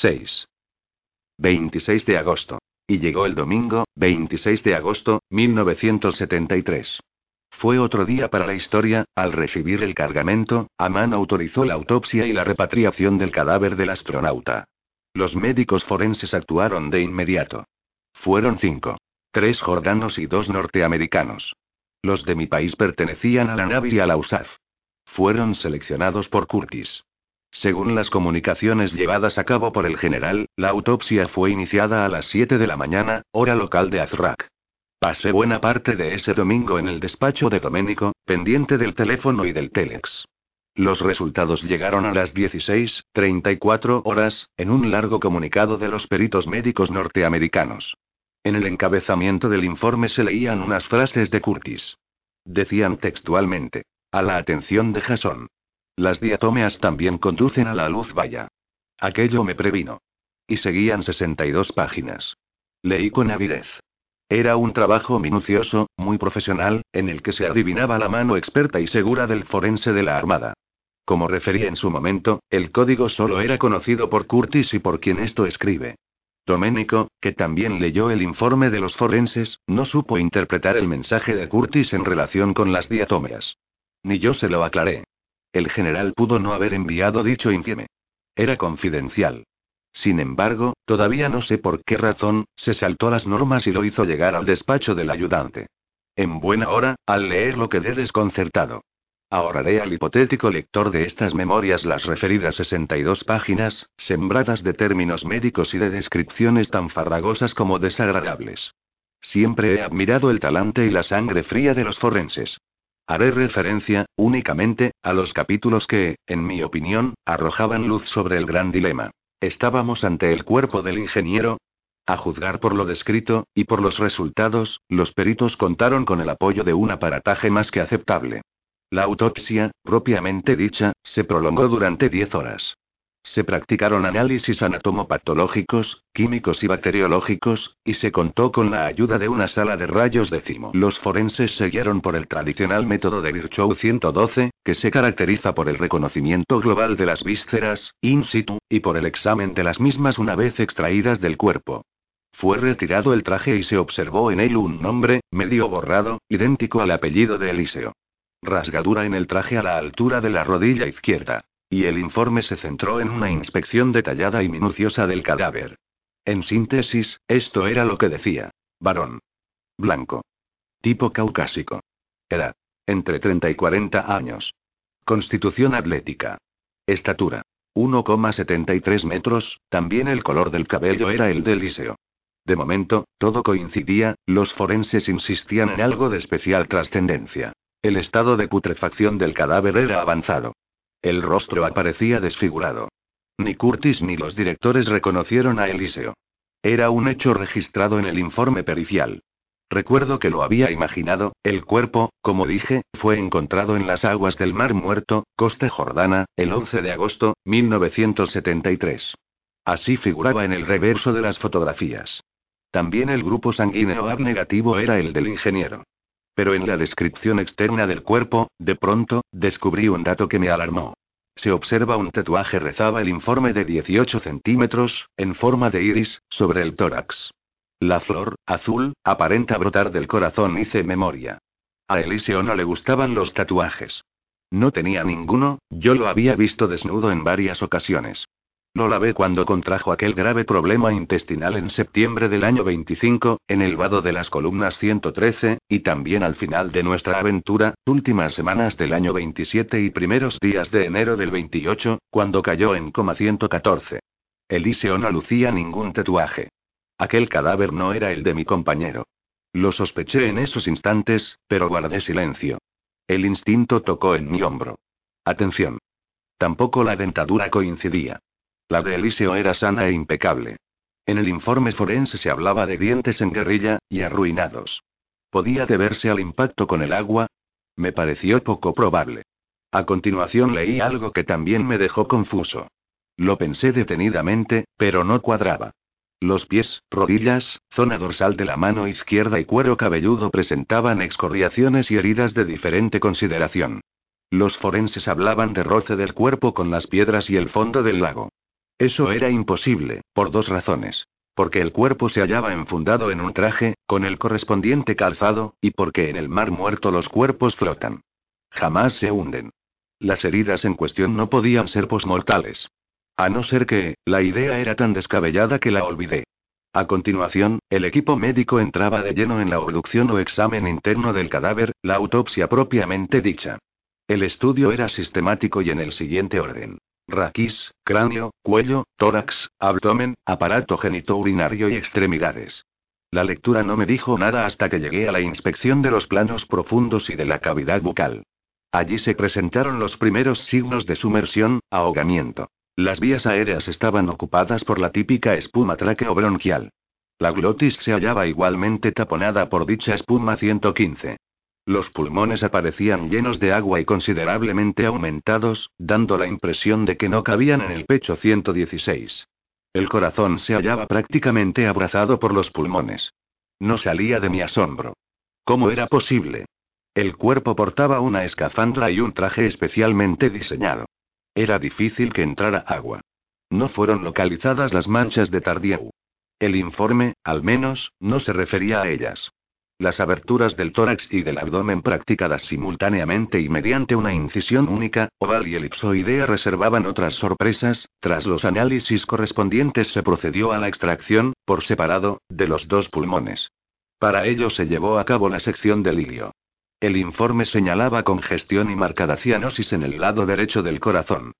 6. 0.00 0.46
26 1.38 2.04
de 2.04 2.18
agosto. 2.18 2.58
Y 2.86 2.98
llegó 2.98 3.24
el 3.24 3.34
domingo, 3.34 3.86
26 3.94 4.62
de 4.62 4.74
agosto, 4.74 5.22
1973. 5.30 7.00
Fue 7.52 7.78
otro 7.78 8.04
día 8.04 8.28
para 8.28 8.46
la 8.46 8.52
historia, 8.52 9.06
al 9.14 9.32
recibir 9.32 9.82
el 9.82 9.94
cargamento, 9.94 10.68
Aman 10.76 11.14
autorizó 11.14 11.64
la 11.64 11.74
autopsia 11.74 12.26
y 12.26 12.34
la 12.34 12.44
repatriación 12.44 13.16
del 13.16 13.32
cadáver 13.32 13.76
del 13.76 13.88
astronauta. 13.88 14.66
Los 15.14 15.34
médicos 15.34 15.82
forenses 15.84 16.34
actuaron 16.34 16.90
de 16.90 17.00
inmediato. 17.00 17.64
Fueron 18.12 18.58
cinco. 18.58 18.98
Tres 19.30 19.62
jordanos 19.62 20.18
y 20.18 20.26
dos 20.26 20.50
norteamericanos. 20.50 21.54
Los 22.02 22.22
de 22.24 22.34
mi 22.34 22.46
país 22.46 22.76
pertenecían 22.76 23.48
a 23.48 23.56
la 23.56 23.64
Navy 23.64 23.94
y 23.94 24.00
a 24.00 24.06
la 24.06 24.18
USAF. 24.18 24.48
Fueron 25.06 25.54
seleccionados 25.54 26.28
por 26.28 26.46
Curtis. 26.46 27.02
Según 27.50 27.94
las 27.94 28.10
comunicaciones 28.10 28.92
llevadas 28.92 29.38
a 29.38 29.44
cabo 29.44 29.72
por 29.72 29.86
el 29.86 29.96
general, 29.96 30.46
la 30.56 30.68
autopsia 30.68 31.28
fue 31.28 31.50
iniciada 31.50 32.04
a 32.04 32.08
las 32.08 32.26
7 32.26 32.58
de 32.58 32.66
la 32.66 32.76
mañana, 32.76 33.22
hora 33.32 33.54
local 33.54 33.90
de 33.90 34.00
Azrak. 34.00 34.48
Pasé 34.98 35.30
buena 35.30 35.60
parte 35.60 35.94
de 35.94 36.14
ese 36.14 36.32
domingo 36.32 36.78
en 36.78 36.88
el 36.88 37.00
despacho 37.00 37.48
de 37.48 37.60
Doménico, 37.60 38.12
pendiente 38.24 38.78
del 38.78 38.94
teléfono 38.94 39.44
y 39.44 39.52
del 39.52 39.70
telex. 39.70 40.26
Los 40.74 41.00
resultados 41.00 41.62
llegaron 41.62 42.04
a 42.04 42.12
las 42.12 42.34
16:34 42.34 44.02
horas, 44.04 44.48
en 44.56 44.70
un 44.70 44.90
largo 44.90 45.20
comunicado 45.20 45.78
de 45.78 45.88
los 45.88 46.06
peritos 46.06 46.46
médicos 46.46 46.90
norteamericanos. 46.90 47.96
En 48.44 48.56
el 48.56 48.66
encabezamiento 48.66 49.48
del 49.48 49.64
informe 49.64 50.08
se 50.08 50.22
leían 50.22 50.62
unas 50.62 50.86
frases 50.86 51.30
de 51.30 51.40
Curtis. 51.40 51.96
Decían 52.44 52.98
textualmente: 52.98 53.84
A 54.12 54.22
la 54.22 54.36
atención 54.36 54.92
de 54.92 55.00
Jason. 55.00 55.48
Las 55.96 56.20
diatomeas 56.20 56.78
también 56.78 57.16
conducen 57.16 57.66
a 57.68 57.74
la 57.74 57.88
luz 57.88 58.12
vaya. 58.12 58.48
Aquello 59.00 59.44
me 59.44 59.54
previno. 59.54 60.02
Y 60.46 60.58
seguían 60.58 61.02
62 61.02 61.72
páginas. 61.72 62.36
Leí 62.82 63.10
con 63.10 63.30
avidez. 63.30 63.66
Era 64.28 64.56
un 64.56 64.74
trabajo 64.74 65.18
minucioso, 65.18 65.88
muy 65.96 66.18
profesional, 66.18 66.82
en 66.92 67.08
el 67.08 67.22
que 67.22 67.32
se 67.32 67.46
adivinaba 67.46 67.98
la 67.98 68.10
mano 68.10 68.36
experta 68.36 68.78
y 68.78 68.86
segura 68.88 69.26
del 69.26 69.44
forense 69.44 69.92
de 69.92 70.02
la 70.02 70.18
Armada. 70.18 70.52
Como 71.06 71.28
referí 71.28 71.64
en 71.64 71.76
su 71.76 71.90
momento, 71.90 72.40
el 72.50 72.72
código 72.72 73.08
solo 73.08 73.40
era 73.40 73.56
conocido 73.56 74.10
por 74.10 74.26
Curtis 74.26 74.74
y 74.74 74.80
por 74.80 75.00
quien 75.00 75.20
esto 75.20 75.46
escribe. 75.46 75.94
Doménico, 76.44 77.08
que 77.20 77.32
también 77.32 77.80
leyó 77.80 78.10
el 78.10 78.20
informe 78.22 78.68
de 78.70 78.80
los 78.80 78.96
forenses, 78.96 79.60
no 79.66 79.84
supo 79.84 80.18
interpretar 80.18 80.76
el 80.76 80.88
mensaje 80.88 81.34
de 81.34 81.48
Curtis 81.48 81.92
en 81.92 82.04
relación 82.04 82.52
con 82.52 82.72
las 82.72 82.88
diatomeas. 82.88 83.56
Ni 84.02 84.18
yo 84.18 84.34
se 84.34 84.48
lo 84.48 84.62
aclaré. 84.62 85.04
El 85.56 85.70
general 85.70 86.12
pudo 86.12 86.38
no 86.38 86.52
haber 86.52 86.74
enviado 86.74 87.22
dicho 87.22 87.50
infieme. 87.50 87.86
Era 88.34 88.58
confidencial. 88.58 89.44
Sin 89.94 90.20
embargo, 90.20 90.74
todavía 90.84 91.30
no 91.30 91.40
sé 91.40 91.56
por 91.56 91.82
qué 91.82 91.96
razón, 91.96 92.44
se 92.56 92.74
saltó 92.74 93.08
las 93.08 93.26
normas 93.26 93.66
y 93.66 93.72
lo 93.72 93.82
hizo 93.82 94.04
llegar 94.04 94.34
al 94.34 94.44
despacho 94.44 94.94
del 94.94 95.08
ayudante. 95.08 95.68
En 96.14 96.40
buena 96.40 96.68
hora, 96.68 96.96
al 97.06 97.30
leer 97.30 97.56
lo 97.56 97.70
quedé 97.70 97.94
desconcertado. 97.94 98.82
Ahorraré 99.30 99.80
al 99.80 99.94
hipotético 99.94 100.50
lector 100.50 100.90
de 100.90 101.04
estas 101.04 101.34
memorias 101.34 101.86
las 101.86 102.04
referidas 102.04 102.56
62 102.56 103.24
páginas, 103.24 103.86
sembradas 103.96 104.62
de 104.62 104.74
términos 104.74 105.24
médicos 105.24 105.72
y 105.72 105.78
de 105.78 105.88
descripciones 105.88 106.68
tan 106.68 106.90
farragosas 106.90 107.54
como 107.54 107.78
desagradables. 107.78 108.72
Siempre 109.22 109.76
he 109.76 109.80
admirado 109.80 110.30
el 110.30 110.38
talante 110.38 110.84
y 110.84 110.90
la 110.90 111.02
sangre 111.02 111.44
fría 111.44 111.72
de 111.72 111.84
los 111.84 111.98
forenses. 111.98 112.58
Haré 113.08 113.30
referencia, 113.30 114.06
únicamente, 114.16 114.90
a 115.02 115.12
los 115.12 115.32
capítulos 115.32 115.86
que, 115.86 116.16
en 116.26 116.44
mi 116.44 116.62
opinión, 116.64 117.14
arrojaban 117.24 117.86
luz 117.86 118.02
sobre 118.08 118.36
el 118.36 118.46
gran 118.46 118.72
dilema. 118.72 119.12
¿Estábamos 119.40 120.02
ante 120.02 120.32
el 120.32 120.44
cuerpo 120.44 120.82
del 120.82 120.98
ingeniero? 120.98 121.58
A 122.04 122.16
juzgar 122.16 122.58
por 122.58 122.74
lo 122.74 122.84
descrito, 122.84 123.46
y 123.54 123.64
por 123.64 123.80
los 123.80 123.98
resultados, 123.98 124.80
los 124.88 125.12
peritos 125.12 125.56
contaron 125.56 126.04
con 126.04 126.20
el 126.20 126.28
apoyo 126.28 126.64
de 126.64 126.74
un 126.74 126.90
aparataje 126.90 127.48
más 127.48 127.70
que 127.70 127.80
aceptable. 127.80 128.42
La 128.90 129.04
autopsia, 129.04 129.70
propiamente 129.82 130.56
dicha, 130.56 130.92
se 131.04 131.22
prolongó 131.22 131.68
durante 131.68 132.08
diez 132.08 132.34
horas. 132.34 132.74
Se 133.26 133.42
practicaron 133.42 134.06
análisis 134.06 134.62
anatomopatológicos, 134.62 136.04
químicos 136.14 136.62
y 136.62 136.68
bacteriológicos, 136.68 137.76
y 137.84 137.94
se 137.94 138.12
contó 138.12 138.52
con 138.52 138.70
la 138.70 138.86
ayuda 138.86 139.18
de 139.18 139.28
una 139.28 139.48
sala 139.48 139.76
de 139.76 139.86
rayos 139.86 140.30
décimo. 140.30 140.70
Los 140.74 140.98
forenses 141.00 141.56
siguieron 141.56 142.00
por 142.00 142.14
el 142.14 142.28
tradicional 142.28 142.86
método 142.86 143.20
de 143.22 143.32
Virchow 143.32 143.74
112, 143.74 144.52
que 144.64 144.74
se 144.74 144.90
caracteriza 144.92 145.54
por 145.54 145.68
el 145.68 145.76
reconocimiento 145.76 146.60
global 146.60 146.96
de 146.96 147.06
las 147.06 147.24
vísceras, 147.24 147.90
in 148.00 148.22
situ, 148.24 148.58
y 148.68 148.80
por 148.80 148.96
el 148.96 149.06
examen 149.06 149.54
de 149.54 149.64
las 149.64 149.80
mismas 149.80 150.18
una 150.18 150.36
vez 150.36 150.58
extraídas 150.60 151.20
del 151.20 151.36
cuerpo. 151.36 151.82
Fue 152.32 152.58
retirado 152.58 153.12
el 153.12 153.24
traje 153.24 153.56
y 153.56 153.64
se 153.64 153.76
observó 153.76 154.30
en 154.30 154.38
él 154.38 154.56
un 154.56 154.80
nombre, 154.80 155.20
medio 155.32 155.68
borrado, 155.68 156.20
idéntico 156.28 156.80
al 156.80 156.92
apellido 156.92 157.38
de 157.38 157.50
Eliseo. 157.50 157.92
Rasgadura 158.40 159.04
en 159.04 159.14
el 159.14 159.26
traje 159.26 159.58
a 159.58 159.64
la 159.64 159.78
altura 159.78 160.20
de 160.20 160.30
la 160.30 160.44
rodilla 160.44 160.86
izquierda. 160.86 161.44
Y 161.68 161.84
el 161.84 161.98
informe 161.98 162.42
se 162.42 162.56
centró 162.56 163.00
en 163.00 163.10
una 163.10 163.30
inspección 163.30 163.92
detallada 163.92 164.42
y 164.42 164.48
minuciosa 164.48 165.06
del 165.06 165.22
cadáver. 165.22 165.76
En 166.24 166.42
síntesis, 166.42 167.20
esto 167.28 167.66
era 167.66 167.84
lo 167.84 167.98
que 167.98 168.08
decía. 168.08 168.50
Varón. 168.80 169.20
Blanco. 169.78 170.22
Tipo 170.80 171.12
caucásico. 171.12 171.80
Edad. 172.28 172.54
Entre 172.86 173.18
30 173.18 173.50
y 173.50 173.54
40 173.54 174.14
años. 174.16 174.54
Constitución 175.04 175.74
atlética. 175.74 176.38
Estatura. 176.86 177.42
1,73 177.74 179.04
metros, 179.04 179.60
también 179.68 180.08
el 180.08 180.22
color 180.24 180.50
del 180.50 180.66
cabello 180.66 181.10
era 181.10 181.30
el 181.30 181.44
del 181.44 181.58
Liceo. 181.58 181.96
De 182.44 182.56
momento, 182.56 183.06
todo 183.18 183.42
coincidía, 183.42 184.14
los 184.24 184.52
forenses 184.54 185.08
insistían 185.08 185.68
en 185.68 185.80
algo 185.80 186.08
de 186.08 186.18
especial 186.18 186.68
trascendencia. 186.68 187.52
El 187.82 187.96
estado 187.96 188.36
de 188.36 188.48
putrefacción 188.48 189.18
del 189.18 189.34
cadáver 189.34 189.76
era 189.76 190.00
avanzado. 190.00 190.54
El 191.02 191.22
rostro 191.22 191.64
aparecía 191.64 192.20
desfigurado. 192.20 192.88
Ni 193.38 193.54
Curtis 193.54 194.02
ni 194.02 194.16
los 194.16 194.34
directores 194.34 194.86
reconocieron 194.86 195.58
a 195.58 195.68
Eliseo. 195.68 196.14
Era 196.62 196.90
un 196.90 197.08
hecho 197.08 197.34
registrado 197.34 197.98
en 197.98 198.06
el 198.06 198.18
informe 198.18 198.64
pericial. 198.64 199.22
Recuerdo 199.68 200.18
que 200.18 200.30
lo 200.30 200.42
había 200.42 200.70
imaginado, 200.70 201.32
el 201.42 201.64
cuerpo, 201.64 202.10
como 202.22 202.46
dije, 202.46 202.82
fue 202.94 203.18
encontrado 203.18 203.76
en 203.76 203.86
las 203.86 204.04
aguas 204.04 204.38
del 204.38 204.54
Mar 204.54 204.74
Muerto, 204.74 205.24
Costa 205.36 205.68
Jordana, 205.68 206.26
el 206.36 206.52
11 206.52 206.82
de 206.82 206.92
agosto, 206.92 207.34
1973. 207.44 209.14
Así 209.64 209.96
figuraba 209.96 210.44
en 210.44 210.52
el 210.52 210.66
reverso 210.66 211.12
de 211.12 211.22
las 211.22 211.38
fotografías. 211.38 212.22
También 212.70 213.08
el 213.08 213.24
grupo 213.24 213.52
sanguíneo 213.52 214.08
AB 214.08 214.20
negativo 214.20 214.78
era 214.78 214.98
el 214.98 215.12
del 215.12 215.28
ingeniero. 215.28 215.82
Pero 216.36 216.54
en 216.54 216.66
la 216.66 216.76
descripción 216.76 217.40
externa 217.40 217.86
del 217.86 218.02
cuerpo, 218.02 218.48
de 218.58 218.76
pronto, 218.76 219.22
descubrí 219.32 219.88
un 219.88 220.04
dato 220.04 220.28
que 220.28 220.38
me 220.38 220.50
alarmó. 220.50 220.94
Se 221.34 221.50
observa 221.50 221.96
un 221.96 222.10
tatuaje, 222.10 222.58
rezaba 222.58 223.00
el 223.00 223.08
informe 223.08 223.54
de 223.54 223.64
18 223.64 224.20
centímetros, 224.20 225.08
en 225.16 225.34
forma 225.34 225.70
de 225.70 225.82
iris, 225.82 226.20
sobre 226.28 226.60
el 226.60 226.76
tórax. 226.76 227.30
La 227.80 228.00
flor, 228.00 228.36
azul, 228.46 228.92
aparenta 229.02 229.56
brotar 229.56 229.90
del 229.90 230.06
corazón, 230.06 230.58
hice 230.58 230.84
memoria. 230.84 231.38
A 231.88 232.00
Eliseo 232.00 232.42
no 232.42 232.54
le 232.54 232.64
gustaban 232.64 233.14
los 233.14 233.32
tatuajes. 233.32 234.02
No 234.50 234.72
tenía 234.72 235.04
ninguno, 235.04 235.58
yo 235.70 235.94
lo 235.94 236.06
había 236.06 236.36
visto 236.36 236.68
desnudo 236.68 237.10
en 237.10 237.24
varias 237.24 237.62
ocasiones. 237.62 238.26
Lo 238.76 238.88
lavé 238.88 239.14
cuando 239.14 239.46
contrajo 239.46 239.90
aquel 239.90 240.12
grave 240.12 240.44
problema 240.44 240.92
intestinal 240.92 241.56
en 241.56 241.70
septiembre 241.70 242.28
del 242.28 242.44
año 242.44 242.62
25, 242.62 243.40
en 243.48 243.62
el 243.62 243.74
vado 243.74 244.02
de 244.02 244.12
las 244.12 244.28
columnas 244.28 244.76
113, 244.76 245.60
y 245.66 245.80
también 245.80 246.22
al 246.22 246.36
final 246.36 246.72
de 246.72 246.82
nuestra 246.82 247.18
aventura, 247.18 247.72
últimas 247.86 248.34
semanas 248.34 248.76
del 248.76 248.92
año 248.92 249.14
27 249.14 249.80
y 249.80 249.88
primeros 249.88 250.38
días 250.40 250.70
de 250.70 250.84
enero 250.84 251.16
del 251.16 251.30
28, 251.30 252.00
cuando 252.10 252.42
cayó 252.42 252.74
en 252.74 252.90
coma 252.90 253.14
114. 253.14 254.00
Eliseo 254.46 254.98
no 254.98 255.10
lucía 255.10 255.50
ningún 255.50 255.94
tatuaje. 255.94 256.50
Aquel 256.98 257.30
cadáver 257.30 257.72
no 257.72 257.94
era 257.94 258.12
el 258.12 258.22
de 258.22 258.34
mi 258.34 258.44
compañero. 258.44 259.06
Lo 259.54 259.72
sospeché 259.72 260.28
en 260.28 260.36
esos 260.36 260.68
instantes, 260.68 261.38
pero 261.48 261.70
guardé 261.70 262.02
silencio. 262.02 262.58
El 263.08 263.24
instinto 263.24 263.80
tocó 263.80 264.16
en 264.16 264.30
mi 264.30 264.42
hombro. 264.42 264.78
Atención. 265.24 265.78
Tampoco 266.36 266.84
la 266.84 266.94
dentadura 266.94 267.48
coincidía. 267.48 268.20
La 268.68 268.82
de 268.82 268.96
Eliseo 268.96 269.36
era 269.36 269.54
sana 269.54 269.86
e 269.86 269.92
impecable. 269.92 270.56
En 271.06 271.18
el 271.18 271.28
informe 271.28 271.70
forense 271.72 272.18
se 272.18 272.30
hablaba 272.30 272.66
de 272.66 272.78
dientes 272.78 273.20
en 273.20 273.32
guerrilla, 273.32 273.78
y 273.88 274.02
arruinados. 274.02 274.82
¿Podía 275.30 275.66
deberse 275.66 276.10
al 276.10 276.18
impacto 276.18 276.66
con 276.66 276.82
el 276.82 276.92
agua? 276.92 277.28
Me 277.76 277.92
pareció 277.92 278.42
poco 278.42 278.74
probable. 278.74 279.22
A 279.70 279.84
continuación 279.84 280.54
leí 280.54 280.80
algo 280.80 281.12
que 281.12 281.22
también 281.22 281.66
me 281.66 281.78
dejó 281.78 282.08
confuso. 282.08 282.68
Lo 283.16 283.38
pensé 283.38 283.72
detenidamente, 283.72 284.64
pero 284.76 285.04
no 285.04 285.22
cuadraba. 285.22 285.72
Los 286.20 286.46
pies, 286.46 286.82
rodillas, 286.90 287.60
zona 287.70 287.98
dorsal 287.98 288.36
de 288.36 288.46
la 288.46 288.56
mano 288.56 288.88
izquierda 288.88 289.38
y 289.38 289.44
cuero 289.44 289.76
cabelludo 289.76 290.30
presentaban 290.30 291.02
excoriaciones 291.02 291.90
y 291.90 291.96
heridas 291.96 292.34
de 292.34 292.44
diferente 292.44 292.98
consideración. 292.98 293.80
Los 294.30 294.56
forenses 294.56 295.06
hablaban 295.06 295.52
de 295.52 295.62
roce 295.62 295.94
del 295.94 296.14
cuerpo 296.14 296.52
con 296.52 296.70
las 296.70 296.86
piedras 296.86 297.30
y 297.30 297.36
el 297.36 297.50
fondo 297.50 297.82
del 297.82 298.00
lago. 298.00 298.30
Eso 298.78 299.10
era 299.10 299.30
imposible, 299.30 300.02
por 300.12 300.30
dos 300.30 300.48
razones. 300.48 301.06
Porque 301.34 301.60
el 301.60 301.72
cuerpo 301.72 302.08
se 302.08 302.20
hallaba 302.20 302.52
enfundado 302.52 303.10
en 303.10 303.20
un 303.20 303.32
traje, 303.32 303.74
con 303.86 304.04
el 304.04 304.18
correspondiente 304.18 304.96
calzado, 304.96 305.54
y 305.60 305.70
porque 305.70 306.10
en 306.10 306.16
el 306.16 306.28
mar 306.28 306.50
muerto 306.50 306.90
los 306.90 307.08
cuerpos 307.08 307.56
flotan. 307.56 308.00
Jamás 308.50 308.94
se 308.94 309.10
hunden. 309.10 309.50
Las 309.98 310.24
heridas 310.24 310.64
en 310.64 310.74
cuestión 310.74 311.16
no 311.16 311.30
podían 311.30 311.68
ser 311.68 311.88
posmortales. 311.88 312.68
A 313.16 313.30
no 313.30 313.42
ser 313.42 313.66
que, 313.66 313.96
la 314.04 314.22
idea 314.22 314.58
era 314.58 314.76
tan 314.76 314.92
descabellada 314.92 315.58
que 315.58 315.70
la 315.70 315.84
olvidé. 315.84 316.24
A 316.74 316.86
continuación, 316.86 317.60
el 317.70 317.86
equipo 317.86 318.16
médico 318.16 318.60
entraba 318.60 319.02
de 319.02 319.14
lleno 319.14 319.40
en 319.40 319.48
la 319.48 319.60
obducción 319.60 320.10
o 320.10 320.18
examen 320.18 320.68
interno 320.68 321.14
del 321.14 321.30
cadáver, 321.30 321.72
la 321.82 321.94
autopsia 321.94 322.48
propiamente 322.48 323.22
dicha. 323.22 323.58
El 324.06 324.22
estudio 324.22 324.70
era 324.72 324.90
sistemático 324.90 325.62
y 325.62 325.70
en 325.70 325.80
el 325.80 325.92
siguiente 325.92 326.38
orden. 326.38 326.78
Raquís, 327.08 327.72
cráneo, 327.84 328.32
cuello, 328.42 328.84
tórax, 328.96 329.50
abdomen, 329.60 330.14
aparato 330.24 330.76
genitourinario 330.76 331.68
y 331.68 331.76
extremidades. 331.76 332.64
La 333.12 333.22
lectura 333.22 333.62
no 333.62 333.76
me 333.76 333.86
dijo 333.86 334.18
nada 334.18 334.46
hasta 334.46 334.68
que 334.68 334.80
llegué 334.80 335.08
a 335.08 335.12
la 335.12 335.20
inspección 335.20 335.82
de 335.82 335.92
los 335.92 336.06
planos 336.06 336.44
profundos 336.46 337.08
y 337.08 337.14
de 337.14 337.24
la 337.24 337.38
cavidad 337.38 337.80
bucal. 337.80 338.24
Allí 338.72 338.98
se 338.98 339.14
presentaron 339.14 339.78
los 339.78 339.96
primeros 339.96 340.44
signos 340.46 340.84
de 340.86 340.96
sumersión, 340.96 341.60
ahogamiento. 341.70 342.48
Las 342.74 343.00
vías 343.00 343.24
aéreas 343.26 343.68
estaban 343.68 344.08
ocupadas 344.08 344.64
por 344.64 344.80
la 344.80 344.90
típica 344.90 345.34
espuma 345.34 345.76
bronquial. 345.76 346.70
La 347.18 347.30
glotis 347.30 347.74
se 347.76 347.92
hallaba 347.92 348.26
igualmente 348.26 348.92
taponada 348.92 349.48
por 349.48 349.64
dicha 349.64 349.94
espuma 349.94 350.36
115. 350.36 351.16
Los 351.66 351.90
pulmones 351.90 352.44
aparecían 352.44 353.10
llenos 353.10 353.40
de 353.40 353.52
agua 353.52 353.80
y 353.80 353.84
considerablemente 353.84 354.86
aumentados, 354.86 355.72
dando 355.78 356.16
la 356.16 356.28
impresión 356.28 356.84
de 356.84 356.96
que 356.96 357.08
no 357.08 357.24
cabían 357.24 357.60
en 357.60 357.72
el 357.72 357.86
pecho 357.86 358.14
116. 358.14 359.26
El 359.72 359.88
corazón 359.88 360.38
se 360.38 360.54
hallaba 360.54 360.86
prácticamente 360.86 361.66
abrazado 361.66 362.20
por 362.20 362.32
los 362.32 362.52
pulmones. 362.52 363.12
No 363.58 363.78
salía 363.78 364.20
de 364.20 364.30
mi 364.30 364.42
asombro. 364.42 364.94
¿Cómo 365.44 365.70
era 365.70 365.88
posible? 365.88 366.46
El 366.94 367.16
cuerpo 367.16 367.56
portaba 367.56 367.98
una 367.98 368.24
escafandra 368.24 368.92
y 368.92 369.00
un 369.00 369.12
traje 369.12 369.46
especialmente 369.46 370.30
diseñado. 370.30 370.86
Era 371.34 371.58
difícil 371.58 372.12
que 372.12 372.22
entrara 372.22 372.60
agua. 372.60 373.00
No 373.50 373.68
fueron 373.68 374.04
localizadas 374.04 374.72
las 374.72 374.86
manchas 374.86 375.32
de 375.32 375.40
Tardieu. 375.40 375.90
El 376.38 376.54
informe, 376.54 377.14
al 377.24 377.42
menos, 377.42 377.90
no 377.98 378.20
se 378.20 378.32
refería 378.32 378.82
a 378.82 378.88
ellas. 378.88 379.30
Las 379.78 380.00
aberturas 380.00 380.56
del 380.56 380.72
tórax 380.72 381.06
y 381.12 381.22
del 381.22 381.36
abdomen 381.36 381.82
practicadas 381.82 382.42
simultáneamente 382.46 383.40
y 383.40 383.50
mediante 383.50 383.94
una 383.94 384.14
incisión 384.14 384.70
única, 384.70 385.10
oval 385.18 385.46
y 385.46 385.54
elipsoidea 385.54 386.24
reservaban 386.24 386.86
otras 386.86 387.14
sorpresas. 387.16 387.86
Tras 388.00 388.24
los 388.24 388.46
análisis 388.46 389.04
correspondientes 389.04 389.88
se 389.88 390.02
procedió 390.02 390.52
a 390.52 390.58
la 390.58 390.68
extracción, 390.68 391.34
por 391.44 391.62
separado, 391.62 392.22
de 392.30 392.48
los 392.48 392.68
dos 392.68 392.88
pulmones. 392.88 393.50
Para 393.98 394.26
ello 394.26 394.48
se 394.48 394.66
llevó 394.66 394.98
a 394.98 395.04
cabo 395.04 395.28
la 395.28 395.40
sección 395.40 395.82
del 395.82 396.00
ilio. 396.00 396.32
El 396.80 396.96
informe 396.96 397.44
señalaba 397.44 398.02
congestión 398.02 398.70
y 398.70 398.76
marcada 398.76 399.16
cianosis 399.18 399.74
en 399.74 399.82
el 399.82 400.00
lado 400.00 400.24
derecho 400.24 400.62
del 400.62 400.80
corazón. 400.80 401.32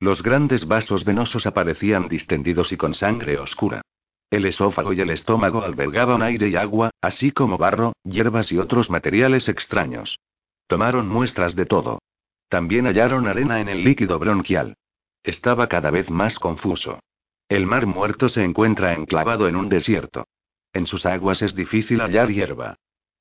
Los 0.00 0.20
grandes 0.22 0.66
vasos 0.66 1.04
venosos 1.04 1.46
aparecían 1.46 2.08
distendidos 2.08 2.72
y 2.72 2.76
con 2.76 2.94
sangre 2.94 3.38
oscura. 3.38 3.82
El 4.30 4.46
esófago 4.46 4.92
y 4.92 5.00
el 5.00 5.10
estómago 5.10 5.62
albergaban 5.62 6.22
aire 6.22 6.48
y 6.48 6.56
agua, 6.56 6.90
así 7.00 7.30
como 7.30 7.58
barro, 7.58 7.92
hierbas 8.04 8.50
y 8.50 8.58
otros 8.58 8.90
materiales 8.90 9.48
extraños. 9.48 10.18
Tomaron 10.66 11.08
muestras 11.08 11.54
de 11.54 11.66
todo. 11.66 12.00
También 12.48 12.86
hallaron 12.86 13.26
arena 13.26 13.60
en 13.60 13.68
el 13.68 13.84
líquido 13.84 14.18
bronquial. 14.18 14.76
Estaba 15.22 15.68
cada 15.68 15.90
vez 15.90 16.10
más 16.10 16.38
confuso. 16.38 17.00
El 17.48 17.66
mar 17.66 17.86
muerto 17.86 18.28
se 18.28 18.42
encuentra 18.42 18.94
enclavado 18.94 19.48
en 19.48 19.56
un 19.56 19.68
desierto. 19.68 20.26
En 20.72 20.86
sus 20.86 21.06
aguas 21.06 21.42
es 21.42 21.54
difícil 21.54 22.00
hallar 22.00 22.30
hierba. 22.30 22.76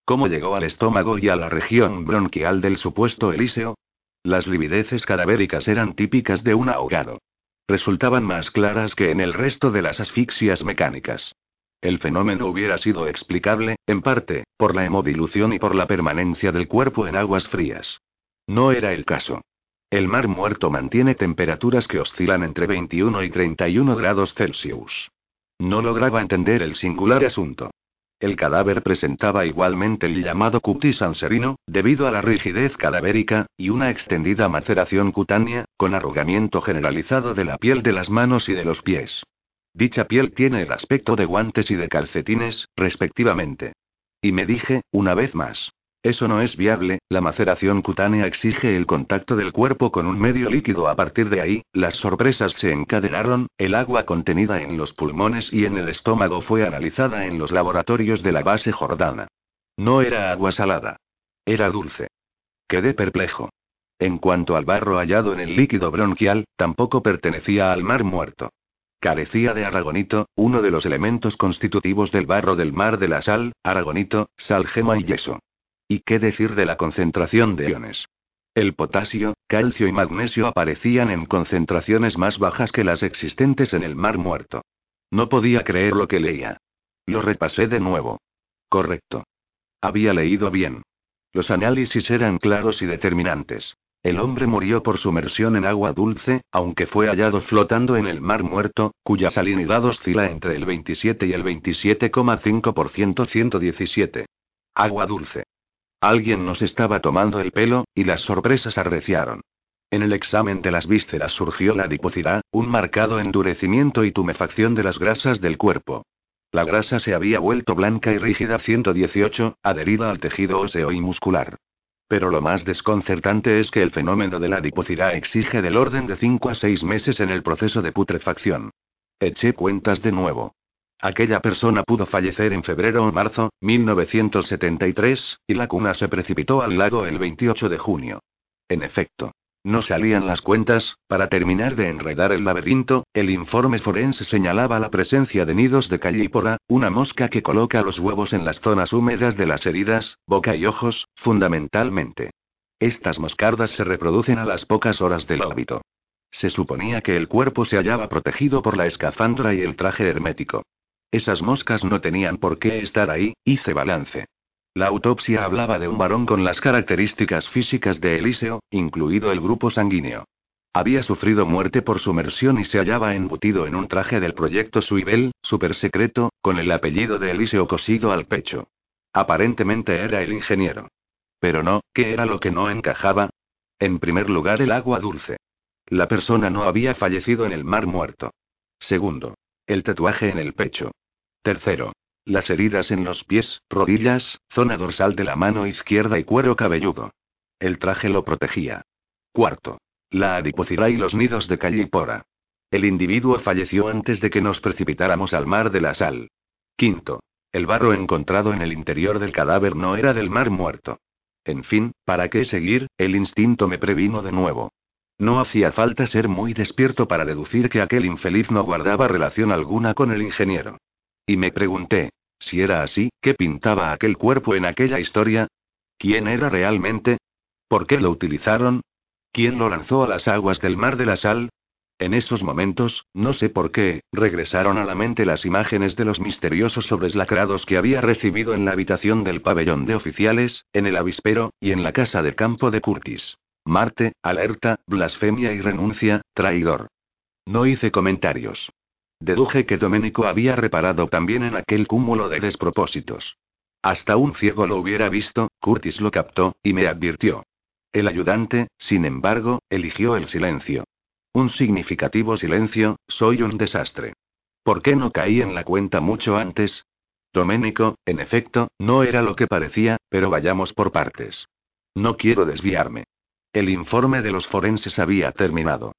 ¿Cómo 0.06 0.27
llegó 0.27 0.56
al 0.56 0.63
estómago 0.63 1.17
y 1.17 1.29
a 1.29 1.35
la 1.35 1.49
región 1.49 2.06
bronquial 2.06 2.61
del 2.61 2.77
supuesto 2.77 3.31
Elíseo? 3.31 3.75
Las 4.23 4.47
livideces 4.47 5.06
cadavéricas 5.06 5.67
eran 5.67 5.95
típicas 5.95 6.44
de 6.44 6.56
un 6.56 6.69
ahogado. 6.69 7.19
Resultaban 7.68 8.24
más 8.24 8.51
claras 8.51 8.94
que 8.95 9.12
en 9.12 9.21
el 9.21 9.33
resto 9.33 9.71
de 9.71 9.81
las 9.81 10.00
asfixias 10.00 10.63
mecánicas. 10.63 11.33
El 11.81 12.00
fenómeno 12.00 12.48
hubiera 12.48 12.77
sido 12.77 13.07
explicable, 13.07 13.75
en 13.88 14.01
parte, 14.01 14.45
por 14.57 14.75
la 14.75 14.86
hemodilución 14.86 15.54
y 15.54 15.60
por 15.60 15.75
la 15.75 15.88
permanencia 15.88 16.51
del 16.51 16.68
cuerpo 16.68 17.07
en 17.07 17.15
aguas 17.15 17.48
frías. 17.48 18.00
No 18.48 18.71
era 18.71 18.94
el 18.94 19.06
caso. 19.06 19.42
El 19.89 20.07
mar 20.07 20.27
muerto 20.27 20.71
mantiene 20.71 21.15
temperaturas 21.15 21.88
que 21.88 22.00
oscilan 22.00 22.44
entre 22.44 22.68
21 22.68 23.24
y 23.24 23.30
31 23.30 23.95
grados 23.95 24.33
Celsius. 24.33 25.12
No 25.59 25.81
lograba 25.81 26.21
entender 26.21 26.62
el 26.62 26.75
singular 26.75 27.24
asunto. 27.24 27.71
El 28.23 28.37
cadáver 28.37 28.83
presentaba 28.83 29.45
igualmente 29.45 30.05
el 30.05 30.23
llamado 30.23 30.61
cutis 30.61 31.01
anserino, 31.01 31.57
debido 31.67 32.07
a 32.07 32.11
la 32.11 32.21
rigidez 32.21 32.77
cadavérica, 32.77 33.47
y 33.57 33.67
una 33.67 33.89
extendida 33.89 34.47
maceración 34.47 35.11
cutánea, 35.11 35.65
con 35.75 35.93
arrugamiento 35.93 36.61
generalizado 36.61 37.33
de 37.33 37.43
la 37.43 37.57
piel 37.57 37.83
de 37.83 37.91
las 37.91 38.09
manos 38.09 38.47
y 38.47 38.53
de 38.53 38.63
los 38.63 38.81
pies. 38.81 39.23
Dicha 39.73 40.05
piel 40.05 40.33
tiene 40.33 40.61
el 40.61 40.71
aspecto 40.71 41.17
de 41.17 41.25
guantes 41.25 41.69
y 41.69 41.75
de 41.75 41.89
calcetines, 41.89 42.69
respectivamente. 42.77 43.73
Y 44.21 44.31
me 44.31 44.45
dije, 44.45 44.83
una 44.93 45.15
vez 45.15 45.35
más, 45.35 45.73
eso 46.03 46.27
no 46.27 46.41
es 46.41 46.57
viable, 46.57 47.00
la 47.07 47.21
maceración 47.21 47.81
cutánea 47.81 48.27
exige 48.27 48.75
el 48.75 48.85
contacto 48.85 49.38
del 49.38 49.53
cuerpo 49.53 49.89
con 49.89 50.05
un 50.05 50.19
medio 50.19 50.50
líquido. 50.50 50.89
A 50.89 50.97
partir 50.97 51.29
de 51.29 51.39
ahí, 51.39 51.63
las 51.71 51.95
sorpresas 51.95 52.51
se 52.59 52.73
encadenaron, 52.73 53.47
el 53.57 53.73
agua 53.73 54.05
contenida 54.05 54.61
en 54.61 54.75
los 54.75 54.91
pulmones 54.91 55.51
y 55.53 55.63
en 55.63 55.77
el 55.77 55.88
estómago 55.88 56.41
fue 56.41 56.67
analizada 56.67 57.25
en 57.25 57.39
los 57.39 57.51
laboratorios 57.51 58.21
de 58.21 58.33
la 58.33 58.44
base 58.44 58.73
Jordana. 58.73 59.29
No 59.77 60.01
era 60.01 60.33
agua 60.33 60.51
salada. 60.51 60.97
Era 61.45 61.69
dulce. 61.69 62.09
Quedé 62.67 62.94
perplejo. 62.94 63.49
En 63.97 64.17
cuanto 64.17 64.57
al 64.57 64.65
barro 64.65 64.97
hallado 64.97 65.31
en 65.31 65.39
el 65.39 65.56
líquido 65.56 65.89
bronquial, 65.89 66.44
tampoco 66.57 67.01
pertenecía 67.01 67.71
al 67.71 67.83
mar 67.83 68.03
muerto. 68.03 68.49
Carecía 68.99 69.53
de 69.53 69.63
aragonito, 69.63 70.27
uno 70.35 70.61
de 70.61 70.71
los 70.71 70.85
elementos 70.85 71.38
constitutivos 71.38 72.11
del 72.11 72.25
barro 72.25 72.57
del 72.57 72.73
mar 72.73 72.99
de 72.99 73.07
la 73.07 73.21
sal, 73.21 73.53
aragonito, 73.63 74.27
sal 74.35 74.67
gema 74.67 74.97
y 74.97 75.06
yeso. 75.06 75.39
¿Y 75.94 76.00
qué 76.00 76.18
decir 76.18 76.56
de 76.56 76.66
la 76.66 76.75
concentración 76.75 77.56
de 77.56 77.69
iones? 77.69 78.07
El 78.56 78.74
potasio, 78.74 79.36
calcio 79.45 79.88
y 79.88 79.92
magnesio 79.92 80.48
aparecían 80.48 81.12
en 81.12 81.28
concentraciones 81.28 82.18
más 82.18 82.40
bajas 82.40 82.72
que 82.72 82.84
las 82.84 83.04
existentes 83.04 83.75
en 83.75 83.84
el 83.84 83.95
mar 83.95 84.18
muerto. 84.18 84.63
No 85.12 85.30
podía 85.30 85.63
creer 85.63 85.94
lo 85.94 86.07
que 86.07 86.19
leía. 86.19 86.57
Lo 87.06 87.21
repasé 87.21 87.68
de 87.68 87.80
nuevo. 87.80 88.19
Correcto. 88.69 89.26
Había 89.81 90.16
leído 90.16 90.50
bien. 90.50 90.81
Los 91.31 91.52
análisis 91.52 92.09
eran 92.09 92.40
claros 92.40 92.81
y 92.81 92.88
determinantes. 92.88 93.76
El 94.02 94.19
hombre 94.19 94.47
murió 94.47 94.81
por 94.81 94.97
sumersión 94.97 95.56
en 95.57 95.66
agua 95.68 95.94
dulce, 95.94 96.42
aunque 96.52 96.88
fue 96.88 97.06
hallado 97.06 97.40
flotando 97.42 97.97
en 97.97 98.07
el 98.07 98.19
mar 98.19 98.42
muerto, 98.42 98.95
cuya 99.04 99.30
salinidad 99.30 99.85
oscila 99.85 100.31
entre 100.31 100.56
el 100.56 100.66
27 100.66 101.28
y 101.28 101.33
el 101.33 101.44
27,5% 101.44 103.28
117. 103.28 104.26
Agua 104.73 105.06
dulce. 105.06 105.44
Alguien 106.04 106.45
nos 106.45 106.62
estaba 106.62 107.00
tomando 107.00 107.40
el 107.40 107.54
pelo, 107.54 107.86
y 107.95 108.04
las 108.04 108.19
sorpresas 108.19 108.78
arreciaron. 108.78 109.40
En 109.90 110.02
el 110.02 110.12
examen 110.12 110.62
de 110.62 110.69
las 110.69 110.86
vísceras 110.86 111.31
surgió 111.31 111.74
la 111.76 111.86
adiposidad, 111.86 112.42
un 112.52 112.68
marcado 112.68 113.22
endurecimiento 113.22 114.04
y 114.04 114.12
tumefacción 114.12 114.76
de 114.76 114.83
las 114.83 115.00
grasas 115.00 115.40
del 115.40 115.57
cuerpo. 115.57 116.04
La 116.52 116.66
grasa 116.66 117.00
se 117.00 117.14
había 117.14 117.40
vuelto 117.40 117.74
blanca 117.74 118.12
y 118.12 118.18
rígida 118.18 118.60
118, 118.60 119.60
adherida 119.64 120.10
al 120.10 120.19
tejido 120.19 120.60
óseo 120.60 120.92
y 120.92 121.00
muscular. 121.00 121.56
Pero 122.10 122.30
lo 122.30 122.42
más 122.42 122.66
desconcertante 122.66 123.62
es 123.62 123.72
que 123.72 123.81
el 123.81 123.92
fenómeno 123.92 124.42
de 124.42 124.50
la 124.50 124.57
adiposidad 124.57 125.16
exige 125.16 125.62
del 125.62 125.78
orden 125.78 126.06
de 126.06 126.18
5 126.18 126.50
a 126.50 126.56
6 126.56 126.83
meses 126.83 127.22
en 127.22 127.30
el 127.30 127.44
proceso 127.44 127.81
de 127.81 127.94
putrefacción. 127.94 128.72
Eché 129.22 129.54
cuentas 129.54 130.02
de 130.02 130.12
nuevo. 130.12 130.54
Aquella 131.04 131.42
persona 131.42 131.83
pudo 131.83 132.06
fallecer 132.06 132.54
en 132.54 132.64
febrero 132.64 133.06
o 133.06 133.12
marzo, 133.12 133.50
1973, 133.60 135.40
y 135.45 135.54
la 135.54 135.68
cuna 135.68 135.95
se 135.95 136.07
precipitó 136.07 136.62
al 136.62 136.78
lago 136.78 137.06
el 137.06 137.19
28 137.19 137.68
de 137.68 137.78
junio. 137.78 138.22
En 138.69 138.83
efecto. 138.83 139.33
No 139.66 139.81
salían 139.81 140.28
las 140.28 140.40
cuentas, 140.40 140.95
para 141.07 141.28
terminar 141.28 141.76
de 141.76 141.90
enredar 141.90 142.31
el 142.31 142.45
laberinto, 142.45 143.04
el 143.14 143.31
informe 143.31 143.80
forense 143.80 144.24
señalaba 144.24 144.80
la 144.80 144.92
presencia 144.92 145.44
de 145.44 145.54
nidos 145.54 145.90
de 145.90 146.00
callípora, 146.00 146.56
una 146.69 146.90
mosca 146.90 147.28
que 147.28 147.44
coloca 147.44 147.81
los 147.81 148.00
huevos 148.00 148.31
en 148.31 148.45
las 148.45 148.62
zonas 148.62 148.94
húmedas 148.94 149.36
de 149.36 149.45
las 149.45 149.66
heridas, 149.66 150.19
boca 150.26 150.56
y 150.56 150.66
ojos, 150.66 151.10
fundamentalmente. 151.18 152.31
Estas 152.80 153.19
moscardas 153.19 153.72
se 153.72 153.83
reproducen 153.83 154.38
a 154.40 154.45
las 154.45 154.66
pocas 154.66 155.02
horas 155.02 155.28
del 155.28 155.42
óbito. 155.42 155.81
Se 156.31 156.50
suponía 156.50 157.02
que 157.02 157.18
el 157.18 157.28
cuerpo 157.28 157.66
se 157.66 157.76
hallaba 157.76 158.07
protegido 158.07 158.62
por 158.62 158.78
la 158.78 158.86
escafandra 158.86 159.54
y 159.54 159.60
el 159.60 159.76
traje 159.76 160.07
hermético. 160.07 160.64
Esas 161.13 161.43
moscas 161.43 161.83
no 161.83 162.01
tenían 162.01 162.37
por 162.37 162.57
qué 162.57 162.79
estar 162.79 163.11
ahí, 163.11 163.35
hice 163.45 163.71
balance. 163.71 164.25
La 164.73 164.87
autopsia 164.87 165.45
hablaba 165.45 165.77
de 165.77 165.87
un 165.87 165.99
varón 165.99 166.25
con 166.25 166.43
las 166.43 166.59
características 166.59 167.47
físicas 167.49 168.01
de 168.01 168.17
Eliseo, 168.17 168.63
incluido 168.71 169.31
el 169.31 169.39
grupo 169.39 169.69
sanguíneo. 169.69 170.25
Había 170.73 171.03
sufrido 171.03 171.45
muerte 171.45 171.83
por 171.83 171.99
sumersión 171.99 172.59
y 172.59 172.65
se 172.65 172.79
hallaba 172.79 173.13
embutido 173.13 173.67
en 173.67 173.75
un 173.75 173.87
traje 173.87 174.19
del 174.19 174.33
proyecto 174.33 174.81
Suibel, 174.81 175.33
secreto, 175.73 176.31
con 176.41 176.57
el 176.57 176.71
apellido 176.71 177.19
de 177.19 177.29
Eliseo 177.29 177.67
cosido 177.67 178.11
al 178.11 178.25
pecho. 178.25 178.69
Aparentemente 179.13 179.95
era 179.95 180.23
el 180.23 180.33
ingeniero. 180.33 180.87
Pero 181.39 181.61
no, 181.61 181.81
¿qué 181.93 182.11
era 182.11 182.25
lo 182.25 182.39
que 182.39 182.49
no 182.49 182.71
encajaba? 182.71 183.29
En 183.77 183.99
primer 183.99 184.31
lugar, 184.31 184.63
el 184.63 184.71
agua 184.71 184.99
dulce. 184.99 185.37
La 185.85 186.07
persona 186.07 186.49
no 186.49 186.63
había 186.63 186.95
fallecido 186.95 187.45
en 187.45 187.51
el 187.51 187.63
mar 187.63 187.85
muerto. 187.85 188.31
Segundo, 188.79 189.35
el 189.67 189.83
tatuaje 189.83 190.29
en 190.31 190.39
el 190.39 190.53
pecho. 190.53 190.89
Tercero, 191.44 191.92
las 192.23 192.50
heridas 192.50 192.90
en 192.90 193.04
los 193.04 193.26
pies, 193.26 193.62
rodillas, 193.69 194.40
zona 194.50 194.78
dorsal 194.78 195.16
de 195.18 195.26
la 195.26 195.35
mano 195.35 195.68
izquierda 195.68 196.18
y 196.18 196.23
cuero 196.23 196.56
cabelludo. 196.56 197.12
El 197.59 197.80
traje 197.80 198.07
lo 198.07 198.23
protegía. 198.23 198.83
Cuarto, 199.33 199.80
la 200.09 200.38
adiposidad 200.38 200.88
y 200.88 200.95
los 200.95 201.14
nidos 201.14 201.50
de 201.50 201.57
callipora. 201.57 202.23
El 202.71 202.85
individuo 202.85 203.40
falleció 203.40 203.90
antes 203.90 204.21
de 204.21 204.30
que 204.30 204.40
nos 204.42 204.62
precipitáramos 204.62 205.33
al 205.33 205.45
mar 205.45 205.69
de 205.69 205.81
la 205.81 205.94
sal. 205.95 206.30
Quinto. 206.78 207.19
El 207.52 207.66
barro 207.66 207.94
encontrado 207.94 208.54
en 208.54 208.62
el 208.62 208.71
interior 208.71 209.19
del 209.19 209.33
cadáver 209.33 209.76
no 209.76 209.97
era 209.97 210.14
del 210.14 210.30
mar 210.30 210.50
muerto. 210.50 211.00
En 211.44 211.66
fin, 211.66 211.92
¿para 212.06 212.30
qué 212.30 212.45
seguir? 212.45 212.88
El 212.97 213.18
instinto 213.18 213.68
me 213.68 213.78
previno 213.78 214.21
de 214.21 214.31
nuevo. 214.31 214.71
No 215.19 215.42
hacía 215.42 215.73
falta 215.73 216.07
ser 216.07 216.30
muy 216.30 216.54
despierto 216.54 217.07
para 217.07 217.26
deducir 217.26 217.69
que 217.69 217.81
aquel 217.81 218.06
infeliz 218.06 218.50
no 218.50 218.64
guardaba 218.64 219.09
relación 219.09 219.52
alguna 219.52 219.94
con 219.94 220.12
el 220.12 220.21
ingeniero. 220.21 220.78
Y 221.25 221.37
me 221.37 221.51
pregunté, 221.51 222.11
si 222.39 222.61
era 222.61 222.83
así, 222.83 223.09
¿qué 223.21 223.33
pintaba 223.33 223.94
aquel 223.94 224.18
cuerpo 224.18 224.56
en 224.56 224.65
aquella 224.65 224.99
historia? 224.99 225.47
¿Quién 225.97 226.27
era 226.27 226.49
realmente? 226.49 227.18
¿Por 227.68 227.87
qué 227.87 227.99
lo 227.99 228.09
utilizaron? 228.09 228.81
¿Quién 229.31 229.57
lo 229.57 229.69
lanzó 229.69 230.03
a 230.03 230.07
las 230.07 230.27
aguas 230.27 230.59
del 230.59 230.77
mar 230.77 230.97
de 230.97 231.06
la 231.06 231.18
sal? 231.18 231.49
En 231.99 232.13
esos 232.13 232.44
momentos, 232.44 233.06
no 233.13 233.33
sé 233.33 233.49
por 233.49 233.71
qué, 233.71 234.01
regresaron 234.11 234.77
a 234.77 234.83
la 234.83 234.95
mente 234.95 235.25
las 235.25 235.45
imágenes 235.45 235.95
de 235.95 236.06
los 236.06 236.19
misteriosos 236.19 236.85
sobres 236.87 237.15
lacrados 237.15 237.65
que 237.65 237.77
había 237.77 238.01
recibido 238.01 238.53
en 238.53 238.65
la 238.65 238.71
habitación 238.73 239.23
del 239.23 239.42
pabellón 239.42 239.85
de 239.85 239.95
oficiales, 239.95 240.65
en 240.73 240.85
el 240.85 240.97
avispero, 240.97 241.53
y 241.61 241.71
en 241.71 241.81
la 241.81 241.94
casa 241.94 242.21
de 242.21 242.35
campo 242.35 242.71
de 242.71 242.81
Curtis. 242.81 243.37
Marte, 243.63 244.13
alerta, 244.21 244.80
blasfemia 244.85 245.53
y 245.53 245.61
renuncia, 245.61 246.21
traidor. 246.33 246.89
No 247.45 247.65
hice 247.65 247.92
comentarios. 247.92 248.69
Deduje 249.23 249.65
que 249.65 249.77
Domenico 249.77 250.25
había 250.25 250.57
reparado 250.57 251.07
también 251.07 251.44
en 251.44 251.56
aquel 251.56 251.87
cúmulo 251.87 252.27
de 252.27 252.42
despropósitos. 252.42 253.37
Hasta 253.81 254.18
un 254.18 254.35
ciego 254.35 254.68
lo 254.68 254.75
hubiera 254.75 255.07
visto, 255.07 255.47
Curtis 255.61 256.01
lo 256.01 256.11
captó, 256.11 256.57
y 256.61 256.73
me 256.73 256.87
advirtió. 256.87 257.45
El 257.94 258.09
ayudante, 258.09 258.68
sin 258.77 259.06
embargo, 259.06 259.61
eligió 259.69 260.18
el 260.18 260.27
silencio. 260.27 260.83
Un 261.31 261.49
significativo 261.49 262.35
silencio, 262.35 262.97
soy 263.07 263.44
un 263.44 263.57
desastre. 263.57 264.11
¿Por 264.61 264.81
qué 264.81 264.97
no 264.97 265.11
caí 265.11 265.42
en 265.42 265.56
la 265.56 265.63
cuenta 265.63 266.01
mucho 266.01 266.35
antes? 266.35 266.83
Doménico, 267.31 267.95
en 268.06 268.19
efecto, 268.19 268.68
no 268.77 269.03
era 269.03 269.21
lo 269.21 269.37
que 269.37 269.47
parecía, 269.47 269.95
pero 270.09 270.30
vayamos 270.30 270.73
por 270.73 270.92
partes. 270.92 271.47
No 271.95 272.18
quiero 272.18 272.45
desviarme. 272.45 273.06
El 273.53 273.69
informe 273.69 274.21
de 274.21 274.31
los 274.33 274.45
forenses 274.47 274.99
había 274.99 275.31
terminado. 275.31 275.94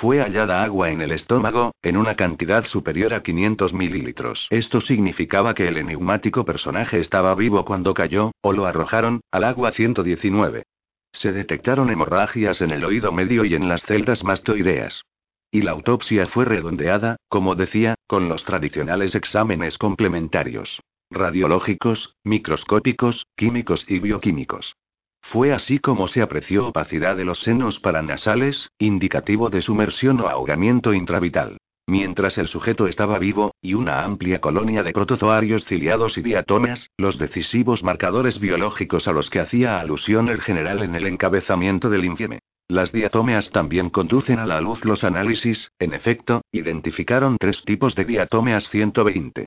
Fue 0.00 0.20
hallada 0.20 0.64
agua 0.64 0.90
en 0.90 1.00
el 1.02 1.12
estómago, 1.12 1.72
en 1.82 1.96
una 1.96 2.16
cantidad 2.16 2.64
superior 2.66 3.14
a 3.14 3.22
500 3.22 3.72
mililitros. 3.72 4.46
Esto 4.50 4.80
significaba 4.80 5.54
que 5.54 5.68
el 5.68 5.76
enigmático 5.76 6.44
personaje 6.44 6.98
estaba 6.98 7.34
vivo 7.34 7.64
cuando 7.64 7.94
cayó, 7.94 8.32
o 8.40 8.52
lo 8.52 8.66
arrojaron, 8.66 9.20
al 9.30 9.44
agua 9.44 9.72
119. 9.72 10.64
Se 11.12 11.32
detectaron 11.32 11.90
hemorragias 11.90 12.62
en 12.62 12.70
el 12.70 12.84
oído 12.84 13.12
medio 13.12 13.44
y 13.44 13.54
en 13.54 13.68
las 13.68 13.82
celdas 13.82 14.24
mastoideas. 14.24 15.02
Y 15.50 15.60
la 15.60 15.72
autopsia 15.72 16.26
fue 16.26 16.46
redondeada, 16.46 17.16
como 17.28 17.54
decía, 17.54 17.94
con 18.06 18.28
los 18.28 18.44
tradicionales 18.44 19.14
exámenes 19.14 19.76
complementarios. 19.76 20.80
Radiológicos, 21.10 22.16
microscópicos, 22.24 23.26
químicos 23.36 23.84
y 23.86 23.98
bioquímicos. 23.98 24.74
Fue 25.22 25.52
así 25.52 25.78
como 25.78 26.08
se 26.08 26.20
apreció 26.20 26.68
opacidad 26.68 27.16
de 27.16 27.24
los 27.24 27.40
senos 27.40 27.80
paranasales, 27.80 28.70
indicativo 28.78 29.48
de 29.48 29.62
sumersión 29.62 30.20
o 30.20 30.28
ahogamiento 30.28 30.92
intravital. 30.92 31.56
Mientras 31.86 32.38
el 32.38 32.48
sujeto 32.48 32.86
estaba 32.86 33.18
vivo, 33.18 33.54
y 33.60 33.74
una 33.74 34.04
amplia 34.04 34.40
colonia 34.40 34.82
de 34.82 34.92
protozoarios 34.92 35.64
ciliados 35.64 36.16
y 36.16 36.22
diatomeas, 36.22 36.90
los 36.96 37.18
decisivos 37.18 37.82
marcadores 37.82 38.38
biológicos 38.38 39.08
a 39.08 39.12
los 39.12 39.30
que 39.30 39.40
hacía 39.40 39.80
alusión 39.80 40.28
el 40.28 40.40
general 40.42 40.82
en 40.82 40.94
el 40.94 41.06
encabezamiento 41.06 41.90
del 41.90 42.04
infieme. 42.04 42.38
Las 42.68 42.92
diatomeas 42.92 43.50
también 43.50 43.90
conducen 43.90 44.38
a 44.38 44.46
la 44.46 44.60
luz 44.60 44.84
los 44.84 45.02
análisis, 45.02 45.70
en 45.78 45.92
efecto, 45.92 46.42
identificaron 46.52 47.36
tres 47.38 47.62
tipos 47.64 47.94
de 47.94 48.04
diatomeas 48.04 48.68
120. 48.70 49.46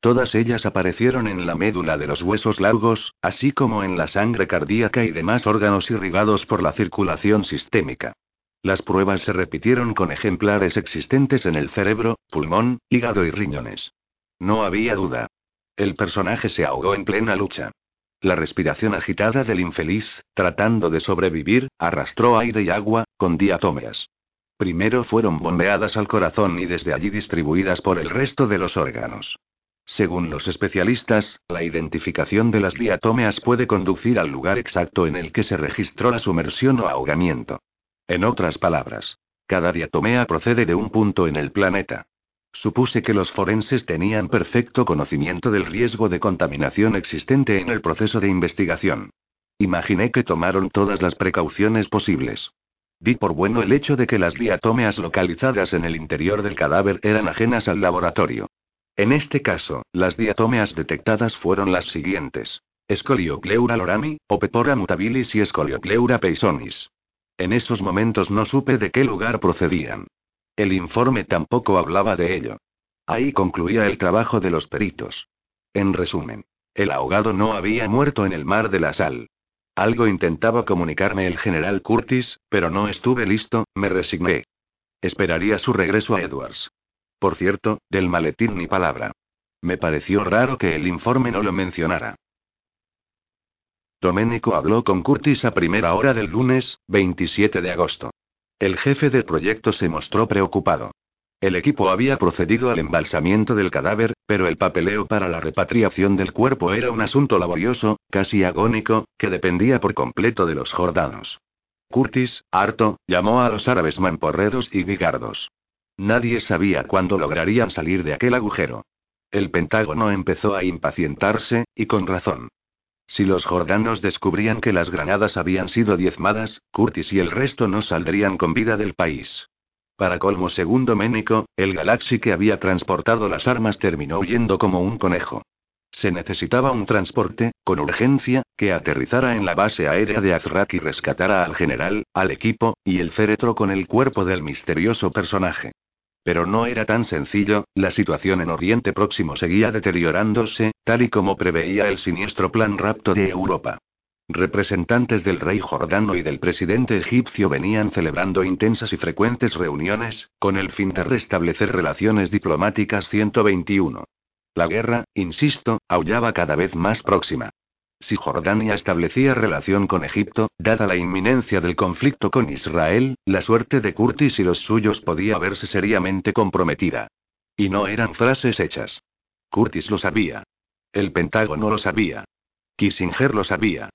Todas 0.00 0.34
ellas 0.34 0.66
aparecieron 0.66 1.26
en 1.26 1.46
la 1.46 1.54
médula 1.54 1.96
de 1.96 2.06
los 2.06 2.22
huesos 2.22 2.60
largos, 2.60 3.12
así 3.22 3.52
como 3.52 3.82
en 3.82 3.96
la 3.96 4.08
sangre 4.08 4.46
cardíaca 4.46 5.04
y 5.04 5.10
demás 5.10 5.46
órganos 5.46 5.90
irrigados 5.90 6.46
por 6.46 6.62
la 6.62 6.72
circulación 6.72 7.44
sistémica. 7.44 8.12
Las 8.62 8.82
pruebas 8.82 9.22
se 9.22 9.32
repitieron 9.32 9.94
con 9.94 10.12
ejemplares 10.12 10.76
existentes 10.76 11.46
en 11.46 11.54
el 11.54 11.70
cerebro, 11.70 12.18
pulmón, 12.30 12.78
hígado 12.88 13.24
y 13.24 13.30
riñones. 13.30 13.92
No 14.38 14.64
había 14.64 14.94
duda. 14.94 15.28
El 15.76 15.94
personaje 15.94 16.48
se 16.48 16.64
ahogó 16.64 16.94
en 16.94 17.04
plena 17.04 17.36
lucha. 17.36 17.72
La 18.20 18.34
respiración 18.34 18.94
agitada 18.94 19.44
del 19.44 19.60
infeliz, 19.60 20.06
tratando 20.34 20.90
de 20.90 21.00
sobrevivir, 21.00 21.68
arrastró 21.78 22.38
aire 22.38 22.62
y 22.62 22.70
agua, 22.70 23.04
con 23.16 23.36
diatomeas. 23.36 24.08
Primero 24.56 25.04
fueron 25.04 25.38
bombeadas 25.38 25.96
al 25.96 26.08
corazón 26.08 26.58
y 26.58 26.66
desde 26.66 26.94
allí 26.94 27.10
distribuidas 27.10 27.82
por 27.82 27.98
el 27.98 28.08
resto 28.08 28.46
de 28.46 28.58
los 28.58 28.76
órganos. 28.76 29.36
Según 29.86 30.30
los 30.30 30.48
especialistas, 30.48 31.40
la 31.48 31.62
identificación 31.62 32.50
de 32.50 32.60
las 32.60 32.74
diatomeas 32.74 33.40
puede 33.40 33.68
conducir 33.68 34.18
al 34.18 34.28
lugar 34.28 34.58
exacto 34.58 35.06
en 35.06 35.14
el 35.14 35.32
que 35.32 35.44
se 35.44 35.56
registró 35.56 36.10
la 36.10 36.18
sumersión 36.18 36.80
o 36.80 36.88
ahogamiento. 36.88 37.60
En 38.08 38.24
otras 38.24 38.58
palabras, 38.58 39.18
cada 39.46 39.72
diatomea 39.72 40.26
procede 40.26 40.66
de 40.66 40.74
un 40.74 40.90
punto 40.90 41.28
en 41.28 41.36
el 41.36 41.52
planeta. 41.52 42.06
Supuse 42.52 43.02
que 43.02 43.14
los 43.14 43.30
forenses 43.30 43.86
tenían 43.86 44.28
perfecto 44.28 44.84
conocimiento 44.84 45.50
del 45.50 45.66
riesgo 45.66 46.08
de 46.08 46.18
contaminación 46.18 46.96
existente 46.96 47.60
en 47.60 47.68
el 47.68 47.80
proceso 47.80 48.18
de 48.18 48.28
investigación. 48.28 49.10
Imaginé 49.58 50.10
que 50.10 50.24
tomaron 50.24 50.68
todas 50.70 51.00
las 51.00 51.14
precauciones 51.14 51.88
posibles. 51.88 52.50
Di 52.98 53.14
por 53.14 53.34
bueno 53.34 53.62
el 53.62 53.72
hecho 53.72 53.94
de 53.94 54.06
que 54.06 54.18
las 54.18 54.34
diatomeas 54.34 54.98
localizadas 54.98 55.72
en 55.74 55.84
el 55.84 55.94
interior 55.94 56.42
del 56.42 56.56
cadáver 56.56 56.98
eran 57.02 57.28
ajenas 57.28 57.68
al 57.68 57.80
laboratorio. 57.80 58.48
En 58.96 59.12
este 59.12 59.42
caso, 59.42 59.82
las 59.92 60.16
diatomeas 60.16 60.74
detectadas 60.74 61.36
fueron 61.36 61.70
las 61.70 61.84
siguientes: 61.86 62.62
Scoliopleura 62.92 63.76
lorami, 63.76 64.18
Opepora 64.26 64.74
mutabilis 64.74 65.34
y 65.34 65.44
Scoliopleura 65.44 66.18
peisonis. 66.18 66.90
En 67.36 67.52
esos 67.52 67.82
momentos 67.82 68.30
no 68.30 68.46
supe 68.46 68.78
de 68.78 68.90
qué 68.90 69.04
lugar 69.04 69.40
procedían. 69.40 70.06
El 70.56 70.72
informe 70.72 71.24
tampoco 71.24 71.76
hablaba 71.76 72.16
de 72.16 72.34
ello. 72.36 72.56
Ahí 73.06 73.32
concluía 73.32 73.86
el 73.86 73.98
trabajo 73.98 74.40
de 74.40 74.50
los 74.50 74.66
peritos. 74.66 75.28
En 75.74 75.92
resumen, 75.92 76.46
el 76.74 76.90
ahogado 76.90 77.34
no 77.34 77.52
había 77.52 77.88
muerto 77.88 78.24
en 78.24 78.32
el 78.32 78.46
mar 78.46 78.70
de 78.70 78.80
la 78.80 78.94
sal. 78.94 79.28
Algo 79.74 80.06
intentaba 80.06 80.64
comunicarme 80.64 81.26
el 81.26 81.36
general 81.36 81.82
Curtis, 81.82 82.40
pero 82.48 82.70
no 82.70 82.88
estuve 82.88 83.26
listo, 83.26 83.66
me 83.74 83.90
resigné. 83.90 84.44
Esperaría 85.02 85.58
su 85.58 85.74
regreso 85.74 86.16
a 86.16 86.22
Edwards. 86.22 86.70
Por 87.18 87.36
cierto, 87.36 87.78
del 87.90 88.08
maletín 88.08 88.56
ni 88.56 88.66
palabra. 88.66 89.12
Me 89.62 89.78
pareció 89.78 90.22
raro 90.24 90.58
que 90.58 90.74
el 90.76 90.86
informe 90.86 91.30
no 91.30 91.42
lo 91.42 91.52
mencionara. 91.52 92.16
Domenico 94.00 94.54
habló 94.54 94.84
con 94.84 95.02
Curtis 95.02 95.44
a 95.44 95.52
primera 95.52 95.94
hora 95.94 96.12
del 96.12 96.26
lunes, 96.26 96.78
27 96.88 97.62
de 97.62 97.72
agosto. 97.72 98.10
El 98.58 98.78
jefe 98.78 99.10
del 99.10 99.24
proyecto 99.24 99.72
se 99.72 99.88
mostró 99.88 100.28
preocupado. 100.28 100.92
El 101.40 101.56
equipo 101.56 101.90
había 101.90 102.16
procedido 102.16 102.70
al 102.70 102.78
embalsamiento 102.78 103.54
del 103.54 103.70
cadáver, 103.70 104.14
pero 104.26 104.48
el 104.48 104.56
papeleo 104.56 105.06
para 105.06 105.28
la 105.28 105.40
repatriación 105.40 106.16
del 106.16 106.32
cuerpo 106.32 106.72
era 106.72 106.90
un 106.90 107.00
asunto 107.00 107.38
laborioso, 107.38 107.98
casi 108.10 108.44
agónico, 108.44 109.06
que 109.18 109.28
dependía 109.28 109.80
por 109.80 109.92
completo 109.92 110.46
de 110.46 110.54
los 110.54 110.72
jordanos. 110.72 111.38
Curtis, 111.90 112.42
harto, 112.50 112.98
llamó 113.06 113.42
a 113.42 113.50
los 113.50 113.68
árabes 113.68 113.98
mamporreros 113.98 114.68
y 114.72 114.84
bigardos. 114.84 115.50
Nadie 115.98 116.40
sabía 116.40 116.84
cuándo 116.84 117.18
lograrían 117.18 117.70
salir 117.70 118.04
de 118.04 118.14
aquel 118.14 118.34
agujero. 118.34 118.84
El 119.30 119.50
Pentágono 119.50 120.10
empezó 120.10 120.54
a 120.54 120.62
impacientarse, 120.62 121.64
y 121.74 121.86
con 121.86 122.06
razón. 122.06 122.48
Si 123.06 123.24
los 123.24 123.44
jordanos 123.44 124.02
descubrían 124.02 124.60
que 124.60 124.72
las 124.72 124.90
granadas 124.90 125.36
habían 125.36 125.68
sido 125.68 125.96
diezmadas, 125.96 126.60
Curtis 126.72 127.12
y 127.12 127.18
el 127.18 127.30
resto 127.30 127.66
no 127.68 127.82
saldrían 127.82 128.36
con 128.36 128.52
vida 128.52 128.76
del 128.76 128.94
país. 128.94 129.48
Para 129.96 130.18
colmo 130.18 130.50
segundo 130.50 130.96
Ménico, 130.96 131.46
el 131.56 131.72
Galaxy 131.72 132.18
que 132.18 132.32
había 132.32 132.60
transportado 132.60 133.28
las 133.28 133.46
armas 133.46 133.78
terminó 133.78 134.18
huyendo 134.18 134.58
como 134.58 134.82
un 134.82 134.98
conejo. 134.98 135.42
Se 135.92 136.10
necesitaba 136.10 136.72
un 136.72 136.84
transporte, 136.84 137.52
con 137.64 137.80
urgencia, 137.80 138.42
que 138.56 138.72
aterrizara 138.72 139.36
en 139.36 139.46
la 139.46 139.54
base 139.54 139.88
aérea 139.88 140.20
de 140.20 140.34
Azrak 140.34 140.74
y 140.74 140.78
rescatara 140.78 141.44
al 141.44 141.54
general, 141.54 142.04
al 142.12 142.30
equipo, 142.30 142.76
y 142.84 142.98
el 142.98 143.12
féretro 143.12 143.54
con 143.54 143.70
el 143.70 143.86
cuerpo 143.86 144.26
del 144.26 144.42
misterioso 144.42 145.10
personaje. 145.10 145.72
Pero 146.26 146.44
no 146.44 146.66
era 146.66 146.86
tan 146.86 147.04
sencillo, 147.04 147.66
la 147.76 147.92
situación 147.92 148.40
en 148.40 148.50
Oriente 148.50 148.92
Próximo 148.92 149.36
seguía 149.36 149.70
deteriorándose, 149.70 150.72
tal 150.82 151.02
y 151.02 151.08
como 151.08 151.36
preveía 151.36 151.86
el 151.86 151.98
siniestro 151.98 152.50
plan 152.50 152.78
rapto 152.78 153.14
de 153.14 153.28
Europa. 153.28 153.78
Representantes 154.28 155.22
del 155.22 155.38
rey 155.38 155.60
jordano 155.60 156.16
y 156.16 156.22
del 156.22 156.40
presidente 156.40 156.98
egipcio 156.98 157.48
venían 157.48 157.92
celebrando 157.92 158.42
intensas 158.42 158.92
y 158.92 158.96
frecuentes 158.96 159.54
reuniones, 159.54 160.28
con 160.40 160.56
el 160.56 160.72
fin 160.72 160.88
de 160.88 161.04
restablecer 161.04 161.70
relaciones 161.70 162.32
diplomáticas 162.32 163.08
121. 163.08 164.02
La 164.56 164.66
guerra, 164.66 165.04
insisto, 165.14 165.78
aullaba 165.86 166.32
cada 166.32 166.56
vez 166.56 166.74
más 166.74 167.04
próxima. 167.04 167.50
Si 168.00 168.16
Jordania 168.16 168.74
establecía 168.74 169.34
relación 169.34 169.86
con 169.86 170.04
Egipto, 170.04 170.48
dada 170.58 170.86
la 170.86 170.96
inminencia 170.96 171.60
del 171.60 171.76
conflicto 171.76 172.30
con 172.30 172.50
Israel, 172.50 173.16
la 173.24 173.40
suerte 173.40 173.80
de 173.80 173.94
Curtis 173.94 174.38
y 174.38 174.44
los 174.44 174.58
suyos 174.58 175.00
podía 175.00 175.38
verse 175.38 175.66
seriamente 175.66 176.32
comprometida. 176.32 177.08
Y 177.56 177.68
no 177.68 177.86
eran 177.86 178.14
frases 178.14 178.60
hechas. 178.60 179.00
Curtis 179.50 179.90
lo 179.90 179.98
sabía. 179.98 180.42
El 180.92 181.12
Pentágono 181.12 181.70
lo 181.70 181.78
sabía. 181.78 182.24
Kissinger 182.76 183.34
lo 183.34 183.44
sabía. 183.44 183.88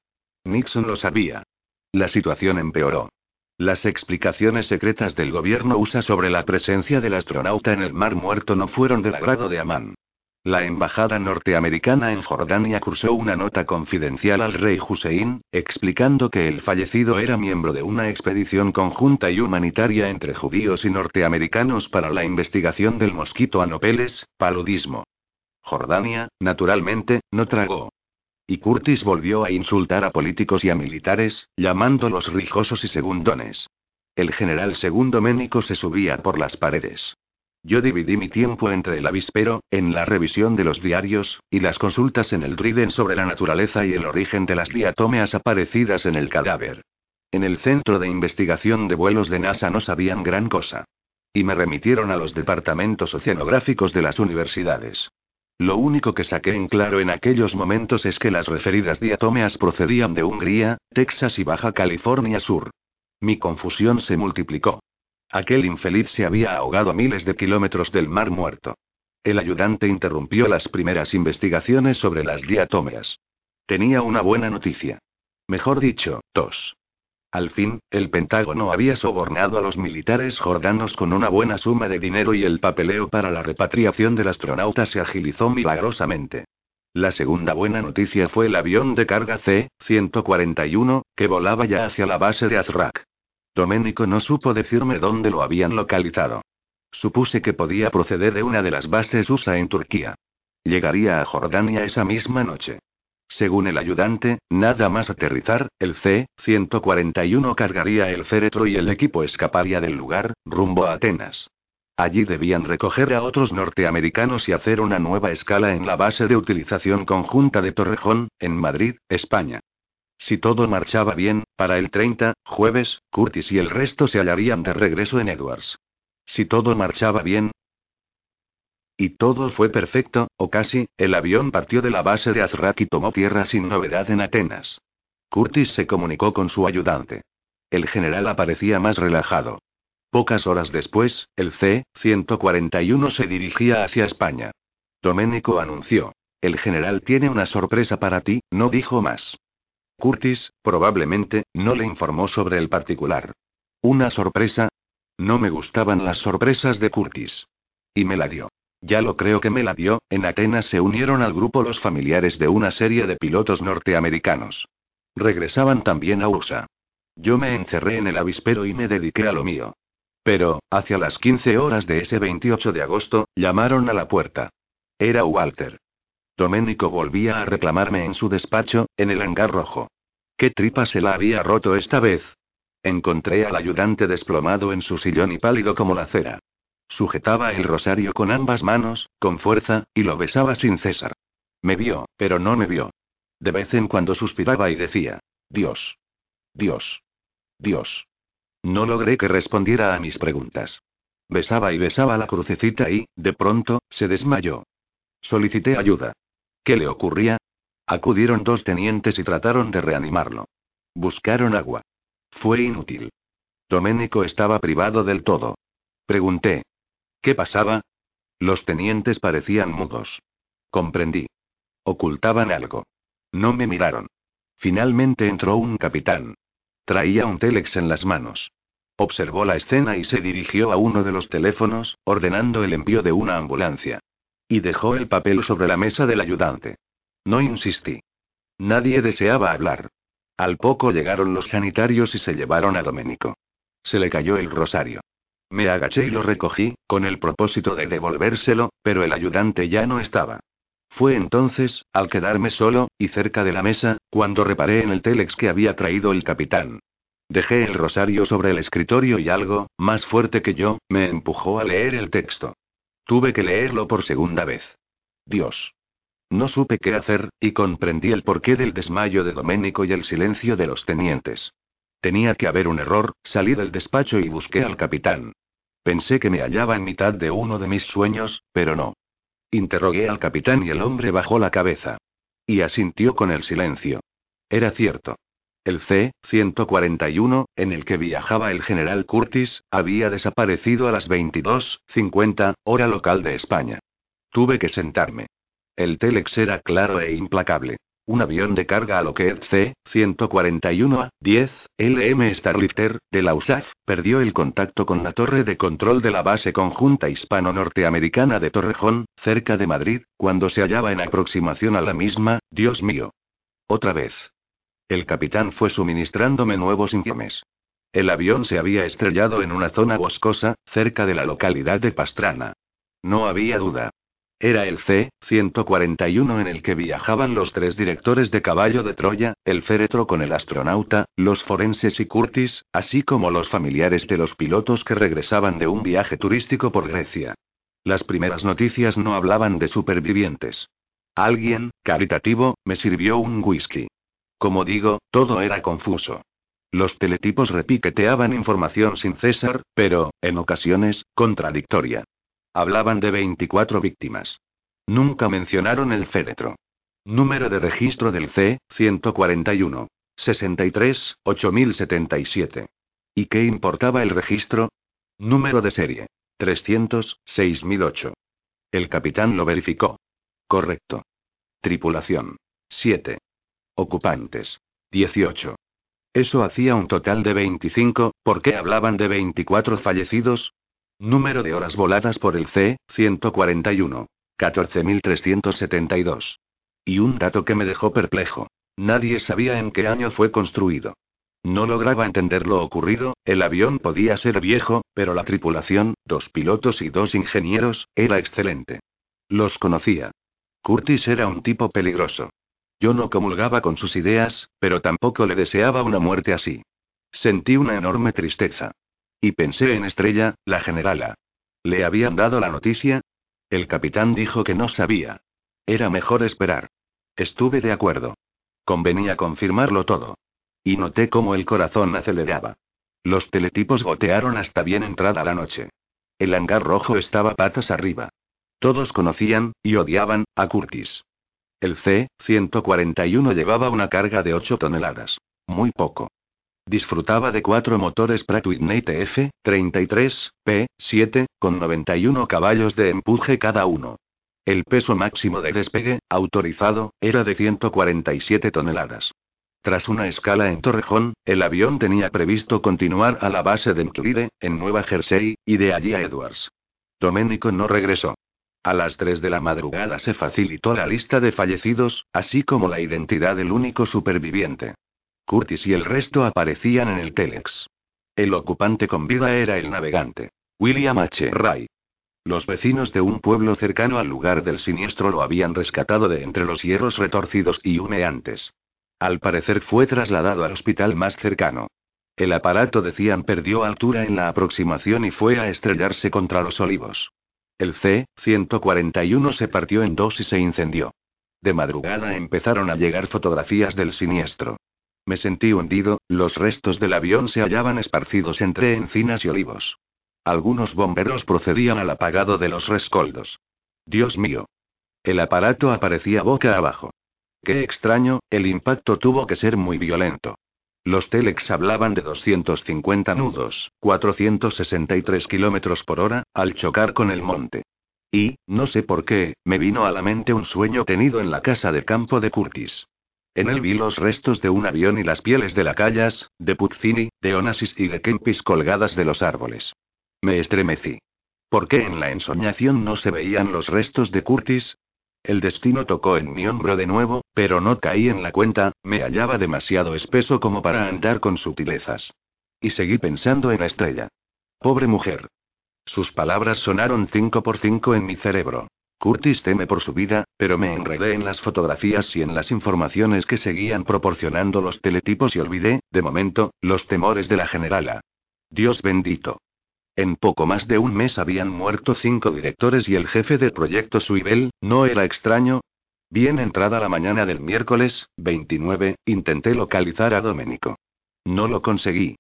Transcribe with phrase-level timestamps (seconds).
[0.44, 1.44] Nixon lo sabía.
[1.92, 3.10] La situación empeoró.
[3.58, 8.56] Las explicaciones secretas del gobierno USA sobre la presencia del astronauta en el Mar Muerto
[8.56, 9.94] no fueron del agrado de Amán.
[10.44, 16.62] La embajada norteamericana en Jordania cursó una nota confidencial al rey Hussein, explicando que el
[16.62, 22.26] fallecido era miembro de una expedición conjunta y humanitaria entre judíos y norteamericanos para la
[22.26, 25.04] investigación del mosquito Anopeles, paludismo.
[25.62, 27.92] Jordania, naturalmente, no tragó.
[28.48, 33.68] Y Curtis volvió a insultar a políticos y a militares, llamándolos rijosos y segundones.
[34.16, 37.16] El general segundo Ménico se subía por las paredes.
[37.64, 41.78] Yo dividí mi tiempo entre el avispero, en la revisión de los diarios, y las
[41.78, 46.16] consultas en el Driden sobre la naturaleza y el origen de las diatómeas aparecidas en
[46.16, 46.82] el cadáver.
[47.32, 50.86] En el Centro de Investigación de Vuelos de NASA no sabían gran cosa.
[51.34, 55.10] Y me remitieron a los departamentos oceanográficos de las universidades.
[55.60, 60.16] Lo único que saqué en claro en aquellos momentos es que las referidas diatómeas procedían
[60.16, 62.72] de Hungría, Texas y Baja California Sur.
[63.22, 64.82] Mi confusión se multiplicó.
[65.32, 68.76] Aquel infeliz se había ahogado a miles de kilómetros del mar muerto.
[69.24, 73.18] El ayudante interrumpió las primeras investigaciones sobre las diatómeas.
[73.66, 75.00] Tenía una buena noticia.
[75.48, 76.76] Mejor dicho, tos.
[77.32, 82.00] Al fin, el Pentágono había sobornado a los militares jordanos con una buena suma de
[82.00, 86.46] dinero y el papeleo para la repatriación del astronauta se agilizó milagrosamente.
[86.94, 92.18] La segunda buena noticia fue el avión de carga C-141, que volaba ya hacia la
[92.18, 93.06] base de Azrak.
[93.54, 96.42] Doménico no supo decirme dónde lo habían localizado.
[96.92, 100.16] Supuse que podía proceder de una de las bases USA en Turquía.
[100.64, 102.80] Llegaría a Jordania esa misma noche.
[103.28, 109.80] Según el ayudante, nada más aterrizar, el C-141 cargaría el féretro y el equipo escaparía
[109.80, 111.50] del lugar, rumbo a Atenas.
[111.96, 116.36] Allí debían recoger a otros norteamericanos y hacer una nueva escala en la base de
[116.36, 119.62] utilización conjunta de Torrejón, en Madrid, España.
[120.22, 124.74] Si todo marchaba bien, para el 30, jueves, Curtis y el resto se hallarían de
[124.74, 125.80] regreso en Edwards.
[126.26, 127.52] Si todo marchaba bien,
[129.02, 132.86] y todo fue perfecto, o casi, el avión partió de la base de Azrak y
[132.86, 134.80] tomó tierra sin novedad en Atenas.
[135.32, 137.24] Curtis se comunicó con su ayudante.
[137.72, 139.58] El general aparecía más relajado.
[140.12, 144.52] Pocas horas después, el C-141 se dirigía hacia España.
[145.02, 146.14] Doménico anunció.
[146.40, 149.36] El general tiene una sorpresa para ti, no dijo más.
[150.02, 153.34] Curtis, probablemente, no le informó sobre el particular.
[153.82, 154.68] ¿Una sorpresa?
[155.18, 157.46] No me gustaban las sorpresas de Curtis.
[157.94, 158.50] Y me la dio.
[158.82, 162.40] Ya lo creo que me la dio, en Atenas se unieron al grupo los familiares
[162.40, 164.68] de una serie de pilotos norteamericanos.
[165.16, 166.66] Regresaban también a USA.
[167.16, 169.76] Yo me encerré en el avispero y me dediqué a lo mío.
[170.24, 174.50] Pero, hacia las 15 horas de ese 28 de agosto, llamaron a la puerta.
[174.98, 175.80] Era Walter.
[176.42, 179.92] Doménico volvía a reclamarme en su despacho, en el hangar rojo.
[180.36, 182.24] ¿Qué tripa se la había roto esta vez?
[182.82, 186.40] Encontré al ayudante desplomado en su sillón y pálido como la cera.
[186.90, 191.14] Sujetaba el rosario con ambas manos, con fuerza, y lo besaba sin cesar.
[191.62, 192.90] Me vio, pero no me vio.
[193.40, 196.00] De vez en cuando suspiraba y decía, Dios.
[196.56, 197.04] Dios.
[197.60, 198.08] Dios.
[198.64, 200.82] No logré que respondiera a mis preguntas.
[201.30, 204.64] Besaba y besaba la crucecita y, de pronto, se desmayó.
[205.22, 206.14] Solicité ayuda.
[206.64, 207.38] ¿Qué le ocurría?
[207.88, 210.46] Acudieron dos tenientes y trataron de reanimarlo.
[210.96, 211.82] Buscaron agua.
[212.32, 213.10] Fue inútil.
[213.70, 215.56] Doménico estaba privado del todo.
[216.06, 216.64] Pregunté,
[217.22, 217.82] ¿Qué pasaba?
[218.40, 220.22] Los tenientes parecían mudos.
[220.72, 221.28] Comprendí.
[221.84, 222.84] Ocultaban algo.
[223.32, 224.08] No me miraron.
[224.58, 226.36] Finalmente entró un capitán.
[226.86, 228.52] Traía un telex en las manos.
[228.98, 233.12] Observó la escena y se dirigió a uno de los teléfonos, ordenando el envío de
[233.12, 234.00] una ambulancia.
[234.52, 236.76] Y dejó el papel sobre la mesa del ayudante.
[237.24, 238.02] No insistí.
[238.58, 239.88] Nadie deseaba hablar.
[240.36, 243.38] Al poco llegaron los sanitarios y se llevaron a Doménico.
[243.82, 245.00] Se le cayó el rosario.
[245.52, 250.02] Me agaché y lo recogí, con el propósito de devolvérselo, pero el ayudante ya no
[250.02, 250.42] estaba.
[250.90, 255.34] Fue entonces, al quedarme solo, y cerca de la mesa, cuando reparé en el telex
[255.38, 256.82] que había traído el capitán.
[257.30, 261.64] Dejé el rosario sobre el escritorio y algo, más fuerte que yo, me empujó a
[261.64, 262.54] leer el texto.
[263.12, 264.64] Tuve que leerlo por segunda vez.
[265.26, 265.74] Dios.
[266.30, 270.56] No supe qué hacer, y comprendí el porqué del desmayo de Doménico y el silencio
[270.56, 271.52] de los tenientes.
[272.00, 275.34] Tenía que haber un error, salí del despacho y busqué al capitán.
[275.84, 278.94] Pensé que me hallaba en mitad de uno de mis sueños, pero no.
[279.52, 281.98] Interrogué al capitán y el hombre bajó la cabeza.
[282.46, 284.00] Y asintió con el silencio.
[284.50, 285.18] Era cierto.
[285.64, 292.88] El C-141, en el que viajaba el general Curtis, había desaparecido a las 22.50, hora
[292.88, 293.78] local de España.
[294.32, 295.28] Tuve que sentarme.
[295.76, 297.78] El telex era claro e implacable.
[298.08, 304.88] Un avión de carga a Lockheed C-141A-10, LM Starlifter, de la USAF, perdió el contacto
[304.88, 310.02] con la torre de control de la base conjunta hispano-norteamericana de Torrejón, cerca de Madrid,
[310.18, 313.12] cuando se hallaba en aproximación a la misma, Dios mío.
[313.68, 314.16] Otra vez.
[314.92, 317.44] El capitán fue suministrándome nuevos informes.
[317.94, 322.52] El avión se había estrellado en una zona boscosa, cerca de la localidad de Pastrana.
[323.02, 323.92] No había duda.
[324.38, 329.62] Era el C-141 en el que viajaban los tres directores de caballo de Troya, el
[329.62, 334.84] féretro con el astronauta, los forenses y Curtis, así como los familiares de los pilotos
[334.84, 337.36] que regresaban de un viaje turístico por Grecia.
[337.86, 340.68] Las primeras noticias no hablaban de supervivientes.
[341.16, 343.88] Alguien, caritativo, me sirvió un whisky.
[344.42, 346.24] Como digo, todo era confuso.
[346.72, 352.06] Los teletipos repiqueteaban información sin cesar, pero, en ocasiones, contradictoria.
[352.52, 354.40] Hablaban de 24 víctimas.
[354.88, 356.56] Nunca mencionaron el féretro.
[357.06, 359.88] Número de registro del C, 141.
[360.16, 362.66] 63, 8077.
[363.14, 364.70] ¿Y qué importaba el registro?
[365.20, 366.08] Número de serie.
[366.38, 368.16] 300, 6008.
[368.72, 370.00] El capitán lo verificó.
[370.48, 371.04] Correcto.
[371.62, 372.38] Tripulación.
[372.70, 373.20] 7.
[373.76, 374.60] Ocupantes.
[374.92, 375.56] 18.
[376.14, 380.54] Eso hacía un total de 25, ¿por qué hablaban de 24 fallecidos?
[381.00, 384.08] Número de horas voladas por el C, 141.
[384.38, 386.38] 14.372.
[386.84, 388.48] Y un dato que me dejó perplejo.
[388.76, 390.96] Nadie sabía en qué año fue construido.
[391.44, 396.82] No lograba entender lo ocurrido, el avión podía ser viejo, pero la tripulación, dos pilotos
[396.82, 398.82] y dos ingenieros, era excelente.
[399.28, 400.12] Los conocía.
[400.62, 402.30] Curtis era un tipo peligroso.
[402.82, 406.64] Yo no comulgaba con sus ideas, pero tampoco le deseaba una muerte así.
[407.12, 408.72] Sentí una enorme tristeza.
[409.22, 411.14] Y pensé en Estrella, la generala.
[411.62, 413.02] ¿Le habían dado la noticia?
[413.52, 415.22] El capitán dijo que no sabía.
[415.68, 416.70] Era mejor esperar.
[417.16, 418.16] Estuve de acuerdo.
[418.66, 420.18] Convenía confirmarlo todo.
[420.64, 422.58] Y noté cómo el corazón aceleraba.
[423.04, 425.70] Los teletipos gotearon hasta bien entrada la noche.
[426.18, 428.10] El hangar rojo estaba patas arriba.
[428.58, 431.04] Todos conocían, y odiaban, a Curtis.
[431.62, 435.20] El C-141 llevaba una carga de 8 toneladas.
[435.48, 436.10] Muy poco.
[436.66, 443.98] Disfrutaba de cuatro motores Pratt Whitney TF-33, P-7, con 91 caballos de empuje cada uno.
[444.44, 449.12] El peso máximo de despegue, autorizado, era de 147 toneladas.
[449.62, 454.30] Tras una escala en Torrejón, el avión tenía previsto continuar a la base de McLeod,
[454.40, 456.50] en Nueva Jersey, y de allí a Edwards.
[457.00, 458.16] Doménico no regresó.
[458.64, 462.80] A las 3 de la madrugada se facilitó la lista de fallecidos, así como la
[462.80, 464.76] identidad del único superviviente.
[465.26, 467.68] Curtis y el resto aparecían en el telex.
[468.16, 470.30] El ocupante con vida era el navegante.
[470.60, 471.32] William H.
[471.32, 471.68] Ray.
[472.24, 476.46] Los vecinos de un pueblo cercano al lugar del siniestro lo habían rescatado de entre
[476.46, 478.54] los hierros retorcidos y humeantes.
[479.00, 481.66] Al parecer fue trasladado al hospital más cercano.
[482.16, 487.12] El aparato decían perdió altura en la aproximación y fue a estrellarse contra los olivos.
[487.62, 490.96] El C-141 se partió en dos y se incendió.
[491.44, 494.58] De madrugada empezaron a llegar fotografías del siniestro.
[495.06, 499.78] Me sentí hundido, los restos del avión se hallaban esparcidos entre encinas y olivos.
[500.26, 503.40] Algunos bomberos procedían al apagado de los rescoldos.
[503.86, 504.48] Dios mío.
[505.04, 506.90] El aparato aparecía boca abajo.
[507.44, 510.40] Qué extraño, el impacto tuvo que ser muy violento.
[510.84, 517.64] Los telex hablaban de 250 nudos, 463 kilómetros por hora, al chocar con el monte.
[518.12, 521.42] Y, no sé por qué, me vino a la mente un sueño tenido en la
[521.42, 522.88] casa de campo de Curtis.
[523.36, 527.10] En él vi los restos de un avión y las pieles de lacayas, de Puccini,
[527.22, 529.74] de Onassis y de Kempis colgadas de los árboles.
[530.22, 531.00] Me estremecí.
[531.48, 534.78] ¿Por qué en la ensoñación no se veían los restos de Curtis?
[535.24, 539.02] El destino tocó en mi hombro de nuevo, pero no caí en la cuenta, me
[539.02, 542.12] hallaba demasiado espeso como para andar con sutilezas.
[542.60, 544.08] Y seguí pensando en la estrella.
[544.60, 545.28] Pobre mujer.
[545.86, 548.68] Sus palabras sonaron cinco por cinco en mi cerebro.
[549.00, 553.26] Curtis teme por su vida, pero me enredé en las fotografías y en las informaciones
[553.26, 558.02] que seguían proporcionando los teletipos y olvidé, de momento, los temores de la generala.
[558.50, 559.40] Dios bendito.
[560.02, 564.00] En poco más de un mes habían muerto cinco directores y el jefe del proyecto
[564.00, 565.62] Suibel, ¿no era extraño?
[566.10, 570.76] Bien entrada la mañana del miércoles, 29, intenté localizar a Domenico.
[571.24, 572.16] No lo conseguí.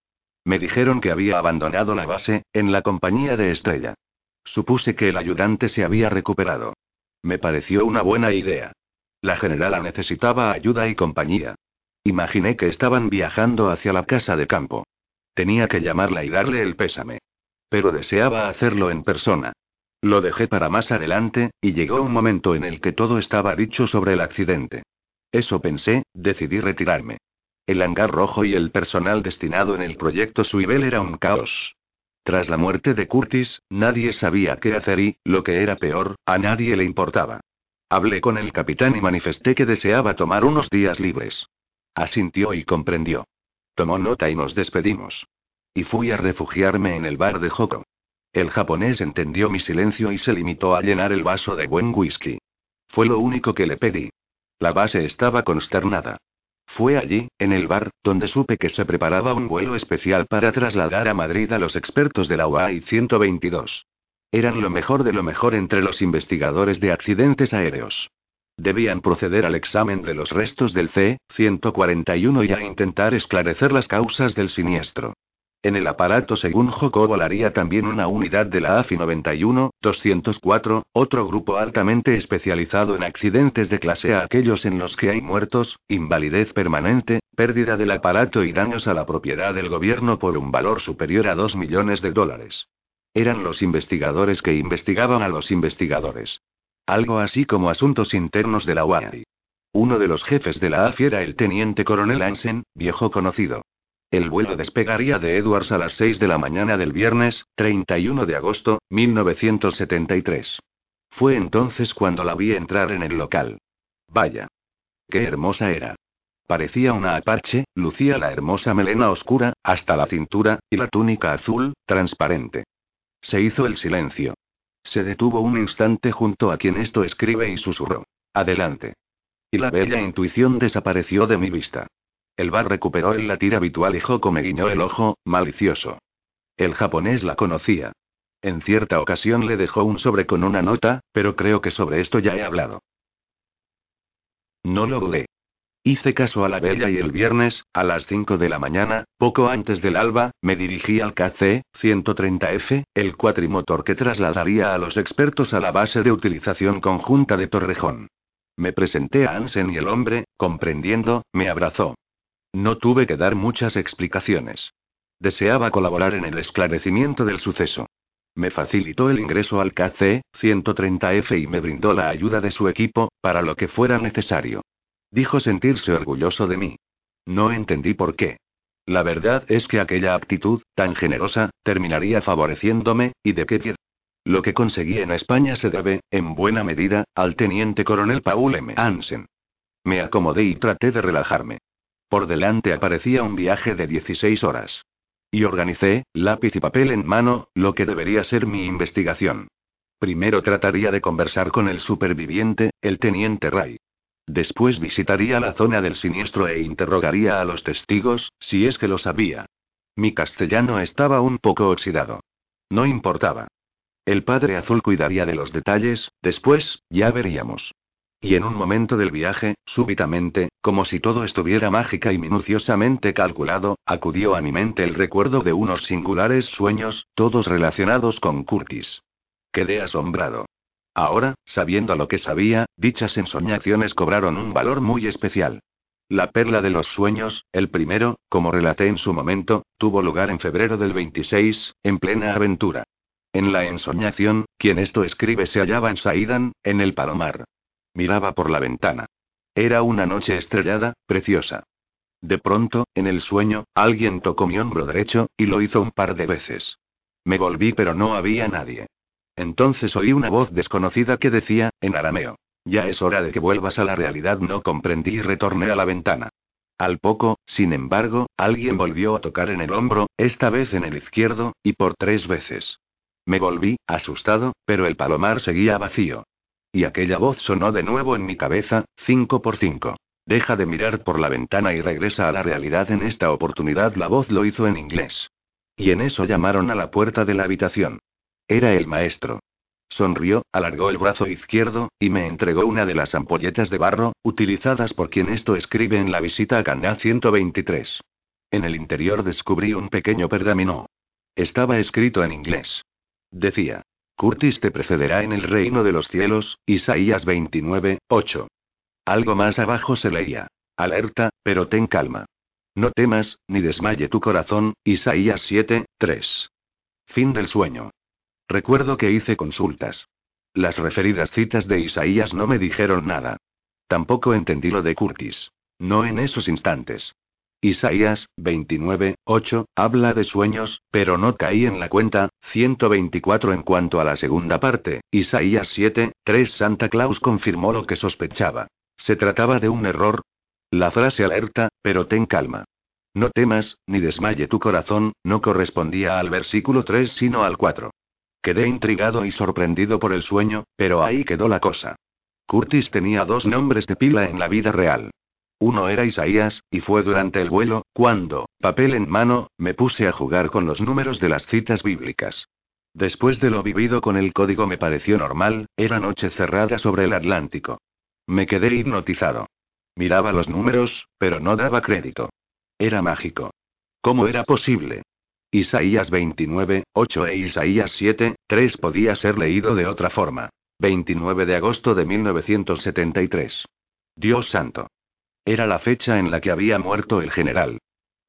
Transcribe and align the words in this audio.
Me 0.45 0.59
dijeron 0.59 1.01
que 1.01 1.09
había 1.09 1.39
abandonado 1.39 1.95
la 1.95 2.05
base, 2.05 2.43
en 2.53 2.71
la 2.71 2.83
compañía 2.83 3.35
de 3.35 3.49
Estrella. 3.49 3.95
Supuse 4.43 4.93
que 4.93 5.09
el 5.09 5.17
ayudante 5.17 5.67
se 5.67 5.83
había 5.83 6.11
recuperado. 6.11 6.75
Me 7.23 7.39
pareció 7.39 7.83
una 7.83 8.03
buena 8.03 8.31
idea. 8.31 8.73
La 9.23 9.37
generala 9.37 9.79
necesitaba 9.79 10.51
ayuda 10.51 10.87
y 10.87 10.93
compañía. 10.93 11.55
Imaginé 12.03 12.57
que 12.57 12.67
estaban 12.67 13.09
viajando 13.09 13.71
hacia 13.71 13.91
la 13.91 14.05
casa 14.05 14.35
de 14.35 14.45
campo. 14.45 14.83
Tenía 15.33 15.67
que 15.67 15.81
llamarla 15.81 16.23
y 16.23 16.29
darle 16.29 16.61
el 16.61 16.75
pésame. 16.75 17.17
Pero 17.71 17.93
deseaba 17.93 18.49
hacerlo 18.49 18.91
en 18.91 19.05
persona. 19.05 19.53
Lo 20.01 20.19
dejé 20.19 20.49
para 20.49 20.67
más 20.67 20.91
adelante, 20.91 21.51
y 21.61 21.71
llegó 21.71 22.01
un 22.01 22.11
momento 22.11 22.53
en 22.53 22.65
el 22.65 22.81
que 22.81 22.91
todo 22.91 23.17
estaba 23.17 23.55
dicho 23.55 23.87
sobre 23.87 24.11
el 24.11 24.19
accidente. 24.19 24.83
Eso 25.31 25.61
pensé, 25.61 26.03
decidí 26.13 26.59
retirarme. 26.59 27.19
El 27.65 27.81
hangar 27.81 28.11
rojo 28.11 28.43
y 28.43 28.55
el 28.55 28.71
personal 28.71 29.23
destinado 29.23 29.73
en 29.73 29.83
el 29.83 29.95
proyecto 29.95 30.43
Suibel 30.43 30.83
era 30.83 30.99
un 30.99 31.17
caos. 31.17 31.77
Tras 32.23 32.49
la 32.49 32.57
muerte 32.57 32.93
de 32.93 33.07
Curtis, 33.07 33.61
nadie 33.69 34.11
sabía 34.11 34.57
qué 34.57 34.75
hacer 34.75 34.99
y, 34.99 35.15
lo 35.23 35.45
que 35.45 35.63
era 35.63 35.77
peor, 35.77 36.15
a 36.25 36.37
nadie 36.37 36.75
le 36.75 36.83
importaba. 36.83 37.39
Hablé 37.89 38.19
con 38.19 38.37
el 38.37 38.51
capitán 38.51 38.97
y 38.97 39.01
manifesté 39.01 39.55
que 39.55 39.65
deseaba 39.65 40.17
tomar 40.17 40.43
unos 40.43 40.69
días 40.69 40.99
libres. 40.99 41.45
Asintió 41.95 42.53
y 42.53 42.65
comprendió. 42.65 43.27
Tomó 43.75 43.97
nota 43.97 44.29
y 44.29 44.35
nos 44.35 44.55
despedimos. 44.55 45.25
Y 45.73 45.83
fui 45.83 46.11
a 46.11 46.17
refugiarme 46.17 46.95
en 46.95 47.05
el 47.05 47.17
bar 47.17 47.39
de 47.39 47.49
Joko. 47.49 47.83
El 48.33 48.49
japonés 48.49 49.01
entendió 49.01 49.49
mi 49.49 49.59
silencio 49.59 50.11
y 50.11 50.17
se 50.17 50.33
limitó 50.33 50.75
a 50.75 50.81
llenar 50.81 51.11
el 51.11 51.23
vaso 51.23 51.55
de 51.55 51.67
buen 51.67 51.93
whisky. 51.93 52.39
Fue 52.89 53.05
lo 53.05 53.19
único 53.19 53.53
que 53.53 53.65
le 53.65 53.77
pedí. 53.77 54.09
La 54.59 54.73
base 54.73 55.05
estaba 55.05 55.43
consternada. 55.43 56.17
Fue 56.67 56.97
allí, 56.97 57.27
en 57.37 57.51
el 57.51 57.67
bar, 57.67 57.89
donde 58.03 58.27
supe 58.27 58.57
que 58.57 58.69
se 58.69 58.85
preparaba 58.85 59.33
un 59.33 59.47
vuelo 59.47 59.75
especial 59.75 60.27
para 60.27 60.51
trasladar 60.51 61.07
a 61.07 61.13
Madrid 61.13 61.51
a 61.51 61.59
los 61.59 61.75
expertos 61.75 62.27
de 62.27 62.37
la 62.37 62.47
UAI 62.47 62.81
122. 62.81 63.85
Eran 64.31 64.61
lo 64.61 64.69
mejor 64.69 65.03
de 65.03 65.11
lo 65.11 65.23
mejor 65.23 65.55
entre 65.55 65.81
los 65.81 66.01
investigadores 66.01 66.79
de 66.79 66.93
accidentes 66.93 67.53
aéreos. 67.53 68.09
Debían 68.55 69.01
proceder 69.01 69.45
al 69.45 69.55
examen 69.55 70.03
de 70.03 70.13
los 70.13 70.29
restos 70.29 70.73
del 70.73 70.89
C-141 70.89 72.47
y 72.47 72.53
a 72.53 72.61
intentar 72.61 73.13
esclarecer 73.13 73.73
las 73.73 73.87
causas 73.87 74.35
del 74.35 74.49
siniestro. 74.49 75.13
En 75.63 75.75
el 75.75 75.85
aparato, 75.85 76.37
según 76.37 76.71
Joko, 76.71 77.07
volaría 77.07 77.53
también 77.53 77.85
una 77.85 78.07
unidad 78.07 78.47
de 78.47 78.61
la 78.61 78.79
AFI 78.79 78.97
91-204, 78.97 80.81
otro 80.91 81.27
grupo 81.27 81.57
altamente 81.57 82.15
especializado 82.15 82.95
en 82.95 83.03
accidentes 83.03 83.69
de 83.69 83.77
clase 83.77 84.15
A, 84.15 84.23
aquellos 84.23 84.65
en 84.65 84.79
los 84.79 84.95
que 84.97 85.11
hay 85.11 85.21
muertos, 85.21 85.77
invalidez 85.87 86.51
permanente, 86.53 87.19
pérdida 87.35 87.77
del 87.77 87.91
aparato 87.91 88.43
y 88.43 88.53
daños 88.53 88.87
a 88.87 88.95
la 88.95 89.05
propiedad 89.05 89.53
del 89.53 89.69
gobierno 89.69 90.17
por 90.17 90.35
un 90.35 90.49
valor 90.51 90.81
superior 90.81 91.27
a 91.27 91.35
2 91.35 91.55
millones 91.55 92.01
de 92.01 92.11
dólares. 92.11 92.65
Eran 93.13 93.43
los 93.43 93.61
investigadores 93.61 94.41
que 94.41 94.55
investigaban 94.55 95.21
a 95.21 95.27
los 95.27 95.51
investigadores. 95.51 96.41
Algo 96.87 97.19
así 97.19 97.45
como 97.45 97.69
asuntos 97.69 98.15
internos 98.15 98.65
de 98.65 98.75
la 98.75 98.85
UAI. 98.85 99.23
Uno 99.73 99.99
de 99.99 100.07
los 100.07 100.23
jefes 100.23 100.59
de 100.59 100.71
la 100.71 100.87
AFI 100.87 101.03
era 101.03 101.21
el 101.21 101.35
teniente 101.35 101.85
coronel 101.85 102.21
Hansen, 102.23 102.63
viejo 102.73 103.11
conocido. 103.11 103.61
El 104.11 104.29
vuelo 104.29 104.57
despegaría 104.57 105.19
de 105.19 105.37
Edwards 105.37 105.71
a 105.71 105.77
las 105.77 105.93
6 105.93 106.19
de 106.19 106.27
la 106.27 106.37
mañana 106.37 106.77
del 106.77 106.91
viernes, 106.91 107.45
31 107.55 108.25
de 108.25 108.35
agosto, 108.35 108.79
1973. 108.89 110.59
Fue 111.11 111.37
entonces 111.37 111.93
cuando 111.93 112.25
la 112.25 112.35
vi 112.35 112.51
entrar 112.51 112.91
en 112.91 113.03
el 113.03 113.17
local. 113.17 113.59
Vaya. 114.09 114.49
Qué 115.09 115.23
hermosa 115.23 115.71
era. 115.71 115.95
Parecía 116.45 116.91
una 116.91 117.15
apache, 117.15 117.63
lucía 117.73 118.17
la 118.17 118.33
hermosa 118.33 118.73
melena 118.73 119.09
oscura, 119.09 119.53
hasta 119.63 119.95
la 119.95 120.07
cintura, 120.07 120.59
y 120.69 120.75
la 120.75 120.89
túnica 120.89 121.31
azul, 121.31 121.73
transparente. 121.85 122.65
Se 123.21 123.39
hizo 123.39 123.65
el 123.65 123.77
silencio. 123.77 124.33
Se 124.83 125.05
detuvo 125.05 125.39
un 125.39 125.57
instante 125.57 126.11
junto 126.11 126.51
a 126.51 126.57
quien 126.57 126.75
esto 126.75 127.05
escribe 127.05 127.49
y 127.49 127.57
susurró. 127.57 128.03
Adelante. 128.33 128.95
Y 129.49 129.57
la 129.57 129.69
bella 129.69 130.01
intuición 130.01 130.59
desapareció 130.59 131.27
de 131.27 131.37
mi 131.37 131.49
vista. 131.49 131.87
El 132.41 132.49
bar 132.49 132.67
recuperó 132.67 133.13
el 133.13 133.27
latir 133.27 133.53
habitual 133.53 133.95
y 133.95 133.99
Joko 133.99 134.31
me 134.31 134.41
guiñó 134.41 134.67
el 134.67 134.81
ojo, 134.81 135.19
malicioso. 135.25 135.99
El 136.57 136.73
japonés 136.73 137.21
la 137.21 137.35
conocía. 137.35 137.91
En 138.41 138.63
cierta 138.63 138.99
ocasión 138.99 139.45
le 139.45 139.57
dejó 139.57 139.83
un 139.83 139.99
sobre 139.99 140.25
con 140.25 140.43
una 140.43 140.63
nota, 140.63 141.01
pero 141.11 141.35
creo 141.35 141.61
que 141.61 141.69
sobre 141.69 142.01
esto 142.01 142.17
ya 142.17 142.35
he 142.35 142.41
hablado. 142.41 142.81
No 144.63 144.87
lo 144.87 144.99
dudé. 144.99 145.27
Hice 145.83 146.15
caso 146.15 146.43
a 146.43 146.49
la 146.49 146.59
bella 146.59 146.89
y 146.89 146.97
el 146.97 147.11
viernes, 147.11 147.63
a 147.73 147.83
las 147.83 148.07
5 148.07 148.39
de 148.39 148.49
la 148.49 148.57
mañana, 148.57 149.05
poco 149.19 149.47
antes 149.47 149.79
del 149.83 149.95
alba, 149.95 150.31
me 150.41 150.55
dirigí 150.55 150.99
al 150.99 151.13
KC-130F, 151.13 152.85
el 152.95 153.17
cuatrimotor 153.17 153.83
que 153.83 153.93
trasladaría 153.93 154.73
a 154.73 154.79
los 154.79 154.97
expertos 154.97 155.53
a 155.53 155.59
la 155.59 155.71
base 155.71 156.01
de 156.01 156.11
utilización 156.11 156.81
conjunta 156.81 157.37
de 157.37 157.45
Torrejón. 157.45 158.07
Me 158.57 158.73
presenté 158.73 159.27
a 159.27 159.35
Ansen 159.35 159.69
y 159.69 159.77
el 159.77 159.87
hombre, 159.87 160.25
comprendiendo, 160.37 161.21
me 161.33 161.47
abrazó. 161.47 161.93
No 162.53 162.77
tuve 162.77 163.07
que 163.07 163.17
dar 163.17 163.35
muchas 163.35 163.75
explicaciones. 163.75 164.71
Deseaba 165.19 165.71
colaborar 165.71 166.13
en 166.15 166.25
el 166.25 166.37
esclarecimiento 166.37 167.25
del 167.25 167.39
suceso. 167.39 167.87
Me 168.35 168.49
facilitó 168.49 169.09
el 169.09 169.19
ingreso 169.19 169.61
al 169.61 169.73
KC-130F 169.73 171.41
y 171.41 171.47
me 171.47 171.59
brindó 171.59 171.93
la 171.93 172.09
ayuda 172.09 172.41
de 172.41 172.51
su 172.51 172.67
equipo, 172.67 173.11
para 173.21 173.41
lo 173.41 173.55
que 173.55 173.67
fuera 173.67 173.97
necesario. 173.99 174.61
Dijo 175.11 175.39
sentirse 175.39 175.91
orgulloso 175.91 176.47
de 176.47 176.57
mí. 176.57 176.75
No 177.25 177.51
entendí 177.51 177.93
por 177.93 178.15
qué. 178.15 178.37
La 178.85 179.03
verdad 179.03 179.43
es 179.47 179.67
que 179.67 179.79
aquella 179.79 180.15
actitud, 180.15 180.61
tan 180.75 180.95
generosa, 180.95 181.51
terminaría 181.63 182.21
favoreciéndome, 182.21 183.13
y 183.23 183.33
de 183.33 183.45
qué. 183.45 183.75
Lo 184.23 184.41
que 184.41 184.53
conseguí 184.53 184.99
en 184.99 185.11
España 185.11 185.55
se 185.55 185.69
debe, 185.69 186.01
en 186.11 186.35
buena 186.35 186.63
medida, 186.63 187.05
al 187.15 187.35
teniente 187.35 187.83
coronel 187.83 188.21
Paul 188.21 188.55
M. 188.55 188.73
Hansen. 188.75 189.27
Me 189.83 190.01
acomodé 190.01 190.43
y 190.43 190.55
traté 190.55 190.91
de 190.91 191.01
relajarme. 191.01 191.59
Por 192.11 192.27
delante 192.27 192.73
aparecía 192.73 193.23
un 193.23 193.37
viaje 193.37 193.73
de 193.73 193.87
16 193.87 194.43
horas. 194.43 194.83
Y 195.31 195.45
organicé, 195.45 196.03
lápiz 196.11 196.53
y 196.53 196.59
papel 196.59 196.91
en 196.91 197.07
mano, 197.07 197.47
lo 197.55 197.73
que 197.73 197.85
debería 197.85 198.25
ser 198.25 198.45
mi 198.45 198.65
investigación. 198.65 199.47
Primero 199.97 200.43
trataría 200.43 200.91
de 200.91 200.99
conversar 200.99 201.51
con 201.51 201.69
el 201.69 201.79
superviviente, 201.79 202.71
el 202.81 202.99
teniente 202.99 203.49
Ray. 203.49 203.77
Después 204.27 204.81
visitaría 204.81 205.39
la 205.39 205.53
zona 205.53 205.81
del 205.81 205.95
siniestro 205.95 206.49
e 206.49 206.59
interrogaría 206.59 207.39
a 207.39 207.45
los 207.45 207.63
testigos, 207.63 208.33
si 208.41 208.67
es 208.67 208.77
que 208.77 208.89
lo 208.89 208.97
sabía. 208.97 209.45
Mi 209.95 210.13
castellano 210.13 210.81
estaba 210.81 211.21
un 211.21 211.37
poco 211.37 211.69
oxidado. 211.69 212.19
No 212.69 212.85
importaba. 212.85 213.47
El 214.03 214.25
padre 214.25 214.57
azul 214.57 214.81
cuidaría 214.81 215.25
de 215.25 215.35
los 215.35 215.53
detalles, 215.53 216.11
después, 216.21 216.83
ya 216.89 217.09
veríamos. 217.11 217.71
Y 218.19 218.35
en 218.35 218.43
un 218.43 218.53
momento 218.53 218.97
del 218.97 219.11
viaje, 219.11 219.55
súbitamente, 219.65 220.49
como 220.61 220.85
si 220.85 220.99
todo 220.99 221.23
estuviera 221.23 221.71
mágica 221.71 222.13
y 222.13 222.17
minuciosamente 222.17 223.13
calculado, 223.13 223.77
acudió 223.85 224.35
a 224.35 224.41
mi 224.41 224.51
mente 224.51 224.83
el 224.83 224.93
recuerdo 224.93 225.41
de 225.41 225.53
unos 225.53 225.83
singulares 225.85 226.45
sueños, 226.45 227.07
todos 227.15 227.47
relacionados 227.47 228.19
con 228.19 228.43
Curtis. 228.43 229.01
Quedé 229.51 229.81
asombrado. 229.81 230.45
Ahora, 230.93 231.35
sabiendo 231.45 231.95
lo 231.95 232.07
que 232.07 232.17
sabía, 232.17 232.65
dichas 232.77 233.17
ensoñaciones 233.17 233.93
cobraron 233.93 234.37
un 234.37 234.53
valor 234.53 234.81
muy 234.81 235.07
especial. 235.07 235.61
La 236.09 236.31
perla 236.31 236.61
de 236.61 236.69
los 236.69 236.87
sueños, 236.87 237.45
el 237.53 237.69
primero, 237.69 238.19
como 238.29 238.51
relaté 238.51 238.87
en 238.87 238.97
su 238.97 239.13
momento, 239.13 239.63
tuvo 239.77 240.01
lugar 240.01 240.29
en 240.29 240.39
febrero 240.39 240.77
del 240.77 240.93
26, 240.93 241.75
en 241.83 241.99
plena 241.99 242.35
aventura. 242.35 242.83
En 243.33 243.53
la 243.53 243.65
ensoñación, 243.65 244.45
quien 244.57 244.77
esto 244.77 245.05
escribe 245.05 245.47
se 245.47 245.59
hallaba 245.59 245.89
en 245.89 245.97
Saidan, 245.97 246.51
en 246.63 246.81
el 246.81 246.93
Palomar. 246.93 247.45
Miraba 247.93 248.33
por 248.33 248.49
la 248.49 248.59
ventana. 248.59 249.07
Era 249.55 249.81
una 249.81 250.05
noche 250.05 250.37
estrellada, 250.37 250.93
preciosa. 251.05 251.63
De 252.21 252.37
pronto, 252.37 252.85
en 252.95 253.07
el 253.07 253.21
sueño, 253.21 253.65
alguien 253.75 254.21
tocó 254.21 254.47
mi 254.47 254.57
hombro 254.59 254.85
derecho, 254.85 255.27
y 255.35 255.47
lo 255.47 255.61
hizo 255.61 255.81
un 255.81 255.91
par 255.91 256.15
de 256.15 256.27
veces. 256.27 256.77
Me 257.25 257.37
volví 257.37 257.73
pero 257.73 257.93
no 257.93 258.15
había 258.15 258.47
nadie. 258.47 258.87
Entonces 259.35 259.95
oí 259.95 260.13
una 260.13 260.29
voz 260.29 260.51
desconocida 260.53 261.17
que 261.17 261.29
decía, 261.29 261.71
en 261.81 261.95
arameo. 261.95 262.37
Ya 262.63 262.87
es 262.87 263.01
hora 263.01 263.21
de 263.21 263.31
que 263.31 263.39
vuelvas 263.39 263.79
a 263.79 263.83
la 263.83 263.95
realidad. 263.95 264.39
No 264.39 264.61
comprendí 264.61 265.15
y 265.15 265.21
retorné 265.21 265.71
a 265.71 265.75
la 265.75 265.85
ventana. 265.85 266.29
Al 266.77 266.99
poco, 266.99 267.37
sin 267.45 267.73
embargo, 267.73 268.27
alguien 268.37 268.77
volvió 268.77 269.15
a 269.15 269.21
tocar 269.21 269.49
en 269.49 269.61
el 269.61 269.71
hombro, 269.71 270.07
esta 270.17 270.49
vez 270.49 270.73
en 270.73 270.83
el 270.83 270.97
izquierdo, 270.97 271.53
y 271.63 271.73
por 271.73 271.95
tres 271.95 272.27
veces. 272.27 272.79
Me 273.25 273.39
volví, 273.39 273.77
asustado, 273.87 274.53
pero 274.65 274.87
el 274.87 274.95
palomar 274.95 275.41
seguía 275.41 275.77
vacío. 275.77 276.23
Y 276.73 276.85
aquella 276.85 277.17
voz 277.17 277.37
sonó 277.41 277.71
de 277.71 277.83
nuevo 277.83 278.15
en 278.15 278.25
mi 278.25 278.37
cabeza, 278.37 278.85
5 279.05 279.41
por 279.41 279.57
5. 279.57 279.97
Deja 280.25 280.55
de 280.55 280.65
mirar 280.65 281.03
por 281.03 281.19
la 281.19 281.29
ventana 281.29 281.73
y 281.73 281.81
regresa 281.81 282.29
a 282.29 282.31
la 282.31 282.43
realidad. 282.43 282.89
En 282.91 283.01
esta 283.03 283.31
oportunidad 283.31 283.95
la 283.95 284.07
voz 284.07 284.29
lo 284.29 284.45
hizo 284.45 284.67
en 284.67 284.77
inglés. 284.77 285.29
Y 285.75 285.91
en 285.91 286.01
eso 286.01 286.25
llamaron 286.25 286.69
a 286.69 286.75
la 286.75 286.91
puerta 286.91 287.25
de 287.25 287.33
la 287.33 287.43
habitación. 287.43 287.99
Era 288.47 288.73
el 288.73 288.87
maestro. 288.87 289.39
Sonrió, 289.89 290.43
alargó 290.53 290.89
el 290.89 290.97
brazo 290.97 291.27
izquierdo, 291.27 291.89
y 291.99 292.09
me 292.09 292.27
entregó 292.27 292.65
una 292.65 292.85
de 292.85 292.95
las 292.95 293.13
ampolletas 293.13 293.69
de 293.69 293.77
barro, 293.77 294.13
utilizadas 294.23 294.93
por 294.93 295.09
quien 295.09 295.29
esto 295.29 295.55
escribe 295.55 295.99
en 295.99 296.11
la 296.11 296.21
visita 296.21 296.57
a 296.59 296.63
Caná 296.63 296.95
123. 296.95 297.99
En 298.51 298.63
el 298.63 298.75
interior 298.75 299.23
descubrí 299.23 299.73
un 299.73 299.89
pequeño 299.89 300.29
pergamino. 300.29 300.85
Estaba 301.35 301.77
escrito 301.79 302.23
en 302.23 302.31
inglés. 302.31 302.83
Decía: 303.31 303.83
Curtis 304.21 304.59
te 304.59 304.69
precederá 304.69 305.23
en 305.23 305.31
el 305.31 305.41
reino 305.41 305.83
de 305.83 305.91
los 305.91 306.07
cielos, 306.07 306.59
Isaías 306.67 307.25
29, 307.25 307.97
8. 308.07 308.47
Algo 309.03 309.33
más 309.33 309.57
abajo 309.57 309.95
se 309.95 310.11
leía: 310.11 310.45
Alerta, 310.77 311.31
pero 311.41 311.69
ten 311.69 311.87
calma. 311.87 312.27
No 312.75 312.91
temas, 312.91 313.39
ni 313.47 313.61
desmaye 313.61 314.09
tu 314.09 314.19
corazón, 314.19 314.75
Isaías 314.83 315.41
7, 315.47 315.87
3. 315.97 316.51
Fin 317.07 317.33
del 317.33 317.47
sueño. 317.47 317.89
Recuerdo 318.47 318.95
que 318.95 319.09
hice 319.09 319.35
consultas. 319.35 320.05
Las 320.53 320.77
referidas 320.77 321.31
citas 321.31 321.67
de 321.67 321.79
Isaías 321.79 322.31
no 322.31 322.45
me 322.45 322.59
dijeron 322.59 323.07
nada. 323.07 323.37
Tampoco 323.87 324.35
entendí 324.35 324.69
lo 324.69 324.83
de 324.83 324.93
Curtis. 324.93 325.49
No 325.79 326.05
en 326.05 326.19
esos 326.19 326.47
instantes. 326.47 327.15
Isaías, 327.63 328.27
29, 328.37 329.17
8, 329.23 329.67
habla 329.75 330.15
de 330.15 330.23
sueños, 330.23 330.81
pero 330.89 331.19
no 331.19 331.35
caí 331.35 331.67
en 331.67 331.79
la 331.79 331.89
cuenta, 331.89 332.29
124 332.53 333.53
en 333.53 333.61
cuanto 333.61 334.01
a 334.01 334.03
la 334.03 334.15
segunda 334.15 334.59
parte, 334.59 335.01
Isaías 335.11 335.69
7, 335.71 336.11
3 336.23 336.51
Santa 336.53 336.89
Claus 336.89 337.19
confirmó 337.19 337.71
lo 337.71 337.85
que 337.85 337.95
sospechaba. 337.95 338.65
¿Se 338.97 339.15
trataba 339.15 339.59
de 339.59 339.69
un 339.69 339.85
error? 339.85 340.23
La 340.71 340.89
frase 340.89 341.23
alerta, 341.23 341.69
pero 341.83 342.07
ten 342.07 342.25
calma. 342.25 342.65
No 343.13 343.29
temas, 343.29 343.77
ni 343.85 343.99
desmaye 343.99 344.47
tu 344.47 344.59
corazón, 344.59 345.13
no 345.23 345.39
correspondía 345.41 346.17
al 346.17 346.31
versículo 346.31 346.83
3 346.83 347.11
sino 347.11 347.43
al 347.43 347.57
4. 347.57 347.91
Quedé 348.41 348.67
intrigado 348.67 349.23
y 349.23 349.31
sorprendido 349.31 349.99
por 349.99 350.13
el 350.13 350.23
sueño, 350.23 350.63
pero 350.75 351.03
ahí 351.03 351.23
quedó 351.25 351.47
la 351.47 351.59
cosa. 351.59 351.95
Curtis 352.47 352.89
tenía 352.89 353.23
dos 353.23 353.45
nombres 353.45 353.85
de 353.85 353.95
pila 353.95 354.25
en 354.25 354.39
la 354.39 354.47
vida 354.47 354.71
real. 354.71 355.11
Uno 355.61 355.89
era 355.89 356.05
Isaías, 356.05 356.63
y 356.71 356.79
fue 356.79 357.03
durante 357.03 357.39
el 357.39 357.51
vuelo, 357.51 357.85
cuando, 357.93 358.49
papel 358.59 358.95
en 358.95 359.07
mano, 359.07 359.51
me 359.59 359.75
puse 359.75 360.07
a 360.07 360.11
jugar 360.11 360.49
con 360.49 360.65
los 360.65 360.81
números 360.81 361.19
de 361.19 361.29
las 361.29 361.45
citas 361.45 361.83
bíblicas. 361.83 362.47
Después 362.95 363.39
de 363.39 363.51
lo 363.51 363.61
vivido 363.61 364.01
con 364.01 364.17
el 364.17 364.33
código 364.33 364.65
me 364.65 364.79
pareció 364.79 365.19
normal, 365.19 365.67
era 365.77 365.99
noche 365.99 366.31
cerrada 366.31 366.79
sobre 366.79 367.03
el 367.03 367.13
Atlántico. 367.13 367.79
Me 368.25 368.47
quedé 368.47 368.73
hipnotizado. 368.73 369.45
Miraba 369.95 370.31
los 370.31 370.49
números, 370.49 371.05
pero 371.19 371.39
no 371.39 371.55
daba 371.55 371.83
crédito. 371.83 372.31
Era 372.79 373.03
mágico. 373.03 373.51
¿Cómo 374.01 374.25
era 374.25 374.43
posible? 374.45 375.03
Isaías 375.51 376.09
29, 376.09 376.85
8 376.93 377.27
e 377.27 377.35
Isaías 377.35 377.91
7, 377.97 378.35
3 378.47 378.77
podía 378.77 379.15
ser 379.15 379.37
leído 379.37 379.75
de 379.75 379.85
otra 379.85 380.09
forma. 380.09 380.49
29 380.79 381.45
de 381.45 381.55
agosto 381.55 381.93
de 381.93 382.05
1973. 382.05 383.63
Dios 384.15 384.49
santo. 384.49 384.87
Era 385.45 385.65
la 385.65 385.79
fecha 385.79 386.19
en 386.19 386.31
la 386.31 386.39
que 386.39 386.51
había 386.51 386.79
muerto 386.79 387.21
el 387.21 387.31
general. 387.31 387.79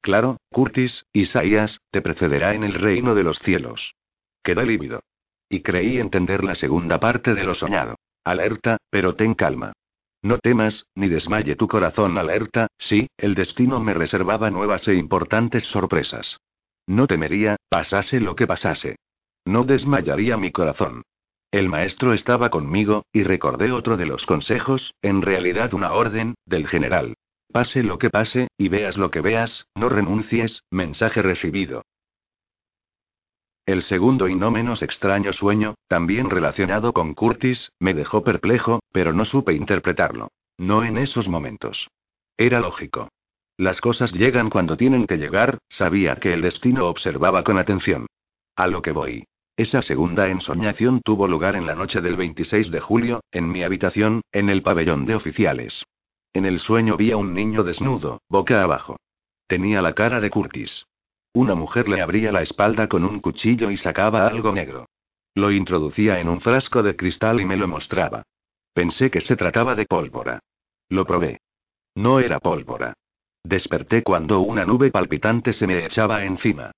Claro, 0.01 0.37
Curtis, 0.51 1.05
Isaías, 1.13 1.79
te 1.91 2.01
precederá 2.01 2.55
en 2.55 2.63
el 2.63 2.73
reino 2.73 3.15
de 3.15 3.23
los 3.23 3.39
cielos. 3.39 3.93
Quedé 4.43 4.65
lívido. 4.65 5.01
Y 5.47 5.61
creí 5.61 5.99
entender 5.99 6.43
la 6.43 6.55
segunda 6.55 6.99
parte 6.99 7.33
de 7.33 7.43
lo 7.43 7.55
soñado. 7.55 7.95
Alerta, 8.23 8.77
pero 8.89 9.15
ten 9.15 9.33
calma. 9.33 9.73
No 10.21 10.39
temas, 10.39 10.85
ni 10.95 11.09
desmaye 11.09 11.55
tu 11.55 11.67
corazón 11.67 12.17
alerta, 12.17 12.67
sí, 12.77 13.07
el 13.17 13.35
destino 13.35 13.79
me 13.79 13.93
reservaba 13.93 14.49
nuevas 14.49 14.87
e 14.87 14.95
importantes 14.95 15.63
sorpresas. 15.65 16.37
No 16.87 17.07
temería, 17.07 17.57
pasase 17.69 18.19
lo 18.19 18.35
que 18.35 18.47
pasase. 18.47 18.95
No 19.45 19.63
desmayaría 19.63 20.37
mi 20.37 20.51
corazón. 20.51 21.03
El 21.53 21.69
maestro 21.69 22.13
estaba 22.13 22.49
conmigo, 22.49 23.05
y 23.13 23.21
recordé 23.21 23.71
otro 23.71 23.95
de 23.95 24.07
los 24.07 24.25
consejos, 24.25 24.95
en 25.03 25.21
realidad 25.21 25.75
una 25.75 25.93
orden, 25.93 26.33
del 26.47 26.67
general. 26.67 27.13
Pase 27.51 27.83
lo 27.83 27.99
que 27.99 28.09
pase, 28.09 28.47
y 28.57 28.69
veas 28.69 28.97
lo 28.97 29.11
que 29.11 29.21
veas, 29.21 29.67
no 29.75 29.87
renuncies, 29.87 30.63
mensaje 30.71 31.21
recibido. 31.21 31.83
El 33.67 33.83
segundo 33.83 34.27
y 34.27 34.33
no 34.33 34.49
menos 34.49 34.81
extraño 34.81 35.31
sueño, 35.31 35.75
también 35.87 36.31
relacionado 36.31 36.91
con 36.91 37.13
Curtis, 37.13 37.71
me 37.77 37.93
dejó 37.93 38.23
perplejo, 38.23 38.79
pero 38.91 39.13
no 39.13 39.23
supe 39.23 39.53
interpretarlo. 39.53 40.29
No 40.57 40.83
en 40.83 40.97
esos 40.97 41.27
momentos. 41.27 41.87
Era 42.35 42.61
lógico. 42.61 43.09
Las 43.57 43.79
cosas 43.79 44.11
llegan 44.11 44.49
cuando 44.49 44.75
tienen 44.75 45.05
que 45.05 45.17
llegar, 45.17 45.59
sabía 45.69 46.15
que 46.15 46.33
el 46.33 46.41
destino 46.41 46.87
observaba 46.87 47.43
con 47.43 47.59
atención. 47.59 48.07
A 48.55 48.65
lo 48.65 48.81
que 48.81 48.91
voy. 48.91 49.27
Esa 49.55 49.83
segunda 49.83 50.29
ensoñación 50.29 51.01
tuvo 51.01 51.27
lugar 51.27 51.55
en 51.55 51.67
la 51.67 51.75
noche 51.75 52.01
del 52.01 52.15
26 52.15 52.71
de 52.71 52.79
julio, 52.79 53.23
en 53.31 53.51
mi 53.51 53.63
habitación, 53.63 54.21
en 54.31 54.49
el 54.49 54.63
pabellón 54.63 55.05
de 55.05 55.13
oficiales. 55.13 55.85
En 56.33 56.45
el 56.45 56.59
sueño 56.59 56.97
vi 56.97 57.11
a 57.11 57.17
un 57.17 57.35
niño 57.35 57.63
desnudo, 57.63 58.21
boca 58.29 58.63
abajo. 58.63 58.97
Tenía 59.45 59.83
la 59.83 59.93
cara 59.93 60.19
de 60.19 60.31
Curtis. 60.31 60.87
Una 61.33 61.53
mujer 61.53 61.87
le 61.87 62.01
abría 62.01 62.31
la 62.31 62.41
espalda 62.41 62.87
con 62.87 63.05
un 63.05 63.19
cuchillo 63.19 63.69
y 63.69 63.77
sacaba 63.77 64.25
algo 64.25 64.51
negro. 64.51 64.87
Lo 65.35 65.51
introducía 65.51 66.19
en 66.19 66.29
un 66.29 66.41
frasco 66.41 66.81
de 66.81 66.95
cristal 66.95 67.39
y 67.39 67.45
me 67.45 67.57
lo 67.57 67.67
mostraba. 67.67 68.23
Pensé 68.73 69.11
que 69.11 69.21
se 69.21 69.35
trataba 69.35 69.75
de 69.75 69.85
pólvora. 69.85 70.39
Lo 70.89 71.05
probé. 71.05 71.41
No 71.93 72.19
era 72.19 72.39
pólvora. 72.39 72.93
Desperté 73.43 74.01
cuando 74.01 74.39
una 74.39 74.65
nube 74.65 74.89
palpitante 74.89 75.53
se 75.53 75.67
me 75.67 75.85
echaba 75.85 76.23
encima. 76.23 76.71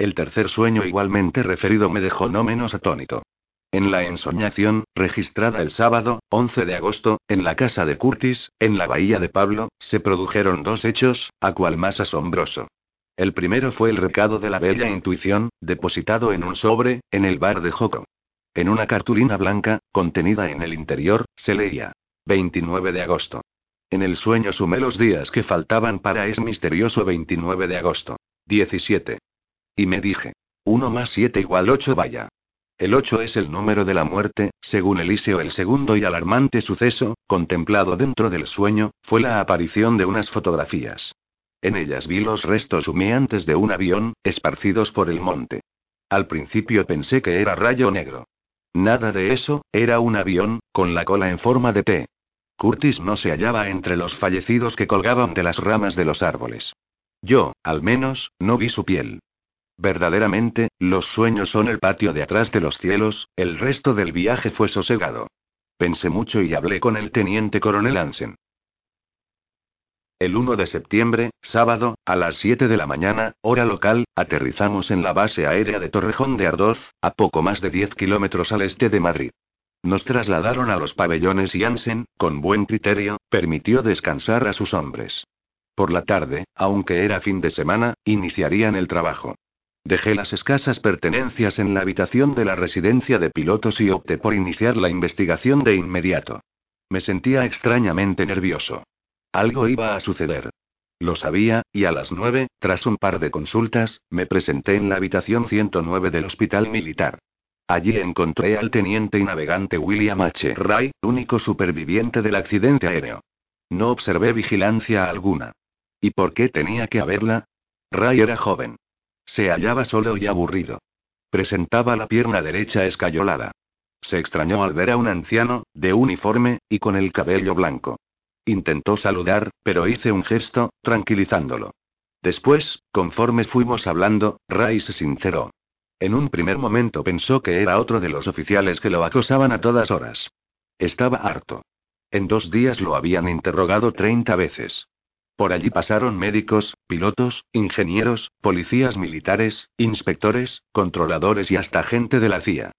El 0.00 0.14
tercer 0.14 0.48
sueño 0.48 0.86
igualmente 0.86 1.42
referido 1.42 1.90
me 1.90 2.00
dejó 2.00 2.30
no 2.30 2.42
menos 2.42 2.72
atónito. 2.72 3.22
En 3.70 3.90
la 3.90 4.02
ensoñación, 4.02 4.84
registrada 4.94 5.60
el 5.60 5.72
sábado, 5.72 6.20
11 6.30 6.64
de 6.64 6.74
agosto, 6.74 7.18
en 7.28 7.44
la 7.44 7.54
casa 7.54 7.84
de 7.84 7.98
Curtis, 7.98 8.50
en 8.58 8.78
la 8.78 8.86
bahía 8.86 9.18
de 9.18 9.28
Pablo, 9.28 9.68
se 9.78 10.00
produjeron 10.00 10.62
dos 10.62 10.86
hechos, 10.86 11.28
a 11.42 11.52
cual 11.52 11.76
más 11.76 12.00
asombroso. 12.00 12.68
El 13.18 13.34
primero 13.34 13.72
fue 13.72 13.90
el 13.90 13.98
recado 13.98 14.38
de 14.38 14.48
la 14.48 14.58
bella 14.58 14.88
intuición, 14.88 15.50
depositado 15.60 16.32
en 16.32 16.44
un 16.44 16.56
sobre, 16.56 17.02
en 17.10 17.26
el 17.26 17.38
bar 17.38 17.60
de 17.60 17.70
Joco. 17.70 18.06
En 18.54 18.70
una 18.70 18.86
cartulina 18.86 19.36
blanca, 19.36 19.80
contenida 19.92 20.50
en 20.50 20.62
el 20.62 20.72
interior, 20.72 21.26
se 21.36 21.52
leía. 21.52 21.92
29 22.24 22.92
de 22.92 23.02
agosto. 23.02 23.42
En 23.90 24.00
el 24.00 24.16
sueño 24.16 24.54
sumé 24.54 24.80
los 24.80 24.96
días 24.96 25.30
que 25.30 25.42
faltaban 25.42 25.98
para 25.98 26.26
ese 26.26 26.40
misterioso 26.40 27.04
29 27.04 27.68
de 27.68 27.76
agosto. 27.76 28.16
17. 28.46 29.18
Y 29.76 29.86
me 29.86 30.00
dije. 30.00 30.32
1 30.64 30.90
más 30.90 31.10
7 31.10 31.40
igual 31.40 31.70
8 31.70 31.94
vaya. 31.94 32.28
El 32.78 32.94
8 32.94 33.20
es 33.22 33.36
el 33.36 33.50
número 33.50 33.84
de 33.84 33.92
la 33.92 34.04
muerte, 34.04 34.52
según 34.62 35.00
Eliseo 35.00 35.40
el 35.40 35.52
segundo 35.52 35.96
y 35.96 36.04
alarmante 36.04 36.62
suceso, 36.62 37.14
contemplado 37.26 37.96
dentro 37.96 38.30
del 38.30 38.46
sueño, 38.46 38.92
fue 39.02 39.20
la 39.20 39.40
aparición 39.40 39.98
de 39.98 40.06
unas 40.06 40.30
fotografías. 40.30 41.14
En 41.62 41.76
ellas 41.76 42.06
vi 42.06 42.20
los 42.20 42.42
restos 42.42 42.88
humeantes 42.88 43.44
de 43.44 43.54
un 43.54 43.70
avión, 43.70 44.14
esparcidos 44.24 44.92
por 44.92 45.10
el 45.10 45.20
monte. 45.20 45.60
Al 46.08 46.26
principio 46.26 46.86
pensé 46.86 47.20
que 47.20 47.40
era 47.40 47.54
rayo 47.54 47.90
negro. 47.90 48.24
Nada 48.72 49.12
de 49.12 49.32
eso, 49.32 49.62
era 49.72 50.00
un 50.00 50.16
avión, 50.16 50.60
con 50.72 50.94
la 50.94 51.04
cola 51.04 51.30
en 51.30 51.38
forma 51.38 51.72
de 51.72 51.82
T. 51.82 52.06
Curtis 52.56 53.00
no 53.00 53.16
se 53.16 53.30
hallaba 53.30 53.68
entre 53.68 53.96
los 53.96 54.16
fallecidos 54.16 54.76
que 54.76 54.86
colgaban 54.86 55.34
de 55.34 55.42
las 55.42 55.58
ramas 55.58 55.96
de 55.96 56.04
los 56.04 56.22
árboles. 56.22 56.72
Yo, 57.22 57.52
al 57.62 57.82
menos, 57.82 58.30
no 58.38 58.56
vi 58.56 58.68
su 58.70 58.84
piel. 58.84 59.20
Verdaderamente, 59.80 60.68
los 60.78 61.06
sueños 61.06 61.48
son 61.48 61.68
el 61.68 61.78
patio 61.78 62.12
de 62.12 62.22
atrás 62.22 62.52
de 62.52 62.60
los 62.60 62.76
cielos, 62.76 63.30
el 63.34 63.58
resto 63.58 63.94
del 63.94 64.12
viaje 64.12 64.50
fue 64.50 64.68
sosegado. 64.68 65.28
Pensé 65.78 66.10
mucho 66.10 66.42
y 66.42 66.52
hablé 66.52 66.80
con 66.80 66.98
el 66.98 67.10
teniente 67.12 67.60
coronel 67.60 67.96
Ansen. 67.96 68.36
El 70.18 70.36
1 70.36 70.56
de 70.56 70.66
septiembre, 70.66 71.30
sábado, 71.40 71.94
a 72.04 72.14
las 72.14 72.36
7 72.36 72.68
de 72.68 72.76
la 72.76 72.86
mañana, 72.86 73.32
hora 73.40 73.64
local, 73.64 74.04
aterrizamos 74.14 74.90
en 74.90 75.02
la 75.02 75.14
base 75.14 75.46
aérea 75.46 75.78
de 75.78 75.88
Torrejón 75.88 76.36
de 76.36 76.46
Ardoz, 76.46 76.78
a 77.00 77.12
poco 77.12 77.40
más 77.40 77.62
de 77.62 77.70
10 77.70 77.94
kilómetros 77.94 78.52
al 78.52 78.60
este 78.60 78.90
de 78.90 79.00
Madrid. 79.00 79.30
Nos 79.82 80.04
trasladaron 80.04 80.68
a 80.68 80.76
los 80.76 80.92
pabellones 80.92 81.54
y 81.54 81.64
Ansen, 81.64 82.04
con 82.18 82.42
buen 82.42 82.66
criterio, 82.66 83.16
permitió 83.30 83.80
descansar 83.80 84.46
a 84.46 84.52
sus 84.52 84.74
hombres. 84.74 85.24
Por 85.74 85.90
la 85.90 86.02
tarde, 86.02 86.44
aunque 86.54 87.02
era 87.06 87.22
fin 87.22 87.40
de 87.40 87.48
semana, 87.48 87.94
iniciarían 88.04 88.74
el 88.76 88.86
trabajo. 88.86 89.36
Dejé 89.84 90.14
las 90.14 90.32
escasas 90.32 90.78
pertenencias 90.80 91.58
en 91.58 91.74
la 91.74 91.80
habitación 91.80 92.34
de 92.34 92.44
la 92.44 92.54
residencia 92.54 93.18
de 93.18 93.30
pilotos 93.30 93.80
y 93.80 93.90
opté 93.90 94.18
por 94.18 94.34
iniciar 94.34 94.76
la 94.76 94.90
investigación 94.90 95.64
de 95.64 95.74
inmediato. 95.74 96.40
Me 96.90 97.00
sentía 97.00 97.44
extrañamente 97.44 98.26
nervioso. 98.26 98.84
Algo 99.32 99.68
iba 99.68 99.96
a 99.96 100.00
suceder. 100.00 100.50
Lo 100.98 101.16
sabía, 101.16 101.62
y 101.72 101.86
a 101.86 101.92
las 101.92 102.12
nueve, 102.12 102.48
tras 102.58 102.84
un 102.84 102.98
par 102.98 103.20
de 103.20 103.30
consultas, 103.30 104.02
me 104.10 104.26
presenté 104.26 104.76
en 104.76 104.90
la 104.90 104.96
habitación 104.96 105.48
109 105.48 106.10
del 106.10 106.26
hospital 106.26 106.68
militar. 106.68 107.18
Allí 107.66 107.96
encontré 107.96 108.58
al 108.58 108.70
teniente 108.70 109.18
y 109.18 109.24
navegante 109.24 109.78
William 109.78 110.20
H. 110.20 110.54
Ray, 110.56 110.90
único 111.02 111.38
superviviente 111.38 112.20
del 112.20 112.34
accidente 112.34 112.88
aéreo. 112.88 113.22
No 113.70 113.90
observé 113.90 114.32
vigilancia 114.32 115.08
alguna. 115.08 115.52
¿Y 116.00 116.10
por 116.10 116.34
qué 116.34 116.48
tenía 116.48 116.88
que 116.88 117.00
haberla? 117.00 117.44
Ray 117.92 118.20
era 118.20 118.36
joven. 118.36 118.76
Se 119.34 119.50
hallaba 119.50 119.84
solo 119.84 120.16
y 120.16 120.26
aburrido. 120.26 120.80
Presentaba 121.30 121.96
la 121.96 122.06
pierna 122.06 122.42
derecha 122.42 122.84
escayolada. 122.84 123.52
Se 124.02 124.18
extrañó 124.18 124.64
al 124.64 124.72
ver 124.72 124.90
a 124.90 124.96
un 124.96 125.06
anciano, 125.06 125.64
de 125.74 125.92
uniforme, 125.92 126.58
y 126.68 126.78
con 126.78 126.96
el 126.96 127.12
cabello 127.12 127.54
blanco. 127.54 127.98
Intentó 128.44 128.96
saludar, 128.96 129.50
pero 129.62 129.86
hice 129.86 130.10
un 130.10 130.24
gesto, 130.24 130.70
tranquilizándolo. 130.82 131.72
Después, 132.22 132.82
conforme 132.90 133.44
fuimos 133.44 133.86
hablando, 133.86 134.40
Ray 134.48 134.80
se 134.80 134.92
sinceró. 134.92 135.50
En 136.00 136.14
un 136.14 136.28
primer 136.30 136.58
momento 136.58 137.04
pensó 137.04 137.42
que 137.42 137.62
era 137.62 137.78
otro 137.78 138.00
de 138.00 138.08
los 138.08 138.26
oficiales 138.26 138.80
que 138.80 138.90
lo 138.90 139.04
acosaban 139.04 139.52
a 139.52 139.60
todas 139.60 139.90
horas. 139.90 140.30
Estaba 140.78 141.18
harto. 141.18 141.62
En 142.10 142.26
dos 142.26 142.50
días 142.50 142.80
lo 142.80 142.96
habían 142.96 143.28
interrogado 143.28 143.92
30 143.92 144.34
veces. 144.34 144.88
Por 145.40 145.54
allí 145.54 145.70
pasaron 145.70 146.18
médicos, 146.18 146.74
pilotos, 146.86 147.46
ingenieros, 147.54 148.30
policías 148.42 148.98
militares, 148.98 149.70
inspectores, 149.78 150.64
controladores 150.70 151.50
y 151.50 151.56
hasta 151.56 151.82
gente 151.82 152.20
de 152.20 152.28
la 152.28 152.42
CIA. 152.42 152.72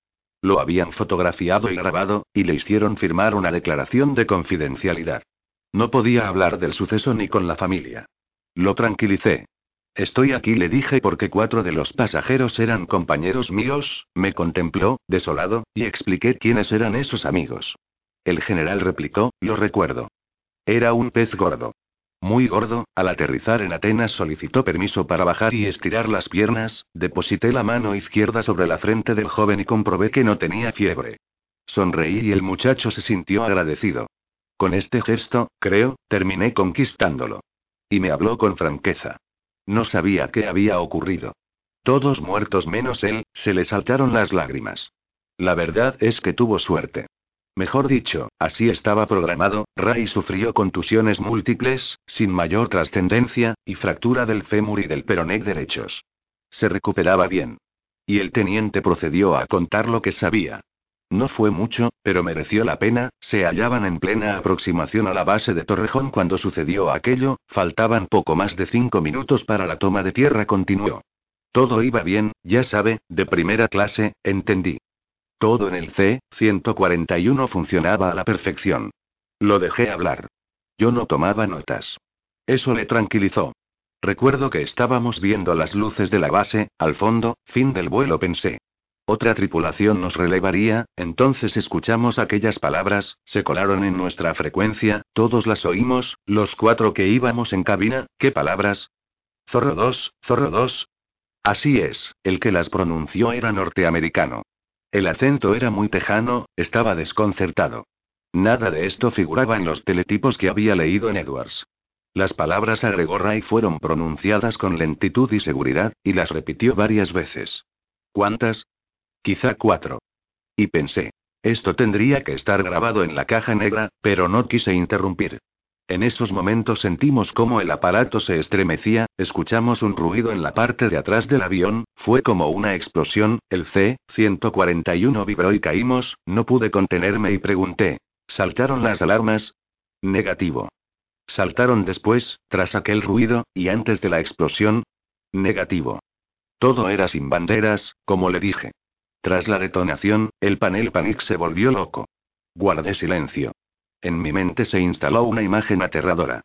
Lo 0.44 0.60
habían 0.60 0.92
fotografiado 0.92 1.72
y 1.72 1.76
grabado, 1.76 2.28
y 2.36 2.44
le 2.44 2.54
hicieron 2.54 2.98
firmar 2.98 3.34
una 3.34 3.52
declaración 3.52 4.14
de 4.14 4.28
confidencialidad. 4.28 5.24
No 5.74 5.90
podía 5.90 6.28
hablar 6.28 6.60
del 6.60 6.74
suceso 6.74 7.16
ni 7.16 7.30
con 7.30 7.48
la 7.48 7.56
familia. 7.56 8.06
Lo 8.54 8.76
tranquilicé. 8.76 9.48
Estoy 9.96 10.34
aquí, 10.34 10.54
le 10.54 10.70
dije 10.70 11.02
porque 11.02 11.32
cuatro 11.32 11.64
de 11.64 11.72
los 11.72 11.92
pasajeros 11.94 12.60
eran 12.60 12.86
compañeros 12.86 13.50
míos, 13.50 14.06
me 14.14 14.34
contempló, 14.34 15.00
desolado, 15.08 15.64
y 15.74 15.86
expliqué 15.86 16.38
quiénes 16.38 16.72
eran 16.72 16.96
esos 16.96 17.26
amigos. 17.26 17.76
El 18.24 18.40
general 18.44 18.82
replicó, 18.82 19.32
lo 19.42 19.56
recuerdo. 19.56 20.10
Era 20.68 20.94
un 20.94 21.10
pez 21.10 21.34
gordo. 21.34 21.72
Muy 22.22 22.48
gordo, 22.48 22.86
al 22.94 23.08
aterrizar 23.08 23.64
en 23.64 23.74
Atenas 23.74 24.12
solicitó 24.12 24.64
permiso 24.64 25.08
para 25.08 25.24
bajar 25.24 25.56
y 25.56 25.66
estirar 25.66 26.08
las 26.08 26.30
piernas, 26.30 26.86
deposité 26.94 27.52
la 27.52 27.64
mano 27.64 27.96
izquierda 27.96 28.44
sobre 28.44 28.68
la 28.68 28.78
frente 28.78 29.16
del 29.16 29.28
joven 29.28 29.60
y 29.60 29.66
comprobé 29.66 30.12
que 30.12 30.24
no 30.24 30.38
tenía 30.38 30.72
fiebre. 30.72 31.18
Sonreí 31.66 32.20
y 32.20 32.32
el 32.32 32.44
muchacho 32.44 32.92
se 32.92 33.02
sintió 33.02 33.44
agradecido. 33.44 34.08
Con 34.56 34.76
este 34.76 35.02
gesto, 35.02 35.50
creo, 35.60 35.96
terminé 36.08 36.54
conquistándolo. 36.54 37.40
Y 37.90 38.00
me 38.00 38.12
habló 38.12 38.38
con 38.38 38.56
franqueza. 38.56 39.18
No 39.66 39.84
sabía 39.84 40.28
qué 40.28 40.48
había 40.48 40.80
ocurrido. 40.80 41.34
Todos 41.84 42.22
muertos 42.22 42.68
menos 42.68 43.04
él, 43.04 43.24
se 43.34 43.56
le 43.56 43.66
saltaron 43.66 44.14
las 44.14 44.32
lágrimas. 44.32 44.92
La 45.38 45.56
verdad 45.56 45.96
es 46.00 46.22
que 46.22 46.34
tuvo 46.34 46.60
suerte. 46.60 47.08
Mejor 47.56 47.88
dicho, 47.88 48.30
así 48.40 48.70
estaba 48.70 49.06
programado, 49.08 49.66
Ray 49.76 50.08
sufrió 50.08 50.54
contusiones 50.54 51.20
múltiples, 51.20 51.98
sin 52.08 52.32
mayor 52.32 52.70
trascendencia, 52.70 53.56
y 53.66 53.76
fractura 53.76 54.26
del 54.26 54.44
fémur 54.44 54.80
y 54.80 54.88
del 54.88 55.04
peroné 55.04 55.40
derechos. 55.40 56.04
Se 56.50 56.70
recuperaba 56.70 57.28
bien. 57.28 57.58
Y 58.06 58.20
el 58.20 58.32
teniente 58.32 58.82
procedió 58.82 59.36
a 59.36 59.48
contar 59.48 59.90
lo 59.90 60.02
que 60.02 60.12
sabía. 60.12 60.62
No 61.10 61.28
fue 61.28 61.52
mucho, 61.52 61.90
pero 62.04 62.24
mereció 62.24 62.64
la 62.64 62.80
pena, 62.80 63.10
se 63.20 63.44
hallaban 63.44 63.86
en 63.86 64.00
plena 64.00 64.38
aproximación 64.38 65.08
a 65.08 65.14
la 65.14 65.26
base 65.26 65.54
de 65.54 65.66
Torrejón 65.66 66.10
cuando 66.10 66.38
sucedió 66.38 66.90
aquello, 66.90 67.38
faltaban 67.48 68.08
poco 68.08 68.38
más 68.38 68.56
de 68.56 68.66
cinco 68.68 69.02
minutos 69.02 69.44
para 69.44 69.68
la 69.68 69.78
toma 69.78 70.04
de 70.04 70.14
tierra, 70.14 70.46
continuó. 70.46 71.02
Todo 71.52 71.84
iba 71.84 72.02
bien, 72.02 72.32
ya 72.44 72.64
sabe, 72.64 73.02
de 73.10 73.26
primera 73.26 73.68
clase, 73.68 74.14
entendí. 74.24 74.78
Todo 75.42 75.68
en 75.68 75.74
el 75.74 75.92
C-141 75.94 77.50
funcionaba 77.50 78.12
a 78.12 78.14
la 78.14 78.24
perfección. 78.24 78.92
Lo 79.40 79.58
dejé 79.58 79.90
hablar. 79.90 80.28
Yo 80.78 80.92
no 80.92 81.08
tomaba 81.08 81.48
notas. 81.48 81.98
Eso 82.46 82.76
le 82.76 82.86
tranquilizó. 82.86 83.52
Recuerdo 84.04 84.52
que 84.52 84.62
estábamos 84.62 85.20
viendo 85.20 85.56
las 85.56 85.74
luces 85.74 86.12
de 86.12 86.20
la 86.20 86.30
base, 86.30 86.68
al 86.78 86.94
fondo, 86.94 87.40
fin 87.46 87.74
del 87.74 87.90
vuelo 87.90 88.20
pensé. 88.20 88.60
Otra 89.08 89.34
tripulación 89.34 90.00
nos 90.00 90.16
relevaría, 90.16 90.86
entonces 90.96 91.58
escuchamos 91.58 92.20
aquellas 92.20 92.60
palabras, 92.60 93.18
se 93.26 93.44
colaron 93.44 93.84
en 93.84 93.98
nuestra 93.98 94.36
frecuencia, 94.36 95.02
todos 95.14 95.48
las 95.48 95.66
oímos, 95.66 96.18
los 96.28 96.56
cuatro 96.56 96.94
que 96.94 97.08
íbamos 97.08 97.52
en 97.52 97.64
cabina, 97.64 98.06
¿qué 98.20 98.32
palabras? 98.32 98.92
Zorro 99.50 99.74
2, 99.74 100.14
Zorro 100.24 100.52
2. 100.52 100.88
Así 101.42 101.80
es, 101.80 102.14
el 102.22 102.40
que 102.40 102.52
las 102.52 102.70
pronunció 102.70 103.32
era 103.32 103.52
norteamericano. 103.52 104.44
El 104.92 105.08
acento 105.08 105.56
era 105.56 105.70
muy 105.70 105.88
tejano, 105.88 106.48
estaba 106.56 106.96
desconcertado. 106.96 107.88
Nada 108.34 108.72
de 108.72 108.88
esto 108.88 109.12
figuraba 109.12 109.56
en 109.56 109.66
los 109.66 109.84
teletipos 109.84 110.38
que 110.38 110.50
había 110.50 110.76
leído 110.76 111.10
en 111.10 111.18
Edwards. 111.18 111.66
Las 112.14 112.34
palabras 112.34 112.84
agregó 112.84 113.18
Ray 113.18 113.42
fueron 113.42 113.80
pronunciadas 113.80 114.58
con 114.58 114.78
lentitud 114.78 115.32
y 115.32 115.40
seguridad, 115.40 115.94
y 116.04 116.14
las 116.14 116.30
repitió 116.30 116.76
varias 116.76 117.14
veces. 117.14 117.64
¿Cuántas? 118.12 118.66
Quizá 119.22 119.56
cuatro. 119.56 120.00
Y 120.58 120.68
pensé. 120.68 121.12
Esto 121.42 121.76
tendría 121.76 122.24
que 122.24 122.34
estar 122.34 122.62
grabado 122.62 123.04
en 123.04 123.16
la 123.16 123.26
caja 123.26 123.56
negra, 123.56 123.90
pero 124.02 124.28
no 124.28 124.48
quise 124.48 124.74
interrumpir. 124.74 125.40
En 125.92 126.04
esos 126.04 126.32
momentos 126.32 126.80
sentimos 126.80 127.34
cómo 127.34 127.60
el 127.60 127.70
aparato 127.70 128.22
se 128.22 128.40
estremecía, 128.40 129.08
escuchamos 129.18 129.82
un 129.82 129.98
ruido 129.98 130.32
en 130.32 130.42
la 130.42 130.54
parte 130.54 130.88
de 130.88 130.96
atrás 130.96 131.28
del 131.28 131.42
avión, 131.42 131.84
fue 131.96 132.22
como 132.22 132.48
una 132.48 132.76
explosión, 132.76 133.40
el 133.50 133.66
C-141 133.66 135.26
vibró 135.26 135.52
y 135.52 135.60
caímos, 135.60 136.16
no 136.26 136.46
pude 136.46 136.72
contenerme 136.72 137.34
y 137.34 137.40
pregunté. 137.40 137.98
¿Saltaron 138.30 138.84
las 138.84 139.02
alarmas? 139.02 139.54
Negativo. 140.02 140.70
¿Saltaron 141.28 141.84
después, 141.84 142.40
tras 142.48 142.74
aquel 142.74 143.02
ruido, 143.02 143.44
y 143.54 143.68
antes 143.68 144.00
de 144.00 144.08
la 144.08 144.22
explosión? 144.22 144.84
Negativo. 145.34 146.00
Todo 146.58 146.88
era 146.88 147.10
sin 147.10 147.30
banderas, 147.30 147.98
como 148.06 148.30
le 148.30 148.40
dije. 148.40 148.72
Tras 149.20 149.50
la 149.50 149.60
detonación, 149.60 150.30
el 150.40 150.58
panel 150.58 150.94
Panic 150.94 151.20
se 151.24 151.36
volvió 151.36 151.70
loco. 151.70 152.06
Guardé 152.56 152.94
silencio. 152.94 153.52
En 154.02 154.22
mi 154.22 154.32
mente 154.32 154.66
se 154.66 154.80
instaló 154.80 155.24
una 155.24 155.42
imagen 155.42 155.82
aterradora. 155.82 156.42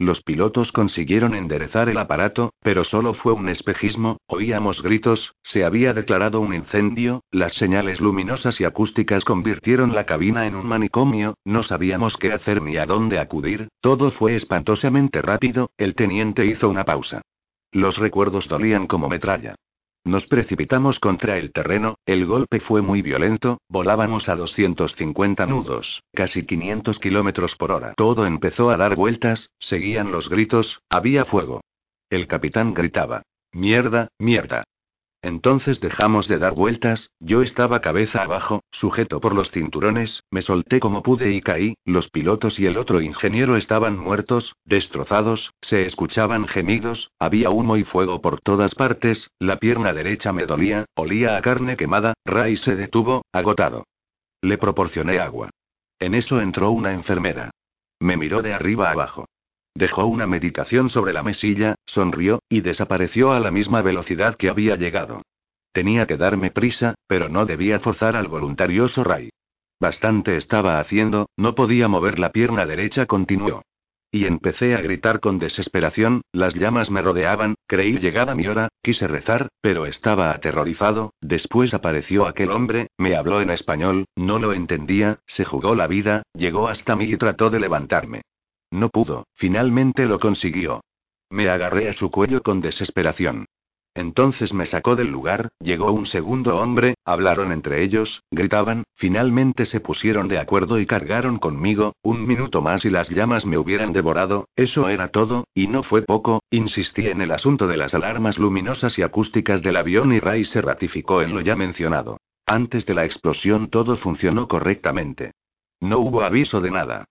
Los 0.00 0.22
pilotos 0.22 0.70
consiguieron 0.70 1.34
enderezar 1.34 1.88
el 1.88 1.98
aparato, 1.98 2.52
pero 2.62 2.84
solo 2.84 3.14
fue 3.14 3.32
un 3.32 3.48
espejismo, 3.48 4.18
oíamos 4.28 4.80
gritos, 4.80 5.32
se 5.42 5.64
había 5.64 5.92
declarado 5.92 6.40
un 6.40 6.54
incendio, 6.54 7.24
las 7.32 7.54
señales 7.54 8.00
luminosas 8.00 8.60
y 8.60 8.64
acústicas 8.64 9.24
convirtieron 9.24 9.96
la 9.96 10.06
cabina 10.06 10.46
en 10.46 10.54
un 10.54 10.68
manicomio, 10.68 11.34
no 11.44 11.64
sabíamos 11.64 12.16
qué 12.16 12.32
hacer 12.32 12.62
ni 12.62 12.76
a 12.76 12.86
dónde 12.86 13.18
acudir, 13.18 13.68
todo 13.80 14.12
fue 14.12 14.36
espantosamente 14.36 15.20
rápido, 15.20 15.72
el 15.76 15.96
teniente 15.96 16.46
hizo 16.46 16.68
una 16.68 16.84
pausa. 16.84 17.22
Los 17.72 17.98
recuerdos 17.98 18.46
dolían 18.46 18.86
como 18.86 19.08
metralla. 19.08 19.56
Nos 20.04 20.26
precipitamos 20.26 21.00
contra 21.00 21.38
el 21.38 21.52
terreno, 21.52 21.96
el 22.06 22.24
golpe 22.24 22.60
fue 22.60 22.82
muy 22.82 23.02
violento, 23.02 23.58
volábamos 23.68 24.28
a 24.28 24.36
250 24.36 25.46
nudos, 25.46 26.02
casi 26.14 26.46
500 26.46 26.98
kilómetros 26.98 27.56
por 27.56 27.72
hora. 27.72 27.94
Todo 27.96 28.24
empezó 28.24 28.70
a 28.70 28.76
dar 28.76 28.96
vueltas, 28.96 29.50
seguían 29.58 30.10
los 30.10 30.28
gritos, 30.28 30.80
había 30.88 31.24
fuego. 31.24 31.60
El 32.10 32.26
capitán 32.26 32.72
gritaba: 32.72 33.22
Mierda, 33.52 34.08
mierda. 34.18 34.64
Entonces 35.20 35.80
dejamos 35.80 36.28
de 36.28 36.38
dar 36.38 36.54
vueltas, 36.54 37.10
yo 37.18 37.42
estaba 37.42 37.80
cabeza 37.80 38.22
abajo, 38.22 38.62
sujeto 38.70 39.20
por 39.20 39.34
los 39.34 39.50
cinturones, 39.50 40.22
me 40.30 40.42
solté 40.42 40.78
como 40.78 41.02
pude 41.02 41.32
y 41.32 41.40
caí, 41.40 41.74
los 41.84 42.08
pilotos 42.08 42.58
y 42.60 42.66
el 42.66 42.78
otro 42.78 43.00
ingeniero 43.00 43.56
estaban 43.56 43.98
muertos, 43.98 44.54
destrozados, 44.64 45.52
se 45.60 45.86
escuchaban 45.86 46.46
gemidos, 46.46 47.10
había 47.18 47.50
humo 47.50 47.76
y 47.76 47.84
fuego 47.84 48.20
por 48.20 48.40
todas 48.40 48.76
partes, 48.76 49.28
la 49.40 49.56
pierna 49.56 49.92
derecha 49.92 50.32
me 50.32 50.46
dolía, 50.46 50.84
olía 50.94 51.36
a 51.36 51.42
carne 51.42 51.76
quemada, 51.76 52.14
Ray 52.24 52.56
se 52.56 52.76
detuvo, 52.76 53.22
agotado. 53.32 53.84
Le 54.40 54.56
proporcioné 54.56 55.18
agua. 55.18 55.50
En 55.98 56.14
eso 56.14 56.40
entró 56.40 56.70
una 56.70 56.92
enfermera. 56.92 57.50
Me 57.98 58.16
miró 58.16 58.40
de 58.40 58.54
arriba 58.54 58.92
abajo. 58.92 59.26
Dejó 59.78 60.06
una 60.06 60.26
meditación 60.26 60.90
sobre 60.90 61.12
la 61.12 61.22
mesilla, 61.22 61.76
sonrió, 61.86 62.42
y 62.48 62.62
desapareció 62.62 63.30
a 63.30 63.38
la 63.38 63.52
misma 63.52 63.80
velocidad 63.80 64.34
que 64.34 64.48
había 64.48 64.74
llegado. 64.74 65.22
Tenía 65.72 66.04
que 66.08 66.16
darme 66.16 66.50
prisa, 66.50 66.96
pero 67.06 67.28
no 67.28 67.46
debía 67.46 67.78
forzar 67.78 68.16
al 68.16 68.26
voluntarioso 68.26 69.04
Ray. 69.04 69.30
Bastante 69.78 70.36
estaba 70.36 70.80
haciendo, 70.80 71.28
no 71.36 71.54
podía 71.54 71.86
mover 71.86 72.18
la 72.18 72.32
pierna 72.32 72.66
derecha, 72.66 73.06
continuó. 73.06 73.62
Y 74.10 74.26
empecé 74.26 74.74
a 74.74 74.80
gritar 74.80 75.20
con 75.20 75.38
desesperación, 75.38 76.22
las 76.32 76.56
llamas 76.56 76.90
me 76.90 77.00
rodeaban, 77.00 77.54
creí 77.68 78.00
llegada 78.00 78.34
mi 78.34 78.48
hora, 78.48 78.70
quise 78.82 79.06
rezar, 79.06 79.46
pero 79.60 79.86
estaba 79.86 80.32
aterrorizado, 80.32 81.12
después 81.20 81.72
apareció 81.72 82.26
aquel 82.26 82.50
hombre, 82.50 82.88
me 82.98 83.14
habló 83.14 83.40
en 83.42 83.50
español, 83.50 84.06
no 84.16 84.40
lo 84.40 84.54
entendía, 84.54 85.20
se 85.28 85.44
jugó 85.44 85.76
la 85.76 85.86
vida, 85.86 86.24
llegó 86.34 86.66
hasta 86.66 86.96
mí 86.96 87.04
y 87.04 87.16
trató 87.16 87.48
de 87.48 87.60
levantarme. 87.60 88.22
No 88.70 88.88
pudo, 88.90 89.26
finalmente 89.34 90.06
lo 90.06 90.18
consiguió. 90.18 90.82
Me 91.30 91.48
agarré 91.48 91.88
a 91.88 91.92
su 91.94 92.10
cuello 92.10 92.42
con 92.42 92.60
desesperación. 92.60 93.46
Entonces 93.94 94.52
me 94.52 94.66
sacó 94.66 94.94
del 94.94 95.08
lugar, 95.08 95.48
llegó 95.58 95.90
un 95.90 96.06
segundo 96.06 96.56
hombre, 96.58 96.94
hablaron 97.04 97.50
entre 97.50 97.82
ellos, 97.82 98.22
gritaban, 98.30 98.84
finalmente 98.94 99.66
se 99.66 99.80
pusieron 99.80 100.28
de 100.28 100.38
acuerdo 100.38 100.78
y 100.78 100.86
cargaron 100.86 101.38
conmigo, 101.38 101.94
un 102.02 102.24
minuto 102.24 102.62
más 102.62 102.84
y 102.84 102.90
las 102.90 103.10
llamas 103.10 103.44
me 103.44 103.58
hubieran 103.58 103.92
devorado, 103.92 104.46
eso 104.54 104.88
era 104.88 105.08
todo, 105.08 105.48
y 105.52 105.66
no 105.66 105.82
fue 105.82 106.02
poco, 106.02 106.42
insistí 106.50 107.08
en 107.08 107.20
el 107.22 107.32
asunto 107.32 107.66
de 107.66 107.76
las 107.76 107.92
alarmas 107.92 108.38
luminosas 108.38 108.96
y 108.98 109.02
acústicas 109.02 109.62
del 109.62 109.76
avión 109.76 110.12
y 110.12 110.20
Ray 110.20 110.44
se 110.44 110.60
ratificó 110.60 111.20
en 111.22 111.34
lo 111.34 111.40
ya 111.40 111.56
mencionado. 111.56 112.18
Antes 112.46 112.86
de 112.86 112.94
la 112.94 113.04
explosión 113.04 113.68
todo 113.68 113.96
funcionó 113.96 114.46
correctamente. 114.46 115.32
No 115.80 115.98
hubo 115.98 116.22
aviso 116.22 116.60
de 116.60 116.70
nada. 116.70 117.04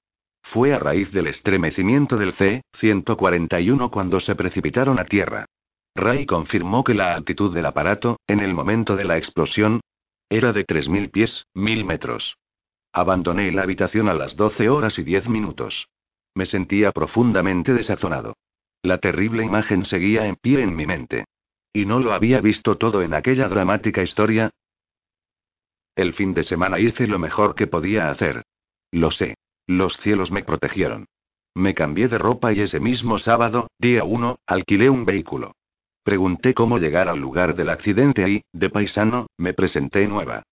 Fue 0.51 0.73
a 0.73 0.79
raíz 0.79 1.11
del 1.11 1.27
estremecimiento 1.27 2.15
del 2.15 2.33
C-141 2.33 3.89
cuando 3.89 4.19
se 4.19 4.35
precipitaron 4.35 4.97
a 4.97 5.05
tierra. 5.05 5.45
Ray 5.93 6.25
confirmó 6.25 6.83
que 6.83 6.93
la 6.93 7.15
altitud 7.15 7.53
del 7.53 7.65
aparato, 7.65 8.19
en 8.27 8.39
el 8.39 8.53
momento 8.53 8.95
de 8.95 9.03
la 9.03 9.17
explosión, 9.17 9.81
era 10.29 10.53
de 10.53 10.65
3.000 10.65 11.11
pies, 11.11 11.45
1.000 11.53 11.85
metros. 11.85 12.37
Abandoné 12.93 13.51
la 13.51 13.63
habitación 13.63 14.07
a 14.07 14.13
las 14.13 14.35
12 14.35 14.69
horas 14.69 14.97
y 14.97 15.03
10 15.03 15.27
minutos. 15.27 15.89
Me 16.33 16.45
sentía 16.45 16.91
profundamente 16.91 17.73
desazonado. 17.73 18.35
La 18.83 18.99
terrible 18.99 19.43
imagen 19.43 19.85
seguía 19.85 20.27
en 20.27 20.35
pie 20.35 20.61
en 20.61 20.75
mi 20.75 20.85
mente. 20.85 21.25
¿Y 21.73 21.85
no 21.85 21.99
lo 21.99 22.13
había 22.13 22.39
visto 22.41 22.77
todo 22.77 23.01
en 23.01 23.13
aquella 23.13 23.49
dramática 23.49 24.01
historia? 24.01 24.51
El 25.95 26.13
fin 26.13 26.33
de 26.33 26.43
semana 26.43 26.79
hice 26.79 27.07
lo 27.07 27.19
mejor 27.19 27.55
que 27.55 27.67
podía 27.67 28.11
hacer. 28.11 28.43
Lo 28.91 29.11
sé. 29.11 29.35
Los 29.67 29.97
cielos 29.97 30.31
me 30.31 30.43
protegieron. 30.43 31.07
Me 31.53 31.73
cambié 31.73 32.07
de 32.07 32.17
ropa 32.17 32.53
y 32.53 32.61
ese 32.61 32.79
mismo 32.79 33.19
sábado, 33.19 33.67
día 33.79 34.03
1, 34.03 34.39
alquilé 34.47 34.89
un 34.89 35.05
vehículo. 35.05 35.53
Pregunté 36.03 36.53
cómo 36.53 36.77
llegar 36.77 37.09
al 37.09 37.19
lugar 37.19 37.55
del 37.55 37.69
accidente 37.69 38.29
y, 38.29 38.41
de 38.53 38.69
paisano, 38.69 39.27
me 39.37 39.53
presenté 39.53 40.07
Nueva. 40.07 40.43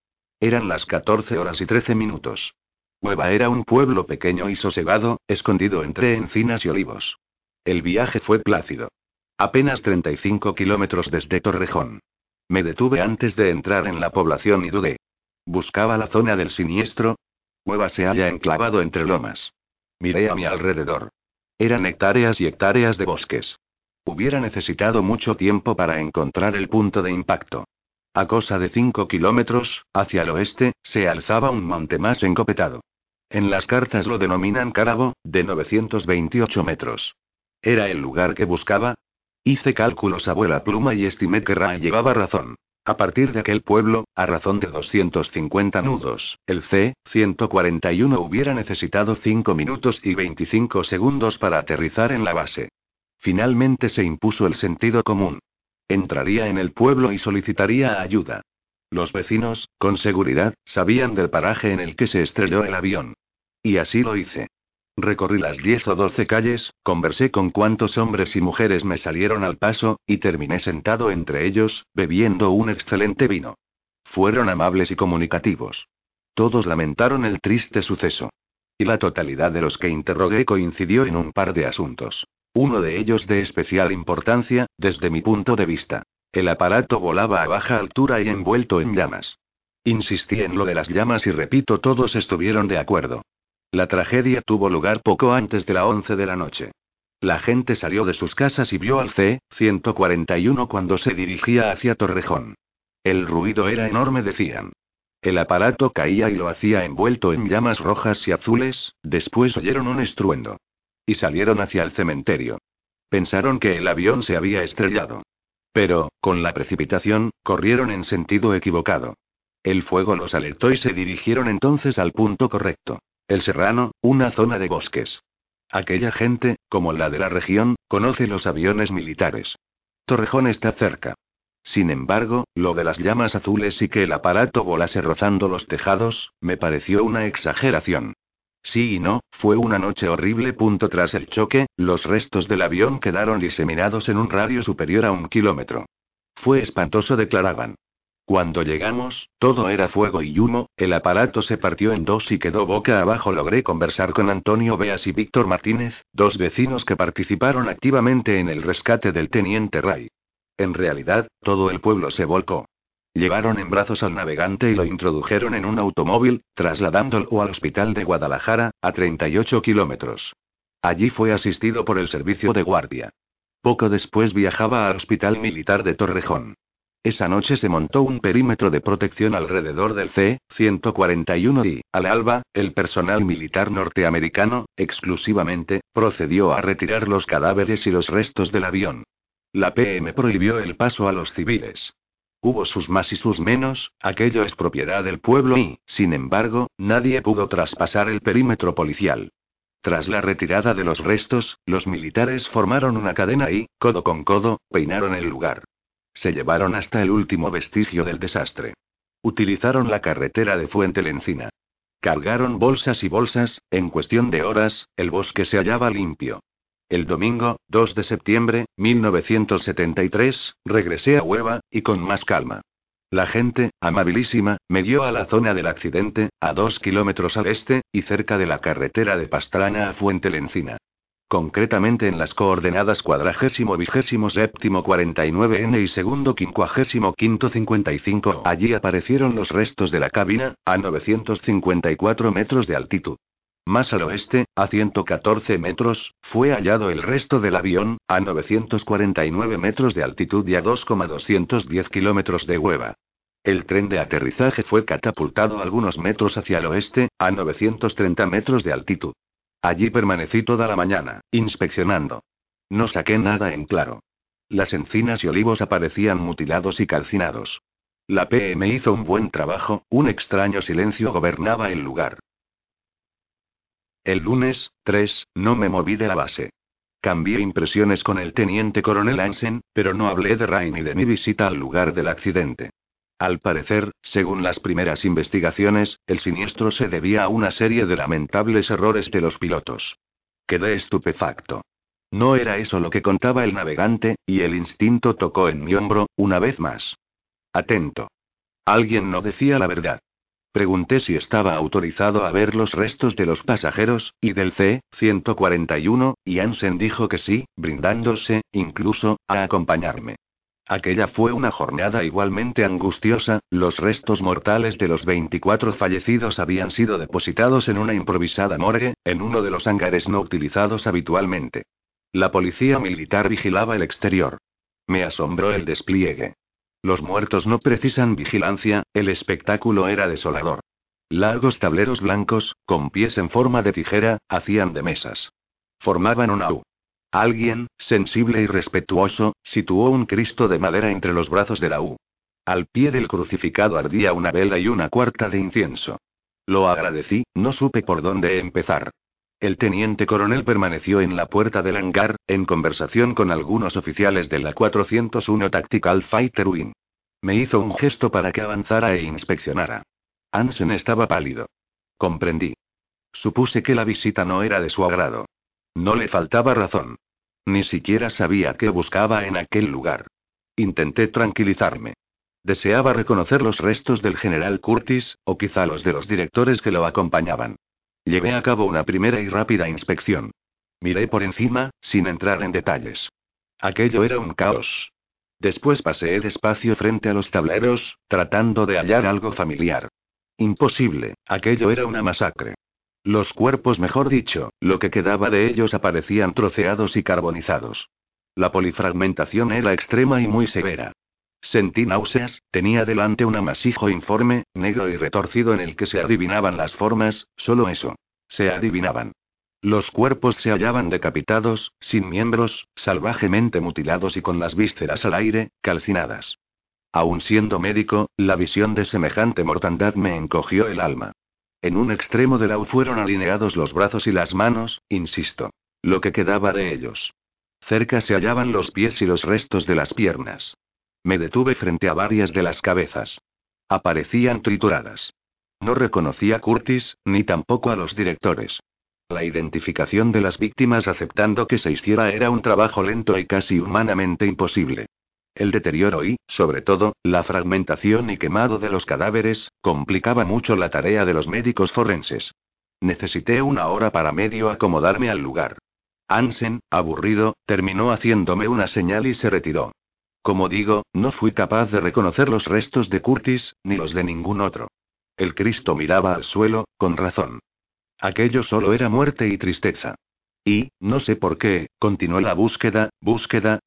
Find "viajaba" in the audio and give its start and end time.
174.33-174.89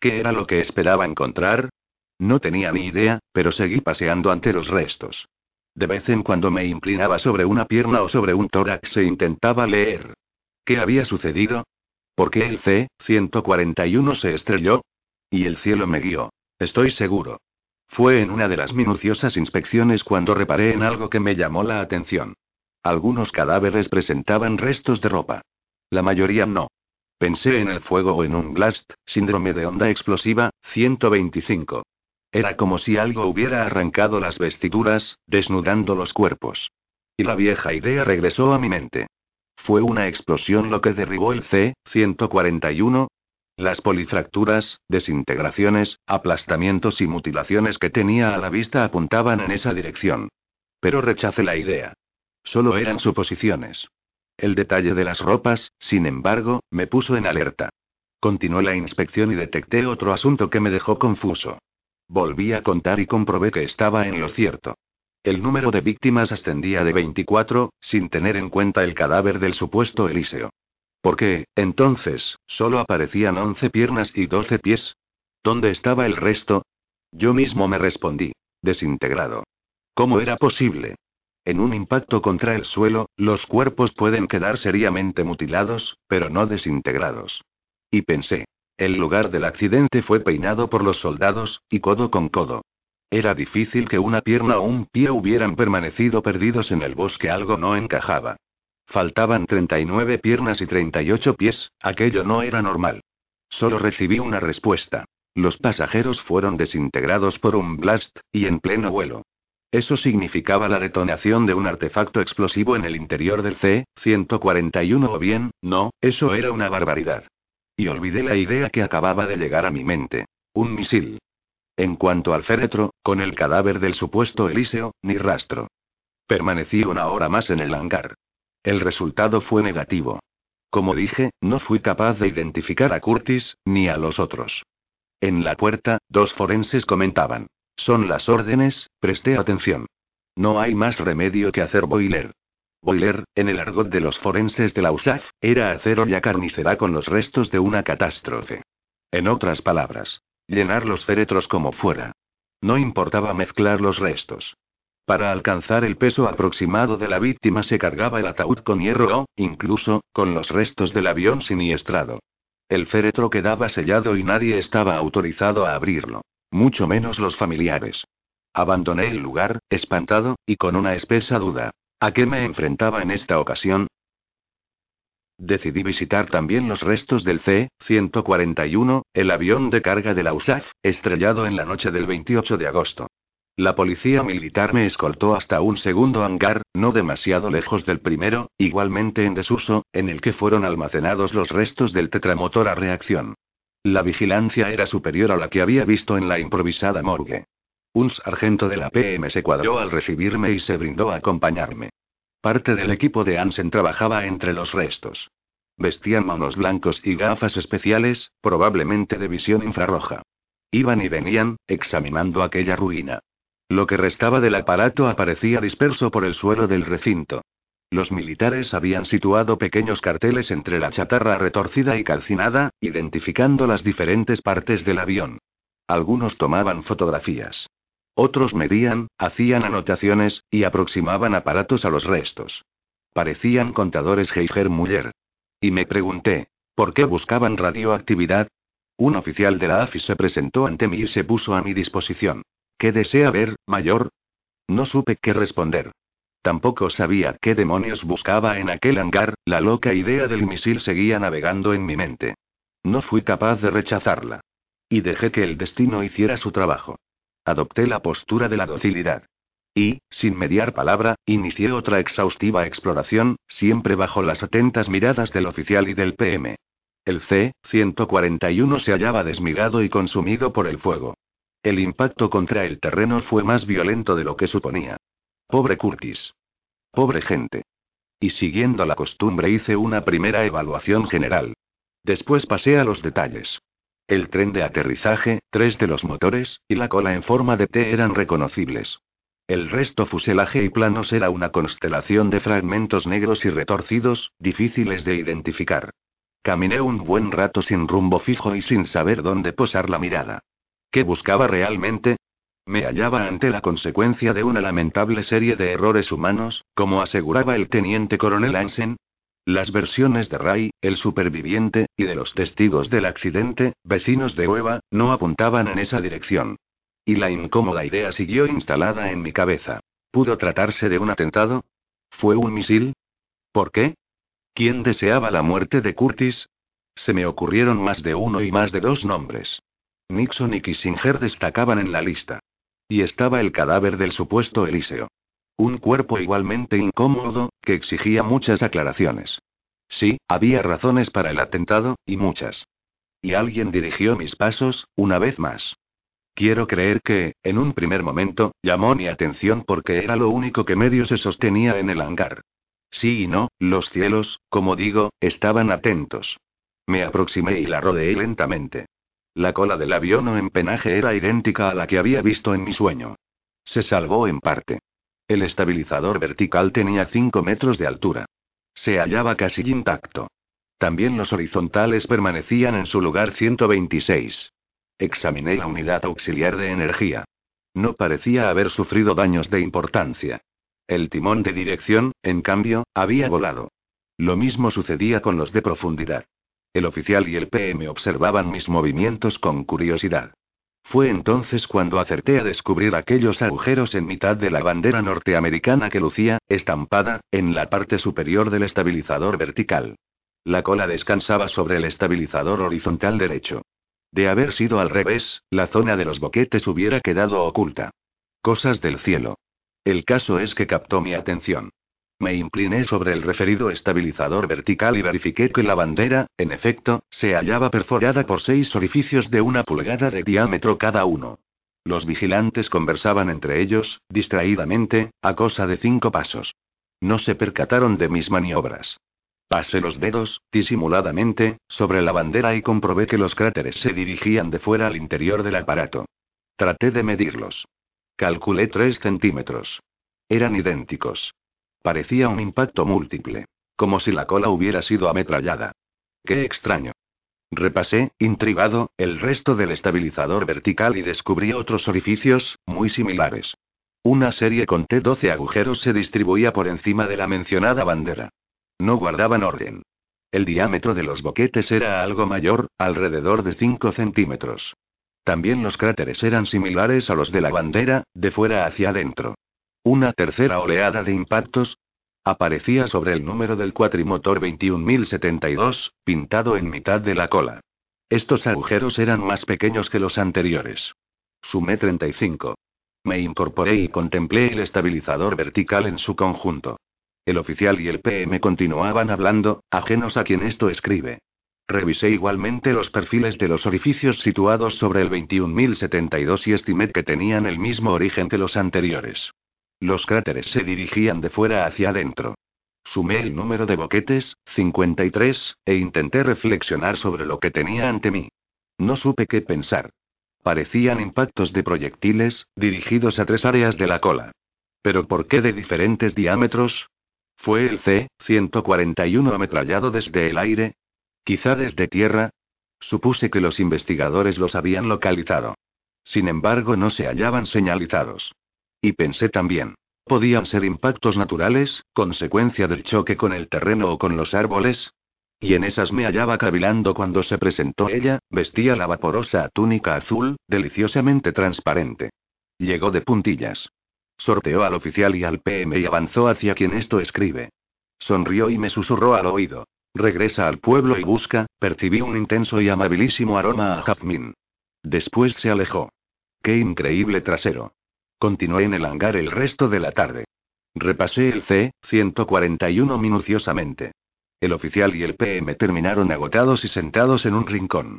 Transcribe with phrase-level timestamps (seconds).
[0.00, 1.70] ¿Qué era lo que esperaba encontrar?
[2.18, 5.26] No tenía ni idea, pero seguí paseando ante los restos.
[5.74, 9.66] De vez en cuando me inclinaba sobre una pierna o sobre un tórax e intentaba
[9.66, 10.14] leer.
[10.64, 11.64] ¿Qué había sucedido?
[12.14, 14.82] ¿Por qué el C-141 se estrelló?
[15.30, 16.30] Y el cielo me guió.
[16.58, 17.38] Estoy seguro.
[17.88, 21.80] Fue en una de las minuciosas inspecciones cuando reparé en algo que me llamó la
[21.80, 22.34] atención.
[22.82, 25.42] Algunos cadáveres presentaban restos de ropa.
[25.90, 26.68] La mayoría no.
[27.18, 31.82] Pensé en el fuego o en un blast, síndrome de onda explosiva, 125.
[32.30, 36.70] Era como si algo hubiera arrancado las vestiduras, desnudando los cuerpos.
[37.16, 39.06] Y la vieja idea regresó a mi mente.
[39.56, 43.08] Fue una explosión lo que derribó el C-141,
[43.56, 50.28] las polifracturas, desintegraciones, aplastamientos y mutilaciones que tenía a la vista apuntaban en esa dirección.
[50.78, 51.94] Pero rechacé la idea.
[52.44, 53.88] Solo eran suposiciones.
[54.38, 57.70] El detalle de las ropas, sin embargo, me puso en alerta.
[58.20, 61.58] Continué la inspección y detecté otro asunto que me dejó confuso.
[62.08, 64.74] Volví a contar y comprobé que estaba en lo cierto.
[65.24, 70.08] El número de víctimas ascendía de 24, sin tener en cuenta el cadáver del supuesto
[70.08, 70.50] Eliseo.
[71.00, 74.96] ¿Por qué, entonces, solo aparecían 11 piernas y 12 pies?
[75.42, 76.62] ¿Dónde estaba el resto?
[77.10, 78.32] Yo mismo me respondí.
[78.62, 79.44] Desintegrado.
[79.94, 80.96] ¿Cómo era posible?
[81.46, 87.40] En un impacto contra el suelo, los cuerpos pueden quedar seriamente mutilados, pero no desintegrados.
[87.88, 88.46] Y pensé.
[88.76, 92.62] El lugar del accidente fue peinado por los soldados, y codo con codo.
[93.10, 97.56] Era difícil que una pierna o un pie hubieran permanecido perdidos en el bosque, algo
[97.56, 98.36] no encajaba.
[98.88, 103.02] Faltaban 39 piernas y 38 pies, aquello no era normal.
[103.50, 105.04] Solo recibí una respuesta.
[105.36, 109.22] Los pasajeros fueron desintegrados por un blast, y en pleno vuelo.
[109.72, 115.50] Eso significaba la detonación de un artefacto explosivo en el interior del C-141 o bien,
[115.60, 117.24] no, eso era una barbaridad.
[117.76, 120.26] Y olvidé la idea que acababa de llegar a mi mente.
[120.54, 121.18] Un misil.
[121.76, 125.68] En cuanto al féretro, con el cadáver del supuesto Eliseo, ni rastro.
[126.26, 128.14] Permanecí una hora más en el hangar.
[128.62, 130.20] El resultado fue negativo.
[130.70, 134.64] Como dije, no fui capaz de identificar a Curtis, ni a los otros.
[135.20, 137.46] En la puerta, dos forenses comentaban.
[137.76, 139.86] Son las órdenes, presté atención.
[140.34, 142.32] No hay más remedio que hacer boiler.
[142.82, 146.92] Boiler, en el argot de los forenses de la USAF, era hacer olla carnicera con
[146.92, 148.62] los restos de una catástrofe.
[149.10, 152.12] En otras palabras, Llenar los féretros como fuera.
[152.60, 154.56] No importaba mezclar los restos.
[155.04, 159.26] Para alcanzar el peso aproximado de la víctima se cargaba el ataúd con hierro o,
[159.36, 162.20] incluso, con los restos del avión siniestrado.
[162.68, 166.22] El féretro quedaba sellado y nadie estaba autorizado a abrirlo.
[166.50, 168.04] Mucho menos los familiares.
[168.54, 171.72] Abandoné el lugar, espantado, y con una espesa duda.
[172.00, 173.88] ¿A qué me enfrentaba en esta ocasión?
[175.38, 181.46] Decidí visitar también los restos del C-141, el avión de carga de la USAF, estrellado
[181.46, 183.08] en la noche del 28 de agosto.
[183.58, 189.24] La policía militar me escoltó hasta un segundo hangar, no demasiado lejos del primero, igualmente
[189.24, 193.34] en desuso, en el que fueron almacenados los restos del tetramotor a reacción.
[193.86, 197.44] La vigilancia era superior a la que había visto en la improvisada morgue.
[197.92, 201.90] Un sargento de la PM se cuadró al recibirme y se brindó a acompañarme.
[202.40, 205.30] Parte del equipo de Ansen trabajaba entre los restos.
[205.76, 210.22] Vestían manos blancos y gafas especiales, probablemente de visión infrarroja.
[210.72, 213.20] Iban y venían, examinando aquella ruina.
[213.68, 217.42] Lo que restaba del aparato aparecía disperso por el suelo del recinto.
[217.90, 224.42] Los militares habían situado pequeños carteles entre la chatarra retorcida y calcinada, identificando las diferentes
[224.42, 225.38] partes del avión.
[225.86, 227.68] Algunos tomaban fotografías.
[228.14, 232.64] Otros medían, hacían anotaciones, y aproximaban aparatos a los restos.
[233.12, 235.12] Parecían contadores Geiger Muller.
[235.60, 238.48] Y me pregunté, ¿por qué buscaban radioactividad?
[238.98, 242.42] Un oficial de la AFI se presentó ante mí y se puso a mi disposición.
[242.78, 244.10] ¿Qué desea ver, mayor?
[244.66, 245.92] No supe qué responder.
[246.46, 251.74] Tampoco sabía qué demonios buscaba en aquel hangar, la loca idea del misil seguía navegando
[251.74, 252.36] en mi mente.
[252.84, 254.42] No fui capaz de rechazarla.
[254.88, 257.00] Y dejé que el destino hiciera su trabajo.
[257.44, 259.24] Adopté la postura de la docilidad.
[259.74, 265.88] Y, sin mediar palabra, inicié otra exhaustiva exploración, siempre bajo las atentas miradas del oficial
[265.88, 266.54] y del PM.
[267.04, 271.16] El C-141 se hallaba desmigado y consumido por el fuego.
[271.64, 274.96] El impacto contra el terreno fue más violento de lo que suponía.
[275.48, 276.34] Pobre Curtis.
[276.90, 277.62] Pobre gente.
[278.18, 281.54] Y siguiendo la costumbre hice una primera evaluación general.
[282.02, 283.60] Después pasé a los detalles.
[284.08, 287.92] El tren de aterrizaje, tres de los motores, y la cola en forma de T
[287.92, 288.98] eran reconocibles.
[289.46, 295.14] El resto fuselaje y planos era una constelación de fragmentos negros y retorcidos, difíciles de
[295.14, 295.90] identificar.
[296.42, 300.40] Caminé un buen rato sin rumbo fijo y sin saber dónde posar la mirada.
[300.90, 302.16] ¿Qué buscaba realmente?
[302.66, 307.68] Me hallaba ante la consecuencia de una lamentable serie de errores humanos, como aseguraba el
[307.68, 308.96] teniente coronel Hansen,
[309.44, 314.80] las versiones de Ray, el superviviente, y de los testigos del accidente, vecinos de Hueva,
[314.90, 316.56] no apuntaban en esa dirección.
[317.04, 319.78] Y la incómoda idea siguió instalada en mi cabeza.
[320.10, 321.64] ¿Pudo tratarse de un atentado?
[322.10, 322.94] ¿Fue un misil?
[323.52, 323.94] ¿Por qué?
[324.54, 326.48] ¿Quién deseaba la muerte de Curtis?
[326.96, 329.60] Se me ocurrieron más de uno y más de dos nombres.
[330.08, 332.40] Nixon y Kissinger destacaban en la lista.
[332.88, 335.08] Y estaba el cadáver del supuesto Eliseo.
[335.56, 339.40] Un cuerpo igualmente incómodo, que exigía muchas aclaraciones.
[339.88, 342.66] Sí, había razones para el atentado, y muchas.
[343.22, 345.76] Y alguien dirigió mis pasos, una vez más.
[346.34, 350.76] Quiero creer que, en un primer momento, llamó mi atención porque era lo único que
[350.76, 352.42] medio se sostenía en el hangar.
[352.90, 356.36] Sí y no, los cielos, como digo, estaban atentos.
[356.86, 358.86] Me aproximé y la rodeé lentamente.
[359.36, 362.72] La cola del avión o empenaje era idéntica a la que había visto en mi
[362.72, 363.16] sueño.
[363.64, 364.78] Se salvó en parte.
[365.28, 368.24] El estabilizador vertical tenía 5 metros de altura.
[368.74, 370.28] Se hallaba casi intacto.
[370.78, 374.54] También los horizontales permanecían en su lugar 126.
[374.98, 377.26] Examiné la unidad auxiliar de energía.
[377.74, 380.40] No parecía haber sufrido daños de importancia.
[380.86, 383.70] El timón de dirección, en cambio, había volado.
[384.16, 386.24] Lo mismo sucedía con los de profundidad.
[386.76, 390.34] El oficial y el PM observaban mis movimientos con curiosidad.
[390.84, 396.00] Fue entonces cuando acerté a descubrir aquellos agujeros en mitad de la bandera norteamericana que
[396.00, 399.96] lucía, estampada, en la parte superior del estabilizador vertical.
[400.44, 403.62] La cola descansaba sobre el estabilizador horizontal derecho.
[404.12, 407.90] De haber sido al revés, la zona de los boquetes hubiera quedado oculta.
[408.42, 409.38] Cosas del cielo.
[409.82, 411.70] El caso es que captó mi atención.
[412.18, 417.34] Me incliné sobre el referido estabilizador vertical y verifiqué que la bandera, en efecto, se
[417.34, 421.38] hallaba perforada por seis orificios de una pulgada de diámetro cada uno.
[421.84, 426.54] Los vigilantes conversaban entre ellos, distraídamente, a cosa de cinco pasos.
[427.00, 428.98] No se percataron de mis maniobras.
[429.48, 434.58] Pasé los dedos, disimuladamente, sobre la bandera y comprobé que los cráteres se dirigían de
[434.58, 436.06] fuera al interior del aparato.
[436.56, 437.66] Traté de medirlos.
[438.16, 439.80] Calculé tres centímetros.
[440.28, 441.32] Eran idénticos.
[441.86, 443.44] Parecía un impacto múltiple.
[443.76, 445.70] Como si la cola hubiera sido ametrallada.
[446.24, 446.90] Qué extraño.
[447.52, 453.54] Repasé, intrigado, el resto del estabilizador vertical y descubrí otros orificios, muy similares.
[454.02, 458.30] Una serie con T12 agujeros se distribuía por encima de la mencionada bandera.
[458.80, 459.84] No guardaban orden.
[460.32, 464.74] El diámetro de los boquetes era algo mayor, alrededor de 5 centímetros.
[465.22, 469.36] También los cráteres eran similares a los de la bandera, de fuera hacia adentro.
[469.86, 471.78] Una tercera oleada de impactos
[472.24, 477.60] aparecía sobre el número del cuatrimotor 21072, pintado en mitad de la cola.
[478.10, 480.92] Estos agujeros eran más pequeños que los anteriores.
[481.40, 482.56] Sumé 35.
[483.04, 486.80] Me incorporé y contemplé el estabilizador vertical en su conjunto.
[487.24, 491.20] El oficial y el PM continuaban hablando, ajenos a quien esto escribe.
[491.68, 497.46] Revisé igualmente los perfiles de los orificios situados sobre el 21072 y estimé que tenían
[497.46, 499.30] el mismo origen que los anteriores.
[499.80, 502.34] Los cráteres se dirigían de fuera hacia adentro.
[502.84, 508.28] Sumé el número de boquetes, 53, e intenté reflexionar sobre lo que tenía ante mí.
[508.78, 509.90] No supe qué pensar.
[510.42, 514.32] Parecían impactos de proyectiles, dirigidos a tres áreas de la cola.
[514.82, 516.86] ¿Pero por qué de diferentes diámetros?
[517.38, 520.76] ¿Fue el C-141 ametrallado desde el aire?
[521.24, 522.30] ¿Quizá desde tierra?
[522.80, 525.56] Supuse que los investigadores los habían localizado.
[526.04, 528.32] Sin embargo, no se hallaban señalizados.
[528.86, 529.74] Y pensé también.
[530.04, 534.92] ¿Podían ser impactos naturales, consecuencia del choque con el terreno o con los árboles?
[535.40, 540.36] Y en esas me hallaba cavilando cuando se presentó ella, vestía la vaporosa túnica azul,
[540.46, 542.10] deliciosamente transparente.
[542.58, 543.68] Llegó de puntillas.
[544.18, 547.48] Sorteó al oficial y al PM y avanzó hacia quien esto escribe.
[547.98, 549.66] Sonrió y me susurró al oído.
[549.94, 554.34] Regresa al pueblo y busca, percibí un intenso y amabilísimo aroma a jazmín.
[554.84, 555.90] Después se alejó.
[556.40, 557.72] Qué increíble trasero.
[558.18, 560.24] Continué en el hangar el resto de la tarde.
[560.74, 563.92] Repasé el C-141 minuciosamente.
[564.40, 567.98] El oficial y el PM terminaron agotados y sentados en un rincón.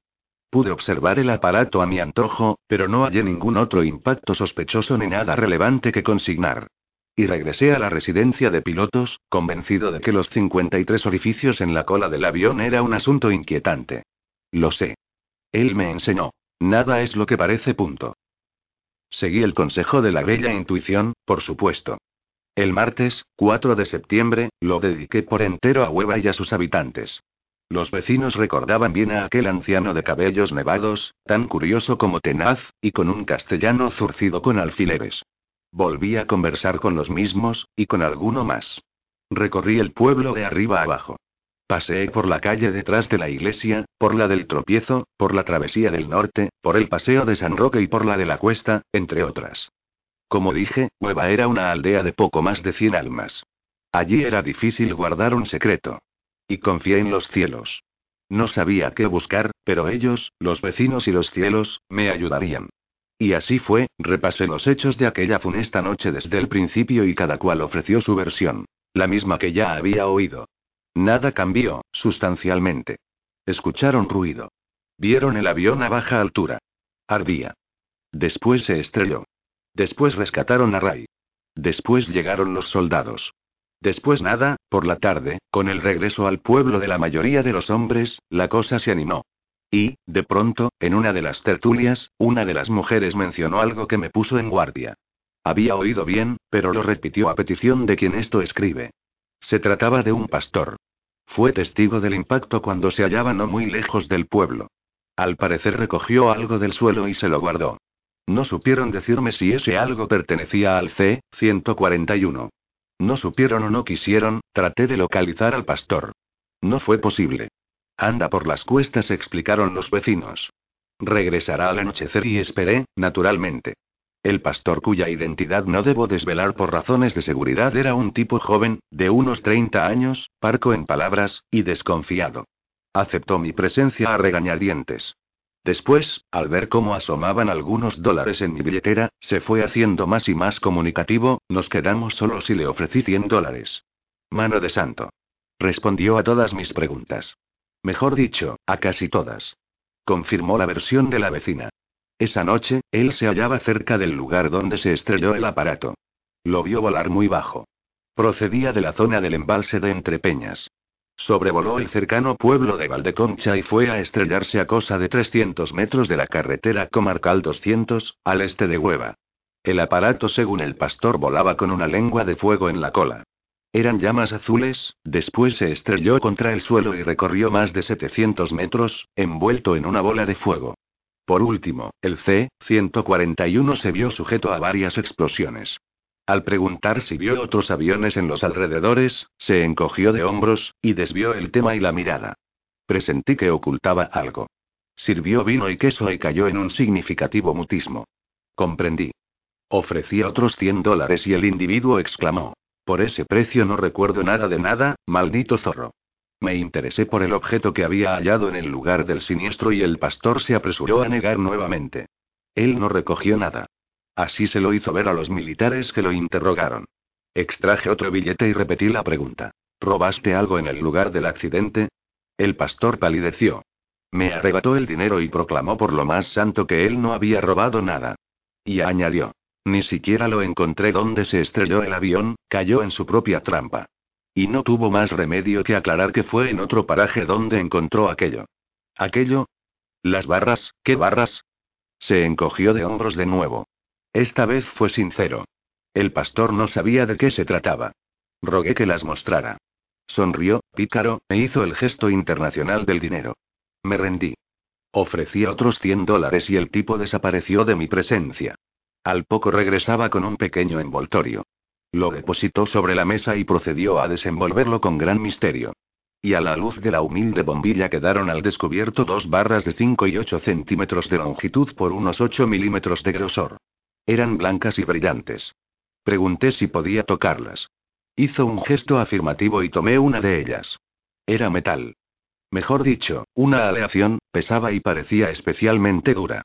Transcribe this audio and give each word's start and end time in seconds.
Pude 0.50 0.72
observar 0.72 1.20
el 1.20 1.30
aparato 1.30 1.82
a 1.82 1.86
mi 1.86 2.00
antojo, 2.00 2.58
pero 2.68 2.88
no 2.88 3.04
hallé 3.04 3.24
ningún 3.24 3.58
otro 3.58 3.84
impacto 3.84 4.34
sospechoso 4.34 4.98
ni 4.98 5.08
nada 5.08 5.36
relevante 5.36 5.92
que 5.92 6.04
consignar. 6.04 6.68
Y 7.16 7.26
regresé 7.26 7.74
a 7.74 7.80
la 7.80 7.90
residencia 7.90 8.50
de 8.50 8.62
pilotos, 8.62 9.20
convencido 9.30 9.92
de 9.92 10.00
que 10.00 10.12
los 10.12 10.30
53 10.30 11.06
orificios 11.06 11.62
en 11.62 11.74
la 11.74 11.84
cola 11.84 12.10
del 12.10 12.26
avión 12.26 12.62
era 12.62 12.82
un 12.82 12.94
asunto 12.94 13.32
inquietante. 13.32 14.04
Lo 14.52 14.72
sé. 14.72 14.96
Él 15.52 15.76
me 15.76 15.92
enseñó. 15.92 16.32
Nada 16.60 17.02
es 17.02 17.16
lo 17.16 17.26
que 17.26 17.38
parece 17.38 17.74
punto. 17.74 18.16
Seguí 19.10 19.44
el 19.44 19.54
consejo 19.54 20.02
de 20.02 20.12
la 20.12 20.24
bella 20.24 20.54
intuición, 20.54 21.14
por 21.26 21.42
supuesto. 21.42 21.98
El 22.56 22.74
martes, 22.74 23.24
4 23.36 23.76
de 23.76 23.86
septiembre, 23.86 24.50
lo 24.60 24.80
dediqué 24.80 25.24
por 25.24 25.42
entero 25.42 25.86
a 25.86 25.90
Hueva 25.90 26.18
y 26.18 26.28
a 26.28 26.34
sus 26.34 26.54
habitantes. 26.54 27.22
Los 27.70 27.92
vecinos 27.92 28.36
recordaban 28.36 28.94
bien 28.94 29.12
a 29.12 29.26
aquel 29.26 29.48
anciano 29.48 29.94
de 29.94 30.04
cabellos 30.04 30.54
nevados, 30.54 31.14
tan 31.26 31.48
curioso 31.48 31.98
como 31.98 32.22
tenaz, 32.22 32.60
y 32.82 32.92
con 32.92 33.10
un 33.10 33.26
castellano 33.26 33.92
zurcido 33.92 34.42
con 34.42 34.58
alfileres. 34.58 35.22
Volví 35.72 36.16
a 36.16 36.26
conversar 36.26 36.80
con 36.80 36.96
los 36.96 37.10
mismos, 37.10 37.68
y 37.76 37.86
con 37.88 38.02
alguno 38.02 38.46
más. 38.46 38.82
Recorrí 39.30 39.80
el 39.80 39.92
pueblo 39.92 40.34
de 40.34 40.46
arriba 40.46 40.82
abajo. 40.82 41.18
Paseé 41.68 42.10
por 42.10 42.28
la 42.28 42.40
calle 42.40 42.72
detrás 42.72 43.10
de 43.10 43.18
la 43.18 43.30
iglesia, 43.30 43.86
por 43.98 44.16
la 44.16 44.30
del 44.30 44.48
tropiezo, 44.48 45.06
por 45.18 45.36
la 45.36 45.44
travesía 45.44 45.92
del 45.92 46.10
norte, 46.10 46.50
por 46.62 46.78
el 46.78 46.88
paseo 46.88 47.26
de 47.26 47.36
San 47.36 47.58
Roque 47.58 47.82
y 47.82 47.88
por 47.88 48.06
la 48.06 48.16
de 48.16 48.26
la 48.26 48.38
cuesta, 48.38 48.84
entre 48.94 49.24
otras. 49.24 49.70
Como 50.30 50.54
dije, 50.54 50.90
Hueva 51.02 51.30
era 51.30 51.50
una 51.50 51.72
aldea 51.72 52.04
de 52.04 52.14
poco 52.14 52.42
más 52.42 52.64
de 52.64 52.72
cien 52.72 52.96
almas. 52.96 53.44
Allí 53.92 54.24
era 54.24 54.42
difícil 54.42 54.94
guardar 54.94 55.34
un 55.34 55.46
secreto. 55.46 56.00
Y 56.48 56.60
confié 56.60 57.00
en 57.00 57.12
los 57.12 57.28
cielos. 57.28 57.82
No 58.30 58.48
sabía 58.48 58.92
qué 58.92 59.06
buscar, 59.06 59.52
pero 59.66 59.90
ellos, 59.90 60.32
los 60.40 60.62
vecinos 60.62 61.08
y 61.08 61.12
los 61.12 61.30
cielos, 61.32 61.82
me 61.90 62.10
ayudarían. 62.10 62.70
Y 63.20 63.34
así 63.34 63.60
fue, 63.60 63.88
repasé 63.98 64.48
los 64.48 64.68
hechos 64.68 64.98
de 64.98 65.08
aquella 65.08 65.40
funesta 65.40 65.82
noche 65.82 66.14
desde 66.14 66.38
el 66.38 66.48
principio 66.48 67.04
y 67.04 67.16
cada 67.16 67.38
cual 67.38 67.62
ofreció 67.62 68.00
su 68.00 68.16
versión, 68.16 68.66
la 68.94 69.08
misma 69.08 69.38
que 69.38 69.52
ya 69.52 69.76
había 69.76 70.08
oído. 70.08 70.48
Nada 70.98 71.32
cambió, 71.32 71.86
sustancialmente. 71.92 72.98
Escucharon 73.46 74.10
ruido. 74.10 74.50
Vieron 74.98 75.38
el 75.38 75.46
avión 75.46 75.84
a 75.84 75.90
baja 75.90 76.20
altura. 76.20 76.58
Ardía. 77.08 77.54
Después 78.12 78.64
se 78.64 78.80
estrelló. 78.80 79.26
Después 79.76 80.16
rescataron 80.16 80.74
a 80.74 80.80
Ray. 80.80 81.06
Después 81.54 82.08
llegaron 82.08 82.56
los 82.56 82.72
soldados. 82.72 83.32
Después 83.80 84.24
nada, 84.24 84.56
por 84.70 84.88
la 84.88 84.96
tarde, 84.96 85.38
con 85.52 85.70
el 85.70 85.84
regreso 85.84 86.26
al 86.26 86.40
pueblo 86.40 86.80
de 86.80 86.88
la 86.88 86.98
mayoría 86.98 87.44
de 87.44 87.54
los 87.54 87.70
hombres, 87.70 88.18
la 88.32 88.48
cosa 88.48 88.80
se 88.80 88.90
animó. 88.90 89.24
Y, 89.70 89.98
de 90.08 90.24
pronto, 90.24 90.72
en 90.80 90.96
una 90.96 91.14
de 91.14 91.22
las 91.22 91.44
tertulias, 91.44 92.10
una 92.18 92.44
de 92.44 92.56
las 92.56 92.72
mujeres 92.72 93.16
mencionó 93.16 93.62
algo 93.62 93.88
que 93.88 94.00
me 94.00 94.10
puso 94.10 94.40
en 94.40 94.50
guardia. 94.50 94.96
Había 95.44 95.76
oído 95.76 96.06
bien, 96.06 96.38
pero 96.50 96.74
lo 96.74 96.82
repitió 96.82 97.30
a 97.30 97.36
petición 97.36 97.86
de 97.86 97.98
quien 97.98 98.16
esto 98.16 98.42
escribe. 98.42 98.90
Se 99.42 99.60
trataba 99.60 100.02
de 100.02 100.12
un 100.12 100.28
pastor. 100.28 100.78
Fue 101.28 101.54
testigo 101.54 102.00
del 102.00 102.16
impacto 102.16 102.62
cuando 102.62 102.92
se 102.92 103.04
hallaba 103.04 103.34
no 103.34 103.48
muy 103.48 103.68
lejos 103.68 104.08
del 104.08 104.28
pueblo. 104.28 104.70
Al 105.16 105.36
parecer 105.36 105.78
recogió 105.78 106.32
algo 106.32 106.60
del 106.60 106.74
suelo 106.74 107.08
y 107.08 107.14
se 107.14 107.28
lo 107.28 107.40
guardó. 107.40 107.78
No 108.28 108.44
supieron 108.44 108.92
decirme 108.92 109.32
si 109.32 109.54
ese 109.54 109.78
algo 109.78 110.08
pertenecía 110.08 110.78
al 110.78 110.90
C-141. 110.92 112.50
No 113.00 113.18
supieron 113.18 113.64
o 113.64 113.70
no 113.70 113.86
quisieron, 113.86 114.42
traté 114.54 114.88
de 114.88 114.98
localizar 114.98 115.54
al 115.54 115.66
pastor. 115.66 116.12
No 116.62 116.80
fue 116.80 116.98
posible. 116.98 117.50
Anda 117.98 118.30
por 118.30 118.48
las 118.48 118.64
cuestas, 118.64 119.12
explicaron 119.12 119.74
los 119.74 119.90
vecinos. 119.90 120.52
Regresará 121.00 121.70
al 121.70 121.80
anochecer 121.80 122.26
y 122.26 122.40
esperé, 122.40 122.86
naturalmente. 122.96 123.76
El 124.24 124.42
pastor 124.42 124.82
cuya 124.82 125.10
identidad 125.10 125.66
no 125.66 125.84
debo 125.84 126.08
desvelar 126.08 126.56
por 126.56 126.72
razones 126.72 127.14
de 127.16 127.22
seguridad 127.22 127.76
era 127.76 127.96
un 127.96 128.14
tipo 128.14 128.40
joven, 128.40 128.80
de 128.92 129.10
unos 129.10 129.42
30 129.44 129.86
años, 129.86 130.30
parco 130.40 130.74
en 130.74 130.86
palabras, 130.86 131.44
y 131.52 131.62
desconfiado. 131.62 132.46
Aceptó 132.94 133.40
mi 133.40 133.54
presencia 133.54 134.14
a 134.14 134.18
regañadientes. 134.18 135.16
Después, 135.64 136.24
al 136.32 136.48
ver 136.48 136.70
cómo 136.70 136.96
asomaban 136.96 137.50
algunos 137.50 138.02
dólares 138.02 138.42
en 138.42 138.54
mi 138.54 138.62
billetera, 138.62 139.10
se 139.20 139.42
fue 139.42 139.64
haciendo 139.64 140.08
más 140.08 140.30
y 140.30 140.34
más 140.34 140.60
comunicativo, 140.60 141.42
nos 141.50 141.68
quedamos 141.68 142.16
solos 142.16 142.50
y 142.50 142.56
le 142.56 142.68
ofrecí 142.68 143.02
100 143.02 143.28
dólares. 143.28 143.84
Mano 144.30 144.60
de 144.60 144.70
santo. 144.70 145.10
Respondió 145.60 146.18
a 146.18 146.24
todas 146.24 146.54
mis 146.54 146.72
preguntas. 146.74 147.36
Mejor 147.84 148.16
dicho, 148.16 148.58
a 148.66 148.78
casi 148.78 149.10
todas. 149.10 149.58
Confirmó 150.06 150.58
la 150.58 150.66
versión 150.66 151.10
de 151.10 151.20
la 151.20 151.30
vecina. 151.30 151.70
Esa 152.20 152.44
noche, 152.44 152.82
él 152.92 153.14
se 153.14 153.28
hallaba 153.28 153.60
cerca 153.60 153.98
del 153.98 154.12
lugar 154.12 154.50
donde 154.50 154.78
se 154.78 154.92
estrelló 154.92 155.36
el 155.36 155.46
aparato. 155.46 155.94
Lo 156.44 156.64
vio 156.64 156.82
volar 156.82 157.10
muy 157.10 157.28
bajo. 157.28 157.68
Procedía 158.16 158.74
de 158.74 158.82
la 158.82 158.94
zona 158.94 159.22
del 159.22 159.36
embalse 159.36 159.80
de 159.80 159.92
Entrepeñas. 159.92 160.72
Sobrevoló 161.16 161.78
el 161.78 161.90
cercano 161.90 162.36
pueblo 162.36 162.78
de 162.78 162.88
Valdeconcha 162.88 163.58
y 163.58 163.64
fue 163.64 163.90
a 163.90 164.00
estrellarse 164.00 164.60
a 164.60 164.66
cosa 164.66 164.98
de 164.98 165.10
300 165.10 165.74
metros 165.74 166.08
de 166.08 166.18
la 166.18 166.28
carretera 166.28 166.88
comarcal 166.88 167.42
200, 167.42 168.18
al 168.24 168.42
este 168.42 168.68
de 168.68 168.78
Hueva. 168.78 169.16
El 169.64 169.80
aparato, 169.80 170.30
según 170.30 170.62
el 170.62 170.76
pastor, 170.76 171.18
volaba 171.18 171.58
con 171.58 171.72
una 171.72 171.88
lengua 171.88 172.24
de 172.24 172.36
fuego 172.36 172.70
en 172.70 172.82
la 172.82 172.92
cola. 172.92 173.24
Eran 173.74 174.00
llamas 174.00 174.32
azules, 174.32 174.96
después 175.04 175.58
se 175.58 175.72
estrelló 175.72 176.20
contra 176.20 176.54
el 176.54 176.62
suelo 176.62 176.96
y 176.96 177.04
recorrió 177.04 177.52
más 177.52 177.74
de 177.74 177.84
700 177.84 178.54
metros, 178.54 179.08
envuelto 179.16 179.76
en 179.76 179.86
una 179.86 180.02
bola 180.02 180.26
de 180.26 180.36
fuego. 180.36 180.77
Por 181.28 181.44
último, 181.44 181.92
el 182.02 182.18
C-141 182.20 183.76
se 183.76 183.92
vio 183.92 184.12
sujeto 184.12 184.54
a 184.54 184.60
varias 184.60 184.98
explosiones. 184.98 185.78
Al 186.26 186.46
preguntar 186.46 187.02
si 187.02 187.18
vio 187.18 187.42
otros 187.42 187.70
aviones 187.70 188.16
en 188.16 188.30
los 188.30 188.46
alrededores, 188.46 189.28
se 189.38 189.66
encogió 189.66 190.14
de 190.14 190.24
hombros, 190.24 190.74
y 190.82 190.94
desvió 190.94 191.34
el 191.34 191.52
tema 191.52 191.76
y 191.76 191.82
la 191.82 191.92
mirada. 191.92 192.36
Presentí 192.86 193.36
que 193.36 193.52
ocultaba 193.52 194.04
algo. 194.04 194.48
Sirvió 194.96 195.44
vino 195.44 195.70
y 195.70 195.78
queso 195.78 196.10
y 196.10 196.18
cayó 196.18 196.48
en 196.48 196.58
un 196.58 196.72
significativo 196.72 197.54
mutismo. 197.54 198.06
Comprendí. 198.56 199.12
Ofrecí 199.68 200.24
otros 200.24 200.56
100 200.56 200.82
dólares 200.82 201.28
y 201.28 201.34
el 201.34 201.44
individuo 201.44 202.00
exclamó. 202.00 202.54
Por 202.86 203.02
ese 203.02 203.26
precio 203.26 203.66
no 203.66 203.76
recuerdo 203.76 204.24
nada 204.24 204.48
de 204.48 204.60
nada, 204.60 204.96
maldito 205.06 205.58
zorro. 205.58 205.92
Me 206.40 206.56
interesé 206.56 207.06
por 207.06 207.24
el 207.24 207.34
objeto 207.34 207.74
que 207.74 207.84
había 207.84 208.16
hallado 208.16 208.50
en 208.50 208.56
el 208.56 208.68
lugar 208.68 209.06
del 209.06 209.22
siniestro 209.22 209.72
y 209.72 209.82
el 209.82 209.98
pastor 209.98 210.42
se 210.42 210.56
apresuró 210.56 211.02
a 211.02 211.10
negar 211.10 211.40
nuevamente. 211.40 212.08
Él 212.54 212.80
no 212.80 212.90
recogió 212.90 213.38
nada. 213.38 213.68
Así 214.16 214.48
se 214.48 214.60
lo 214.60 214.74
hizo 214.74 214.94
ver 214.94 215.08
a 215.08 215.14
los 215.14 215.30
militares 215.30 215.92
que 215.94 216.02
lo 216.02 216.12
interrogaron. 216.12 216.86
Extraje 217.34 217.90
otro 217.90 218.12
billete 218.12 218.48
y 218.48 218.54
repetí 218.54 218.90
la 218.90 219.04
pregunta. 219.04 219.52
¿Robaste 219.80 220.34
algo 220.34 220.58
en 220.58 220.68
el 220.68 220.80
lugar 220.80 221.12
del 221.12 221.26
accidente? 221.26 221.90
El 222.38 222.56
pastor 222.56 222.98
palideció. 222.98 223.64
Me 224.12 224.34
arrebató 224.34 224.76
el 224.76 224.88
dinero 224.88 225.22
y 225.22 225.30
proclamó 225.30 225.78
por 225.78 225.94
lo 225.94 226.06
más 226.06 226.28
santo 226.34 226.66
que 226.66 226.86
él 226.86 227.02
no 227.02 227.14
había 227.14 227.42
robado 227.42 227.82
nada. 227.82 228.16
Y 228.64 228.82
añadió. 228.82 229.34
Ni 229.66 229.84
siquiera 229.84 230.28
lo 230.28 230.42
encontré 230.42 230.92
donde 230.92 231.26
se 231.26 231.42
estrelló 231.42 231.84
el 231.84 231.94
avión, 231.94 232.38
cayó 232.48 232.84
en 232.84 232.92
su 232.92 233.06
propia 233.06 233.42
trampa. 233.42 233.88
Y 234.38 234.46
no 234.46 234.62
tuvo 234.62 234.92
más 234.92 235.10
remedio 235.10 235.64
que 235.64 235.76
aclarar 235.76 236.12
que 236.12 236.22
fue 236.22 236.52
en 236.52 236.60
otro 236.60 236.86
paraje 236.86 237.26
donde 237.26 237.60
encontró 237.60 238.08
aquello. 238.08 238.46
¿Aquello? 238.96 239.48
¿Las 240.04 240.28
barras? 240.28 240.74
¿Qué 240.84 240.96
barras? 240.96 241.42
Se 241.98 242.24
encogió 242.24 242.76
de 242.76 242.86
hombros 242.86 243.16
de 243.16 243.26
nuevo. 243.26 243.66
Esta 244.14 244.46
vez 244.46 244.64
fue 244.76 244.92
sincero. 244.92 245.46
El 245.96 246.14
pastor 246.14 246.54
no 246.54 246.68
sabía 246.68 247.08
de 247.08 247.18
qué 247.18 247.32
se 247.32 247.46
trataba. 247.46 247.94
Rogué 248.44 248.76
que 248.76 248.86
las 248.86 249.04
mostrara. 249.04 249.58
Sonrió, 250.06 250.62
pícaro, 250.76 251.24
e 251.30 251.38
hizo 251.38 251.64
el 251.64 251.74
gesto 251.74 252.12
internacional 252.12 252.86
del 252.86 253.00
dinero. 253.00 253.34
Me 253.82 253.98
rendí. 253.98 254.36
Ofrecí 254.92 255.48
otros 255.48 255.80
100 255.80 256.06
dólares 256.06 256.48
y 256.48 256.58
el 256.58 256.70
tipo 256.70 257.00
desapareció 257.00 257.66
de 257.66 257.76
mi 257.76 257.88
presencia. 257.88 258.54
Al 259.04 259.26
poco 259.26 259.50
regresaba 259.50 260.12
con 260.12 260.24
un 260.26 260.38
pequeño 260.38 260.80
envoltorio. 260.80 261.44
Lo 261.92 262.12
depositó 262.12 262.66
sobre 262.66 262.96
la 262.96 263.06
mesa 263.06 263.36
y 263.36 263.44
procedió 263.44 264.00
a 264.00 264.08
desenvolverlo 264.08 264.82
con 264.82 264.98
gran 264.98 265.22
misterio. 265.22 265.74
Y 266.22 266.34
a 266.34 266.42
la 266.42 266.58
luz 266.58 266.82
de 266.82 266.92
la 266.92 267.02
humilde 267.02 267.44
bombilla 267.44 267.90
quedaron 267.90 268.30
al 268.30 268.42
descubierto 268.42 269.06
dos 269.06 269.30
barras 269.30 269.64
de 269.66 269.74
5 269.74 270.08
y 270.08 270.18
8 270.18 270.40
centímetros 270.40 271.10
de 271.10 271.18
longitud 271.18 271.74
por 271.76 271.92
unos 271.92 272.20
8 272.20 272.48
milímetros 272.48 273.04
de 273.04 273.12
grosor. 273.12 273.58
Eran 274.06 274.38
blancas 274.38 274.80
y 274.80 274.84
brillantes. 274.84 275.54
Pregunté 276.04 276.52
si 276.52 276.68
podía 276.68 277.04
tocarlas. 277.04 277.68
Hizo 278.16 278.46
un 278.46 278.64
gesto 278.64 278.98
afirmativo 278.98 279.62
y 279.64 279.70
tomé 279.70 280.00
una 280.00 280.22
de 280.22 280.40
ellas. 280.40 280.78
Era 281.26 281.50
metal. 281.50 281.96
Mejor 282.52 282.84
dicho, 282.84 283.26
una 283.36 283.68
aleación, 283.68 284.20
pesaba 284.32 284.72
y 284.72 284.80
parecía 284.80 285.30
especialmente 285.30 286.14
dura. 286.14 286.44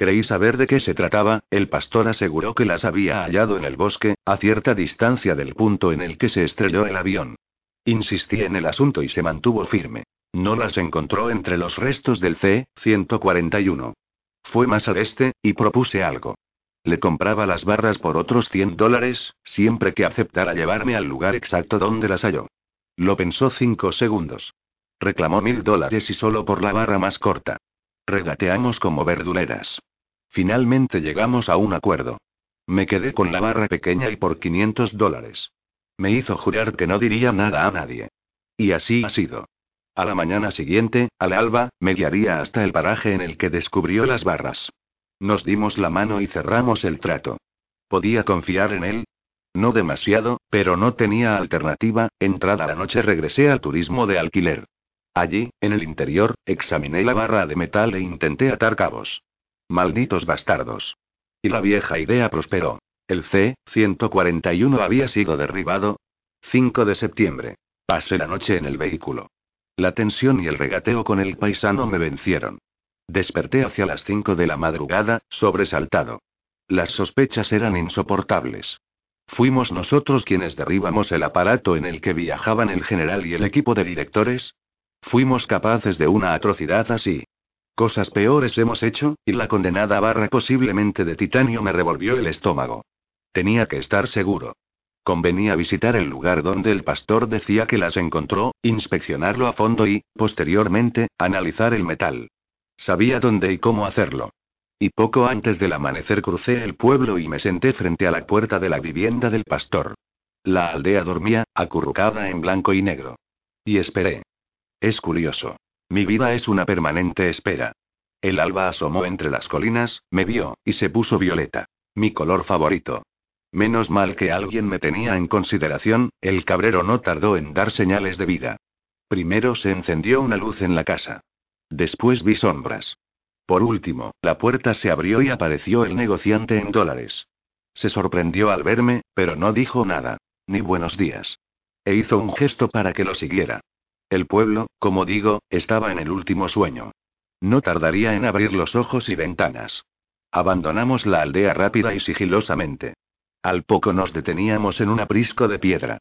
Creí 0.00 0.22
saber 0.22 0.56
de 0.56 0.66
qué 0.66 0.80
se 0.80 0.94
trataba, 0.94 1.44
el 1.50 1.68
pastor 1.68 2.08
aseguró 2.08 2.54
que 2.54 2.64
las 2.64 2.86
había 2.86 3.22
hallado 3.22 3.58
en 3.58 3.66
el 3.66 3.76
bosque, 3.76 4.14
a 4.24 4.38
cierta 4.38 4.74
distancia 4.74 5.34
del 5.34 5.54
punto 5.54 5.92
en 5.92 6.00
el 6.00 6.16
que 6.16 6.30
se 6.30 6.42
estrelló 6.42 6.86
el 6.86 6.96
avión. 6.96 7.36
Insistí 7.84 8.40
en 8.40 8.56
el 8.56 8.64
asunto 8.64 9.02
y 9.02 9.10
se 9.10 9.22
mantuvo 9.22 9.66
firme. 9.66 10.04
No 10.32 10.56
las 10.56 10.78
encontró 10.78 11.28
entre 11.28 11.58
los 11.58 11.76
restos 11.76 12.18
del 12.18 12.36
C-141. 12.36 13.92
Fue 14.44 14.66
más 14.66 14.88
al 14.88 14.96
este, 14.96 15.34
y 15.42 15.52
propuse 15.52 16.02
algo. 16.02 16.34
Le 16.82 16.98
compraba 16.98 17.44
las 17.44 17.66
barras 17.66 17.98
por 17.98 18.16
otros 18.16 18.48
100 18.48 18.78
dólares, 18.78 19.34
siempre 19.44 19.92
que 19.92 20.06
aceptara 20.06 20.54
llevarme 20.54 20.96
al 20.96 21.04
lugar 21.04 21.34
exacto 21.34 21.78
donde 21.78 22.08
las 22.08 22.22
halló. 22.22 22.46
Lo 22.96 23.18
pensó 23.18 23.50
cinco 23.50 23.92
segundos. 23.92 24.54
Reclamó 24.98 25.42
mil 25.42 25.62
dólares 25.62 26.08
y 26.08 26.14
solo 26.14 26.46
por 26.46 26.62
la 26.62 26.72
barra 26.72 26.98
más 26.98 27.18
corta. 27.18 27.58
Regateamos 28.06 28.80
como 28.80 29.04
verduleras. 29.04 29.78
Finalmente 30.30 31.00
llegamos 31.00 31.48
a 31.48 31.56
un 31.56 31.74
acuerdo. 31.74 32.18
Me 32.66 32.86
quedé 32.86 33.12
con 33.12 33.32
la 33.32 33.40
barra 33.40 33.66
pequeña 33.66 34.10
y 34.10 34.16
por 34.16 34.38
500 34.38 34.96
dólares. 34.96 35.50
Me 35.98 36.12
hizo 36.12 36.36
jurar 36.36 36.76
que 36.76 36.86
no 36.86 36.98
diría 36.98 37.32
nada 37.32 37.66
a 37.66 37.70
nadie. 37.70 38.08
Y 38.56 38.72
así 38.72 39.02
ha 39.04 39.10
sido. 39.10 39.48
A 39.96 40.04
la 40.04 40.14
mañana 40.14 40.52
siguiente, 40.52 41.08
al 41.18 41.32
alba, 41.32 41.70
me 41.80 41.94
guiaría 41.94 42.40
hasta 42.40 42.62
el 42.62 42.72
paraje 42.72 43.12
en 43.12 43.20
el 43.20 43.36
que 43.36 43.50
descubrió 43.50 44.06
las 44.06 44.22
barras. 44.22 44.70
Nos 45.18 45.44
dimos 45.44 45.76
la 45.78 45.90
mano 45.90 46.20
y 46.20 46.26
cerramos 46.28 46.84
el 46.84 47.00
trato. 47.00 47.38
¿Podía 47.88 48.22
confiar 48.22 48.72
en 48.72 48.84
él? 48.84 49.04
No 49.52 49.72
demasiado, 49.72 50.40
pero 50.48 50.76
no 50.76 50.94
tenía 50.94 51.36
alternativa. 51.36 52.08
Entrada 52.20 52.66
la 52.66 52.76
noche 52.76 53.02
regresé 53.02 53.50
al 53.50 53.60
turismo 53.60 54.06
de 54.06 54.18
alquiler. 54.18 54.64
Allí, 55.12 55.50
en 55.60 55.72
el 55.72 55.82
interior, 55.82 56.36
examiné 56.46 57.02
la 57.02 57.14
barra 57.14 57.46
de 57.46 57.56
metal 57.56 57.94
e 57.94 58.00
intenté 58.00 58.50
atar 58.50 58.76
cabos. 58.76 59.22
Malditos 59.70 60.26
bastardos. 60.26 60.96
Y 61.40 61.48
la 61.48 61.60
vieja 61.60 61.96
idea 61.96 62.28
prosperó. 62.28 62.80
El 63.06 63.22
C-141 63.22 64.80
había 64.80 65.06
sido 65.06 65.36
derribado. 65.36 66.00
5 66.50 66.84
de 66.84 66.96
septiembre. 66.96 67.54
Pasé 67.86 68.18
la 68.18 68.26
noche 68.26 68.56
en 68.56 68.64
el 68.64 68.78
vehículo. 68.78 69.28
La 69.76 69.92
tensión 69.92 70.42
y 70.42 70.48
el 70.48 70.58
regateo 70.58 71.04
con 71.04 71.20
el 71.20 71.36
paisano 71.36 71.86
me 71.86 71.98
vencieron. 71.98 72.58
Desperté 73.06 73.62
hacia 73.64 73.86
las 73.86 74.02
5 74.02 74.34
de 74.34 74.48
la 74.48 74.56
madrugada, 74.56 75.20
sobresaltado. 75.28 76.20
Las 76.66 76.90
sospechas 76.90 77.52
eran 77.52 77.76
insoportables. 77.76 78.80
¿Fuimos 79.28 79.70
nosotros 79.70 80.24
quienes 80.24 80.56
derribamos 80.56 81.12
el 81.12 81.22
aparato 81.22 81.76
en 81.76 81.84
el 81.84 82.00
que 82.00 82.12
viajaban 82.12 82.70
el 82.70 82.82
general 82.82 83.24
y 83.24 83.34
el 83.34 83.44
equipo 83.44 83.74
de 83.74 83.84
directores? 83.84 84.56
¿Fuimos 85.00 85.46
capaces 85.46 85.96
de 85.96 86.08
una 86.08 86.34
atrocidad 86.34 86.90
así? 86.90 87.22
Cosas 87.74 88.10
peores 88.10 88.56
hemos 88.58 88.82
hecho, 88.82 89.16
y 89.24 89.32
la 89.32 89.48
condenada 89.48 90.00
barra 90.00 90.28
posiblemente 90.28 91.04
de 91.04 91.16
titanio 91.16 91.62
me 91.62 91.72
revolvió 91.72 92.16
el 92.16 92.26
estómago. 92.26 92.84
Tenía 93.32 93.66
que 93.66 93.78
estar 93.78 94.08
seguro. 94.08 94.54
Convenía 95.02 95.56
visitar 95.56 95.96
el 95.96 96.08
lugar 96.08 96.42
donde 96.42 96.72
el 96.72 96.84
pastor 96.84 97.28
decía 97.28 97.66
que 97.66 97.78
las 97.78 97.96
encontró, 97.96 98.52
inspeccionarlo 98.62 99.46
a 99.46 99.54
fondo 99.54 99.86
y, 99.86 100.02
posteriormente, 100.14 101.08
analizar 101.18 101.72
el 101.72 101.84
metal. 101.84 102.28
Sabía 102.76 103.20
dónde 103.20 103.52
y 103.52 103.58
cómo 103.58 103.86
hacerlo. 103.86 104.30
Y 104.78 104.90
poco 104.90 105.26
antes 105.26 105.58
del 105.58 105.74
amanecer 105.74 106.22
crucé 106.22 106.64
el 106.64 106.74
pueblo 106.74 107.18
y 107.18 107.28
me 107.28 107.38
senté 107.38 107.72
frente 107.72 108.06
a 108.06 108.10
la 108.10 108.26
puerta 108.26 108.58
de 108.58 108.68
la 108.68 108.80
vivienda 108.80 109.28
del 109.28 109.44
pastor. 109.44 109.94
La 110.42 110.68
aldea 110.68 111.04
dormía, 111.04 111.44
acurrucada 111.54 112.30
en 112.30 112.40
blanco 112.40 112.72
y 112.72 112.80
negro. 112.80 113.16
Y 113.64 113.76
esperé. 113.76 114.22
Es 114.80 115.00
curioso. 115.02 115.56
Mi 115.90 116.06
vida 116.06 116.32
es 116.34 116.46
una 116.46 116.66
permanente 116.66 117.28
espera. 117.28 117.72
El 118.22 118.38
alba 118.38 118.68
asomó 118.68 119.04
entre 119.04 119.28
las 119.28 119.48
colinas, 119.48 120.02
me 120.10 120.24
vio, 120.24 120.56
y 120.64 120.74
se 120.74 120.88
puso 120.88 121.18
violeta. 121.18 121.66
Mi 121.96 122.12
color 122.12 122.44
favorito. 122.44 123.02
Menos 123.50 123.90
mal 123.90 124.14
que 124.14 124.30
alguien 124.30 124.68
me 124.68 124.78
tenía 124.78 125.16
en 125.16 125.26
consideración, 125.26 126.10
el 126.20 126.44
cabrero 126.44 126.84
no 126.84 127.00
tardó 127.00 127.36
en 127.36 127.52
dar 127.54 127.72
señales 127.72 128.18
de 128.18 128.26
vida. 128.26 128.56
Primero 129.08 129.56
se 129.56 129.72
encendió 129.72 130.20
una 130.20 130.36
luz 130.36 130.62
en 130.62 130.76
la 130.76 130.84
casa. 130.84 131.22
Después 131.68 132.22
vi 132.22 132.36
sombras. 132.36 132.96
Por 133.44 133.64
último, 133.64 134.12
la 134.22 134.38
puerta 134.38 134.74
se 134.74 134.92
abrió 134.92 135.20
y 135.22 135.30
apareció 135.30 135.84
el 135.84 135.96
negociante 135.96 136.58
en 136.60 136.70
dólares. 136.70 137.26
Se 137.74 137.90
sorprendió 137.90 138.52
al 138.52 138.62
verme, 138.62 139.02
pero 139.14 139.34
no 139.34 139.52
dijo 139.52 139.84
nada. 139.84 140.18
Ni 140.46 140.60
buenos 140.60 140.96
días. 140.96 141.40
E 141.84 141.94
hizo 141.94 142.18
un 142.18 142.32
gesto 142.36 142.68
para 142.68 142.92
que 142.92 143.02
lo 143.02 143.16
siguiera. 143.16 143.60
El 144.10 144.26
pueblo, 144.26 144.66
como 144.80 145.04
digo, 145.04 145.40
estaba 145.50 145.92
en 145.92 146.00
el 146.00 146.10
último 146.10 146.48
sueño. 146.48 146.90
No 147.40 147.62
tardaría 147.62 148.14
en 148.14 148.24
abrir 148.24 148.52
los 148.52 148.74
ojos 148.74 149.08
y 149.08 149.14
ventanas. 149.14 149.84
Abandonamos 150.32 151.06
la 151.06 151.22
aldea 151.22 151.54
rápida 151.54 151.94
y 151.94 152.00
sigilosamente. 152.00 152.94
Al 153.42 153.62
poco 153.62 153.92
nos 153.92 154.12
deteníamos 154.12 154.80
en 154.80 154.88
un 154.88 154.98
aprisco 154.98 155.46
de 155.46 155.60
piedra. 155.60 155.98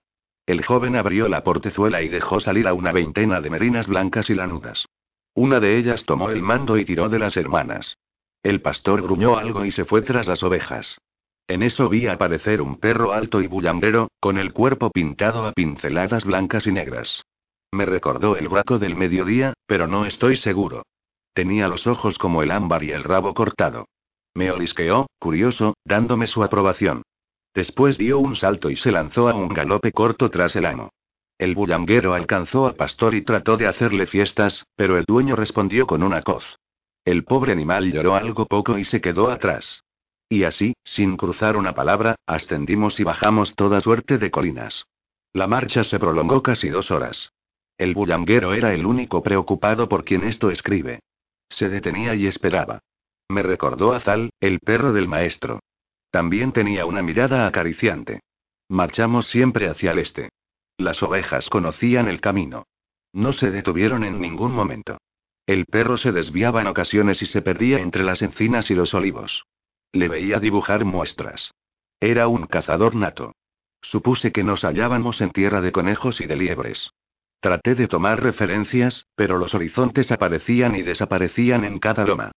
El 0.47 0.65
joven 0.65 0.95
abrió 0.95 1.29
la 1.29 1.43
portezuela 1.43 2.01
y 2.01 2.09
dejó 2.09 2.39
salir 2.39 2.67
a 2.67 2.73
una 2.73 2.91
veintena 2.91 3.41
de 3.41 3.51
merinas 3.51 3.85
blancas 3.85 4.29
y 4.31 4.33
lanudas. 4.33 4.85
Una 5.35 5.59
de 5.59 5.77
ellas 5.77 6.03
tomó 6.05 6.31
el 6.31 6.41
mando 6.41 6.77
y 6.77 6.85
tiró 6.85 7.09
de 7.09 7.19
las 7.19 7.37
hermanas. 7.37 7.95
El 8.41 8.61
pastor 8.61 9.03
gruñó 9.03 9.37
algo 9.37 9.65
y 9.65 9.71
se 9.71 9.85
fue 9.85 10.01
tras 10.01 10.25
las 10.25 10.41
ovejas. 10.41 10.97
En 11.47 11.61
eso 11.61 11.89
vi 11.89 12.07
aparecer 12.07 12.61
un 12.61 12.79
perro 12.79 13.13
alto 13.13 13.39
y 13.39 13.47
bullandero, 13.47 14.09
con 14.19 14.39
el 14.39 14.51
cuerpo 14.51 14.89
pintado 14.89 15.45
a 15.45 15.53
pinceladas 15.53 16.25
blancas 16.25 16.65
y 16.65 16.71
negras. 16.71 17.23
Me 17.71 17.85
recordó 17.85 18.35
el 18.35 18.47
braco 18.47 18.79
del 18.79 18.95
mediodía, 18.95 19.53
pero 19.67 19.87
no 19.87 20.05
estoy 20.05 20.37
seguro. 20.37 20.83
Tenía 21.33 21.67
los 21.67 21.85
ojos 21.87 22.17
como 22.17 22.41
el 22.41 22.51
ámbar 22.51 22.83
y 22.83 22.91
el 22.91 23.03
rabo 23.03 23.33
cortado. 23.33 23.85
Me 24.33 24.51
olisqueó, 24.51 25.07
curioso, 25.19 25.75
dándome 25.85 26.27
su 26.27 26.43
aprobación. 26.43 27.03
Después 27.53 27.97
dio 27.97 28.19
un 28.19 28.35
salto 28.35 28.69
y 28.69 28.77
se 28.77 28.91
lanzó 28.91 29.29
a 29.29 29.35
un 29.35 29.49
galope 29.49 29.91
corto 29.91 30.29
tras 30.29 30.55
el 30.55 30.65
amo. 30.65 30.89
El 31.37 31.55
bullanguero 31.55 32.13
alcanzó 32.13 32.67
al 32.67 32.75
pastor 32.75 33.15
y 33.15 33.23
trató 33.23 33.57
de 33.57 33.67
hacerle 33.67 34.07
fiestas, 34.07 34.65
pero 34.75 34.97
el 34.97 35.05
dueño 35.05 35.35
respondió 35.35 35.87
con 35.87 36.03
una 36.03 36.21
coz. 36.21 36.43
El 37.05 37.23
pobre 37.23 37.53
animal 37.53 37.91
lloró 37.91 38.15
algo 38.15 38.45
poco 38.45 38.77
y 38.77 38.83
se 38.83 38.99
quedó 39.01 39.29
atrás. 39.31 39.83
Y 40.27 40.43
así, 40.43 40.73
sin 40.83 41.17
cruzar 41.17 41.57
una 41.57 41.73
palabra, 41.73 42.15
ascendimos 42.27 42.99
y 42.99 43.03
bajamos 43.03 43.55
toda 43.55 43.81
suerte 43.81 44.17
de 44.17 44.29
colinas. 44.29 44.85
La 45.33 45.47
marcha 45.47 45.83
se 45.83 45.97
prolongó 45.97 46.43
casi 46.43 46.69
dos 46.69 46.91
horas. 46.91 47.31
El 47.79 47.93
bullanguero 47.93 48.53
era 48.53 48.73
el 48.73 48.85
único 48.85 49.23
preocupado 49.23 49.87
por 49.87 50.03
quien 50.03 50.25
esto 50.25 50.51
escribe. 50.51 50.99
Se 51.49 51.69
detenía 51.69 52.13
y 52.13 52.27
esperaba. 52.27 52.81
Me 53.29 53.41
recordó 53.41 53.93
a 53.93 54.01
Zal, 54.01 54.31
el 54.41 54.59
perro 54.59 54.91
del 54.91 55.07
maestro. 55.07 55.61
También 56.11 56.51
tenía 56.51 56.85
una 56.85 57.01
mirada 57.01 57.47
acariciante. 57.47 58.19
Marchamos 58.67 59.29
siempre 59.29 59.69
hacia 59.69 59.91
el 59.91 59.99
este. 59.99 60.29
Las 60.77 61.01
ovejas 61.01 61.47
conocían 61.49 62.09
el 62.09 62.19
camino. 62.19 62.65
No 63.13 63.31
se 63.31 63.49
detuvieron 63.49 64.03
en 64.03 64.19
ningún 64.19 64.51
momento. 64.51 64.97
El 65.47 65.65
perro 65.65 65.95
se 65.95 66.11
desviaba 66.11 66.59
en 66.59 66.67
ocasiones 66.67 67.21
y 67.21 67.27
se 67.27 67.41
perdía 67.41 67.79
entre 67.79 68.03
las 68.03 68.21
encinas 68.21 68.69
y 68.69 68.75
los 68.75 68.93
olivos. 68.93 69.45
Le 69.93 70.09
veía 70.09 70.41
dibujar 70.41 70.83
muestras. 70.83 71.51
Era 72.01 72.27
un 72.27 72.45
cazador 72.45 72.93
nato. 72.93 73.31
Supuse 73.81 74.33
que 74.33 74.43
nos 74.43 74.65
hallábamos 74.65 75.21
en 75.21 75.31
tierra 75.31 75.61
de 75.61 75.71
conejos 75.71 76.19
y 76.19 76.27
de 76.27 76.35
liebres. 76.35 76.91
Traté 77.41 77.75
de 77.75 77.87
tomar 77.87 78.21
referencias, 78.21 79.05
pero 79.15 79.37
los 79.37 79.53
horizontes 79.53 80.11
aparecían 80.11 80.75
y 80.75 80.81
desaparecían 80.81 81.63
en 81.63 81.79
cada 81.79 82.05
loma. 82.05 82.31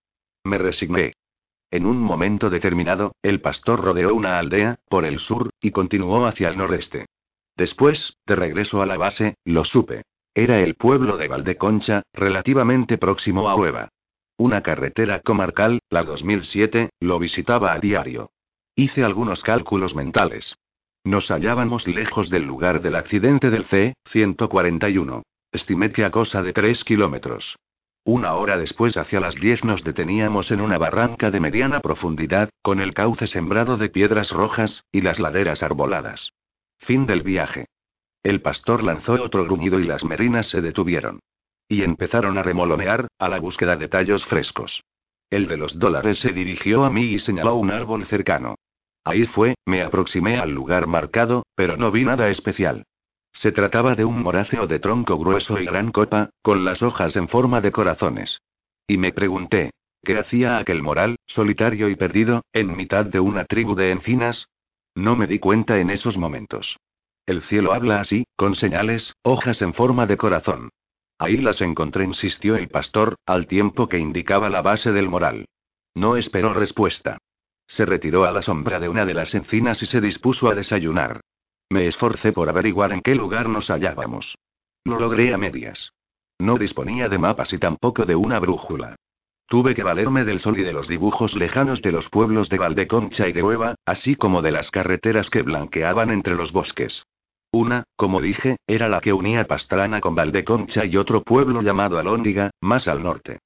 Me 0.45 0.59
resigné. 0.59 1.15
En 1.71 1.87
un 1.87 1.99
momento 1.99 2.51
determinado, 2.51 3.17
el 3.23 3.41
pastor 3.41 3.81
rodeó 3.83 4.15
una 4.15 4.39
aldea, 4.39 4.77
por 4.89 5.05
el 5.05 5.19
sur, 5.19 5.51
y 5.61 5.71
continuó 5.71 6.27
hacia 6.27 6.49
el 6.51 6.59
noreste. 6.59 7.07
Después, 7.57 8.17
de 8.27 8.37
regreso 8.37 8.83
a 8.83 8.87
la 8.87 8.97
base, 8.97 9.37
lo 9.45 9.65
supe. 9.65 10.03
Era 10.35 10.61
el 10.61 10.75
pueblo 10.75 11.17
de 11.17 11.29
Valdeconcha, 11.29 12.03
relativamente 12.13 12.97
próximo 12.97 13.49
a 13.49 13.57
Hueva. 13.57 13.89
Una 14.37 14.63
carretera 14.63 15.21
comarcal, 15.21 15.81
la 15.91 16.05
2007, 16.05 16.91
lo 17.01 17.19
visitaba 17.19 17.73
a 17.73 17.79
diario. 17.79 18.31
Hice 18.75 19.05
algunos 19.05 19.43
cálculos 19.43 19.95
mentales. 19.95 20.55
Nos 21.05 21.29
hallábamos 21.33 21.89
lejos 21.89 22.31
del 22.31 22.45
lugar 22.45 22.81
del 22.81 22.95
accidente 22.95 23.51
del 23.51 23.65
C-141. 23.65 25.23
Estimé 25.51 25.91
que 25.91 26.05
a 26.05 26.11
cosa 26.11 26.43
de 26.43 26.53
3 26.53 26.85
kilómetros. 26.85 27.57
Una 28.05 28.35
hora 28.35 28.57
después, 28.57 28.97
hacia 28.97 29.19
las 29.19 29.35
10, 29.35 29.65
nos 29.65 29.83
deteníamos 29.83 30.53
en 30.53 30.61
una 30.61 30.79
barranca 30.79 31.33
de 31.33 31.41
mediana 31.41 31.81
profundidad, 31.81 32.51
con 32.63 32.81
el 32.81 32.95
cauce 32.95 33.27
sembrado 33.27 33.77
de 33.77 33.89
piedras 33.89 34.31
rojas, 34.31 34.85
y 34.93 35.01
las 35.01 35.19
laderas 35.19 35.65
arboladas. 35.65 36.31
Fin 36.79 37.07
del 37.07 37.23
viaje. 37.23 37.67
El 38.23 38.41
pastor 38.41 38.85
lanzó 38.85 39.15
otro 39.15 39.45
gruñido 39.45 39.81
y 39.81 39.85
las 39.85 40.05
merinas 40.05 40.49
se 40.49 40.61
detuvieron. 40.61 41.19
Y 41.69 41.83
empezaron 41.83 42.39
a 42.39 42.45
remolonear, 42.45 43.09
a 43.19 43.29
la 43.29 43.41
búsqueda 43.41 43.77
de 43.77 43.89
tallos 43.89 44.25
frescos. 44.27 44.85
El 45.31 45.49
de 45.49 45.57
los 45.57 45.79
dólares 45.79 46.21
se 46.21 46.33
dirigió 46.33 46.85
a 46.85 46.91
mí 46.91 47.03
y 47.03 47.19
señaló 47.19 47.57
un 47.57 47.73
árbol 47.73 48.07
cercano. 48.07 48.55
Ahí 49.05 49.27
fue, 49.27 49.55
me 49.67 49.83
aproximé 49.83 50.39
al 50.39 50.51
lugar 50.51 50.87
marcado, 50.87 51.45
pero 51.55 51.77
no 51.77 51.91
vi 51.91 52.05
nada 52.05 52.29
especial. 52.29 52.85
Se 53.33 53.51
trataba 53.51 53.95
de 53.95 54.05
un 54.05 54.23
moráceo 54.23 54.67
de 54.67 54.79
tronco 54.79 55.19
grueso 55.19 55.59
y 55.59 55.65
gran 55.65 55.91
copa, 55.91 56.31
con 56.43 56.65
las 56.65 56.83
hojas 56.83 57.17
en 57.17 57.29
forma 57.29 57.61
de 57.61 57.73
corazones. 57.73 58.39
Y 58.87 58.99
me 58.99 59.13
pregunté, 59.13 59.71
¿qué 60.05 60.19
hacía 60.19 60.59
aquel 60.59 60.83
moral, 60.83 61.17
solitario 61.27 61.89
y 61.89 61.97
perdido, 61.97 62.43
en 62.53 62.77
mitad 62.77 63.07
de 63.07 63.21
una 63.21 63.45
tribu 63.45 63.75
de 63.75 63.91
encinas? 63.91 64.47
No 64.95 65.17
me 65.17 65.27
di 65.27 65.39
cuenta 65.39 65.79
en 65.79 65.91
esos 65.91 66.17
momentos. 66.17 66.77
El 67.27 67.43
cielo 67.43 67.73
habla 67.73 68.01
así, 68.01 68.25
con 68.37 68.55
señales, 68.55 69.15
hojas 69.23 69.63
en 69.63 69.75
forma 69.75 70.07
de 70.07 70.17
corazón. 70.17 70.71
Ahí 71.19 71.37
las 71.37 71.61
encontré, 71.61 72.05
insistió 72.05 72.57
el 72.57 72.69
pastor, 72.69 73.17
al 73.27 73.47
tiempo 73.47 73.89
que 73.89 73.99
indicaba 73.99 74.51
la 74.51 74.61
base 74.61 74.93
del 74.93 75.09
moral. 75.09 75.47
No 75.95 76.17
esperó 76.17 76.53
respuesta. 76.53 77.19
Se 77.77 77.87
retiró 77.87 78.25
a 78.27 78.33
la 78.33 78.43
sombra 78.43 78.79
de 78.79 78.89
una 78.91 79.07
de 79.07 79.15
las 79.15 79.35
encinas 79.35 79.83
y 79.83 79.87
se 79.87 80.01
dispuso 80.01 80.49
a 80.49 80.55
desayunar. 80.55 81.21
Me 81.71 81.87
esforcé 81.87 82.33
por 82.33 82.51
averiguar 82.51 82.93
en 82.93 83.01
qué 83.01 83.15
lugar 83.15 83.49
nos 83.49 83.71
hallábamos. 83.71 84.37
Lo 84.85 85.01
logré 85.01 85.33
a 85.33 85.39
medias. 85.39 85.91
No 86.39 86.59
disponía 86.59 87.09
de 87.09 87.17
mapas 87.17 87.51
y 87.55 87.59
tampoco 87.59 88.05
de 88.05 88.15
una 88.15 88.39
brújula. 88.41 88.97
Tuve 89.47 89.75
que 89.75 89.83
valerme 89.83 90.25
del 90.25 90.41
sol 90.41 90.59
y 90.59 90.63
de 90.63 90.73
los 90.73 90.87
dibujos 90.87 91.35
lejanos 91.35 91.81
de 91.81 91.93
los 91.93 92.11
pueblos 92.11 92.51
de 92.51 92.59
Valdeconcha 92.59 93.27
y 93.27 93.33
de 93.33 93.43
Hueva, 93.43 93.75
así 93.87 94.17
como 94.17 94.43
de 94.43 94.51
las 94.51 94.71
carreteras 94.71 95.31
que 95.31 95.43
blanqueaban 95.43 96.11
entre 96.11 96.35
los 96.35 96.53
bosques. 96.53 97.05
Una, 97.53 97.85
como 97.97 98.21
dije, 98.21 98.57
era 98.67 98.89
la 98.89 99.01
que 99.01 99.15
unía 99.15 99.47
Pastrana 99.47 100.01
con 100.01 100.15
Valdeconcha 100.15 100.85
y 100.85 100.99
otro 100.99 101.23
pueblo 101.23 101.63
llamado 101.63 101.99
Alóndiga, 101.99 102.51
más 102.61 102.87
al 102.87 103.03
norte. 103.03 103.39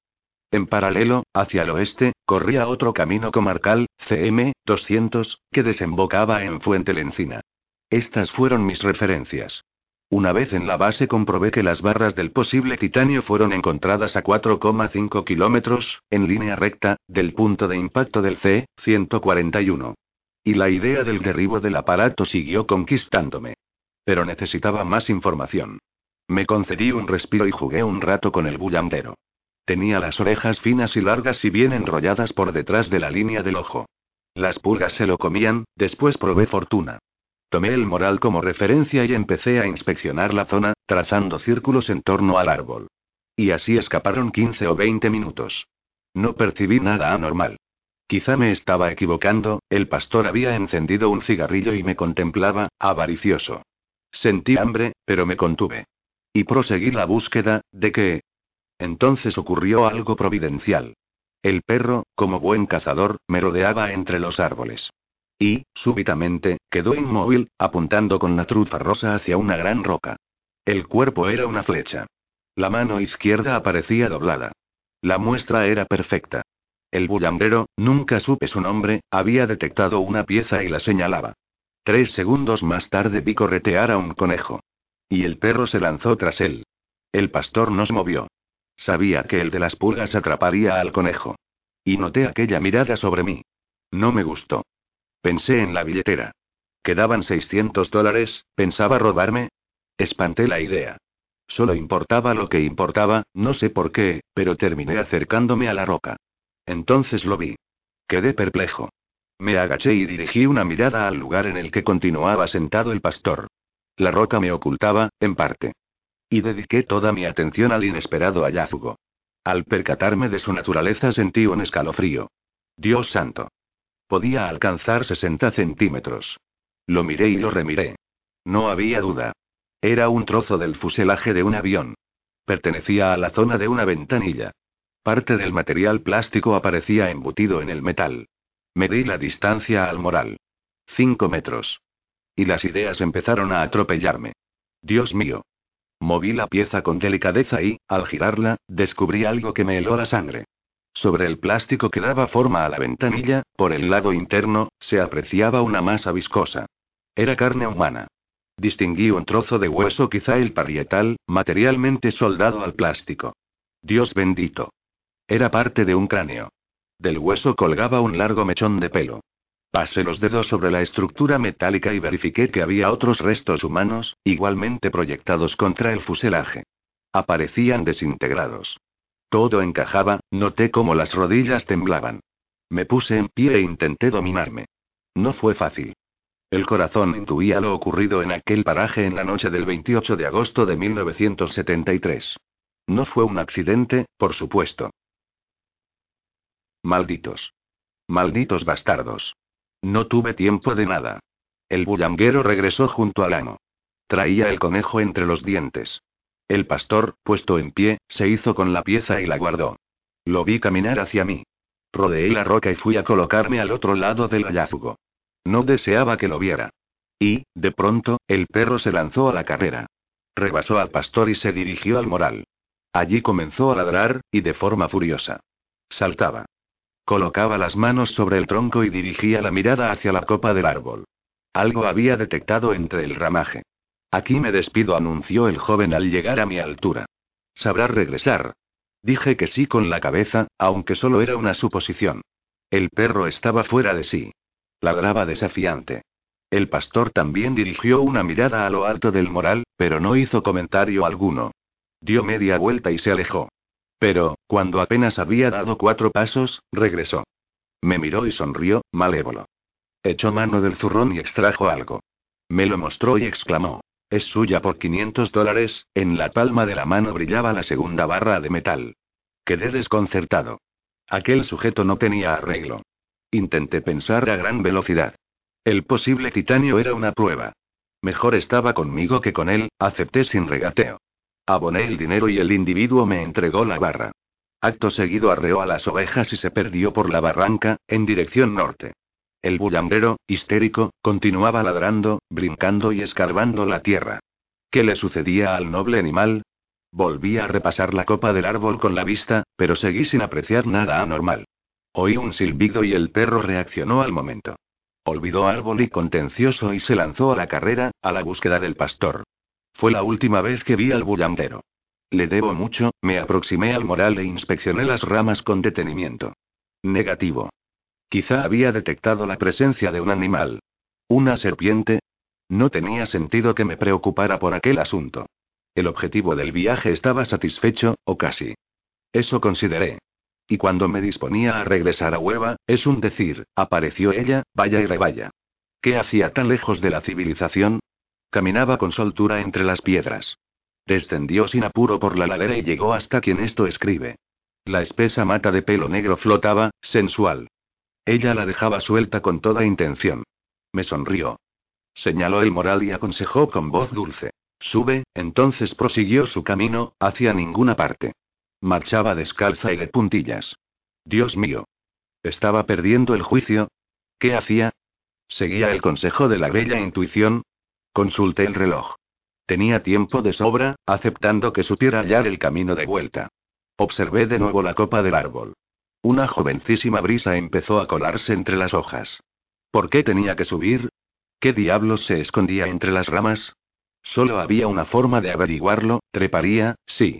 En 0.51 0.67
paralelo, 0.67 1.23
hacia 1.33 1.63
el 1.63 1.71
oeste, 1.71 2.13
corría 2.25 2.67
otro 2.67 2.93
camino 2.93 3.31
comarcal, 3.31 3.87
CM 4.07 4.53
200, 4.65 5.41
que 5.51 5.63
desembocaba 5.63 6.43
en 6.43 6.61
Fuente 6.61 6.93
Lencina. 6.93 7.41
Estas 7.89 8.31
fueron 8.31 8.65
mis 8.65 8.81
referencias. 8.81 9.63
Una 10.09 10.31
vez 10.31 10.53
en 10.53 10.67
la 10.67 10.77
base 10.77 11.09
comprobé 11.09 11.51
que 11.51 11.63
las 11.63 11.81
barras 11.81 12.15
del 12.15 12.31
posible 12.31 12.77
titanio 12.77 13.23
fueron 13.23 13.51
encontradas 13.51 14.15
a 14.15 14.23
4,5 14.23 15.25
kilómetros, 15.25 16.01
en 16.09 16.29
línea 16.29 16.55
recta, 16.55 16.95
del 17.09 17.33
punto 17.33 17.67
de 17.67 17.75
impacto 17.75 18.21
del 18.21 18.37
C-141. 18.37 19.95
Y 20.45 20.53
la 20.53 20.69
idea 20.69 21.03
del 21.03 21.19
derribo 21.19 21.59
del 21.59 21.75
aparato 21.75 22.23
siguió 22.23 22.67
conquistándome. 22.67 23.55
Pero 24.05 24.23
necesitaba 24.23 24.85
más 24.85 25.09
información. 25.09 25.79
Me 26.29 26.45
concedí 26.45 26.93
un 26.93 27.05
respiro 27.05 27.45
y 27.45 27.51
jugué 27.51 27.83
un 27.83 27.99
rato 27.99 28.31
con 28.31 28.47
el 28.47 28.57
bullandero. 28.57 29.15
Tenía 29.67 29.99
las 29.99 30.17
orejas 30.21 30.61
finas 30.61 30.95
y 30.95 31.01
largas 31.01 31.43
y 31.43 31.49
bien 31.49 31.73
enrolladas 31.73 32.31
por 32.31 32.53
detrás 32.53 32.89
de 32.89 33.01
la 33.01 33.11
línea 33.11 33.43
del 33.43 33.57
ojo. 33.57 33.85
Las 34.33 34.59
pulgas 34.59 34.93
se 34.93 35.05
lo 35.05 35.17
comían, 35.17 35.65
después 35.75 36.17
probé 36.17 36.47
fortuna. 36.47 36.99
Tomé 37.49 37.73
el 37.73 37.85
moral 37.85 38.21
como 38.21 38.39
referencia 38.39 39.03
y 39.03 39.13
empecé 39.13 39.59
a 39.59 39.67
inspeccionar 39.67 40.33
la 40.33 40.45
zona, 40.45 40.71
trazando 40.85 41.37
círculos 41.39 41.89
en 41.89 42.01
torno 42.01 42.39
al 42.39 42.47
árbol. 42.47 42.87
Y 43.35 43.51
así 43.51 43.77
escaparon 43.77 44.31
15 44.31 44.67
o 44.67 44.75
20 44.77 45.09
minutos. 45.09 45.67
No 46.13 46.35
percibí 46.35 46.79
nada 46.79 47.13
anormal. 47.13 47.57
Quizá 48.07 48.37
me 48.37 48.53
estaba 48.53 48.89
equivocando, 48.89 49.59
el 49.69 49.89
pastor 49.89 50.27
había 50.27 50.55
encendido 50.55 51.09
un 51.09 51.21
cigarrillo 51.23 51.73
y 51.73 51.83
me 51.83 51.97
contemplaba, 51.97 52.69
avaricioso. 52.79 53.63
Sentí 54.13 54.57
hambre, 54.57 54.93
pero 55.03 55.25
me 55.25 55.35
contuve. 55.35 55.87
Y 56.31 56.45
proseguí 56.45 56.91
la 56.91 57.03
búsqueda, 57.03 57.59
¿de 57.73 57.91
qué? 57.91 58.21
Entonces 58.79 59.37
ocurrió 59.37 59.87
algo 59.87 60.15
providencial. 60.15 60.95
El 61.43 61.61
perro, 61.61 62.03
como 62.15 62.39
buen 62.39 62.65
cazador, 62.65 63.17
me 63.27 63.41
rodeaba 63.41 63.91
entre 63.91 64.19
los 64.19 64.39
árboles. 64.39 64.89
Y, 65.39 65.65
súbitamente, 65.75 66.57
quedó 66.69 66.95
inmóvil, 66.95 67.49
apuntando 67.59 68.19
con 68.19 68.35
la 68.35 68.45
trufa 68.45 68.79
rosa 68.79 69.15
hacia 69.15 69.37
una 69.37 69.55
gran 69.55 69.83
roca. 69.83 70.17
El 70.65 70.87
cuerpo 70.87 71.29
era 71.29 71.47
una 71.47 71.63
flecha. 71.63 72.07
La 72.55 72.69
mano 72.69 72.99
izquierda 72.99 73.55
aparecía 73.55 74.09
doblada. 74.09 74.51
La 75.01 75.19
muestra 75.19 75.67
era 75.67 75.85
perfecta. 75.85 76.41
El 76.91 77.07
bullambrero, 77.07 77.67
nunca 77.77 78.19
supe 78.19 78.47
su 78.47 78.61
nombre, 78.61 79.01
había 79.11 79.45
detectado 79.45 79.99
una 79.99 80.23
pieza 80.23 80.63
y 80.63 80.69
la 80.69 80.79
señalaba. 80.79 81.33
Tres 81.83 82.11
segundos 82.13 82.63
más 82.63 82.89
tarde 82.89 83.21
vi 83.21 83.35
corretear 83.35 83.91
a 83.91 83.97
un 83.97 84.13
conejo. 84.13 84.61
Y 85.07 85.23
el 85.23 85.37
perro 85.37 85.67
se 85.67 85.79
lanzó 85.79 86.17
tras 86.17 86.41
él. 86.41 86.65
El 87.11 87.29
pastor 87.29 87.71
nos 87.71 87.91
movió. 87.91 88.27
Sabía 88.77 89.23
que 89.23 89.41
el 89.41 89.51
de 89.51 89.59
las 89.59 89.75
pulgas 89.75 90.15
atraparía 90.15 90.79
al 90.79 90.91
conejo. 90.91 91.35
Y 91.83 91.97
noté 91.97 92.27
aquella 92.27 92.59
mirada 92.59 92.95
sobre 92.95 93.23
mí. 93.23 93.41
No 93.91 94.11
me 94.11 94.23
gustó. 94.23 94.63
Pensé 95.21 95.61
en 95.61 95.73
la 95.73 95.83
billetera. 95.83 96.31
Quedaban 96.83 97.23
600 97.23 97.91
dólares, 97.91 98.45
pensaba 98.55 98.99
robarme. 98.99 99.49
Espanté 99.97 100.47
la 100.47 100.61
idea. 100.61 100.97
Solo 101.47 101.75
importaba 101.75 102.33
lo 102.33 102.49
que 102.49 102.61
importaba, 102.61 103.23
no 103.33 103.53
sé 103.53 103.69
por 103.69 103.91
qué, 103.91 104.21
pero 104.33 104.57
terminé 104.57 104.97
acercándome 104.97 105.69
a 105.69 105.73
la 105.73 105.85
roca. 105.85 106.17
Entonces 106.65 107.25
lo 107.25 107.37
vi. 107.37 107.55
Quedé 108.07 108.33
perplejo. 108.33 108.89
Me 109.39 109.57
agaché 109.57 109.93
y 109.93 110.05
dirigí 110.05 110.45
una 110.45 110.63
mirada 110.63 111.07
al 111.07 111.17
lugar 111.17 111.45
en 111.45 111.57
el 111.57 111.71
que 111.71 111.83
continuaba 111.83 112.47
sentado 112.47 112.91
el 112.91 113.01
pastor. 113.01 113.47
La 113.95 114.11
roca 114.11 114.39
me 114.39 114.51
ocultaba, 114.51 115.09
en 115.19 115.35
parte. 115.35 115.73
Y 116.29 116.41
dediqué 116.41 116.83
toda 116.83 117.11
mi 117.11 117.25
atención 117.25 117.71
al 117.71 117.83
inesperado 117.83 118.43
hallazgo. 118.43 118.97
Al 119.43 119.63
percatarme 119.63 120.27
de 120.29 120.39
su 120.39 120.51
naturaleza 120.51 121.13
sentí 121.13 121.45
un 121.45 121.61
escalofrío. 121.61 122.29
Dios 122.75 123.09
santo. 123.11 123.49
Podía 124.07 124.49
alcanzar 124.49 125.05
60 125.05 125.51
centímetros. 125.51 126.37
Lo 126.85 127.03
miré 127.03 127.29
y 127.29 127.37
lo 127.37 127.51
remiré. 127.51 127.95
No 128.45 128.69
había 128.69 129.01
duda. 129.01 129.33
Era 129.81 130.09
un 130.09 130.25
trozo 130.25 130.57
del 130.57 130.75
fuselaje 130.75 131.33
de 131.33 131.43
un 131.43 131.55
avión. 131.55 131.95
Pertenecía 132.45 133.13
a 133.13 133.17
la 133.17 133.29
zona 133.31 133.57
de 133.57 133.67
una 133.67 133.85
ventanilla. 133.85 134.51
Parte 135.03 135.37
del 135.37 135.53
material 135.53 136.01
plástico 136.01 136.55
aparecía 136.55 137.09
embutido 137.09 137.61
en 137.61 137.69
el 137.69 137.81
metal. 137.81 138.27
Medí 138.73 139.03
la 139.03 139.17
distancia 139.17 139.89
al 139.89 139.99
moral. 139.99 140.37
Cinco 140.95 141.29
metros. 141.29 141.79
Y 142.35 142.45
las 142.45 142.63
ideas 142.63 143.01
empezaron 143.01 143.51
a 143.51 143.61
atropellarme. 143.61 144.33
Dios 144.81 145.13
mío. 145.13 145.43
Moví 145.99 146.33
la 146.33 146.47
pieza 146.47 146.83
con 146.83 146.99
delicadeza 146.99 147.61
y, 147.61 147.79
al 147.87 148.05
girarla, 148.07 148.57
descubrí 148.67 149.25
algo 149.25 149.53
que 149.53 149.63
me 149.63 149.77
heló 149.77 149.97
la 149.97 150.05
sangre. 150.05 150.45
Sobre 150.93 151.25
el 151.25 151.39
plástico 151.39 151.89
que 151.89 151.99
daba 151.99 152.27
forma 152.27 152.65
a 152.65 152.69
la 152.69 152.79
ventanilla, 152.79 153.43
por 153.55 153.73
el 153.73 153.89
lado 153.89 154.13
interno, 154.13 154.69
se 154.79 154.99
apreciaba 154.99 155.61
una 155.61 155.81
masa 155.81 156.11
viscosa. 156.11 156.65
Era 157.15 157.35
carne 157.35 157.67
humana. 157.67 158.07
Distinguí 158.57 159.11
un 159.11 159.25
trozo 159.25 159.59
de 159.59 159.67
hueso, 159.67 160.09
quizá 160.09 160.37
el 160.37 160.53
parietal, 160.53 161.17
materialmente 161.27 162.11
soldado 162.11 162.63
al 162.63 162.73
plástico. 162.73 163.35
Dios 163.81 164.13
bendito. 164.13 164.71
Era 165.27 165.51
parte 165.51 165.85
de 165.85 165.93
un 165.93 166.07
cráneo. 166.07 166.49
Del 166.97 167.19
hueso 167.19 167.55
colgaba 167.55 168.01
un 168.01 168.17
largo 168.17 168.45
mechón 168.45 168.79
de 168.79 168.89
pelo. 168.89 169.21
Pasé 169.71 170.03
los 170.03 170.19
dedos 170.19 170.47
sobre 170.47 170.71
la 170.71 170.81
estructura 170.81 171.37
metálica 171.37 171.93
y 171.93 171.99
verifiqué 171.99 172.49
que 172.49 172.61
había 172.61 172.91
otros 172.91 173.19
restos 173.19 173.63
humanos, 173.63 174.15
igualmente 174.23 174.89
proyectados 174.89 175.55
contra 175.55 175.93
el 175.93 176.01
fuselaje. 176.01 176.63
Aparecían 177.13 177.83
desintegrados. 177.83 178.77
Todo 179.29 179.61
encajaba, 179.61 180.19
noté 180.31 180.71
cómo 180.71 180.95
las 180.95 181.13
rodillas 181.13 181.65
temblaban. 181.65 182.21
Me 182.69 182.85
puse 182.85 183.17
en 183.17 183.27
pie 183.29 183.55
e 183.55 183.61
intenté 183.61 184.09
dominarme. 184.09 184.65
No 185.15 185.33
fue 185.33 185.55
fácil. 185.55 185.93
El 186.49 186.65
corazón 186.65 187.15
intuía 187.15 187.59
lo 187.59 187.73
ocurrido 187.73 188.21
en 188.21 188.31
aquel 188.31 188.63
paraje 188.63 189.05
en 189.05 189.15
la 189.15 189.25
noche 189.25 189.49
del 189.49 189.65
28 189.65 190.15
de 190.15 190.25
agosto 190.25 190.65
de 190.65 190.77
1973. 190.77 192.37
No 192.87 193.05
fue 193.05 193.25
un 193.25 193.37
accidente, 193.37 194.05
por 194.17 194.33
supuesto. 194.33 194.91
Malditos. 196.83 197.51
Malditos 198.07 198.63
bastardos. 198.63 199.35
No 199.87 200.07
tuve 200.07 200.33
tiempo 200.33 200.75
de 200.75 200.85
nada. 200.85 201.21
El 201.69 201.85
bullanguero 201.85 202.43
regresó 202.43 202.89
junto 202.89 203.23
al 203.23 203.33
amo. 203.33 203.61
Traía 204.07 204.49
el 204.49 204.59
conejo 204.59 204.99
entre 204.99 205.25
los 205.25 205.43
dientes. 205.43 206.01
El 206.49 206.67
pastor, 206.67 207.15
puesto 207.23 207.57
en 207.57 207.71
pie, 207.71 207.99
se 208.09 208.27
hizo 208.27 208.53
con 208.53 208.73
la 208.73 208.83
pieza 208.83 209.21
y 209.21 209.25
la 209.25 209.37
guardó. 209.37 209.77
Lo 210.25 210.43
vi 210.43 210.59
caminar 210.59 210.99
hacia 210.99 211.23
mí. 211.23 211.45
Rodeé 211.93 212.27
la 212.27 212.43
roca 212.43 212.69
y 212.69 212.75
fui 212.75 212.97
a 212.97 213.05
colocarme 213.05 213.61
al 213.61 213.71
otro 213.71 213.95
lado 213.95 214.27
del 214.27 214.43
hallazgo. 214.43 214.97
No 215.45 215.63
deseaba 215.63 216.17
que 216.17 216.27
lo 216.27 216.37
viera. 216.37 216.69
Y, 217.17 217.45
de 217.55 217.71
pronto, 217.71 218.17
el 218.27 218.47
perro 218.47 218.79
se 218.79 218.91
lanzó 218.91 219.29
a 219.29 219.33
la 219.33 219.45
carrera. 219.45 219.85
Rebasó 220.35 220.79
al 220.79 220.89
pastor 220.89 221.29
y 221.29 221.35
se 221.35 221.53
dirigió 221.53 221.97
al 221.97 222.07
moral. 222.07 222.43
Allí 222.91 223.21
comenzó 223.21 223.71
a 223.71 223.77
ladrar, 223.77 224.19
y 224.31 224.41
de 224.41 224.53
forma 224.53 224.89
furiosa. 224.89 225.39
Saltaba. 225.87 226.45
Colocaba 227.07 227.57
las 227.57 227.77
manos 227.77 228.11
sobre 228.15 228.37
el 228.37 228.47
tronco 228.47 228.83
y 228.83 228.89
dirigía 228.89 229.41
la 229.41 229.49
mirada 229.49 229.93
hacia 229.93 230.11
la 230.11 230.23
copa 230.23 230.53
del 230.53 230.65
árbol. 230.65 231.05
Algo 231.53 231.85
había 231.85 232.17
detectado 232.17 232.73
entre 232.73 233.05
el 233.05 233.15
ramaje. 233.15 233.63
Aquí 234.11 234.41
me 234.41 234.51
despido, 234.51 234.93
anunció 234.93 235.47
el 235.47 235.57
joven 235.57 235.93
al 235.93 236.11
llegar 236.11 236.41
a 236.41 236.45
mi 236.45 236.59
altura. 236.59 237.05
Sabrá 237.55 237.87
regresar. 237.87 238.51
Dije 239.01 239.37
que 239.37 239.47
sí 239.47 239.67
con 239.67 239.89
la 239.89 240.01
cabeza, 240.01 240.47
aunque 240.57 240.95
solo 240.95 241.21
era 241.21 241.37
una 241.37 241.53
suposición. 241.53 242.23
El 242.69 242.89
perro 242.89 243.27
estaba 243.27 243.63
fuera 243.63 243.93
de 243.93 244.03
sí. 244.03 244.33
Ladraba 244.81 245.25
desafiante. 245.25 246.01
El 246.51 246.67
pastor 246.67 247.11
también 247.11 247.55
dirigió 247.55 248.01
una 248.01 248.21
mirada 248.21 248.67
a 248.67 248.69
lo 248.69 248.83
alto 248.83 249.13
del 249.13 249.29
moral, 249.29 249.63
pero 249.77 250.01
no 250.01 250.17
hizo 250.17 250.43
comentario 250.43 251.05
alguno. 251.05 251.53
Dio 252.01 252.25
media 252.25 252.57
vuelta 252.57 252.91
y 252.91 252.97
se 252.97 253.11
alejó. 253.11 253.47
Pero, 253.99 254.37
cuando 254.47 254.81
apenas 254.81 255.17
había 255.19 255.49
dado 255.49 255.77
cuatro 255.77 256.11
pasos, 256.11 256.61
regresó. 256.71 257.23
Me 257.81 257.97
miró 257.97 258.27
y 258.27 258.31
sonrió, 258.31 258.81
malévolo. 258.91 259.45
Echó 260.03 260.31
mano 260.31 260.61
del 260.61 260.77
zurrón 260.77 261.13
y 261.13 261.19
extrajo 261.19 261.69
algo. 261.69 262.01
Me 262.49 262.65
lo 262.65 262.77
mostró 262.77 263.17
y 263.17 263.25
exclamó. 263.25 263.81
Es 264.09 264.23
suya 264.25 264.61
por 264.61 264.77
500 264.77 265.31
dólares, 265.31 265.85
en 265.93 266.17
la 266.17 266.29
palma 266.31 266.65
de 266.65 266.75
la 266.75 266.85
mano 266.85 267.13
brillaba 267.13 267.51
la 267.51 267.63
segunda 267.63 268.05
barra 268.05 268.39
de 268.39 268.49
metal. 268.49 268.95
Quedé 269.43 269.69
desconcertado. 269.69 270.59
Aquel 271.09 271.43
sujeto 271.43 271.83
no 271.83 271.97
tenía 271.97 272.35
arreglo. 272.35 272.83
Intenté 273.31 273.81
pensar 273.81 274.29
a 274.29 274.37
gran 274.37 274.63
velocidad. 274.63 275.15
El 275.65 275.83
posible 275.83 276.31
titanio 276.31 276.79
era 276.79 276.93
una 276.93 277.11
prueba. 277.11 277.53
Mejor 278.01 278.35
estaba 278.35 278.73
conmigo 278.73 279.19
que 279.19 279.33
con 279.33 279.49
él, 279.49 279.69
acepté 279.79 280.23
sin 280.23 280.47
regateo. 280.47 280.99
Aboné 281.49 281.85
el 281.85 281.97
dinero 281.97 282.27
y 282.27 282.39
el 282.39 282.51
individuo 282.51 283.05
me 283.05 283.23
entregó 283.23 283.63
la 283.63 283.79
barra. 283.79 284.11
Acto 284.59 284.91
seguido 284.91 285.31
arreó 285.31 285.61
a 285.61 285.65
las 285.65 285.87
ovejas 285.87 286.33
y 286.33 286.35
se 286.35 286.51
perdió 286.51 286.91
por 286.91 287.09
la 287.09 287.21
barranca, 287.21 287.77
en 287.87 288.05
dirección 288.05 288.53
norte. 288.53 288.93
El 289.41 289.57
bullambrero, 289.57 290.17
histérico, 290.27 290.91
continuaba 291.01 291.63
ladrando, 291.63 292.19
brincando 292.29 292.91
y 292.91 293.01
escarbando 293.01 293.65
la 293.65 293.81
tierra. 293.81 294.19
¿Qué 294.69 294.83
le 294.83 294.97
sucedía 294.97 295.55
al 295.55 295.71
noble 295.71 295.99
animal? 295.99 296.43
Volví 296.91 297.37
a 297.37 297.47
repasar 297.47 297.93
la 297.93 298.03
copa 298.03 298.33
del 298.33 298.43
árbol 298.43 298.77
con 298.77 298.93
la 298.93 299.05
vista, 299.05 299.43
pero 299.55 299.77
seguí 299.77 300.03
sin 300.03 300.21
apreciar 300.21 300.67
nada 300.67 301.01
anormal. 301.01 301.45
Oí 301.93 302.17
un 302.17 302.33
silbido 302.33 302.83
y 302.83 302.93
el 302.93 303.11
perro 303.11 303.41
reaccionó 303.41 304.01
al 304.01 304.11
momento. 304.11 304.57
Olvidó 305.05 305.47
árbol 305.47 305.79
y 305.79 305.87
contencioso 305.87 306.73
y 306.73 306.81
se 306.81 306.95
lanzó 306.95 307.31
a 307.31 307.37
la 307.37 307.47
carrera, 307.47 307.91
a 308.01 308.11
la 308.11 308.21
búsqueda 308.23 308.59
del 308.59 308.75
pastor. 308.75 309.23
Fue 309.77 309.91
la 309.91 310.01
última 310.01 310.41
vez 310.41 310.63
que 310.63 310.75
vi 310.75 310.91
al 310.91 311.03
bullandero. 311.03 311.63
Le 312.09 312.27
debo 312.27 312.53
mucho, 312.55 312.91
me 313.01 313.19
aproximé 313.19 313.75
al 313.75 313.85
moral 313.85 314.17
e 314.17 314.23
inspeccioné 314.23 314.85
las 314.85 315.03
ramas 315.03 315.43
con 315.43 315.61
detenimiento. 315.61 316.33
Negativo. 316.81 317.51
Quizá 318.09 318.43
había 318.43 318.71
detectado 318.71 319.27
la 319.27 319.37
presencia 319.37 319.91
de 319.91 320.01
un 320.01 320.09
animal. 320.09 320.61
¿Una 321.07 321.37
serpiente? 321.37 321.99
No 322.49 322.71
tenía 322.71 323.05
sentido 323.05 323.53
que 323.53 323.65
me 323.65 323.77
preocupara 323.77 324.39
por 324.39 324.55
aquel 324.55 324.79
asunto. 324.79 325.27
El 325.75 325.85
objetivo 325.85 326.35
del 326.35 326.51
viaje 326.51 326.91
estaba 326.91 327.25
satisfecho, 327.25 327.97
o 328.03 328.17
casi. 328.17 328.55
Eso 329.13 329.39
consideré. 329.39 329.99
Y 330.47 330.57
cuando 330.57 330.87
me 330.87 331.01
disponía 331.01 331.59
a 331.59 331.65
regresar 331.65 332.15
a 332.15 332.19
Hueva, 332.19 332.55
es 332.65 332.87
un 332.87 332.99
decir, 332.99 333.45
apareció 333.55 334.11
ella, 334.11 334.41
vaya 334.55 334.79
y 334.79 334.87
revaya. 334.87 335.29
¿Qué 335.81 335.97
hacía 335.97 336.33
tan 336.33 336.47
lejos 336.47 336.81
de 336.81 336.89
la 336.89 337.01
civilización? 337.01 337.79
Caminaba 338.37 338.77
con 338.77 338.91
soltura 338.91 339.41
entre 339.41 339.63
las 339.63 339.81
piedras. 339.81 340.37
Descendió 340.85 341.47
sin 341.47 341.63
apuro 341.63 341.99
por 341.99 342.15
la 342.15 342.27
ladera 342.27 342.55
y 342.55 342.61
llegó 342.61 342.93
hasta 342.93 343.19
quien 343.19 343.39
esto 343.39 343.65
escribe. 343.65 344.17
La 344.63 344.83
espesa 344.83 345.25
mata 345.25 345.51
de 345.51 345.63
pelo 345.63 345.89
negro 345.89 346.17
flotaba, 346.17 346.69
sensual. 346.83 347.47
Ella 348.05 348.35
la 348.35 348.45
dejaba 348.45 348.79
suelta 348.79 349.23
con 349.23 349.41
toda 349.41 349.65
intención. 349.65 350.23
Me 350.71 350.83
sonrió. 350.83 351.39
Señaló 351.95 352.43
el 352.43 352.51
moral 352.51 352.83
y 352.83 352.91
aconsejó 352.91 353.49
con 353.49 353.71
voz 353.71 353.91
dulce. 353.91 354.29
Sube, 354.59 355.05
entonces 355.15 355.73
prosiguió 355.73 356.27
su 356.27 356.43
camino, 356.43 356.93
hacia 356.99 357.33
ninguna 357.33 357.75
parte. 357.75 358.11
Marchaba 358.61 359.15
descalza 359.15 359.73
y 359.73 359.77
de 359.77 359.87
puntillas. 359.87 360.57
Dios 361.05 361.35
mío. 361.35 361.65
¿Estaba 362.21 362.67
perdiendo 362.67 363.15
el 363.15 363.23
juicio? 363.23 363.69
¿Qué 364.19 364.35
hacía? 364.35 364.73
¿Seguía 365.27 365.71
el 365.71 365.81
consejo 365.81 366.29
de 366.29 366.37
la 366.37 366.51
bella 366.51 366.79
intuición? 366.79 367.41
Consulté 367.97 368.43
el 368.43 368.53
reloj. 368.53 368.93
Tenía 369.47 369.81
tiempo 369.81 370.21
de 370.21 370.31
sobra, 370.31 370.75
aceptando 370.85 371.51
que 371.51 371.63
supiera 371.63 372.01
hallar 372.01 372.27
el 372.27 372.37
camino 372.37 372.75
de 372.75 372.85
vuelta. 372.85 373.29
Observé 373.75 374.27
de 374.27 374.37
nuevo 374.37 374.61
la 374.61 374.75
copa 374.75 375.01
del 375.01 375.15
árbol. 375.15 375.53
Una 376.03 376.27
jovencísima 376.27 377.01
brisa 377.01 377.37
empezó 377.37 377.79
a 377.79 377.87
colarse 377.87 378.33
entre 378.33 378.55
las 378.55 378.75
hojas. 378.75 379.19
¿Por 379.71 379.89
qué 379.89 380.03
tenía 380.03 380.35
que 380.35 380.45
subir? 380.45 380.89
¿Qué 381.39 381.53
diablos 381.53 382.05
se 382.05 382.21
escondía 382.21 382.67
entre 382.67 382.91
las 382.91 383.07
ramas? 383.07 383.55
Solo 384.03 384.39
había 384.39 384.67
una 384.67 384.85
forma 384.85 385.19
de 385.19 385.31
averiguarlo, 385.31 386.01
treparía, 386.11 386.75
sí. 386.85 387.19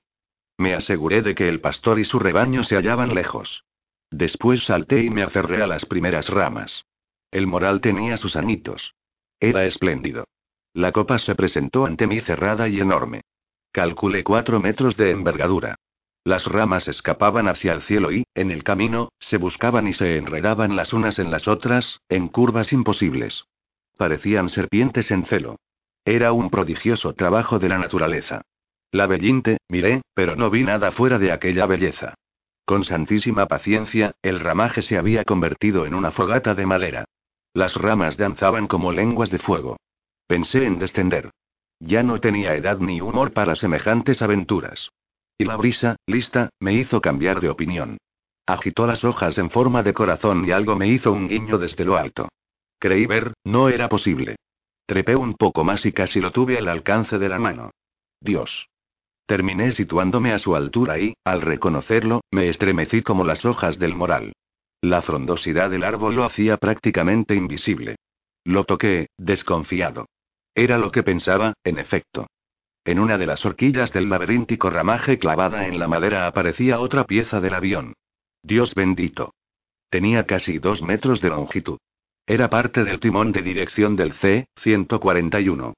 Me 0.60 0.76
aseguré 0.76 1.24
de 1.24 1.34
que 1.34 1.49
el 1.49 1.60
pastor 1.60 1.98
y 1.98 2.06
su 2.06 2.20
rebaño 2.20 2.64
se 2.66 2.76
hallaban 2.76 3.16
lejos. 3.16 3.64
Después 4.12 4.64
salté 4.66 5.02
y 5.02 5.10
me 5.10 5.24
aferré 5.24 5.64
a 5.64 5.66
las 5.66 5.88
primeras 5.88 6.30
ramas. 6.30 6.86
El 7.32 7.48
moral 7.48 7.82
tenía 7.82 8.18
sus 8.18 8.36
anitos. 8.36 8.94
Era 9.40 9.66
espléndido. 9.66 10.26
La 10.78 10.91
copa 10.91 11.18
se 11.18 11.34
presentó 11.34 11.88
ante 11.88 12.06
mí 12.06 12.22
cerrada 12.22 12.68
y 12.68 12.80
enorme. 12.80 13.22
Calculé 13.72 14.24
cuatro 14.24 14.60
metros 14.60 14.95
de 14.95 15.10
envergadura. 15.10 15.74
Las 16.24 16.45
ramas 16.45 16.88
escapaban 16.88 17.48
hacia 17.48 17.74
el 17.74 17.82
cielo 17.82 18.12
y, 18.12 18.26
en 18.36 18.52
el 18.52 18.64
camino, 18.64 19.10
se 19.20 19.38
buscaban 19.38 19.88
y 19.88 19.95
se 19.95 20.18
enredaban 20.18 20.76
las 20.76 20.94
unas 20.94 21.18
en 21.18 21.32
las 21.32 21.48
otras, 21.48 22.02
en 22.10 22.28
curvas 22.28 22.74
imposibles. 22.74 23.45
Parecían 23.98 24.49
serpientes 24.49 25.10
en 25.10 25.26
celo. 25.26 25.56
Era 26.06 26.32
un 26.32 26.52
prodigioso 26.52 27.14
trabajo 27.14 27.58
de 27.58 27.70
la 27.70 27.80
naturaleza. 27.80 28.44
La 28.91 29.08
bellinte, 29.08 29.58
miré, 29.70 30.04
pero 30.14 30.36
no 30.36 30.52
vi 30.52 30.62
nada 30.62 30.91
fuera 30.91 31.18
de 31.18 31.32
aquella 31.32 31.66
belleza. 31.66 32.14
Con 32.66 32.84
santísima 32.84 33.48
paciencia, 33.48 34.14
el 34.22 34.40
ramaje 34.40 34.84
se 34.84 34.99
había 34.99 35.24
convertido 35.24 35.88
en 35.88 35.95
una 35.95 36.12
fogata 36.12 36.54
de 36.54 36.68
madera. 36.68 37.06
Las 37.56 37.74
ramas 37.74 38.16
danzaban 38.16 38.68
como 38.68 38.91
lenguas 38.91 39.32
de 39.32 39.40
fuego. 39.40 39.78
Pensé 40.28 40.66
en 40.66 40.78
descender. 40.78 41.32
Ya 41.80 42.04
no 42.04 42.20
tenía 42.20 42.56
edad 42.56 42.80
ni 42.80 43.02
humor 43.02 43.32
para 43.32 43.56
semejantes 43.56 44.22
aventuras. 44.22 44.90
Y 45.38 45.45
la 45.45 45.56
brisa, 45.56 45.95
lista, 46.06 46.49
me 46.60 46.74
hizo 46.74 47.02
cambiar 47.02 47.40
de 47.40 47.49
opinión. 47.49 47.98
Agitó 48.45 48.88
las 48.88 49.04
hojas 49.04 49.38
en 49.38 49.49
forma 49.49 49.84
de 49.84 49.94
corazón 49.94 50.45
y 50.45 50.52
algo 50.52 50.76
me 50.76 50.88
hizo 50.88 51.12
un 51.12 51.28
guiño 51.28 51.58
desde 51.58 51.86
lo 51.86 51.98
alto. 51.98 52.30
Creí 52.80 53.06
ver, 53.06 53.34
no 53.44 53.70
era 53.70 53.90
posible. 53.90 54.36
Trepé 54.86 55.16
un 55.16 55.36
poco 55.36 55.64
más 55.64 55.86
y 55.86 55.91
casi 55.91 56.20
lo 56.20 56.32
tuve 56.32 56.58
al 56.58 56.68
alcance 56.68 57.18
de 57.18 57.30
la 57.30 57.40
mano. 57.40 57.72
Dios. 58.22 58.68
Terminé 59.26 59.74
situándome 59.74 60.32
a 60.32 60.40
su 60.40 60.56
altura 60.56 60.98
y, 60.99 61.14
al 61.26 61.41
reconocerlo, 61.41 62.22
me 62.32 62.49
estremecí 62.49 63.02
como 63.02 63.26
las 63.26 63.44
hojas 63.45 63.78
del 63.78 63.95
moral. 63.95 64.34
La 64.82 65.02
frondosidad 65.02 65.70
del 65.70 65.84
árbol 65.84 66.16
lo 66.16 66.24
hacía 66.24 66.58
prácticamente 66.58 67.36
invisible. 67.36 67.98
Lo 68.45 68.64
toqué, 68.64 69.08
desconfiado. 69.18 70.06
Era 70.57 70.79
lo 70.79 70.91
que 70.91 71.03
pensaba, 71.03 71.53
en 71.63 71.77
efecto. 71.77 72.25
En 72.84 72.97
una 72.97 73.19
de 73.19 73.27
las 73.27 73.45
horquillas 73.45 73.93
del 73.93 74.09
laberíntico 74.09 74.71
ramaje 74.71 75.19
clavada 75.19 75.67
en 75.67 75.77
la 75.77 75.88
madera 75.88 76.25
aparecía 76.25 76.79
otra 76.79 77.03
pieza 77.03 77.39
del 77.39 77.53
avión. 77.53 77.93
Dios 78.41 78.73
bendito. 78.73 79.35
Tenía 79.91 80.25
casi 80.25 80.57
dos 80.57 80.81
metros 80.81 81.21
de 81.21 81.29
longitud. 81.29 81.77
Era 82.25 82.49
parte 82.49 82.84
del 82.84 82.99
timón 82.99 83.34
de 83.34 83.43
dirección 83.43 83.95
del 83.95 84.13
C-141. 84.13 85.73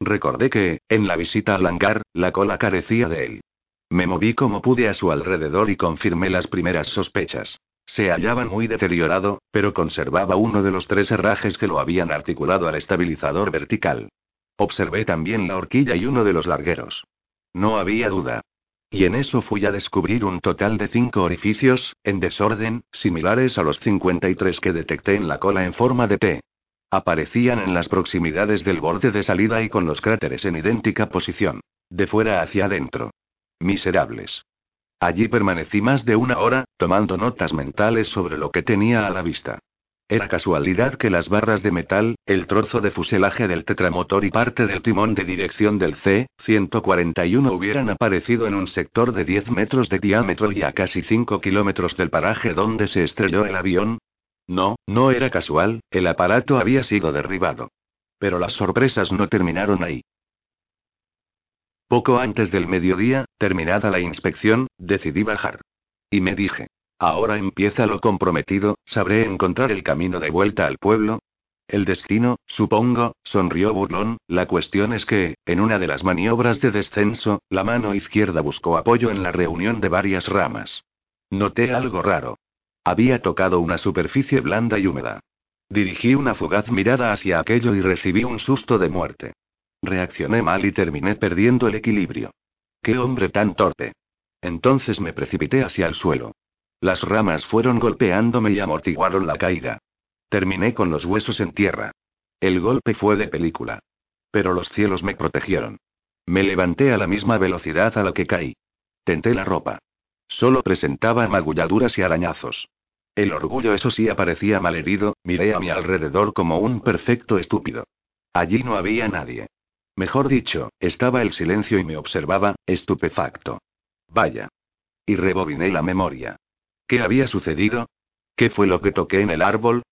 Recordé 0.00 0.50
que, 0.50 0.80
en 0.88 1.06
la 1.06 1.14
visita 1.14 1.54
al 1.54 1.66
hangar, 1.66 2.02
la 2.12 2.32
cola 2.32 2.58
carecía 2.58 3.08
de 3.08 3.26
él. 3.26 3.40
Me 3.88 4.08
moví 4.08 4.34
como 4.34 4.62
pude 4.62 4.88
a 4.88 4.94
su 4.94 5.12
alrededor 5.12 5.70
y 5.70 5.76
confirmé 5.76 6.28
las 6.28 6.48
primeras 6.48 6.88
sospechas. 6.88 7.60
Se 7.86 8.10
hallaba 8.10 8.44
muy 8.46 8.66
deteriorado, 8.66 9.38
pero 9.52 9.72
conservaba 9.72 10.34
uno 10.34 10.64
de 10.64 10.72
los 10.72 10.88
tres 10.88 11.08
herrajes 11.12 11.56
que 11.56 11.68
lo 11.68 11.78
habían 11.78 12.10
articulado 12.10 12.66
al 12.66 12.74
estabilizador 12.74 13.52
vertical. 13.52 14.08
Observé 14.56 15.04
también 15.04 15.48
la 15.48 15.56
horquilla 15.56 15.96
y 15.96 16.06
uno 16.06 16.24
de 16.24 16.32
los 16.32 16.46
largueros. 16.46 17.04
No 17.52 17.78
había 17.78 18.08
duda. 18.08 18.42
Y 18.90 19.06
en 19.06 19.16
eso 19.16 19.42
fui 19.42 19.64
a 19.66 19.72
descubrir 19.72 20.24
un 20.24 20.40
total 20.40 20.78
de 20.78 20.88
cinco 20.88 21.22
orificios, 21.22 21.96
en 22.04 22.20
desorden, 22.20 22.84
similares 22.92 23.58
a 23.58 23.62
los 23.62 23.80
53 23.80 24.60
que 24.60 24.72
detecté 24.72 25.16
en 25.16 25.26
la 25.26 25.38
cola 25.38 25.64
en 25.64 25.74
forma 25.74 26.06
de 26.06 26.18
T. 26.18 26.40
Aparecían 26.90 27.58
en 27.58 27.74
las 27.74 27.88
proximidades 27.88 28.62
del 28.62 28.80
borde 28.80 29.10
de 29.10 29.24
salida 29.24 29.62
y 29.62 29.68
con 29.68 29.84
los 29.84 30.00
cráteres 30.00 30.44
en 30.44 30.56
idéntica 30.56 31.08
posición. 31.08 31.60
De 31.90 32.06
fuera 32.06 32.40
hacia 32.40 32.66
adentro. 32.66 33.10
Miserables. 33.58 34.44
Allí 35.00 35.26
permanecí 35.26 35.80
más 35.80 36.04
de 36.04 36.14
una 36.14 36.38
hora, 36.38 36.64
tomando 36.76 37.16
notas 37.16 37.52
mentales 37.52 38.06
sobre 38.08 38.38
lo 38.38 38.52
que 38.52 38.62
tenía 38.62 39.06
a 39.06 39.10
la 39.10 39.22
vista. 39.22 39.58
Era 40.14 40.28
casualidad 40.28 40.94
que 40.94 41.10
las 41.10 41.28
barras 41.28 41.64
de 41.64 41.72
metal, 41.72 42.14
el 42.24 42.46
trozo 42.46 42.80
de 42.80 42.92
fuselaje 42.92 43.48
del 43.48 43.64
tetramotor 43.64 44.24
y 44.24 44.30
parte 44.30 44.64
del 44.64 44.80
timón 44.80 45.16
de 45.16 45.24
dirección 45.24 45.76
del 45.76 45.96
C-141 45.96 47.50
hubieran 47.50 47.90
aparecido 47.90 48.46
en 48.46 48.54
un 48.54 48.68
sector 48.68 49.12
de 49.12 49.24
10 49.24 49.50
metros 49.50 49.88
de 49.88 49.98
diámetro 49.98 50.52
y 50.52 50.62
a 50.62 50.70
casi 50.70 51.02
5 51.02 51.40
kilómetros 51.40 51.96
del 51.96 52.10
paraje 52.10 52.54
donde 52.54 52.86
se 52.86 53.02
estrelló 53.02 53.44
el 53.44 53.56
avión, 53.56 53.98
no, 54.46 54.76
no 54.86 55.10
era 55.10 55.30
casual, 55.30 55.80
el 55.90 56.06
aparato 56.06 56.58
había 56.58 56.84
sido 56.84 57.10
derribado. 57.10 57.72
Pero 58.20 58.38
las 58.38 58.52
sorpresas 58.52 59.10
no 59.10 59.26
terminaron 59.26 59.82
ahí. 59.82 60.02
Poco 61.88 62.20
antes 62.20 62.52
del 62.52 62.68
mediodía, 62.68 63.24
terminada 63.36 63.90
la 63.90 63.98
inspección, 63.98 64.68
decidí 64.78 65.24
bajar. 65.24 65.60
Y 66.08 66.20
me 66.20 66.36
dije, 66.36 66.68
ahora 66.98 67.38
empieza 67.38 67.86
lo 67.86 68.00
comprometido, 68.00 68.78
¿sabré 68.84 69.24
encontrar 69.24 69.70
el 69.72 69.82
camino 69.82 70.20
de 70.20 70.30
vuelta 70.30 70.66
al 70.66 70.78
pueblo? 70.78 71.20
El 71.66 71.84
destino, 71.84 72.36
supongo, 72.46 73.16
sonrió 73.24 73.72
burlón, 73.72 74.18
la 74.28 74.46
cuestión 74.46 74.92
es 74.92 75.06
que, 75.06 75.36
en 75.46 75.60
una 75.60 75.78
de 75.78 75.86
las 75.86 76.04
maniobras 76.04 76.60
de 76.60 76.70
descenso, 76.70 77.40
la 77.48 77.64
mano 77.64 77.94
izquierda 77.94 78.42
buscó 78.42 78.76
apoyo 78.76 79.10
en 79.10 79.22
la 79.22 79.32
reunión 79.32 79.80
de 79.80 79.88
varias 79.88 80.28
ramas. 80.28 80.84
Noté 81.30 81.72
algo 81.72 82.02
raro. 82.02 82.38
Había 82.84 83.22
tocado 83.22 83.60
una 83.60 83.78
superficie 83.78 84.40
blanda 84.40 84.78
y 84.78 84.86
húmeda. 84.86 85.20
Dirigí 85.70 86.14
una 86.14 86.34
fugaz 86.34 86.70
mirada 86.70 87.12
hacia 87.12 87.40
aquello 87.40 87.74
y 87.74 87.80
recibí 87.80 88.24
un 88.24 88.38
susto 88.38 88.78
de 88.78 88.90
muerte. 88.90 89.32
Reaccioné 89.82 90.42
mal 90.42 90.64
y 90.66 90.72
terminé 90.72 91.16
perdiendo 91.16 91.66
el 91.66 91.76
equilibrio. 91.76 92.30
¡Qué 92.82 92.98
hombre 92.98 93.30
tan 93.30 93.54
torpe! 93.54 93.92
Entonces 94.42 95.00
me 95.00 95.14
precipité 95.14 95.64
hacia 95.64 95.86
el 95.86 95.94
suelo. 95.94 96.32
Las 96.84 97.00
ramas 97.00 97.42
fueron 97.46 97.78
golpeándome 97.78 98.50
y 98.50 98.60
amortiguaron 98.60 99.26
la 99.26 99.38
caída. 99.38 99.78
Terminé 100.28 100.74
con 100.74 100.90
los 100.90 101.06
huesos 101.06 101.40
en 101.40 101.54
tierra. 101.54 101.92
El 102.40 102.60
golpe 102.60 102.92
fue 102.92 103.16
de 103.16 103.28
película. 103.28 103.78
Pero 104.30 104.52
los 104.52 104.68
cielos 104.68 105.02
me 105.02 105.16
protegieron. 105.16 105.78
Me 106.26 106.42
levanté 106.42 106.92
a 106.92 106.98
la 106.98 107.06
misma 107.06 107.38
velocidad 107.38 107.96
a 107.96 108.02
la 108.02 108.12
que 108.12 108.26
caí. 108.26 108.52
Tenté 109.02 109.32
la 109.32 109.44
ropa. 109.44 109.78
Solo 110.28 110.62
presentaba 110.62 111.26
magulladuras 111.26 111.96
y 111.96 112.02
arañazos. 112.02 112.68
El 113.14 113.32
orgullo, 113.32 113.72
eso 113.72 113.90
sí, 113.90 114.10
aparecía 114.10 114.60
malherido, 114.60 115.14
miré 115.24 115.54
a 115.54 115.60
mi 115.60 115.70
alrededor 115.70 116.34
como 116.34 116.58
un 116.58 116.82
perfecto 116.82 117.38
estúpido. 117.38 117.84
Allí 118.34 118.62
no 118.62 118.76
había 118.76 119.08
nadie. 119.08 119.46
Mejor 119.96 120.28
dicho, 120.28 120.68
estaba 120.80 121.22
el 121.22 121.32
silencio 121.32 121.78
y 121.78 121.84
me 121.84 121.96
observaba, 121.96 122.56
estupefacto. 122.66 123.62
Vaya. 124.10 124.50
Y 125.06 125.16
rebobiné 125.16 125.70
la 125.70 125.80
memoria. 125.80 126.36
¿Qué 126.86 127.00
había 127.00 127.26
sucedido? 127.26 127.88
¿Qué 128.36 128.50
fue 128.50 128.66
lo 128.66 128.80
que 128.80 128.92
toqué 128.92 129.20
en 129.20 129.30
el 129.30 129.42
árbol? 129.42 129.82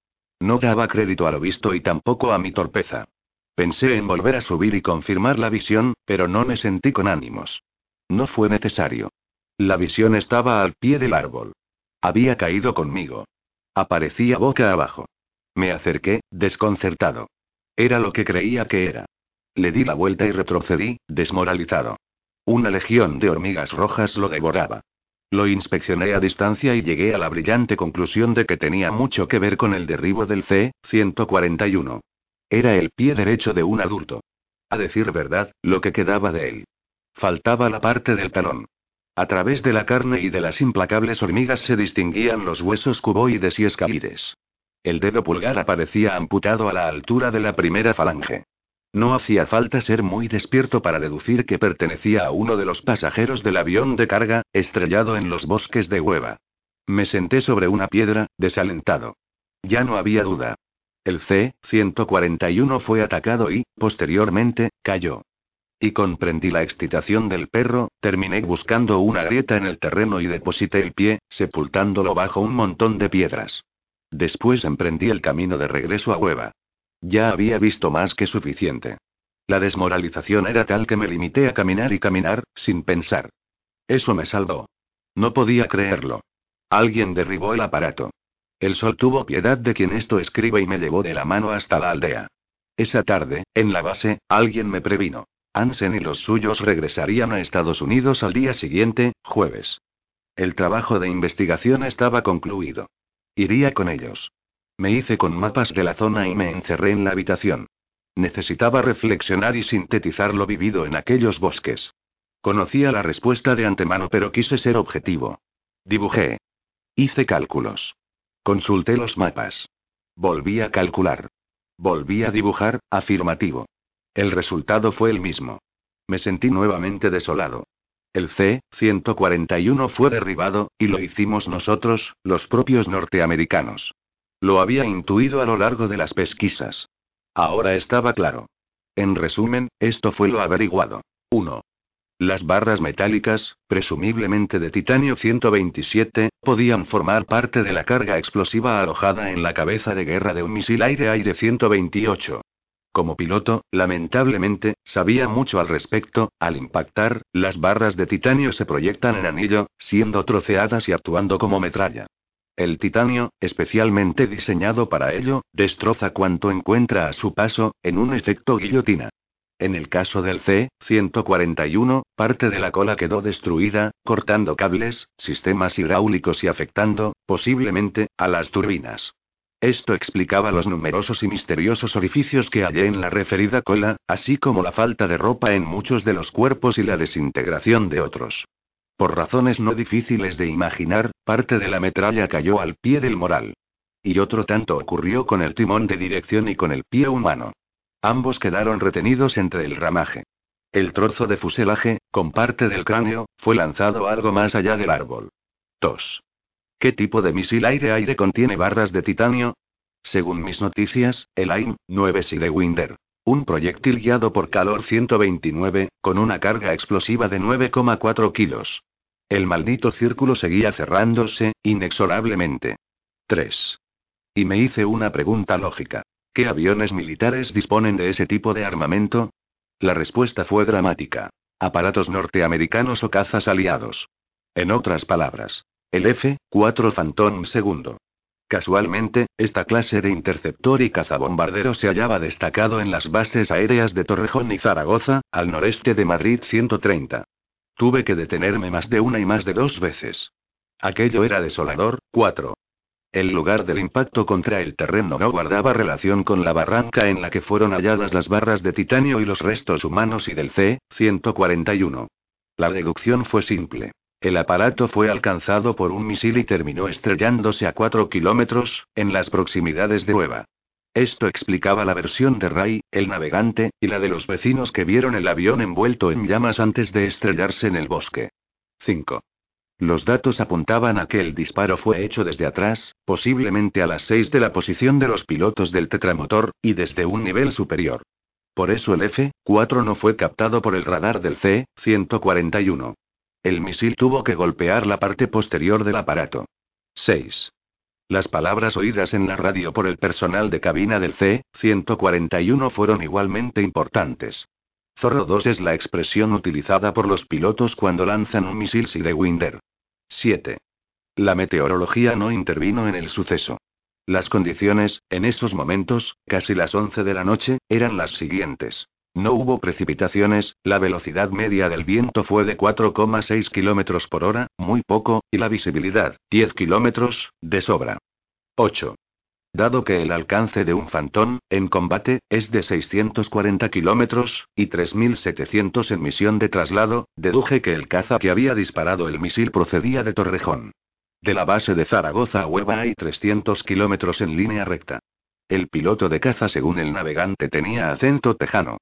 No 0.41 0.59
daba 0.59 0.89
crédito 0.89 1.27
a 1.27 1.31
lo 1.31 1.41
visto 1.41 1.75
y 1.75 1.81
tampoco 1.81 2.33
a 2.33 2.39
mi 2.39 2.53
torpeza. 2.53 3.07
Pensé 3.55 3.97
en 3.97 4.07
volver 4.07 4.37
a 4.37 4.41
subir 4.41 4.75
y 4.75 4.83
confirmar 4.83 5.39
la 5.39 5.51
visión, 5.51 5.95
pero 6.05 6.27
no 6.27 6.45
me 6.45 6.57
sentí 6.57 6.93
con 6.93 7.07
ánimos. 7.07 7.63
No 8.09 8.27
fue 8.27 8.49
necesario. 8.49 9.11
La 9.59 9.77
visión 9.77 10.17
estaba 10.17 10.63
al 10.63 10.75
pie 10.75 10.99
del 10.99 11.15
árbol. 11.15 11.53
Había 12.01 12.37
caído 12.37 12.75
conmigo. 12.75 13.27
Aparecía 13.75 14.39
boca 14.39 14.73
abajo. 14.73 15.07
Me 15.55 15.71
acerqué, 15.71 16.21
desconcertado. 16.31 17.29
Era 17.77 17.99
lo 17.99 18.13
que 18.13 18.25
creía 18.25 18.67
que 18.67 18.87
era. 18.87 19.07
Le 19.55 19.71
di 19.71 19.85
la 19.85 19.95
vuelta 19.95 20.25
y 20.25 20.33
retrocedí, 20.33 20.99
desmoralizado. 21.09 21.99
Una 22.45 22.71
legión 22.71 23.19
de 23.19 23.31
hormigas 23.31 23.71
rojas 23.73 24.17
lo 24.17 24.29
devoraba. 24.29 24.83
Lo 25.33 25.47
inspeccioné 25.47 26.13
a 26.13 26.21
distancia 26.21 26.75
y 26.75 26.83
llegué 26.83 27.15
a 27.15 27.19
la 27.19 27.31
brillante 27.31 27.75
conclusión 27.75 28.35
de 28.35 28.45
que 28.45 28.59
tenía 28.59 28.93
mucho 28.93 29.29
que 29.29 29.39
ver 29.39 29.57
con 29.57 29.73
el 29.73 29.87
derribo 29.87 30.27
del 30.27 30.45
C-141. 30.45 32.01
Era 32.51 32.75
el 32.75 32.91
pie 32.91 33.15
derecho 33.15 33.55
de 33.55 33.63
un 33.63 33.81
adulto. 33.81 34.21
A 34.69 34.77
decir 34.77 35.11
verdad, 35.11 35.51
lo 35.63 35.81
que 35.81 35.91
quedaba 35.91 36.33
de 36.33 36.49
él. 36.51 36.65
Faltaba 37.15 37.71
la 37.71 37.81
parte 37.81 38.15
del 38.15 38.31
talón. 38.31 38.67
A 39.17 39.27
través 39.27 39.63
de 39.63 39.73
la 39.73 39.87
carne 39.87 40.21
y 40.21 40.29
de 40.29 40.43
las 40.43 40.61
implacables 40.61 41.23
hormigas 41.23 41.61
se 41.61 41.77
distinguían 41.77 42.45
los 42.45 42.61
huesos 42.61 43.01
cuboides 43.01 43.59
y 43.59 43.65
escalides. 43.65 44.35
El 44.83 45.01
dedo 45.01 45.23
pulgar 45.23 45.59
aparecía 45.59 46.15
amputado 46.15 46.69
a 46.69 46.75
la 46.75 46.89
altura 46.89 47.31
de 47.31 47.41
la 47.41 47.57
primera 47.57 47.95
falange. 47.95 48.45
No 48.93 49.15
hacía 49.15 49.47
falta 49.47 49.81
ser 49.81 50.03
muy 50.03 50.29
despierto 50.29 50.83
para 50.83 51.01
deducir 51.01 51.47
que 51.47 51.59
pertenecía 51.59 52.27
a 52.27 52.31
uno 52.31 52.57
de 52.57 52.67
los 52.67 52.83
pasajeros 52.83 53.43
del 53.43 53.57
avión 53.57 53.97
de 53.97 54.07
carga, 54.07 54.43
estrellado 54.53 55.17
en 55.17 55.31
los 55.31 55.47
bosques 55.47 55.89
de 55.89 56.01
Hueva. 56.01 56.37
Me 56.87 57.07
senté 57.07 57.41
sobre 57.41 57.69
una 57.69 57.89
piedra, 57.89 58.27
desalentado. 58.37 59.17
Ya 59.63 59.83
no 59.85 59.97
había 59.97 60.25
duda. 60.25 60.57
El 61.05 61.21
C-141 61.21 62.81
fue 62.83 63.03
atacado 63.03 63.51
y, 63.51 63.65
posteriormente, 63.77 64.71
cayó. 64.83 65.23
Y 65.81 65.93
comprendí 65.93 66.51
la 66.51 66.63
excitación 66.63 67.29
del 67.29 67.49
perro, 67.49 67.89
terminé 68.01 68.43
buscando 68.43 69.01
una 69.01 69.25
grieta 69.25 69.57
en 69.57 69.67
el 69.67 69.79
terreno 69.79 70.21
y 70.21 70.27
deposité 70.27 70.81
el 70.81 70.93
pie, 70.93 71.21
sepultándolo 71.29 72.15
bajo 72.15 72.41
un 72.41 72.55
montón 72.55 72.99
de 72.99 73.09
piedras. 73.09 73.63
Después 74.11 74.65
emprendí 74.65 75.09
el 75.09 75.23
camino 75.23 75.57
de 75.59 75.67
regreso 75.67 76.13
a 76.13 76.19
Hueva. 76.19 76.53
Ya 77.03 77.31
había 77.31 77.59
visto 77.59 77.91
más 77.91 78.15
que 78.15 78.27
suficiente. 78.27 78.97
La 79.49 79.61
desmoralización 79.61 80.47
era 80.47 80.65
tal 80.65 80.87
que 80.87 80.97
me 80.97 81.09
limité 81.09 81.49
a 81.49 81.53
caminar 81.53 81.93
y 81.93 81.99
caminar, 81.99 82.45
sin 82.55 82.85
pensar. 82.85 83.29
Eso 83.89 84.15
me 84.15 84.25
salvó. 84.25 84.71
No 85.15 85.35
podía 85.35 85.67
creerlo. 85.67 86.23
Alguien 86.71 87.13
derribó 87.13 87.53
el 87.53 87.61
aparato. 87.61 88.11
El 88.61 88.77
sol 88.77 88.97
tuvo 88.97 89.27
piedad 89.27 89.59
de 89.59 89.75
quien 89.75 89.93
esto 89.93 90.21
escribe 90.21 90.63
y 90.63 90.67
me 90.67 90.79
llevó 90.79 91.03
de 91.03 91.13
la 91.13 91.25
mano 91.25 91.51
hasta 91.51 91.81
la 91.81 91.91
aldea. 91.91 92.29
Esa 92.77 93.03
tarde, 93.03 93.45
en 93.55 93.73
la 93.73 93.83
base, 93.83 94.21
alguien 94.29 94.71
me 94.71 94.81
previno. 94.81 95.27
Ansen 95.53 95.95
y 95.95 96.01
los 96.01 96.21
suyos 96.21 96.61
regresarían 96.61 97.33
a 97.33 97.41
Estados 97.41 97.83
Unidos 97.83 98.23
al 98.23 98.33
día 98.33 98.55
siguiente, 98.55 99.13
jueves. 99.23 99.81
El 100.37 100.55
trabajo 100.55 100.99
de 100.99 101.09
investigación 101.09 101.83
estaba 101.83 102.23
concluido. 102.23 102.87
Iría 103.35 103.75
con 103.75 103.89
ellos. 103.89 104.33
Me 104.79 104.91
hice 104.91 105.19
con 105.19 105.37
mapas 105.37 105.73
de 105.75 105.85
la 105.85 105.95
zona 105.95 106.29
y 106.29 106.35
me 106.35 106.51
encerré 106.51 106.91
en 106.93 107.05
la 107.05 107.11
habitación. 107.11 107.67
Necesitaba 108.17 108.83
reflexionar 108.83 109.57
y 109.57 109.63
sintetizar 109.63 110.35
lo 110.35 110.47
vivido 110.47 110.87
en 110.87 110.97
aquellos 110.97 111.41
bosques. 111.41 111.93
Conocía 112.41 112.93
la 112.93 113.03
respuesta 113.03 113.55
de 113.55 113.67
antemano, 113.67 114.09
pero 114.11 114.33
quise 114.33 114.59
ser 114.59 114.77
objetivo. 114.77 115.41
Dibujé. 115.85 116.39
Hice 116.97 117.25
cálculos. 117.25 117.95
Consulté 118.43 118.97
los 118.97 119.17
mapas. 119.17 119.69
Volví 120.17 120.61
a 120.61 120.71
calcular. 120.71 121.29
Volví 121.79 122.25
a 122.25 122.31
dibujar, 122.31 122.81
afirmativo. 122.91 123.67
El 124.15 124.31
resultado 124.31 124.93
fue 124.93 125.11
el 125.11 125.21
mismo. 125.21 125.61
Me 126.07 126.19
sentí 126.19 126.51
nuevamente 126.51 127.09
desolado. 127.11 127.65
El 128.13 128.29
C-141 128.29 129.89
fue 129.91 130.11
derribado, 130.11 130.71
y 130.77 130.89
lo 130.89 131.01
hicimos 131.01 131.49
nosotros, 131.49 132.15
los 132.23 132.47
propios 132.47 132.89
norteamericanos. 132.89 133.95
Lo 134.43 134.61
había 134.61 134.85
intuido 134.85 135.41
a 135.41 135.47
lo 135.47 135.57
largo 135.57 135.87
de 135.87 135.97
las 135.97 136.15
pesquisas. 136.15 136.89
Ahora 137.33 137.77
estaba 137.77 138.13
claro. 138.13 138.47
En 138.97 139.15
resumen, 139.15 139.69
esto 139.79 140.11
fue 140.11 140.27
lo 140.27 140.41
averiguado. 140.41 141.03
1. 141.31 141.61
Las 142.19 142.45
barras 142.45 142.81
metálicas, 142.81 143.55
presumiblemente 143.69 144.59
de 144.59 144.73
titanio 144.73 145.15
127, 145.15 146.31
podían 146.41 146.87
formar 146.87 147.27
parte 147.27 147.63
de 147.63 147.73
la 147.73 147.85
carga 147.85 148.19
explosiva 148.19 148.83
alojada 148.83 149.31
en 149.31 149.45
la 149.45 149.55
cabeza 149.55 149.95
de 149.95 150.05
guerra 150.05 150.35
de 150.35 150.43
un 150.43 150.53
misil 150.53 150.83
aire-aire 150.83 151.35
128. 151.35 152.41
Como 152.91 153.17
piloto, 153.17 153.65
lamentablemente, 153.71 154.75
sabía 154.83 155.29
mucho 155.29 155.61
al 155.61 155.69
respecto, 155.69 156.33
al 156.41 156.57
impactar, 156.57 157.23
las 157.33 157.61
barras 157.61 157.95
de 157.95 158.09
titanio 158.09 158.53
se 158.53 158.67
proyectan 158.67 159.15
en 159.15 159.27
anillo, 159.27 159.69
siendo 159.79 160.25
troceadas 160.25 160.89
y 160.89 160.93
actuando 160.93 161.39
como 161.39 161.61
metralla. 161.61 162.09
El 162.57 162.79
titanio, 162.79 163.31
especialmente 163.41 164.27
diseñado 164.27 164.89
para 164.91 165.15
ello, 165.15 165.43
destroza 165.53 166.11
cuanto 166.11 166.51
encuentra 166.51 167.09
a 167.09 167.15
su 167.15 167.33
paso, 167.33 167.75
en 167.83 167.97
un 167.97 168.13
efecto 168.13 168.59
guillotina. 168.59 169.09
En 169.59 169.75
el 169.75 169.89
caso 169.89 170.23
del 170.23 170.41
C-141, 170.41 172.03
parte 172.15 172.51
de 172.51 172.59
la 172.59 172.73
cola 172.73 172.97
quedó 172.97 173.23
destruida, 173.23 173.93
cortando 174.05 174.57
cables, 174.57 175.07
sistemas 175.17 175.79
hidráulicos 175.79 176.43
y 176.45 176.49
afectando, 176.49 177.15
posiblemente, 177.27 178.09
a 178.19 178.29
las 178.29 178.51
turbinas. 178.51 179.13
Esto 179.63 179.95
explicaba 179.95 180.51
los 180.51 180.67
numerosos 180.67 181.23
y 181.23 181.29
misteriosos 181.29 181.95
orificios 181.95 182.51
que 182.51 182.65
hallé 182.65 182.87
en 182.87 183.01
la 183.01 183.09
referida 183.09 183.63
cola, 183.63 183.97
así 184.09 184.37
como 184.37 184.63
la 184.63 184.73
falta 184.73 185.07
de 185.07 185.17
ropa 185.17 185.55
en 185.55 185.65
muchos 185.65 186.05
de 186.05 186.13
los 186.13 186.33
cuerpos 186.33 186.77
y 186.77 186.83
la 186.83 186.97
desintegración 186.97 187.89
de 187.89 188.01
otros. 188.01 188.45
Por 188.97 189.17
razones 189.17 189.59
no 189.61 189.75
difíciles 189.75 190.37
de 190.37 190.47
imaginar, 190.47 191.11
parte 191.25 191.59
de 191.59 191.69
la 191.69 191.81
metralla 191.81 192.29
cayó 192.29 192.61
al 192.61 192.77
pie 192.77 193.01
del 193.01 193.17
moral. 193.17 193.55
Y 194.03 194.19
otro 194.19 194.45
tanto 194.45 194.77
ocurrió 194.77 195.27
con 195.27 195.43
el 195.43 195.55
timón 195.55 195.87
de 195.87 195.97
dirección 195.97 196.49
y 196.49 196.57
con 196.57 196.73
el 196.73 196.85
pie 196.85 197.09
humano. 197.09 197.53
Ambos 198.01 198.39
quedaron 198.39 198.81
retenidos 198.81 199.39
entre 199.39 199.65
el 199.65 199.77
ramaje. 199.77 200.25
El 200.73 200.93
trozo 200.93 201.27
de 201.27 201.37
fuselaje, 201.37 201.99
con 202.11 202.33
parte 202.33 202.69
del 202.69 202.85
cráneo, 202.85 203.27
fue 203.39 203.55
lanzado 203.55 204.09
algo 204.09 204.33
más 204.33 204.55
allá 204.55 204.77
del 204.77 204.91
árbol. 204.91 205.29
2. 205.81 206.23
¿Qué 206.79 206.93
tipo 206.93 207.23
de 207.23 207.33
misil 207.33 207.65
aire-aire 207.65 208.17
contiene 208.17 208.57
barras 208.57 208.91
de 208.91 209.03
titanio? 209.03 209.55
Según 210.03 210.43
mis 210.43 210.61
noticias, 210.61 211.29
el 211.37 211.51
AIM-9 211.51 212.39
de 212.39 212.51
Winder. 212.51 212.97
Un 213.25 213.45
proyectil 213.45 214.01
guiado 214.01 214.33
por 214.33 214.51
calor 214.51 214.83
129, 214.83 215.89
con 216.01 216.19
una 216.19 216.41
carga 216.41 216.73
explosiva 216.73 217.29
de 217.29 217.39
9,4 217.39 218.33
kilos. 218.33 218.83
El 219.29 219.47
maldito 219.47 219.93
círculo 219.93 220.35
seguía 220.35 220.73
cerrándose, 220.73 221.53
inexorablemente. 221.63 222.77
3. 223.29 223.79
Y 224.35 224.45
me 224.45 224.59
hice 224.59 224.85
una 224.85 225.13
pregunta 225.13 225.57
lógica. 225.57 226.03
¿Qué 226.35 226.47
aviones 226.49 226.93
militares 226.93 227.53
disponen 227.55 227.97
de 227.97 228.11
ese 228.11 228.27
tipo 228.27 228.55
de 228.55 228.65
armamento? 228.65 229.31
La 229.79 229.95
respuesta 229.95 230.45
fue 230.45 230.65
dramática. 230.65 231.31
Aparatos 231.61 232.09
norteamericanos 232.09 233.05
o 233.05 233.11
cazas 233.11 233.47
aliados. 233.47 234.09
En 234.55 234.73
otras 234.73 235.05
palabras, 235.05 235.65
el 235.93 236.07
F-4 236.07 236.93
Phantom 236.93 237.45
II. 237.55 237.97
Casualmente, 238.53 239.29
esta 239.39 239.65
clase 239.65 240.03
de 240.03 240.11
interceptor 240.11 240.83
y 240.83 240.91
cazabombardero 240.91 241.73
se 241.73 241.89
hallaba 241.89 242.19
destacado 242.19 242.83
en 242.83 242.91
las 242.91 243.11
bases 243.11 243.51
aéreas 243.51 243.95
de 243.95 244.05
Torrejón 244.05 244.53
y 244.53 244.59
Zaragoza, 244.59 245.23
al 245.33 245.51
noreste 245.51 245.95
de 245.95 246.05
Madrid 246.05 246.43
130. 246.51 247.25
Tuve 247.79 248.05
que 248.05 248.15
detenerme 248.15 248.71
más 248.71 248.91
de 248.91 249.01
una 249.01 249.19
y 249.19 249.25
más 249.25 249.47
de 249.47 249.55
dos 249.55 249.81
veces. 249.81 250.33
Aquello 250.79 251.25
era 251.25 251.41
desolador. 251.41 252.01
4. 252.11 252.53
El 253.11 253.33
lugar 253.33 253.65
del 253.65 253.79
impacto 253.79 254.27
contra 254.27 254.61
el 254.61 254.77
terreno 254.77 255.19
no 255.19 255.31
guardaba 255.31 255.73
relación 255.73 256.23
con 256.23 256.45
la 256.45 256.53
barranca 256.53 257.09
en 257.09 257.23
la 257.23 257.31
que 257.31 257.41
fueron 257.41 257.73
halladas 257.73 258.13
las 258.13 258.29
barras 258.29 258.63
de 258.63 258.75
titanio 258.75 259.21
y 259.21 259.25
los 259.25 259.39
restos 259.39 259.83
humanos 259.83 260.29
y 260.29 260.35
del 260.35 260.51
C-141. 260.51 262.07
La 262.59 262.71
deducción 262.71 263.25
fue 263.25 263.45
simple. 263.45 263.93
El 264.23 264.37
aparato 264.37 264.87
fue 264.87 265.11
alcanzado 265.11 265.75
por 265.75 265.91
un 265.91 266.07
misil 266.07 266.39
y 266.39 266.45
terminó 266.45 266.87
estrellándose 266.87 267.67
a 267.67 267.73
4 267.73 268.09
kilómetros, 268.09 268.87
en 268.95 269.13
las 269.13 269.29
proximidades 269.29 270.07
de 270.07 270.13
Nueva. 270.13 270.45
Esto 270.95 271.27
explicaba 271.27 271.85
la 271.85 271.93
versión 271.93 272.39
de 272.39 272.49
Ray, 272.49 272.81
el 272.93 273.09
navegante, 273.09 273.73
y 273.81 273.89
la 273.89 273.99
de 273.99 274.09
los 274.09 274.29
vecinos 274.29 274.71
que 274.71 274.85
vieron 274.85 275.17
el 275.17 275.27
avión 275.27 275.61
envuelto 275.61 276.13
en 276.13 276.29
llamas 276.29 276.61
antes 276.61 276.93
de 276.93 277.07
estrellarse 277.07 277.67
en 277.67 277.75
el 277.75 277.89
bosque. 277.89 278.29
5. 278.85 279.25
Los 279.81 280.05
datos 280.05 280.41
apuntaban 280.41 281.01
a 281.01 281.07
que 281.07 281.19
el 281.19 281.35
disparo 281.35 281.77
fue 281.77 282.05
hecho 282.05 282.23
desde 282.23 282.47
atrás, 282.47 282.95
posiblemente 283.05 283.83
a 283.83 283.89
las 283.89 284.03
6 284.03 284.31
de 284.31 284.39
la 284.39 284.53
posición 284.53 285.01
de 285.01 285.09
los 285.09 285.25
pilotos 285.25 285.73
del 285.73 285.89
tetramotor, 285.89 286.53
y 286.63 286.75
desde 286.75 287.05
un 287.07 287.25
nivel 287.25 287.51
superior. 287.51 288.03
Por 288.55 288.71
eso 288.71 288.95
el 288.95 289.03
F-4 289.03 289.85
no 289.85 289.97
fue 289.97 290.15
captado 290.15 290.63
por 290.63 290.77
el 290.77 290.85
radar 290.85 291.21
del 291.21 291.39
C-141. 291.39 292.95
El 293.43 293.61
misil 293.61 293.97
tuvo 293.97 294.23
que 294.23 294.37
golpear 294.37 294.87
la 294.87 294.99
parte 294.99 295.27
posterior 295.27 295.83
del 295.83 295.97
aparato. 295.97 296.47
6. 296.95 297.51
Las 298.09 298.29
palabras 298.29 298.77
oídas 298.77 299.15
en 299.15 299.27
la 299.27 299.37
radio 299.37 299.73
por 299.73 299.87
el 299.87 299.97
personal 299.97 300.49
de 300.51 300.61
cabina 300.61 301.01
del 301.01 301.15
C-141 301.15 302.71
fueron 302.71 303.03
igualmente 303.03 303.63
importantes. 303.63 304.47
Zorro 304.99 305.25
2 305.25 305.47
es 305.47 305.61
la 305.61 305.75
expresión 305.75 306.33
utilizada 306.33 306.93
por 306.93 307.09
los 307.09 307.27
pilotos 307.27 307.75
cuando 307.75 308.07
lanzan 308.07 308.45
un 308.45 308.59
misil 308.59 308.87
Winder. 309.15 309.59
7. 310.09 310.59
La 311.17 311.35
meteorología 311.35 312.15
no 312.15 312.31
intervino 312.31 312.87
en 312.87 312.95
el 312.95 313.09
suceso. 313.09 313.59
Las 314.07 314.29
condiciones, 314.29 315.01
en 315.11 315.25
esos 315.25 315.55
momentos, 315.55 316.17
casi 316.27 316.55
las 316.55 316.75
11 316.75 317.03
de 317.03 317.15
la 317.15 317.25
noche, 317.25 317.59
eran 317.69 317.97
las 317.97 318.11
siguientes. 318.13 318.87
No 319.15 319.35
hubo 319.35 319.59
precipitaciones, 319.59 320.57
la 320.65 320.79
velocidad 320.79 321.31
media 321.31 321.69
del 321.69 321.85
viento 321.85 322.25
fue 322.25 322.45
de 322.45 322.57
4,6 322.57 323.51
km 323.51 324.09
por 324.09 324.25
hora, 324.25 324.47
muy 324.57 324.83
poco, 324.83 325.23
y 325.31 325.37
la 325.37 325.49
visibilidad, 325.49 326.17
10 326.31 326.55
km, 326.55 327.11
de 327.43 327.61
sobra. 327.61 327.99
8. 328.57 328.95
Dado 329.55 329.85
que 329.85 330.01
el 330.01 330.13
alcance 330.13 330.65
de 330.65 330.73
un 330.73 330.89
Fantón, 330.89 331.41
en 331.51 331.69
combate, 331.69 332.21
es 332.31 332.51
de 332.51 332.63
640 332.63 333.69
kilómetros, 333.69 334.47
y 334.57 334.69
3.700 334.71 335.91
en 335.91 336.03
misión 336.03 336.39
de 336.39 336.49
traslado, 336.49 337.09
deduje 337.15 337.61
que 337.61 337.75
el 337.75 337.89
caza 337.89 338.19
que 338.19 338.31
había 338.31 338.55
disparado 338.55 339.11
el 339.11 339.21
misil 339.21 339.51
procedía 339.51 340.03
de 340.05 340.15
Torrejón. 340.15 340.73
De 341.21 341.35
la 341.35 341.45
base 341.45 341.75
de 341.75 341.85
Zaragoza 341.85 342.41
a 342.41 342.47
Huelva 342.47 342.81
hay 342.81 342.95
300 342.95 343.63
kilómetros 343.63 344.23
en 344.23 344.37
línea 344.39 344.65
recta. 344.65 345.01
El 345.51 345.69
piloto 345.69 346.09
de 346.09 346.19
caza, 346.19 346.49
según 346.49 346.79
el 346.79 346.95
navegante, 346.95 347.51
tenía 347.51 347.93
acento 347.93 348.37
tejano. 348.37 348.79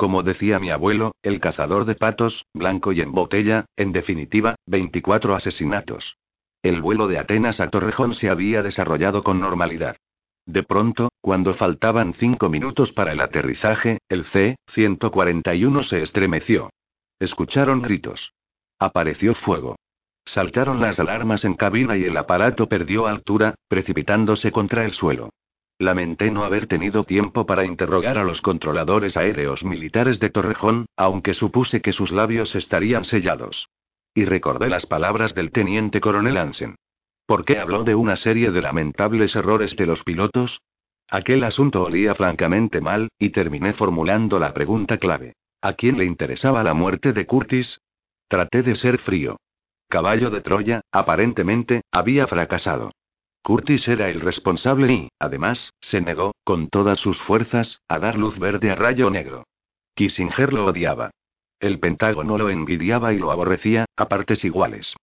Como 0.00 0.22
decía 0.22 0.58
mi 0.58 0.70
abuelo, 0.70 1.12
el 1.22 1.40
cazador 1.40 1.84
de 1.84 1.94
patos, 1.94 2.46
blanco 2.54 2.90
y 2.92 3.02
en 3.02 3.12
botella, 3.12 3.66
en 3.76 3.92
definitiva, 3.92 4.54
24 4.64 5.34
asesinatos. 5.34 6.16
El 6.62 6.80
vuelo 6.80 7.06
de 7.06 7.18
Atenas 7.18 7.60
a 7.60 7.68
Torrejón 7.68 8.14
se 8.14 8.30
había 8.30 8.62
desarrollado 8.62 9.22
con 9.22 9.40
normalidad. 9.40 9.98
De 10.46 10.62
pronto, 10.62 11.10
cuando 11.20 11.52
faltaban 11.52 12.14
cinco 12.14 12.48
minutos 12.48 12.92
para 12.92 13.12
el 13.12 13.20
aterrizaje, 13.20 13.98
el 14.08 14.24
C-141 14.24 15.82
se 15.82 16.02
estremeció. 16.02 16.70
Escucharon 17.18 17.82
gritos. 17.82 18.32
Apareció 18.78 19.34
fuego. 19.34 19.76
Saltaron 20.24 20.80
las 20.80 20.98
alarmas 20.98 21.44
en 21.44 21.52
cabina 21.52 21.98
y 21.98 22.04
el 22.04 22.16
aparato 22.16 22.70
perdió 22.70 23.06
altura, 23.06 23.54
precipitándose 23.68 24.50
contra 24.50 24.86
el 24.86 24.94
suelo. 24.94 25.28
Lamenté 25.80 26.30
no 26.30 26.44
haber 26.44 26.66
tenido 26.66 27.04
tiempo 27.04 27.46
para 27.46 27.64
interrogar 27.64 28.18
a 28.18 28.24
los 28.24 28.42
controladores 28.42 29.16
aéreos 29.16 29.64
militares 29.64 30.20
de 30.20 30.28
Torrejón, 30.28 30.84
aunque 30.94 31.32
supuse 31.32 31.80
que 31.80 31.94
sus 31.94 32.10
labios 32.10 32.54
estarían 32.54 33.06
sellados. 33.06 33.70
Y 34.14 34.26
recordé 34.26 34.68
las 34.68 34.84
palabras 34.84 35.34
del 35.34 35.52
teniente 35.52 36.02
coronel 36.02 36.36
Hansen. 36.36 36.76
¿Por 37.24 37.46
qué 37.46 37.58
habló 37.58 37.82
de 37.82 37.94
una 37.94 38.16
serie 38.16 38.50
de 38.50 38.60
lamentables 38.60 39.34
errores 39.34 39.74
de 39.74 39.86
los 39.86 40.04
pilotos? 40.04 40.60
Aquel 41.08 41.44
asunto 41.44 41.82
olía 41.82 42.14
francamente 42.14 42.82
mal, 42.82 43.08
y 43.18 43.30
terminé 43.30 43.72
formulando 43.72 44.38
la 44.38 44.52
pregunta 44.52 44.98
clave. 44.98 45.32
¿A 45.62 45.72
quién 45.72 45.96
le 45.96 46.04
interesaba 46.04 46.62
la 46.62 46.74
muerte 46.74 47.14
de 47.14 47.24
Curtis? 47.24 47.80
Traté 48.28 48.62
de 48.62 48.76
ser 48.76 48.98
frío. 48.98 49.38
Caballo 49.88 50.28
de 50.28 50.42
Troya, 50.42 50.82
aparentemente, 50.92 51.80
había 51.90 52.26
fracasado. 52.26 52.92
Curtis 53.42 53.88
era 53.88 54.08
el 54.10 54.20
responsable 54.20 54.92
y, 54.92 55.08
además, 55.18 55.72
se 55.80 56.00
negó, 56.00 56.32
con 56.44 56.68
todas 56.68 56.98
sus 56.98 57.18
fuerzas, 57.22 57.80
a 57.88 57.98
dar 57.98 58.16
luz 58.16 58.38
verde 58.38 58.70
a 58.70 58.74
Rayo 58.74 59.10
Negro. 59.10 59.44
Kissinger 59.94 60.52
lo 60.52 60.66
odiaba. 60.66 61.10
El 61.58 61.78
Pentágono 61.78 62.38
lo 62.38 62.50
envidiaba 62.50 63.12
y 63.12 63.18
lo 63.18 63.30
aborrecía, 63.30 63.86
a 63.96 64.08
partes 64.08 64.44
iguales. 64.44 64.94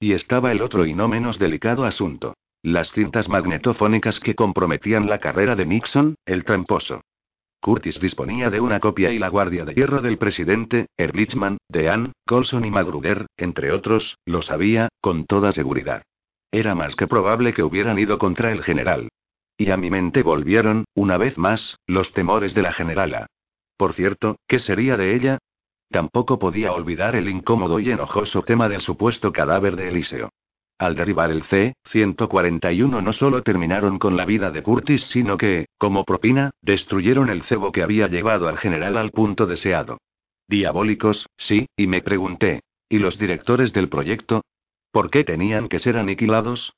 Y 0.00 0.12
estaba 0.12 0.52
el 0.52 0.62
otro 0.62 0.86
y 0.86 0.94
no 0.94 1.08
menos 1.08 1.38
delicado 1.38 1.84
asunto. 1.84 2.34
Las 2.62 2.90
cintas 2.92 3.28
magnetofónicas 3.28 4.20
que 4.20 4.34
comprometían 4.34 5.08
la 5.08 5.18
carrera 5.18 5.54
de 5.54 5.66
Nixon, 5.66 6.14
el 6.24 6.44
tramposo. 6.44 7.00
Curtis 7.60 7.98
disponía 8.00 8.50
de 8.50 8.60
una 8.60 8.80
copia 8.80 9.10
y 9.10 9.18
la 9.18 9.28
guardia 9.28 9.64
de 9.64 9.74
hierro 9.74 10.02
del 10.02 10.18
presidente, 10.18 10.86
Ehrlichman, 10.98 11.58
Dean, 11.68 12.12
Colson 12.26 12.64
y 12.64 12.70
Magruder, 12.70 13.26
entre 13.36 13.72
otros, 13.72 14.18
lo 14.26 14.42
sabía, 14.42 14.88
con 15.00 15.24
toda 15.24 15.52
seguridad. 15.52 16.02
Era 16.54 16.76
más 16.76 16.94
que 16.94 17.08
probable 17.08 17.52
que 17.52 17.64
hubieran 17.64 17.98
ido 17.98 18.16
contra 18.16 18.52
el 18.52 18.62
general. 18.62 19.08
Y 19.58 19.72
a 19.72 19.76
mi 19.76 19.90
mente 19.90 20.22
volvieron, 20.22 20.84
una 20.94 21.16
vez 21.16 21.36
más, 21.36 21.78
los 21.88 22.12
temores 22.12 22.54
de 22.54 22.62
la 22.62 22.72
generala. 22.72 23.26
Por 23.76 23.94
cierto, 23.94 24.36
¿qué 24.46 24.60
sería 24.60 24.96
de 24.96 25.16
ella? 25.16 25.38
Tampoco 25.90 26.38
podía 26.38 26.70
olvidar 26.70 27.16
el 27.16 27.28
incómodo 27.28 27.80
y 27.80 27.90
enojoso 27.90 28.42
tema 28.42 28.68
del 28.68 28.82
supuesto 28.82 29.32
cadáver 29.32 29.74
de 29.74 29.88
Eliseo. 29.88 30.30
Al 30.78 30.94
derribar 30.94 31.32
el 31.32 31.42
C-141 31.42 33.02
no 33.02 33.12
solo 33.12 33.42
terminaron 33.42 33.98
con 33.98 34.16
la 34.16 34.24
vida 34.24 34.52
de 34.52 34.62
Curtis, 34.62 35.02
sino 35.10 35.36
que, 35.36 35.66
como 35.76 36.04
propina, 36.04 36.52
destruyeron 36.62 37.30
el 37.30 37.42
cebo 37.42 37.72
que 37.72 37.82
había 37.82 38.06
llevado 38.06 38.46
al 38.46 38.58
general 38.58 38.96
al 38.96 39.10
punto 39.10 39.46
deseado. 39.46 39.98
Diabólicos, 40.46 41.26
sí, 41.36 41.66
y 41.76 41.88
me 41.88 42.00
pregunté, 42.00 42.60
¿y 42.88 42.98
los 42.98 43.18
directores 43.18 43.72
del 43.72 43.88
proyecto? 43.88 44.42
¿Por 44.94 45.10
qué 45.10 45.24
tenían 45.24 45.68
que 45.68 45.80
ser 45.80 45.96
aniquilados? 45.96 46.72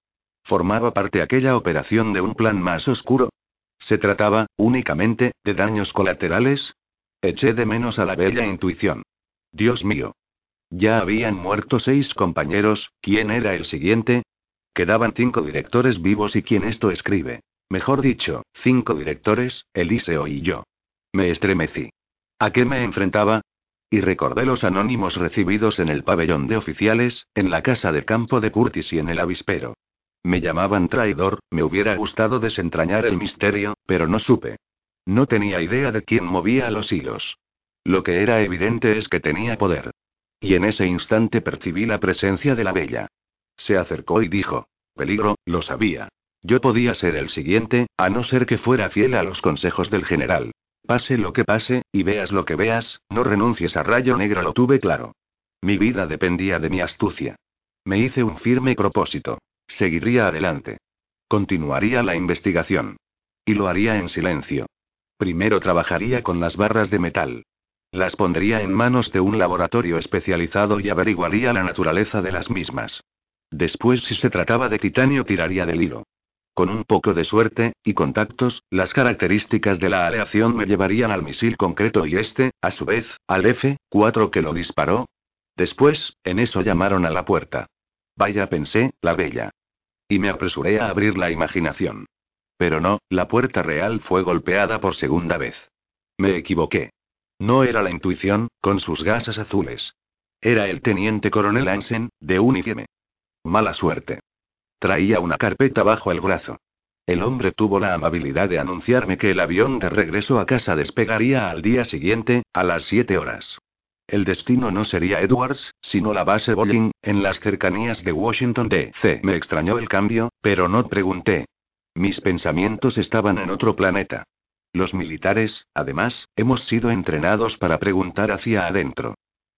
¿Formaba 0.44 0.94
parte 0.94 1.20
aquella 1.20 1.54
operación 1.54 2.14
de 2.14 2.22
un 2.22 2.34
plan 2.34 2.58
más 2.62 2.88
oscuro? 2.88 3.28
¿Se 3.78 3.98
trataba, 3.98 4.46
únicamente, 4.56 5.32
de 5.44 5.52
daños 5.52 5.92
colaterales? 5.92 6.72
Eché 7.20 7.52
de 7.52 7.66
menos 7.66 7.98
a 7.98 8.06
la 8.06 8.16
bella 8.16 8.46
intuición. 8.46 9.02
Dios 9.52 9.84
mío. 9.84 10.14
Ya 10.70 10.98
habían 10.98 11.34
muerto 11.34 11.78
seis 11.78 12.14
compañeros, 12.14 12.88
¿quién 13.02 13.30
era 13.30 13.54
el 13.54 13.66
siguiente? 13.66 14.22
Quedaban 14.72 15.12
cinco 15.14 15.42
directores 15.42 16.00
vivos 16.00 16.36
y 16.36 16.42
quién 16.42 16.64
esto 16.64 16.90
escribe. 16.90 17.40
Mejor 17.68 18.00
dicho, 18.00 18.44
cinco 18.62 18.94
directores, 18.94 19.66
Eliseo 19.74 20.26
y 20.26 20.40
yo. 20.40 20.64
Me 21.12 21.30
estremecí. 21.30 21.90
¿A 22.38 22.50
qué 22.50 22.64
me 22.64 22.82
enfrentaba? 22.82 23.42
Y 23.90 24.00
recordé 24.00 24.44
los 24.44 24.64
anónimos 24.64 25.16
recibidos 25.16 25.78
en 25.78 25.88
el 25.88 26.02
pabellón 26.02 26.48
de 26.48 26.56
oficiales, 26.56 27.26
en 27.34 27.50
la 27.50 27.62
casa 27.62 27.92
de 27.92 28.04
campo 28.04 28.40
de 28.40 28.50
Curtis 28.50 28.92
y 28.92 28.98
en 28.98 29.08
el 29.08 29.20
avispero. 29.20 29.74
Me 30.24 30.40
llamaban 30.40 30.88
traidor, 30.88 31.38
me 31.50 31.62
hubiera 31.62 31.94
gustado 31.94 32.40
desentrañar 32.40 33.06
el 33.06 33.16
misterio, 33.16 33.74
pero 33.86 34.08
no 34.08 34.18
supe. 34.18 34.56
No 35.04 35.26
tenía 35.26 35.60
idea 35.60 35.92
de 35.92 36.02
quién 36.02 36.24
movía 36.24 36.68
los 36.70 36.90
hilos. 36.90 37.36
Lo 37.84 38.02
que 38.02 38.22
era 38.22 38.42
evidente 38.42 38.98
es 38.98 39.08
que 39.08 39.20
tenía 39.20 39.56
poder. 39.56 39.92
Y 40.40 40.54
en 40.54 40.64
ese 40.64 40.84
instante 40.84 41.40
percibí 41.40 41.86
la 41.86 42.00
presencia 42.00 42.56
de 42.56 42.64
la 42.64 42.72
bella. 42.72 43.06
Se 43.56 43.76
acercó 43.76 44.20
y 44.20 44.28
dijo, 44.28 44.66
peligro, 44.96 45.36
lo 45.44 45.62
sabía. 45.62 46.08
Yo 46.42 46.60
podía 46.60 46.94
ser 46.94 47.14
el 47.14 47.28
siguiente, 47.28 47.86
a 47.96 48.10
no 48.10 48.24
ser 48.24 48.46
que 48.46 48.58
fuera 48.58 48.90
fiel 48.90 49.14
a 49.14 49.22
los 49.22 49.40
consejos 49.40 49.90
del 49.90 50.04
general. 50.04 50.50
Pase 50.86 51.18
lo 51.18 51.32
que 51.32 51.44
pase, 51.44 51.82
y 51.90 52.04
veas 52.04 52.30
lo 52.30 52.44
que 52.44 52.54
veas, 52.54 53.00
no 53.10 53.24
renuncies 53.24 53.76
a 53.76 53.82
rayo 53.82 54.16
negro, 54.16 54.42
lo 54.42 54.52
tuve 54.52 54.78
claro. 54.78 55.12
Mi 55.60 55.78
vida 55.78 56.06
dependía 56.06 56.58
de 56.58 56.70
mi 56.70 56.80
astucia. 56.80 57.36
Me 57.84 57.98
hice 57.98 58.22
un 58.22 58.38
firme 58.38 58.74
propósito. 58.76 59.38
Seguiría 59.66 60.28
adelante. 60.28 60.78
Continuaría 61.28 62.02
la 62.02 62.14
investigación. 62.14 62.96
Y 63.44 63.54
lo 63.54 63.66
haría 63.66 63.96
en 63.96 64.08
silencio. 64.08 64.66
Primero 65.16 65.60
trabajaría 65.60 66.22
con 66.22 66.40
las 66.40 66.56
barras 66.56 66.90
de 66.90 66.98
metal. 66.98 67.42
Las 67.90 68.14
pondría 68.14 68.62
en 68.62 68.72
manos 68.72 69.10
de 69.12 69.20
un 69.20 69.38
laboratorio 69.38 69.98
especializado 69.98 70.78
y 70.78 70.88
averiguaría 70.88 71.52
la 71.52 71.62
naturaleza 71.62 72.22
de 72.22 72.32
las 72.32 72.50
mismas. 72.50 73.00
Después, 73.50 74.02
si 74.02 74.14
se 74.16 74.30
trataba 74.30 74.68
de 74.68 74.78
titanio, 74.78 75.24
tiraría 75.24 75.66
del 75.66 75.82
hilo. 75.82 76.04
Con 76.56 76.70
un 76.70 76.84
poco 76.84 77.12
de 77.12 77.24
suerte, 77.24 77.74
y 77.84 77.92
contactos, 77.92 78.62
las 78.70 78.94
características 78.94 79.78
de 79.78 79.90
la 79.90 80.06
aleación 80.06 80.56
me 80.56 80.64
llevarían 80.64 81.10
al 81.10 81.22
misil 81.22 81.58
concreto 81.58 82.06
y 82.06 82.16
este, 82.16 82.52
a 82.62 82.70
su 82.70 82.86
vez, 82.86 83.06
al 83.28 83.44
F-4 83.44 84.30
que 84.30 84.40
lo 84.40 84.54
disparó. 84.54 85.04
Después, 85.54 86.14
en 86.24 86.38
eso 86.38 86.62
llamaron 86.62 87.04
a 87.04 87.10
la 87.10 87.26
puerta. 87.26 87.66
Vaya, 88.16 88.48
pensé, 88.48 88.94
la 89.02 89.14
bella. 89.14 89.50
Y 90.08 90.18
me 90.18 90.30
apresuré 90.30 90.80
a 90.80 90.88
abrir 90.88 91.18
la 91.18 91.30
imaginación. 91.30 92.06
Pero 92.56 92.80
no, 92.80 93.00
la 93.10 93.28
puerta 93.28 93.62
real 93.62 94.00
fue 94.00 94.22
golpeada 94.22 94.80
por 94.80 94.96
segunda 94.96 95.36
vez. 95.36 95.56
Me 96.16 96.38
equivoqué. 96.38 96.88
No 97.38 97.64
era 97.64 97.82
la 97.82 97.90
intuición, 97.90 98.48
con 98.62 98.80
sus 98.80 99.04
gasas 99.04 99.36
azules. 99.36 99.92
Era 100.40 100.68
el 100.68 100.80
teniente 100.80 101.30
coronel 101.30 101.68
Hansen, 101.68 102.08
de 102.18 102.40
uniforme. 102.40 102.86
Mala 103.44 103.74
suerte. 103.74 104.20
Traía 104.78 105.20
una 105.20 105.38
carpeta 105.38 105.82
bajo 105.82 106.10
el 106.12 106.20
brazo. 106.20 106.58
El 107.06 107.22
hombre 107.22 107.52
tuvo 107.52 107.78
la 107.78 107.94
amabilidad 107.94 108.48
de 108.48 108.58
anunciarme 108.58 109.16
que 109.16 109.30
el 109.30 109.40
avión 109.40 109.78
de 109.78 109.88
regreso 109.88 110.40
a 110.40 110.46
casa 110.46 110.74
despegaría 110.74 111.50
al 111.50 111.62
día 111.62 111.84
siguiente, 111.84 112.42
a 112.52 112.64
las 112.64 112.84
7 112.86 113.16
horas. 113.16 113.58
El 114.08 114.24
destino 114.24 114.70
no 114.70 114.84
sería 114.84 115.20
Edwards, 115.20 115.72
sino 115.80 116.12
la 116.12 116.24
base 116.24 116.54
Bolling, 116.54 116.92
en 117.02 117.22
las 117.22 117.40
cercanías 117.40 118.04
de 118.04 118.12
Washington 118.12 118.68
DC. 118.68 119.20
Me 119.22 119.36
extrañó 119.36 119.78
el 119.78 119.88
cambio, 119.88 120.30
pero 120.40 120.68
no 120.68 120.86
pregunté. 120.88 121.46
Mis 121.94 122.20
pensamientos 122.20 122.98
estaban 122.98 123.38
en 123.38 123.50
otro 123.50 123.74
planeta. 123.74 124.24
Los 124.72 124.92
militares, 124.92 125.66
además, 125.74 126.26
hemos 126.36 126.64
sido 126.66 126.90
entrenados 126.90 127.56
para 127.56 127.78
preguntar 127.78 128.30
hacia 128.30 128.66
adentro. 128.66 129.14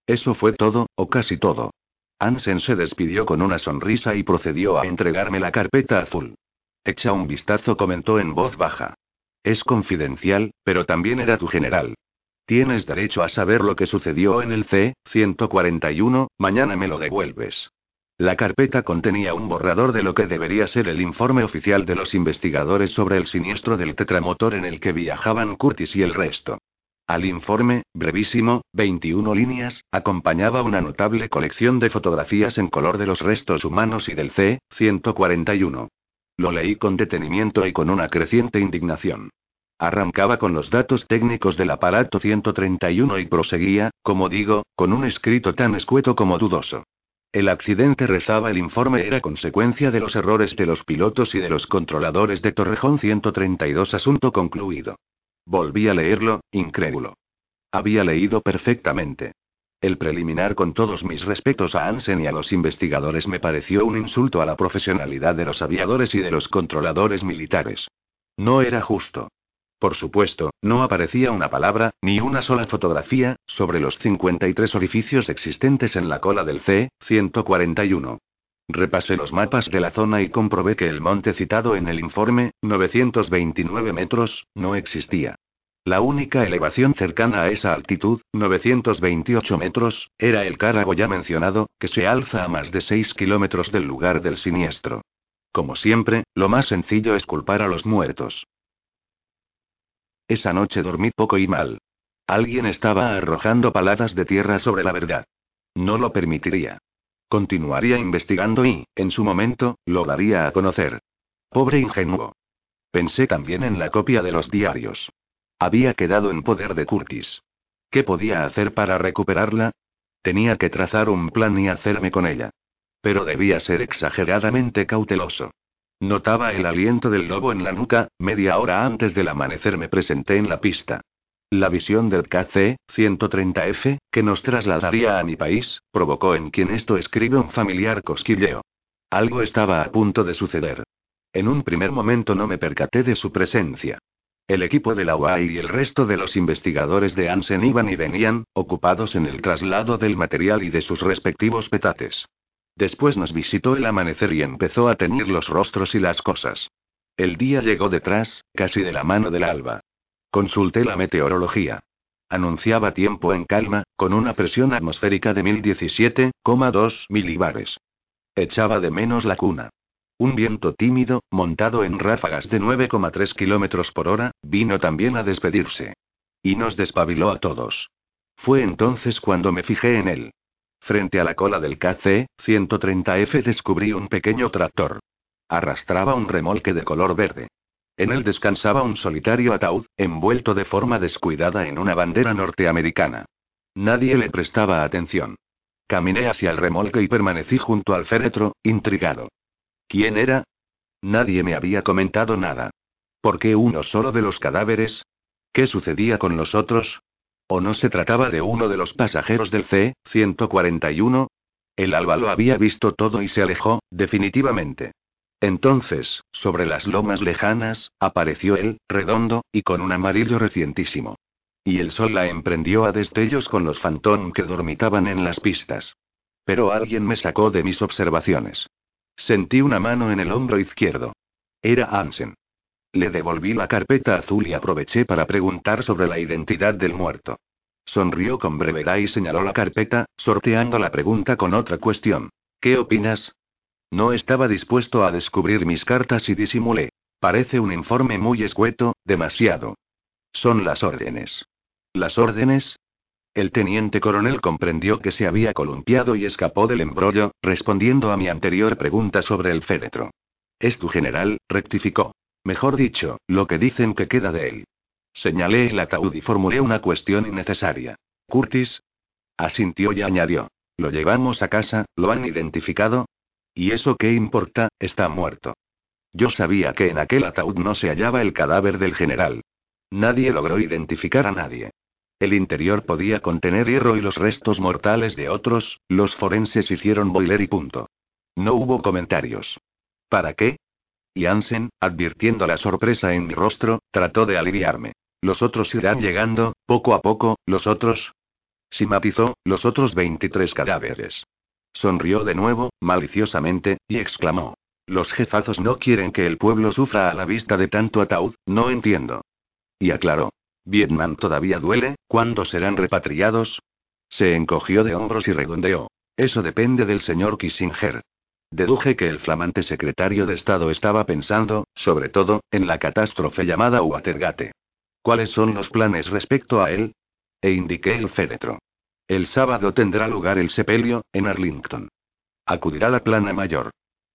Eso 0.07 0.33
fue 0.33 0.53
todo, 0.53 0.87
o 0.95 1.09
casi 1.09 1.37
todo. 1.37 1.71
Ansen 2.19 2.59
se 2.59 2.75
despidió 2.75 3.25
con 3.25 3.41
una 3.41 3.59
sonrisa 3.59 4.13
y 4.13 4.23
procedió 4.23 4.77
a 4.77 4.85
entregarme 4.85 5.39
la 5.39 5.53
carpeta 5.53 5.99
azul. 5.99 6.35
Echa 6.83 7.13
un 7.13 7.27
vistazo, 7.27 7.77
comentó 7.77 8.19
en 8.19 8.35
voz 8.35 8.57
baja. 8.57 8.95
Es 9.43 9.63
confidencial, 9.63 10.51
pero 10.65 10.85
también 10.85 11.21
era 11.21 11.37
tu 11.37 11.47
general. 11.47 11.95
Tienes 12.45 12.85
derecho 12.85 13.23
a 13.23 13.29
saber 13.29 13.61
lo 13.61 13.75
que 13.75 13.85
sucedió 13.85 14.41
en 14.41 14.51
el 14.51 14.65
C-141, 14.65 16.27
mañana 16.37 16.75
me 16.75 16.87
lo 16.89 16.97
devuelves. 16.97 17.69
La 18.17 18.35
carpeta 18.35 18.83
contenía 18.83 19.33
un 19.33 19.47
borrador 19.47 19.93
de 19.93 20.03
lo 20.03 20.13
que 20.13 20.27
debería 20.27 20.67
ser 20.67 20.89
el 20.89 20.99
informe 20.99 21.45
oficial 21.45 21.85
de 21.85 21.95
los 21.95 22.13
investigadores 22.13 22.91
sobre 22.91 23.15
el 23.15 23.27
siniestro 23.27 23.77
del 23.77 23.95
tetramotor 23.95 24.55
en 24.55 24.65
el 24.65 24.81
que 24.81 24.91
viajaban 24.91 25.55
Curtis 25.55 25.95
y 25.95 26.01
el 26.01 26.13
resto. 26.13 26.57
Al 27.09 27.25
informe, 27.25 27.81
brevísimo, 27.91 28.61
21 28.73 29.33
líneas, 29.33 29.83
acompañaba 29.91 30.61
una 30.61 30.79
notable 30.79 31.27
colección 31.27 31.79
de 31.79 31.89
fotografías 31.89 32.59
en 32.59 32.67
color 32.67 32.99
de 32.99 33.07
los 33.07 33.19
restos 33.19 33.65
humanos 33.65 34.07
y 34.09 34.13
del 34.13 34.29
C-141. 34.29 35.87
Lo 36.37 36.51
leí 36.51 36.75
con 36.75 36.97
detenimiento 36.97 37.65
y 37.65 37.73
con 37.73 37.89
una 37.89 38.09
creciente 38.09 38.59
indignación. 38.59 39.31
Arrancaba 39.79 40.37
con 40.37 40.53
los 40.53 40.69
datos 40.69 41.07
técnicos 41.07 41.57
del 41.57 41.71
aparato 41.71 42.19
131 42.19 43.17
y 43.17 43.25
proseguía, 43.25 43.89
como 44.03 44.29
digo, 44.29 44.61
con 44.75 44.93
un 44.93 45.03
escrito 45.03 45.55
tan 45.55 45.73
escueto 45.73 46.15
como 46.15 46.37
dudoso. 46.37 46.83
El 47.31 47.49
accidente 47.49 48.05
rezaba 48.05 48.51
el 48.51 48.59
informe 48.59 49.07
era 49.07 49.19
consecuencia 49.19 49.89
de 49.89 49.99
los 49.99 50.15
errores 50.15 50.55
de 50.55 50.67
los 50.67 50.83
pilotos 50.83 51.33
y 51.33 51.39
de 51.39 51.49
los 51.49 51.65
controladores 51.65 52.43
de 52.43 52.51
Torrejón 52.51 52.99
132 52.99 53.95
asunto 53.95 54.31
concluido. 54.31 54.95
Volví 55.49 55.87
a 55.87 55.95
leerlo, 55.95 56.41
incrédulo. 56.51 57.15
Había 57.71 58.03
leído 58.03 58.41
perfectamente. 58.41 59.31
El 59.81 59.97
preliminar 59.97 60.53
con 60.53 60.75
todos 60.75 61.03
mis 61.03 61.25
respetos 61.25 61.73
a 61.73 61.87
Hansen 61.87 62.21
y 62.21 62.27
a 62.27 62.31
los 62.31 62.51
investigadores 62.51 63.27
me 63.27 63.39
pareció 63.39 63.83
un 63.83 63.97
insulto 63.97 64.43
a 64.43 64.45
la 64.45 64.55
profesionalidad 64.55 65.33
de 65.33 65.45
los 65.45 65.63
aviadores 65.63 66.13
y 66.13 66.19
de 66.19 66.29
los 66.29 66.49
controladores 66.49 67.23
militares. 67.23 67.87
No 68.37 68.61
era 68.61 68.81
justo. 68.81 69.29
Por 69.79 69.95
supuesto, 69.95 70.51
no 70.61 70.83
aparecía 70.83 71.31
una 71.31 71.49
palabra, 71.49 71.95
ni 72.03 72.19
una 72.19 72.43
sola 72.43 72.67
fotografía, 72.67 73.35
sobre 73.47 73.79
los 73.79 73.97
53 73.97 74.75
orificios 74.75 75.29
existentes 75.29 75.95
en 75.95 76.09
la 76.09 76.19
cola 76.19 76.43
del 76.43 76.61
C-141. 76.61 78.19
Repasé 78.71 79.17
los 79.17 79.33
mapas 79.33 79.65
de 79.71 79.79
la 79.79 79.89
zona 79.89 80.21
y 80.21 80.29
comprobé 80.29 80.75
que 80.75 80.87
el 80.87 81.01
monte 81.01 81.33
citado 81.33 81.75
en 81.75 81.87
el 81.87 81.99
informe, 81.99 82.51
929 82.61 83.93
metros, 83.93 84.45
no 84.53 84.75
existía. 84.75 85.35
La 85.85 86.01
única 86.01 86.45
elevación 86.45 86.93
cercana 86.93 87.41
a 87.41 87.49
esa 87.49 87.73
altitud, 87.73 88.21
928 88.31 89.57
metros, 89.57 90.11
era 90.19 90.45
el 90.45 90.59
Carago 90.59 90.93
ya 90.93 91.07
mencionado, 91.07 91.71
que 91.79 91.87
se 91.87 92.05
alza 92.05 92.43
a 92.43 92.47
más 92.47 92.71
de 92.71 92.81
6 92.81 93.15
kilómetros 93.15 93.71
del 93.71 93.85
lugar 93.85 94.21
del 94.21 94.37
siniestro. 94.37 95.01
Como 95.51 95.75
siempre, 95.75 96.25
lo 96.35 96.47
más 96.47 96.67
sencillo 96.67 97.15
es 97.15 97.25
culpar 97.25 97.63
a 97.63 97.67
los 97.67 97.87
muertos. 97.87 98.45
Esa 100.27 100.53
noche 100.53 100.83
dormí 100.83 101.09
poco 101.09 101.39
y 101.39 101.47
mal. 101.47 101.79
Alguien 102.27 102.67
estaba 102.67 103.15
arrojando 103.15 103.73
paladas 103.73 104.13
de 104.13 104.25
tierra 104.25 104.59
sobre 104.59 104.83
la 104.83 104.91
verdad. 104.91 105.25
No 105.73 105.97
lo 105.97 106.13
permitiría. 106.13 106.77
Continuaría 107.29 107.99
investigando 107.99 108.65
y, 108.65 108.87
en 108.95 109.11
su 109.11 109.23
momento, 109.23 109.77
lo 109.85 110.03
daría 110.03 110.47
a 110.47 110.51
conocer. 110.51 110.99
Pobre 111.49 111.79
ingenuo. 111.79 112.33
Pensé 112.91 113.27
también 113.27 113.63
en 113.63 113.77
la 113.77 113.91
copia 113.91 114.23
de 114.23 114.31
los 114.31 114.49
diarios. 114.49 115.11
Había 115.59 115.93
quedado 115.93 116.31
en 116.31 116.41
poder 116.41 116.73
de 116.73 116.87
Curtis. 116.87 117.43
¿Qué 117.91 118.03
podía 118.03 118.45
hacer 118.45 118.73
para 118.73 118.97
recuperarla? 118.97 119.71
Tenía 120.23 120.57
que 120.57 120.71
trazar 120.71 121.07
un 121.07 121.29
plan 121.29 121.57
y 121.59 121.69
hacerme 121.69 122.09
con 122.09 122.25
ella. 122.25 122.49
Pero 123.01 123.25
debía 123.25 123.59
ser 123.59 123.83
exageradamente 123.83 124.87
cauteloso. 124.87 125.51
Notaba 125.99 126.53
el 126.53 126.65
aliento 126.65 127.11
del 127.11 127.27
lobo 127.27 127.51
en 127.51 127.63
la 127.63 127.73
nuca, 127.73 128.07
media 128.17 128.57
hora 128.57 128.85
antes 128.85 129.13
del 129.13 129.27
amanecer 129.27 129.77
me 129.77 129.87
presenté 129.87 130.37
en 130.37 130.49
la 130.49 130.59
pista. 130.59 131.01
La 131.51 131.69
visión 131.69 132.09
del 132.09 132.29
KC-130F, 132.29 133.97
que 134.11 134.21
nos 134.21 134.43
trasladaría 134.43 135.17
a 135.17 135.23
mi 135.23 135.35
país, 135.35 135.81
provocó 135.91 136.35
en 136.35 136.51
quien 136.51 136.69
esto 136.69 136.95
escribe 136.95 137.37
un 137.37 137.49
familiar 137.49 138.03
cosquilleo. 138.03 138.61
Algo 139.09 139.41
estaba 139.41 139.81
a 139.81 139.91
punto 139.91 140.23
de 140.23 140.35
suceder. 140.35 140.83
En 141.33 141.47
un 141.47 141.63
primer 141.63 141.91
momento 141.91 142.35
no 142.35 142.45
me 142.45 142.59
percaté 142.59 143.01
de 143.01 143.15
su 143.15 143.31
presencia. 143.31 143.97
El 144.47 144.61
equipo 144.61 144.93
de 144.93 145.05
la 145.05 145.15
UAI 145.15 145.49
y 145.49 145.57
el 145.57 145.69
resto 145.69 146.05
de 146.05 146.17
los 146.17 146.35
investigadores 146.35 147.15
de 147.15 147.29
Ansen 147.29 147.63
iban 147.63 147.89
y 147.89 147.95
venían, 147.95 148.43
ocupados 148.53 149.15
en 149.15 149.25
el 149.25 149.41
traslado 149.41 149.97
del 149.97 150.15
material 150.15 150.61
y 150.61 150.69
de 150.69 150.83
sus 150.83 151.01
respectivos 151.01 151.67
petates. 151.69 152.27
Después 152.75 153.17
nos 153.17 153.33
visitó 153.33 153.75
el 153.75 153.87
amanecer 153.87 154.33
y 154.33 154.43
empezó 154.43 154.87
a 154.87 154.95
teñir 154.95 155.27
los 155.27 155.47
rostros 155.47 155.95
y 155.95 155.99
las 155.99 156.21
cosas. 156.21 156.69
El 157.17 157.37
día 157.37 157.61
llegó 157.61 157.89
detrás, 157.89 158.43
casi 158.53 158.81
de 158.81 158.91
la 158.91 159.03
mano 159.03 159.31
del 159.31 159.43
alba. 159.43 159.81
Consulté 160.31 160.85
la 160.85 160.95
meteorología. 160.95 161.79
Anunciaba 162.29 162.93
tiempo 162.93 163.33
en 163.33 163.45
calma, 163.45 163.83
con 163.95 164.13
una 164.13 164.33
presión 164.33 164.73
atmosférica 164.73 165.33
de 165.33 165.43
1017,2 165.43 167.05
milibares. 167.09 167.77
Echaba 168.35 168.79
de 168.79 168.91
menos 168.91 169.25
la 169.25 169.35
cuna. 169.35 169.71
Un 170.19 170.35
viento 170.35 170.73
tímido, 170.73 171.23
montado 171.31 171.83
en 171.83 171.97
ráfagas 171.97 172.47
de 172.49 172.59
9,3 172.59 173.33
kilómetros 173.33 173.91
por 173.91 174.07
hora, 174.07 174.31
vino 174.43 174.79
también 174.79 175.17
a 175.17 175.23
despedirse. 175.23 175.93
Y 176.43 176.55
nos 176.55 176.75
despabiló 176.77 177.31
a 177.31 177.39
todos. 177.39 177.89
Fue 178.37 178.61
entonces 178.61 179.19
cuando 179.19 179.51
me 179.51 179.63
fijé 179.63 179.97
en 179.97 180.07
él. 180.07 180.31
Frente 180.81 181.19
a 181.19 181.23
la 181.23 181.35
cola 181.35 181.59
del 181.59 181.79
KC-130F 181.79 183.43
descubrí 183.43 183.93
un 183.93 184.07
pequeño 184.07 184.51
tractor. 184.51 184.99
Arrastraba 185.47 186.13
un 186.13 186.27
remolque 186.27 186.73
de 186.73 186.83
color 186.83 187.15
verde. 187.15 187.47
En 187.99 188.13
él 188.13 188.23
descansaba 188.23 188.81
un 188.81 188.95
solitario 188.95 189.51
ataúd, 189.53 189.85
envuelto 189.97 190.53
de 190.53 190.63
forma 190.63 190.99
descuidada 190.99 191.67
en 191.67 191.77
una 191.77 191.95
bandera 191.95 192.33
norteamericana. 192.33 193.25
Nadie 193.75 194.15
le 194.15 194.29
prestaba 194.29 194.85
atención. 194.85 195.35
Caminé 195.85 196.29
hacia 196.29 196.49
el 196.51 196.55
remolque 196.55 197.01
y 197.01 197.09
permanecí 197.09 197.57
junto 197.57 197.93
al 197.93 198.05
féretro, 198.05 198.53
intrigado. 198.63 199.27
¿Quién 199.89 200.17
era? 200.17 200.45
Nadie 201.01 201.43
me 201.43 201.55
había 201.55 201.81
comentado 201.81 202.37
nada. 202.37 202.71
¿Por 203.19 203.37
qué 203.37 203.57
uno 203.57 203.83
solo 203.83 204.13
de 204.13 204.21
los 204.21 204.39
cadáveres? 204.39 205.03
¿Qué 205.51 205.67
sucedía 205.67 206.19
con 206.19 206.37
los 206.37 206.55
otros? 206.55 207.01
¿O 207.49 207.59
no 207.59 207.73
se 207.73 207.89
trataba 207.89 208.29
de 208.29 208.41
uno 208.41 208.69
de 208.69 208.77
los 208.77 208.93
pasajeros 208.93 209.51
del 209.51 209.65
C-141? 209.65 211.27
El 211.75 211.93
alba 211.93 212.15
lo 212.15 212.29
había 212.29 212.57
visto 212.57 212.93
todo 212.93 213.21
y 213.21 213.27
se 213.27 213.41
alejó, 213.41 213.81
definitivamente. 213.91 214.93
Entonces, 215.41 216.23
sobre 216.31 216.65
las 216.65 216.85
lomas 216.85 217.21
lejanas, 217.21 217.91
apareció 217.99 218.57
él, 218.57 218.79
redondo, 218.89 219.43
y 219.51 219.61
con 219.63 219.81
un 219.81 219.91
amarillo 219.91 220.37
recientísimo. 220.37 221.15
Y 221.63 221.79
el 221.79 221.91
sol 221.91 222.13
la 222.13 222.27
emprendió 222.27 222.85
a 222.85 222.91
destellos 222.91 223.47
con 223.47 223.63
los 223.63 223.79
fantón 223.79 224.33
que 224.33 224.43
dormitaban 224.43 225.07
en 225.07 225.23
las 225.23 225.39
pistas. 225.39 225.95
Pero 226.43 226.71
alguien 226.71 227.05
me 227.05 227.15
sacó 227.15 227.51
de 227.51 227.63
mis 227.63 227.81
observaciones. 227.81 228.67
Sentí 229.15 229.61
una 229.61 229.79
mano 229.79 230.11
en 230.11 230.19
el 230.19 230.31
hombro 230.31 230.59
izquierdo. 230.59 231.13
Era 231.61 231.85
Hansen. 231.85 232.35
Le 232.91 233.09
devolví 233.09 233.53
la 233.53 233.67
carpeta 233.67 234.15
azul 234.15 234.47
y 234.47 234.53
aproveché 234.53 235.05
para 235.05 235.27
preguntar 235.27 235.83
sobre 235.83 236.07
la 236.07 236.17
identidad 236.17 236.73
del 236.73 236.93
muerto. 236.93 237.37
Sonrió 237.85 238.39
con 238.39 238.57
brevedad 238.57 238.97
y 238.97 239.07
señaló 239.07 239.43
la 239.43 239.53
carpeta, 239.53 240.05
sorteando 240.17 240.79
la 240.79 240.91
pregunta 240.91 241.37
con 241.37 241.53
otra 241.53 241.77
cuestión. 241.77 242.29
¿Qué 242.59 242.77
opinas? 242.77 243.31
No 243.91 244.13
estaba 244.13 244.47
dispuesto 244.47 245.03
a 245.03 245.11
descubrir 245.11 245.65
mis 245.65 245.83
cartas 245.83 246.29
y 246.29 246.35
disimulé. 246.35 246.89
Parece 247.19 247.59
un 247.59 247.73
informe 247.73 248.17
muy 248.17 248.43
escueto, 248.43 248.93
demasiado. 249.03 249.75
Son 250.31 250.63
las 250.63 250.83
órdenes. 250.83 251.45
¿Las 251.93 252.17
órdenes? 252.17 252.77
El 253.33 253.51
teniente 253.51 253.99
coronel 253.99 254.41
comprendió 254.41 254.99
que 254.99 255.11
se 255.11 255.27
había 255.27 255.53
columpiado 255.53 256.15
y 256.15 256.25
escapó 256.25 256.67
del 256.67 256.81
embrollo, 256.81 257.31
respondiendo 257.41 258.11
a 258.11 258.17
mi 258.17 258.27
anterior 258.27 258.77
pregunta 258.77 259.21
sobre 259.21 259.51
el 259.51 259.63
féretro. 259.63 260.11
Es 260.59 260.77
tu 260.77 260.87
general, 260.87 261.39
rectificó. 261.47 262.13
Mejor 262.43 262.75
dicho, 262.75 263.17
lo 263.27 263.47
que 263.47 263.57
dicen 263.57 263.95
que 263.95 264.07
queda 264.07 264.31
de 264.31 264.49
él. 264.49 264.63
Señalé 265.13 265.67
el 265.67 265.79
ataúd 265.79 266.13
y 266.13 266.21
formulé 266.21 266.61
una 266.61 266.81
cuestión 266.81 267.27
innecesaria. 267.27 267.95
Curtis. 268.27 268.81
Asintió 269.37 269.91
y 269.93 270.01
añadió. 270.01 270.49
Lo 270.77 270.91
llevamos 270.91 271.41
a 271.41 271.47
casa, 271.47 271.85
lo 271.95 272.11
han 272.11 272.25
identificado. 272.25 273.05
¿Y 273.53 273.71
eso 273.71 273.95
qué 273.95 274.13
importa? 274.13 274.69
Está 274.79 275.09
muerto. 275.09 275.53
Yo 276.13 276.29
sabía 276.29 276.73
que 276.73 276.89
en 276.89 276.97
aquel 276.97 277.23
ataúd 277.23 277.57
no 277.57 277.75
se 277.75 277.89
hallaba 277.89 278.21
el 278.21 278.33
cadáver 278.33 278.79
del 278.79 278.95
general. 278.95 279.41
Nadie 279.91 280.31
logró 280.31 280.59
identificar 280.59 281.27
a 281.27 281.31
nadie. 281.31 281.71
El 282.19 282.33
interior 282.33 282.85
podía 282.85 283.21
contener 283.21 283.67
hierro 283.67 283.95
y 283.95 284.01
los 284.01 284.15
restos 284.15 284.59
mortales 284.59 285.15
de 285.15 285.29
otros, 285.29 285.79
los 285.87 286.15
forenses 286.15 286.69
hicieron 286.69 287.13
boiler 287.13 287.41
y 287.41 287.47
punto. 287.47 287.87
No 288.35 288.53
hubo 288.55 288.81
comentarios. 288.81 289.59
¿Para 290.09 290.33
qué? 290.33 290.57
Y 291.13 291.25
Ansen, 291.25 291.69
advirtiendo 291.79 292.45
la 292.45 292.57
sorpresa 292.57 293.13
en 293.13 293.27
mi 293.27 293.33
rostro, 293.33 293.79
trató 293.91 294.25
de 294.25 294.37
aliviarme. 294.37 294.93
Los 295.21 295.41
otros 295.41 295.73
irán 295.75 296.01
llegando, 296.01 296.53
poco 296.65 296.93
a 296.93 297.01
poco, 297.01 297.37
los 297.45 297.67
otros. 297.67 298.13
Si 298.69 298.85
matizó, 298.85 299.35
los 299.43 299.65
otros 299.65 299.95
23 299.95 300.53
cadáveres. 300.53 301.23
Sonrió 301.73 302.23
de 302.23 302.35
nuevo, 302.35 302.71
maliciosamente, 302.81 303.77
y 303.87 303.97
exclamó. 303.97 304.55
Los 304.87 305.11
jefazos 305.13 305.59
no 305.59 305.77
quieren 305.77 306.11
que 306.11 306.25
el 306.25 306.37
pueblo 306.37 306.71
sufra 306.71 307.11
a 307.11 307.13
la 307.13 307.25
vista 307.25 307.57
de 307.57 307.67
tanto 307.67 308.01
ataúd, 308.01 308.33
no 308.45 308.69
entiendo. 308.69 309.21
Y 309.77 309.91
aclaró. 309.91 310.31
¿Vietnam 310.65 311.15
todavía 311.15 311.59
duele? 311.59 311.95
¿Cuándo 312.07 312.43
serán 312.45 312.75
repatriados? 312.75 313.59
Se 314.09 314.35
encogió 314.35 314.83
de 314.83 314.95
hombros 314.95 315.27
y 315.27 315.33
redondeó. 315.33 315.89
Eso 316.17 316.41
depende 316.41 316.85
del 316.85 317.01
señor 317.01 317.37
Kissinger. 317.37 318.01
Deduje 318.51 318.95
que 318.95 319.07
el 319.07 319.19
flamante 319.19 319.63
secretario 319.63 320.25
de 320.25 320.33
Estado 320.33 320.71
estaba 320.71 321.05
pensando, 321.05 321.65
sobre 321.75 322.09
todo, 322.09 322.41
en 322.51 322.65
la 322.65 322.79
catástrofe 322.79 323.45
llamada 323.45 323.81
Watergate. 323.83 324.51
¿Cuáles 325.01 325.29
son 325.29 325.53
los 325.53 325.69
planes 325.69 326.09
respecto 326.09 326.61
a 326.61 326.71
él? 326.71 326.93
E 327.41 327.51
indiqué 327.51 327.95
el 327.95 328.09
féretro. 328.09 328.59
El 329.09 329.27
sábado 329.27 329.73
tendrá 329.73 330.07
lugar 330.07 330.37
el 330.37 330.49
sepelio, 330.51 331.03
en 331.11 331.27
Arlington. 331.27 331.89
Acudirá 332.45 332.89
la 332.89 333.03
plana 333.03 333.33
mayor. 333.33 333.71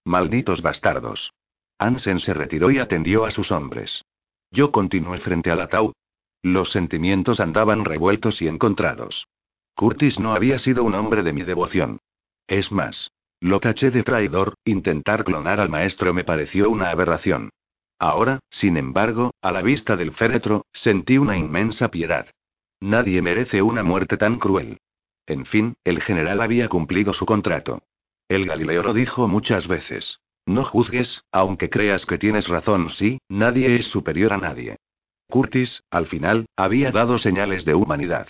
Malditos 0.06 0.62
bastardos. 0.62 1.32
Ansen 1.78 2.20
se 2.20 2.32
retiró 2.32 2.70
y 2.70 2.78
atendió 2.78 3.26
a 3.26 3.30
sus 3.30 3.50
hombres. 3.50 4.02
Yo 4.50 4.72
continué 4.72 5.18
frente 5.18 5.50
al 5.50 5.60
ataúd, 5.60 5.92
los 6.44 6.70
sentimientos 6.72 7.40
andaban 7.40 7.86
revueltos 7.86 8.42
y 8.42 8.48
encontrados. 8.48 9.26
Curtis 9.74 10.20
no 10.20 10.34
había 10.34 10.58
sido 10.58 10.84
un 10.84 10.94
hombre 10.94 11.22
de 11.22 11.32
mi 11.32 11.42
devoción. 11.42 11.98
Es 12.46 12.70
más, 12.70 13.10
lo 13.40 13.60
taché 13.60 13.90
de 13.90 14.02
traidor, 14.02 14.52
intentar 14.66 15.24
clonar 15.24 15.58
al 15.58 15.70
maestro 15.70 16.12
me 16.12 16.22
pareció 16.22 16.68
una 16.68 16.90
aberración. 16.90 17.48
Ahora, 17.98 18.40
sin 18.50 18.76
embargo, 18.76 19.32
a 19.40 19.52
la 19.52 19.62
vista 19.62 19.96
del 19.96 20.12
féretro, 20.12 20.66
sentí 20.74 21.16
una 21.16 21.38
inmensa 21.38 21.88
piedad. 21.90 22.26
Nadie 22.78 23.22
merece 23.22 23.62
una 23.62 23.82
muerte 23.82 24.18
tan 24.18 24.38
cruel. 24.38 24.76
En 25.26 25.46
fin, 25.46 25.76
el 25.84 26.02
general 26.02 26.40
había 26.40 26.68
cumplido 26.68 27.14
su 27.14 27.26
contrato. 27.26 27.82
El 28.28 28.46
Galileo 28.46 28.82
lo 28.82 28.92
dijo 28.92 29.28
muchas 29.28 29.68
veces. 29.68 30.20
No 30.46 30.64
juzgues, 30.64 31.22
aunque 31.32 31.70
creas 31.70 32.04
que 32.04 32.18
tienes 32.18 32.48
razón, 32.48 32.90
sí, 32.90 33.18
nadie 33.28 33.76
es 33.76 33.86
superior 33.86 34.32
a 34.32 34.38
nadie. 34.38 34.76
Curtis, 35.30 35.82
al 35.90 36.06
final, 36.06 36.46
había 36.56 36.90
dado 36.90 37.18
señales 37.18 37.64
de 37.64 37.74
humanidad. 37.74 38.28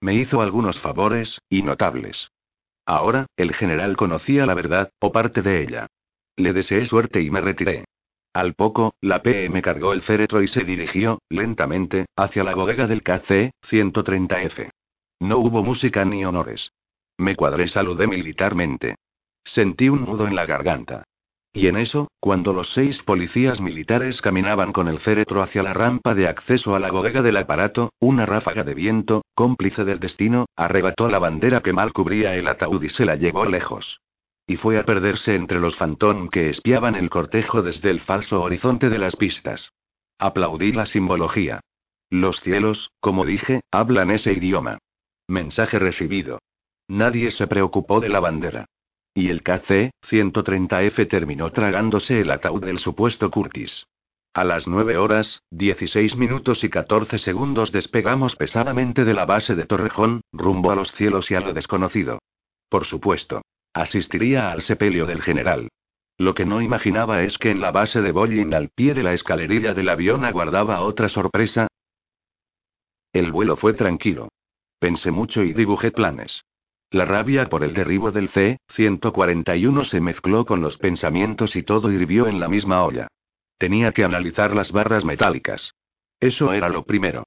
Me 0.00 0.14
hizo 0.14 0.42
algunos 0.42 0.78
favores, 0.80 1.38
y 1.48 1.62
notables. 1.62 2.30
Ahora, 2.86 3.26
el 3.36 3.54
general 3.54 3.96
conocía 3.96 4.44
la 4.44 4.54
verdad, 4.54 4.90
o 5.00 5.10
parte 5.12 5.40
de 5.40 5.62
ella. 5.62 5.86
Le 6.36 6.52
deseé 6.52 6.84
suerte 6.86 7.22
y 7.22 7.30
me 7.30 7.40
retiré. 7.40 7.84
Al 8.34 8.54
poco, 8.54 8.94
la 9.00 9.22
PM 9.22 9.62
cargó 9.62 9.92
el 9.92 10.02
féretro 10.02 10.42
y 10.42 10.48
se 10.48 10.64
dirigió, 10.64 11.20
lentamente, 11.30 12.06
hacia 12.16 12.44
la 12.44 12.54
bodega 12.54 12.86
del 12.86 13.02
KC, 13.02 13.52
130F. 13.70 14.70
No 15.20 15.38
hubo 15.38 15.62
música 15.62 16.04
ni 16.04 16.24
honores. 16.24 16.72
Me 17.18 17.36
cuadré, 17.36 17.68
saludé 17.68 18.06
militarmente. 18.06 18.96
Sentí 19.44 19.88
un 19.88 20.04
nudo 20.04 20.26
en 20.26 20.34
la 20.34 20.46
garganta. 20.46 21.04
Y 21.56 21.68
en 21.68 21.76
eso, 21.76 22.08
cuando 22.18 22.52
los 22.52 22.72
seis 22.72 23.00
policías 23.04 23.60
militares 23.60 24.20
caminaban 24.20 24.72
con 24.72 24.88
el 24.88 24.98
féretro 24.98 25.40
hacia 25.40 25.62
la 25.62 25.72
rampa 25.72 26.12
de 26.12 26.26
acceso 26.26 26.74
a 26.74 26.80
la 26.80 26.90
bodega 26.90 27.22
del 27.22 27.36
aparato, 27.36 27.92
una 28.00 28.26
ráfaga 28.26 28.64
de 28.64 28.74
viento, 28.74 29.24
cómplice 29.34 29.84
del 29.84 30.00
destino, 30.00 30.46
arrebató 30.56 31.08
la 31.08 31.20
bandera 31.20 31.60
que 31.60 31.72
mal 31.72 31.92
cubría 31.92 32.34
el 32.34 32.48
ataúd 32.48 32.82
y 32.82 32.88
se 32.88 33.04
la 33.04 33.14
llevó 33.14 33.44
lejos. 33.44 34.00
Y 34.48 34.56
fue 34.56 34.78
a 34.78 34.84
perderse 34.84 35.36
entre 35.36 35.60
los 35.60 35.76
fantón 35.76 36.28
que 36.28 36.50
espiaban 36.50 36.96
el 36.96 37.08
cortejo 37.08 37.62
desde 37.62 37.90
el 37.90 38.00
falso 38.00 38.42
horizonte 38.42 38.90
de 38.90 38.98
las 38.98 39.14
pistas. 39.14 39.70
Aplaudí 40.18 40.72
la 40.72 40.86
simbología. 40.86 41.60
Los 42.10 42.40
cielos, 42.40 42.90
como 42.98 43.24
dije, 43.24 43.60
hablan 43.70 44.10
ese 44.10 44.32
idioma. 44.32 44.78
Mensaje 45.28 45.78
recibido. 45.78 46.38
Nadie 46.88 47.30
se 47.30 47.46
preocupó 47.46 48.00
de 48.00 48.10
la 48.10 48.20
bandera. 48.20 48.66
Y 49.14 49.30
el 49.30 49.42
KC-130F 49.42 51.08
terminó 51.08 51.50
tragándose 51.50 52.20
el 52.20 52.30
ataúd 52.30 52.64
del 52.64 52.78
supuesto 52.78 53.30
Curtis. 53.30 53.86
A 54.34 54.44
las 54.44 54.66
9 54.66 54.98
horas, 54.98 55.40
16 55.50 56.16
minutos 56.16 56.64
y 56.64 56.68
14 56.68 57.18
segundos 57.18 57.72
despegamos 57.72 58.36
pesadamente 58.36 59.04
de 59.04 59.14
la 59.14 59.24
base 59.24 59.54
de 59.54 59.64
Torrejón, 59.64 60.22
rumbo 60.32 60.72
a 60.72 60.74
los 60.74 60.90
cielos 60.92 61.30
y 61.30 61.36
a 61.36 61.40
lo 61.40 61.52
desconocido. 61.52 62.18
Por 62.68 62.84
supuesto. 62.84 63.42
Asistiría 63.72 64.52
al 64.52 64.62
sepelio 64.62 65.06
del 65.06 65.22
general. 65.22 65.68
Lo 66.18 66.34
que 66.34 66.44
no 66.44 66.60
imaginaba 66.60 67.22
es 67.22 67.38
que 67.38 67.50
en 67.50 67.60
la 67.60 67.70
base 67.70 68.02
de 68.02 68.12
Bollin 68.12 68.52
al 68.54 68.68
pie 68.68 68.94
de 68.94 69.02
la 69.02 69.14
escalerilla 69.14 69.72
del 69.72 69.88
avión 69.88 70.24
aguardaba 70.24 70.80
otra 70.82 71.08
sorpresa. 71.08 71.68
El 73.12 73.32
vuelo 73.32 73.56
fue 73.56 73.74
tranquilo. 73.74 74.28
Pensé 74.84 75.10
mucho 75.10 75.42
y 75.42 75.54
dibujé 75.54 75.92
planes. 75.92 76.44
La 76.90 77.06
rabia 77.06 77.48
por 77.48 77.64
el 77.64 77.72
derribo 77.72 78.12
del 78.12 78.28
C-141 78.28 79.86
se 79.86 79.98
mezcló 79.98 80.44
con 80.44 80.60
los 80.60 80.76
pensamientos 80.76 81.56
y 81.56 81.62
todo 81.62 81.90
hirvió 81.90 82.26
en 82.26 82.38
la 82.38 82.48
misma 82.48 82.84
olla. 82.84 83.08
Tenía 83.56 83.92
que 83.92 84.04
analizar 84.04 84.54
las 84.54 84.72
barras 84.72 85.02
metálicas. 85.02 85.72
Eso 86.20 86.52
era 86.52 86.68
lo 86.68 86.84
primero. 86.84 87.24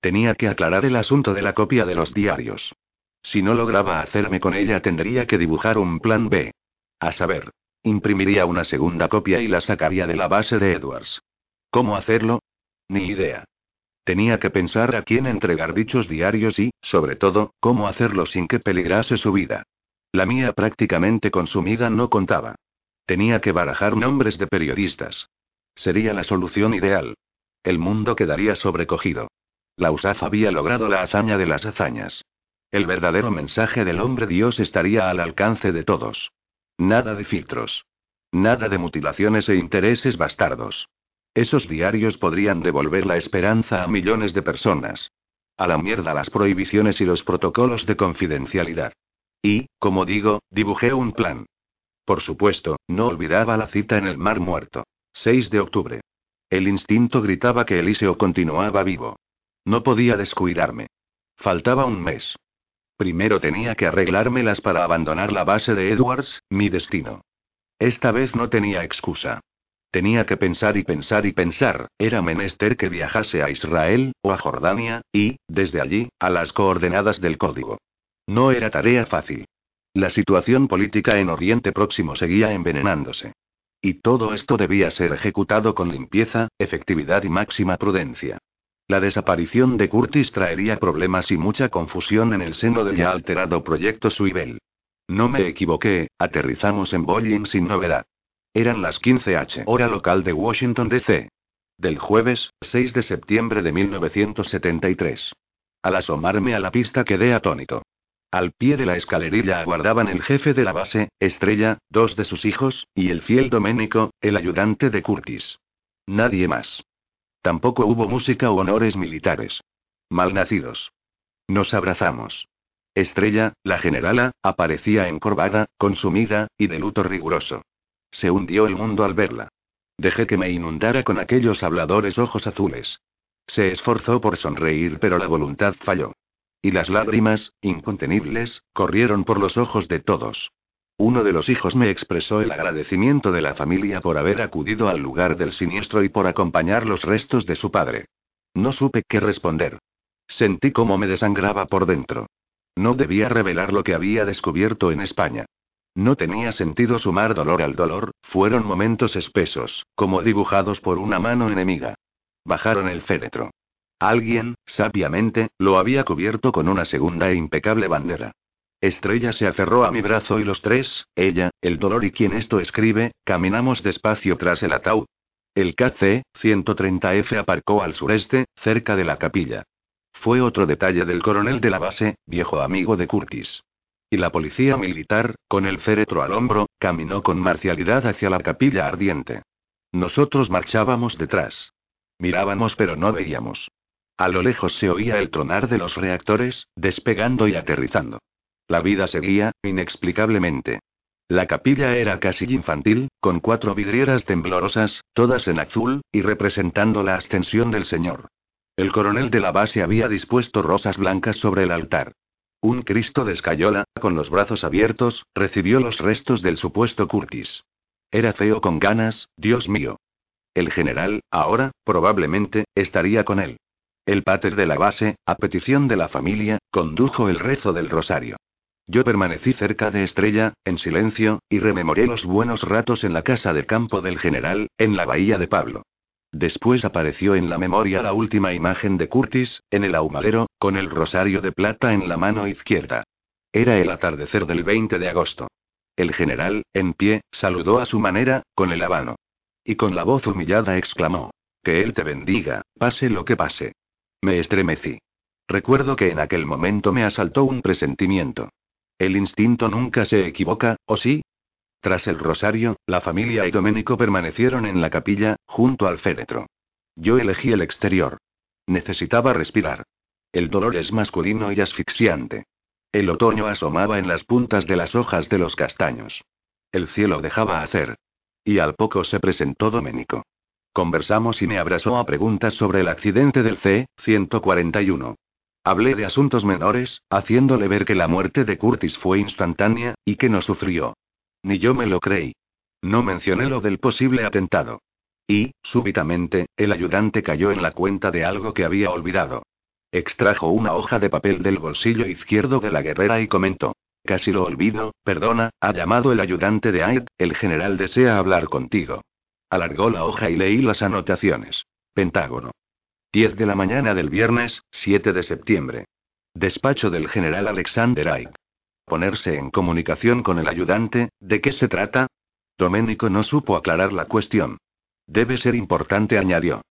Tenía 0.00 0.36
que 0.36 0.46
aclarar 0.46 0.84
el 0.84 0.94
asunto 0.94 1.34
de 1.34 1.42
la 1.42 1.52
copia 1.52 1.84
de 1.84 1.96
los 1.96 2.14
diarios. 2.14 2.76
Si 3.24 3.42
no 3.42 3.54
lograba 3.54 4.02
hacerme 4.02 4.38
con 4.38 4.54
ella 4.54 4.80
tendría 4.80 5.26
que 5.26 5.36
dibujar 5.36 5.78
un 5.78 5.98
plan 5.98 6.28
B. 6.28 6.52
A 7.00 7.10
saber, 7.10 7.50
imprimiría 7.82 8.46
una 8.46 8.62
segunda 8.62 9.08
copia 9.08 9.40
y 9.40 9.48
la 9.48 9.62
sacaría 9.62 10.06
de 10.06 10.14
la 10.14 10.28
base 10.28 10.60
de 10.60 10.74
Edwards. 10.74 11.20
¿Cómo 11.70 11.96
hacerlo? 11.96 12.38
Ni 12.86 13.08
idea. 13.08 13.46
Tenía 14.10 14.40
que 14.40 14.50
pensar 14.50 14.96
a 14.96 15.02
quién 15.02 15.28
entregar 15.28 15.72
dichos 15.72 16.08
diarios 16.08 16.58
y, 16.58 16.72
sobre 16.82 17.14
todo, 17.14 17.54
cómo 17.60 17.86
hacerlo 17.86 18.26
sin 18.26 18.48
que 18.48 18.58
peligrase 18.58 19.16
su 19.18 19.30
vida. 19.30 19.62
La 20.10 20.26
mía 20.26 20.52
prácticamente 20.52 21.30
consumida 21.30 21.90
no 21.90 22.10
contaba. 22.10 22.56
Tenía 23.06 23.40
que 23.40 23.52
barajar 23.52 23.96
nombres 23.96 24.36
de 24.36 24.48
periodistas. 24.48 25.28
Sería 25.76 26.12
la 26.12 26.24
solución 26.24 26.74
ideal. 26.74 27.14
El 27.62 27.78
mundo 27.78 28.16
quedaría 28.16 28.56
sobrecogido. 28.56 29.28
La 29.76 29.92
USAF 29.92 30.24
había 30.24 30.50
logrado 30.50 30.88
la 30.88 31.02
hazaña 31.02 31.38
de 31.38 31.46
las 31.46 31.64
hazañas. 31.64 32.24
El 32.72 32.86
verdadero 32.86 33.30
mensaje 33.30 33.84
del 33.84 34.00
hombre 34.00 34.26
Dios 34.26 34.58
estaría 34.58 35.08
al 35.08 35.20
alcance 35.20 35.70
de 35.70 35.84
todos. 35.84 36.32
Nada 36.78 37.14
de 37.14 37.24
filtros. 37.24 37.84
Nada 38.32 38.68
de 38.68 38.78
mutilaciones 38.78 39.48
e 39.48 39.54
intereses 39.54 40.16
bastardos. 40.16 40.88
Esos 41.34 41.68
diarios 41.68 42.18
podrían 42.18 42.60
devolver 42.60 43.06
la 43.06 43.16
esperanza 43.16 43.84
a 43.84 43.86
millones 43.86 44.34
de 44.34 44.42
personas. 44.42 45.10
A 45.56 45.66
la 45.66 45.78
mierda 45.78 46.14
las 46.14 46.30
prohibiciones 46.30 47.00
y 47.00 47.04
los 47.04 47.22
protocolos 47.22 47.86
de 47.86 47.96
confidencialidad. 47.96 48.92
Y, 49.42 49.66
como 49.78 50.04
digo, 50.04 50.40
dibujé 50.50 50.92
un 50.92 51.12
plan. 51.12 51.46
Por 52.04 52.22
supuesto, 52.22 52.76
no 52.88 53.06
olvidaba 53.06 53.56
la 53.56 53.68
cita 53.68 53.96
en 53.96 54.06
el 54.06 54.18
Mar 54.18 54.40
Muerto. 54.40 54.84
6 55.12 55.50
de 55.50 55.60
octubre. 55.60 56.00
El 56.50 56.66
instinto 56.66 57.22
gritaba 57.22 57.64
que 57.64 57.78
Eliseo 57.78 58.18
continuaba 58.18 58.82
vivo. 58.82 59.16
No 59.64 59.82
podía 59.82 60.16
descuidarme. 60.16 60.88
Faltaba 61.36 61.84
un 61.84 62.02
mes. 62.02 62.36
Primero 62.96 63.40
tenía 63.40 63.76
que 63.76 63.86
arreglármelas 63.86 64.60
para 64.60 64.84
abandonar 64.84 65.32
la 65.32 65.44
base 65.44 65.74
de 65.74 65.92
Edwards, 65.92 66.40
mi 66.50 66.68
destino. 66.68 67.22
Esta 67.78 68.12
vez 68.12 68.34
no 68.34 68.50
tenía 68.50 68.84
excusa. 68.84 69.40
Tenía 69.90 70.24
que 70.24 70.36
pensar 70.36 70.76
y 70.76 70.84
pensar 70.84 71.26
y 71.26 71.32
pensar, 71.32 71.88
era 71.98 72.22
menester 72.22 72.76
que 72.76 72.88
viajase 72.88 73.42
a 73.42 73.50
Israel, 73.50 74.12
o 74.22 74.32
a 74.32 74.38
Jordania, 74.38 75.02
y, 75.12 75.38
desde 75.48 75.80
allí, 75.80 76.08
a 76.20 76.30
las 76.30 76.52
coordenadas 76.52 77.20
del 77.20 77.38
código. 77.38 77.78
No 78.26 78.52
era 78.52 78.70
tarea 78.70 79.06
fácil. 79.06 79.46
La 79.92 80.10
situación 80.10 80.68
política 80.68 81.18
en 81.18 81.28
Oriente 81.28 81.72
Próximo 81.72 82.14
seguía 82.14 82.52
envenenándose. 82.52 83.32
Y 83.82 83.94
todo 83.94 84.34
esto 84.34 84.56
debía 84.56 84.90
ser 84.92 85.12
ejecutado 85.12 85.74
con 85.74 85.90
limpieza, 85.90 86.48
efectividad 86.58 87.24
y 87.24 87.28
máxima 87.28 87.76
prudencia. 87.76 88.38
La 88.86 89.00
desaparición 89.00 89.76
de 89.76 89.88
Curtis 89.88 90.30
traería 90.30 90.78
problemas 90.78 91.30
y 91.32 91.36
mucha 91.36 91.68
confusión 91.68 92.34
en 92.34 92.42
el 92.42 92.54
seno 92.54 92.84
del 92.84 92.96
ya 92.96 93.10
alterado 93.10 93.64
proyecto 93.64 94.10
Suibel. 94.10 94.58
No 95.08 95.28
me 95.28 95.48
equivoqué, 95.48 96.08
aterrizamos 96.18 96.92
en 96.92 97.04
Bolling 97.04 97.46
sin 97.46 97.66
novedad. 97.66 98.04
Eran 98.52 98.82
las 98.82 99.00
15h 99.00 99.62
hora 99.66 99.86
local 99.86 100.24
de 100.24 100.32
Washington, 100.32 100.88
D.C. 100.88 101.28
Del 101.78 101.98
jueves, 101.98 102.50
6 102.60 102.92
de 102.92 103.02
septiembre 103.02 103.62
de 103.62 103.72
1973. 103.72 105.32
Al 105.82 105.96
asomarme 105.96 106.54
a 106.54 106.58
la 106.58 106.72
pista 106.72 107.04
quedé 107.04 107.32
atónito. 107.32 107.82
Al 108.32 108.52
pie 108.52 108.76
de 108.76 108.86
la 108.86 108.96
escalerilla 108.96 109.60
aguardaban 109.60 110.08
el 110.08 110.22
jefe 110.22 110.52
de 110.52 110.64
la 110.64 110.72
base, 110.72 111.08
Estrella, 111.20 111.78
dos 111.90 112.16
de 112.16 112.24
sus 112.24 112.44
hijos, 112.44 112.86
y 112.94 113.10
el 113.10 113.22
fiel 113.22 113.50
Doménico, 113.50 114.10
el 114.20 114.36
ayudante 114.36 114.90
de 114.90 115.02
Curtis. 115.02 115.58
Nadie 116.06 116.48
más. 116.48 116.82
Tampoco 117.42 117.86
hubo 117.86 118.08
música 118.08 118.50
u 118.50 118.58
honores 118.58 118.96
militares. 118.96 119.60
Malnacidos. 120.10 120.90
Nos 121.48 121.72
abrazamos. 121.72 122.46
Estrella, 122.94 123.54
la 123.62 123.78
generala, 123.78 124.32
aparecía 124.42 125.08
encorvada, 125.08 125.66
consumida, 125.78 126.48
y 126.58 126.66
de 126.66 126.78
luto 126.78 127.02
riguroso. 127.04 127.62
Se 128.10 128.30
hundió 128.30 128.66
el 128.66 128.76
mundo 128.76 129.04
al 129.04 129.14
verla. 129.14 129.48
Dejé 129.98 130.26
que 130.26 130.36
me 130.36 130.50
inundara 130.50 131.02
con 131.02 131.18
aquellos 131.18 131.62
habladores 131.62 132.18
ojos 132.18 132.46
azules. 132.46 133.00
Se 133.46 133.70
esforzó 133.72 134.20
por 134.20 134.36
sonreír, 134.36 134.98
pero 135.00 135.18
la 135.18 135.26
voluntad 135.26 135.74
falló. 135.80 136.12
Y 136.62 136.70
las 136.72 136.88
lágrimas, 136.88 137.52
incontenibles, 137.62 138.62
corrieron 138.72 139.24
por 139.24 139.38
los 139.38 139.56
ojos 139.56 139.88
de 139.88 140.00
todos. 140.00 140.50
Uno 140.98 141.24
de 141.24 141.32
los 141.32 141.48
hijos 141.48 141.74
me 141.74 141.90
expresó 141.90 142.42
el 142.42 142.52
agradecimiento 142.52 143.32
de 143.32 143.40
la 143.40 143.54
familia 143.54 144.02
por 144.02 144.18
haber 144.18 144.42
acudido 144.42 144.88
al 144.88 145.00
lugar 145.00 145.38
del 145.38 145.52
siniestro 145.52 146.04
y 146.04 146.10
por 146.10 146.26
acompañar 146.26 146.84
los 146.84 147.02
restos 147.02 147.46
de 147.46 147.56
su 147.56 147.70
padre. 147.70 148.06
No 148.54 148.72
supe 148.72 149.02
qué 149.08 149.18
responder. 149.18 149.78
Sentí 150.28 150.72
cómo 150.72 150.98
me 150.98 151.06
desangraba 151.06 151.66
por 151.66 151.86
dentro. 151.86 152.26
No 152.76 152.94
debía 152.94 153.28
revelar 153.28 153.72
lo 153.72 153.82
que 153.82 153.94
había 153.94 154.24
descubierto 154.24 154.92
en 154.92 155.00
España. 155.00 155.46
No 155.94 156.16
tenía 156.16 156.52
sentido 156.52 156.98
sumar 156.98 157.34
dolor 157.34 157.62
al 157.62 157.74
dolor, 157.74 158.12
fueron 158.22 158.64
momentos 158.64 159.16
espesos, 159.16 159.86
como 159.94 160.22
dibujados 160.22 160.80
por 160.80 160.98
una 160.98 161.18
mano 161.18 161.50
enemiga. 161.50 161.94
Bajaron 162.44 162.88
el 162.88 163.02
féretro. 163.02 163.50
Alguien, 163.98 164.54
sabiamente, 164.66 165.48
lo 165.58 165.78
había 165.78 166.04
cubierto 166.04 166.52
con 166.52 166.68
una 166.68 166.84
segunda 166.84 167.30
e 167.30 167.34
impecable 167.34 167.86
bandera. 167.86 168.32
Estrella 168.80 169.34
se 169.34 169.46
aferró 169.46 169.84
a 169.84 169.90
mi 169.90 170.00
brazo 170.00 170.40
y 170.40 170.44
los 170.44 170.62
tres, 170.62 171.04
ella, 171.14 171.50
el 171.60 171.78
dolor 171.78 172.04
y 172.04 172.12
quien 172.12 172.32
esto 172.32 172.60
escribe, 172.60 173.12
caminamos 173.24 173.82
despacio 173.82 174.38
tras 174.38 174.62
el 174.62 174.72
ataúd. 174.72 175.04
El 175.54 175.76
KC-130F 175.76 177.36
aparcó 177.36 177.82
al 177.82 177.94
sureste, 177.94 178.46
cerca 178.62 178.96
de 178.96 179.04
la 179.04 179.16
capilla. 179.16 179.64
Fue 180.12 180.40
otro 180.40 180.64
detalle 180.64 181.04
del 181.04 181.22
coronel 181.22 181.60
de 181.60 181.70
la 181.70 181.78
base, 181.78 182.16
viejo 182.26 182.60
amigo 182.60 182.96
de 182.96 183.06
Curtis. 183.06 183.62
Y 184.10 184.16
la 184.16 184.30
policía 184.30 184.76
militar, 184.76 185.36
con 185.46 185.66
el 185.66 185.78
féretro 185.78 186.22
al 186.22 186.32
hombro, 186.32 186.66
caminó 186.80 187.22
con 187.22 187.38
marcialidad 187.38 188.06
hacia 188.08 188.28
la 188.28 188.40
capilla 188.40 188.88
ardiente. 188.88 189.42
Nosotros 189.92 190.50
marchábamos 190.50 191.16
detrás. 191.16 191.72
Mirábamos 192.18 192.74
pero 192.74 192.96
no 192.96 193.12
veíamos. 193.12 193.68
A 194.18 194.28
lo 194.28 194.42
lejos 194.42 194.76
se 194.78 194.90
oía 194.90 195.18
el 195.18 195.30
tronar 195.30 195.68
de 195.68 195.78
los 195.78 195.96
reactores, 195.96 196.66
despegando 196.76 197.48
y 197.48 197.54
aterrizando. 197.54 198.18
La 198.68 198.82
vida 198.82 199.06
seguía, 199.06 199.52
inexplicablemente. 199.62 200.80
La 201.28 201.46
capilla 201.46 201.96
era 201.96 202.18
casi 202.18 202.44
infantil, 202.46 203.08
con 203.20 203.38
cuatro 203.38 203.74
vidrieras 203.76 204.24
temblorosas, 204.24 205.00
todas 205.14 205.46
en 205.46 205.60
azul, 205.60 206.02
y 206.10 206.22
representando 206.22 207.04
la 207.04 207.14
ascensión 207.14 207.70
del 207.70 207.84
Señor. 207.84 208.26
El 208.76 208.90
coronel 208.90 209.30
de 209.30 209.38
la 209.38 209.52
base 209.52 209.82
había 209.82 210.08
dispuesto 210.08 210.62
rosas 210.62 210.98
blancas 210.98 211.36
sobre 211.36 211.62
el 211.62 211.70
altar. 211.70 212.12
Un 212.62 212.82
Cristo 212.82 213.24
de 213.24 213.32
escayola, 213.32 213.84
con 214.00 214.14
los 214.14 214.28
brazos 214.28 214.64
abiertos, 214.64 215.24
recibió 215.34 215.80
los 215.80 215.98
restos 215.98 216.42
del 216.42 216.58
supuesto 216.58 217.08
Curtis. 217.08 217.64
Era 218.10 218.34
feo 218.34 218.60
con 218.60 218.78
ganas, 218.78 219.28
Dios 219.36 219.66
mío. 219.66 219.96
El 220.52 220.70
general, 220.70 221.22
ahora, 221.30 221.70
probablemente, 221.84 222.64
estaría 222.74 223.24
con 223.24 223.40
él. 223.40 223.56
El 224.04 224.24
pater 224.24 224.56
de 224.56 224.66
la 224.66 224.76
base, 224.76 225.16
a 225.24 225.36
petición 225.36 225.88
de 225.88 225.96
la 225.96 226.08
familia, 226.08 226.58
condujo 226.70 227.30
el 227.30 227.38
rezo 227.38 227.72
del 227.72 227.88
rosario. 227.88 228.36
Yo 228.86 229.04
permanecí 229.04 229.54
cerca 229.54 229.90
de 229.90 230.04
Estrella, 230.04 230.52
en 230.64 230.76
silencio, 230.76 231.38
y 231.48 231.60
rememoré 231.60 232.06
los 232.06 232.24
buenos 232.24 232.62
ratos 232.62 233.04
en 233.04 233.14
la 233.14 233.22
casa 233.22 233.54
de 233.54 233.64
campo 233.64 234.02
del 234.02 234.18
general, 234.18 234.68
en 234.76 234.96
la 234.96 235.06
bahía 235.06 235.38
de 235.38 235.48
Pablo. 235.48 235.84
Después 236.32 236.84
apareció 236.84 237.34
en 237.34 237.50
la 237.50 237.58
memoria 237.58 238.02
la 238.02 238.12
última 238.12 238.52
imagen 238.52 238.96
de 238.96 239.08
Curtis, 239.08 239.62
en 239.70 239.84
el 239.84 239.94
ahumadero, 239.94 240.46
con 240.58 240.76
el 240.76 240.88
rosario 240.88 241.40
de 241.40 241.52
plata 241.52 241.92
en 241.92 242.08
la 242.08 242.16
mano 242.16 242.46
izquierda. 242.46 243.04
Era 243.52 243.78
el 243.78 243.90
atardecer 243.90 244.46
del 244.46 244.62
20 244.62 244.98
de 244.98 245.08
agosto. 245.08 245.48
El 245.96 246.14
general, 246.14 246.62
en 246.72 246.94
pie, 246.94 247.22
saludó 247.32 247.80
a 247.80 247.86
su 247.86 247.98
manera, 247.98 248.44
con 248.54 248.70
el 248.70 248.82
habano. 248.82 249.16
Y 249.64 249.74
con 249.74 249.94
la 249.96 250.04
voz 250.04 250.26
humillada 250.26 250.78
exclamó: 250.78 251.30
Que 251.64 251.82
él 251.82 251.94
te 251.94 252.04
bendiga, 252.04 252.62
pase 252.78 253.10
lo 253.10 253.24
que 253.24 253.36
pase. 253.36 253.72
Me 254.22 254.38
estremecí. 254.38 254.98
Recuerdo 255.48 255.96
que 255.96 256.10
en 256.10 256.20
aquel 256.20 256.46
momento 256.46 256.92
me 256.92 257.02
asaltó 257.02 257.44
un 257.44 257.60
presentimiento. 257.60 258.50
El 258.98 259.16
instinto 259.16 259.68
nunca 259.68 260.04
se 260.04 260.26
equivoca, 260.26 260.76
¿o 260.86 260.96
sí? 260.96 261.22
Tras 261.80 262.06
el 262.06 262.18
rosario, 262.18 262.76
la 262.86 263.00
familia 263.00 263.46
y 263.46 263.50
Domenico 263.50 263.96
permanecieron 263.96 264.66
en 264.66 264.80
la 264.80 264.90
capilla, 264.90 265.36
junto 265.46 265.86
al 265.86 265.98
féretro. 265.98 266.46
Yo 266.94 267.18
elegí 267.18 267.52
el 267.52 267.62
exterior. 267.62 268.18
Necesitaba 268.66 269.32
respirar. 269.32 269.84
El 270.32 270.50
dolor 270.50 270.76
es 270.76 270.92
masculino 270.92 271.50
y 271.52 271.60
asfixiante. 271.60 272.44
El 272.92 273.08
otoño 273.08 273.46
asomaba 273.46 273.98
en 273.98 274.08
las 274.08 274.24
puntas 274.24 274.66
de 274.66 274.76
las 274.76 274.94
hojas 274.94 275.28
de 275.28 275.38
los 275.38 275.56
castaños. 275.56 276.22
El 276.70 276.88
cielo 276.88 277.20
dejaba 277.20 277.62
hacer. 277.62 277.96
Y 278.44 278.58
al 278.58 278.74
poco 278.74 279.04
se 279.04 279.18
presentó 279.18 279.70
Domenico. 279.70 280.24
Conversamos 280.72 281.40
y 281.42 281.46
me 281.46 281.58
abrazó 281.58 281.98
a 281.98 282.06
preguntas 282.06 282.54
sobre 282.54 282.80
el 282.80 282.88
accidente 282.88 283.42
del 283.42 283.58
C-141. 283.58 285.16
Hablé 285.64 285.94
de 285.94 286.04
asuntos 286.04 286.44
menores, 286.44 287.02
haciéndole 287.10 287.68
ver 287.68 287.84
que 287.84 287.94
la 287.94 288.08
muerte 288.08 288.44
de 288.44 288.56
Curtis 288.56 288.96
fue 288.98 289.18
instantánea, 289.18 289.94
y 290.04 290.16
que 290.16 290.28
no 290.28 290.42
sufrió. 290.42 290.94
Ni 291.42 291.58
yo 291.58 291.74
me 291.74 291.86
lo 291.86 292.00
creí. 292.00 292.34
No 292.82 293.02
mencioné 293.02 293.46
lo 293.46 293.60
del 293.60 293.78
posible 293.78 294.24
atentado. 294.24 294.80
Y, 295.26 295.52
súbitamente, 295.62 296.46
el 296.56 296.72
ayudante 296.72 297.22
cayó 297.22 297.52
en 297.52 297.62
la 297.62 297.72
cuenta 297.72 298.10
de 298.10 298.24
algo 298.24 298.52
que 298.52 298.64
había 298.64 298.90
olvidado. 298.90 299.42
Extrajo 299.92 300.48
una 300.48 300.74
hoja 300.74 300.98
de 300.98 301.10
papel 301.10 301.42
del 301.42 301.58
bolsillo 301.58 302.06
izquierdo 302.06 302.60
de 302.60 302.70
la 302.70 302.82
guerrera 302.82 303.20
y 303.20 303.28
comentó. 303.28 303.74
Casi 304.04 304.32
lo 304.32 304.44
olvido, 304.44 304.94
perdona, 305.04 305.50
ha 305.60 305.72
llamado 305.72 306.12
el 306.12 306.20
ayudante 306.20 306.72
de 306.72 306.82
Aed, 306.82 307.06
el 307.18 307.36
general 307.36 307.76
desea 307.76 308.18
hablar 308.18 308.48
contigo. 308.48 309.02
Alargó 309.50 309.90
la 309.90 310.04
hoja 310.04 310.30
y 310.30 310.36
leí 310.36 310.62
las 310.62 310.82
anotaciones. 310.82 311.64
Pentágono. 311.92 312.52
10 313.12 313.36
de 313.36 313.46
la 313.46 313.56
mañana 313.56 313.94
del 313.94 314.08
viernes, 314.08 314.62
7 314.70 315.12
de 315.12 315.22
septiembre. 315.22 315.84
Despacho 316.34 316.90
del 316.90 317.08
general 317.08 317.48
Alexander 317.48 318.08
Ike. 318.08 318.39
Ponerse 318.90 319.36
en 319.36 319.50
comunicación 319.52 320.24
con 320.24 320.40
el 320.40 320.48
ayudante, 320.48 321.10
¿de 321.20 321.40
qué 321.40 321.52
se 321.52 321.68
trata? 321.68 322.08
Doménico 322.58 323.08
no 323.08 323.22
supo 323.22 323.54
aclarar 323.54 323.92
la 323.92 324.06
cuestión. 324.06 324.58
Debe 325.06 325.38
ser 325.38 325.54
importante, 325.54 326.18
añadió. 326.18 326.62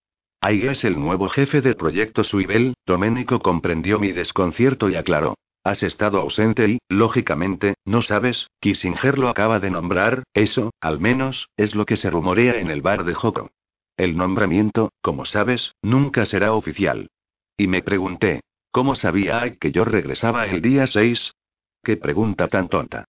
Ike 0.42 0.72
es 0.72 0.84
el 0.84 1.00
nuevo 1.00 1.30
jefe 1.30 1.62
del 1.62 1.76
proyecto 1.76 2.22
Suibel, 2.22 2.74
Doménico 2.84 3.40
comprendió 3.40 3.98
mi 3.98 4.12
desconcierto 4.12 4.90
y 4.90 4.96
aclaró. 4.96 5.38
Has 5.64 5.82
estado 5.82 6.20
ausente 6.20 6.68
y, 6.68 6.78
lógicamente, 6.90 7.76
no 7.86 8.02
sabes, 8.02 8.48
Kissinger 8.60 9.18
lo 9.18 9.30
acaba 9.30 9.58
de 9.58 9.70
nombrar, 9.70 10.24
eso, 10.34 10.72
al 10.82 11.00
menos, 11.00 11.48
es 11.56 11.74
lo 11.74 11.86
que 11.86 11.96
se 11.96 12.10
rumorea 12.10 12.60
en 12.60 12.70
el 12.70 12.82
bar 12.82 13.04
de 13.04 13.14
Joko. 13.14 13.48
El 13.96 14.18
nombramiento, 14.18 14.90
como 15.00 15.24
sabes, 15.24 15.72
nunca 15.80 16.26
será 16.26 16.52
oficial. 16.52 17.08
Y 17.56 17.66
me 17.66 17.80
pregunté, 17.80 18.42
¿cómo 18.72 18.94
sabía 18.94 19.56
que 19.58 19.72
yo 19.72 19.86
regresaba 19.86 20.44
el 20.44 20.60
día 20.60 20.86
6? 20.86 21.32
Qué 21.82 21.96
pregunta 21.96 22.48
tan 22.48 22.68
tonta. 22.68 23.04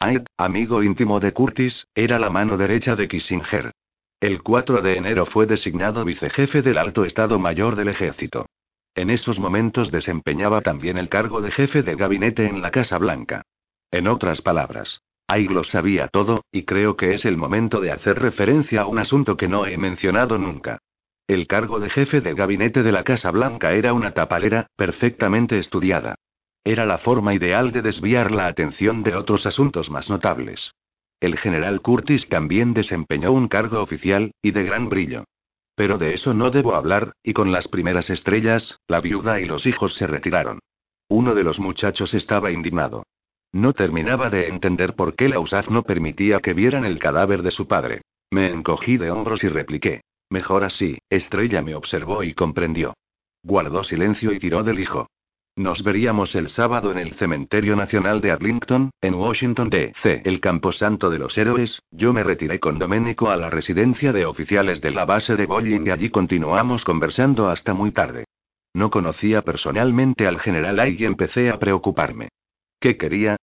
Aid, 0.00 0.22
amigo 0.36 0.82
íntimo 0.82 1.20
de 1.20 1.32
Curtis, 1.32 1.86
era 1.94 2.18
la 2.18 2.30
mano 2.30 2.56
derecha 2.56 2.96
de 2.96 3.08
Kissinger. 3.08 3.72
El 4.20 4.42
4 4.42 4.82
de 4.82 4.96
enero 4.96 5.26
fue 5.26 5.46
designado 5.46 6.04
vicejefe 6.04 6.62
del 6.62 6.78
Alto 6.78 7.04
Estado 7.04 7.38
Mayor 7.38 7.76
del 7.76 7.88
Ejército. 7.88 8.46
En 8.94 9.10
esos 9.10 9.38
momentos 9.38 9.90
desempeñaba 9.90 10.62
también 10.62 10.98
el 10.98 11.08
cargo 11.08 11.40
de 11.40 11.50
jefe 11.50 11.82
de 11.82 11.96
gabinete 11.96 12.46
en 12.46 12.62
la 12.62 12.70
Casa 12.70 12.98
Blanca. 12.98 13.42
En 13.90 14.08
otras 14.08 14.40
palabras, 14.42 15.00
Ahí 15.28 15.48
lo 15.48 15.64
sabía 15.64 16.08
todo, 16.08 16.44
y 16.52 16.64
creo 16.64 16.96
que 16.96 17.14
es 17.14 17.24
el 17.24 17.36
momento 17.36 17.80
de 17.80 17.90
hacer 17.90 18.18
referencia 18.20 18.82
a 18.82 18.86
un 18.86 18.98
asunto 18.98 19.36
que 19.36 19.48
no 19.48 19.66
he 19.66 19.76
mencionado 19.76 20.38
nunca. 20.38 20.78
El 21.26 21.48
cargo 21.48 21.80
de 21.80 21.90
jefe 21.90 22.20
de 22.20 22.34
gabinete 22.34 22.84
de 22.84 22.92
la 22.92 23.02
Casa 23.02 23.32
Blanca 23.32 23.72
era 23.72 23.92
una 23.92 24.12
tapalera, 24.12 24.68
perfectamente 24.76 25.58
estudiada. 25.58 26.14
Era 26.66 26.84
la 26.84 26.98
forma 26.98 27.32
ideal 27.32 27.70
de 27.70 27.80
desviar 27.80 28.32
la 28.32 28.48
atención 28.48 29.04
de 29.04 29.14
otros 29.14 29.46
asuntos 29.46 29.88
más 29.88 30.10
notables. 30.10 30.72
El 31.20 31.38
general 31.38 31.80
Curtis 31.80 32.28
también 32.28 32.74
desempeñó 32.74 33.30
un 33.30 33.46
cargo 33.46 33.80
oficial, 33.80 34.32
y 34.42 34.50
de 34.50 34.64
gran 34.64 34.88
brillo. 34.88 35.26
Pero 35.76 35.96
de 35.96 36.14
eso 36.14 36.34
no 36.34 36.50
debo 36.50 36.74
hablar, 36.74 37.12
y 37.22 37.34
con 37.34 37.52
las 37.52 37.68
primeras 37.68 38.10
estrellas, 38.10 38.80
la 38.88 39.00
viuda 39.00 39.38
y 39.40 39.44
los 39.44 39.64
hijos 39.64 39.94
se 39.94 40.08
retiraron. 40.08 40.58
Uno 41.08 41.36
de 41.36 41.44
los 41.44 41.60
muchachos 41.60 42.12
estaba 42.14 42.50
indignado. 42.50 43.04
No 43.52 43.72
terminaba 43.72 44.28
de 44.28 44.48
entender 44.48 44.96
por 44.96 45.14
qué 45.14 45.28
la 45.28 45.38
USAF 45.38 45.70
no 45.70 45.84
permitía 45.84 46.40
que 46.40 46.52
vieran 46.52 46.84
el 46.84 46.98
cadáver 46.98 47.42
de 47.42 47.52
su 47.52 47.68
padre. 47.68 48.02
Me 48.32 48.50
encogí 48.50 48.96
de 48.96 49.12
hombros 49.12 49.44
y 49.44 49.48
repliqué. 49.48 50.00
Mejor 50.30 50.64
así, 50.64 50.98
Estrella 51.10 51.62
me 51.62 51.76
observó 51.76 52.24
y 52.24 52.34
comprendió. 52.34 52.94
Guardó 53.44 53.84
silencio 53.84 54.32
y 54.32 54.40
tiró 54.40 54.64
del 54.64 54.80
hijo. 54.80 55.06
Nos 55.56 55.82
veríamos 55.82 56.34
el 56.34 56.50
sábado 56.50 56.92
en 56.92 56.98
el 56.98 57.14
Cementerio 57.14 57.76
Nacional 57.76 58.20
de 58.20 58.30
Arlington, 58.30 58.90
en 59.00 59.14
Washington, 59.14 59.70
D.C., 59.70 60.20
el 60.26 60.38
camposanto 60.38 61.08
de 61.08 61.18
los 61.18 61.38
héroes. 61.38 61.80
Yo 61.90 62.12
me 62.12 62.22
retiré 62.22 62.60
con 62.60 62.78
Domenico 62.78 63.30
a 63.30 63.36
la 63.36 63.48
residencia 63.48 64.12
de 64.12 64.26
oficiales 64.26 64.82
de 64.82 64.90
la 64.90 65.06
base 65.06 65.34
de 65.34 65.46
Bolling 65.46 65.86
y 65.86 65.90
allí 65.90 66.10
continuamos 66.10 66.84
conversando 66.84 67.48
hasta 67.48 67.72
muy 67.72 67.90
tarde. 67.90 68.26
No 68.74 68.90
conocía 68.90 69.40
personalmente 69.40 70.26
al 70.26 70.40
general 70.40 70.78
y 70.92 71.06
empecé 71.06 71.48
a 71.48 71.58
preocuparme. 71.58 72.28
¿Qué 72.78 72.98
quería? 72.98 73.36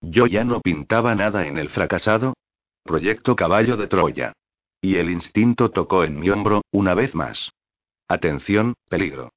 Yo 0.00 0.26
ya 0.26 0.42
no 0.42 0.60
pintaba 0.62 1.14
nada 1.14 1.46
en 1.46 1.58
el 1.58 1.68
fracasado. 1.68 2.34
Proyecto 2.82 3.36
Caballo 3.36 3.76
de 3.76 3.86
Troya. 3.86 4.32
Y 4.80 4.96
el 4.96 5.10
instinto 5.10 5.70
tocó 5.70 6.02
en 6.02 6.18
mi 6.18 6.28
hombro, 6.28 6.62
una 6.72 6.94
vez 6.94 7.14
más. 7.14 7.52
Atención, 8.08 8.74
peligro. 8.88 9.30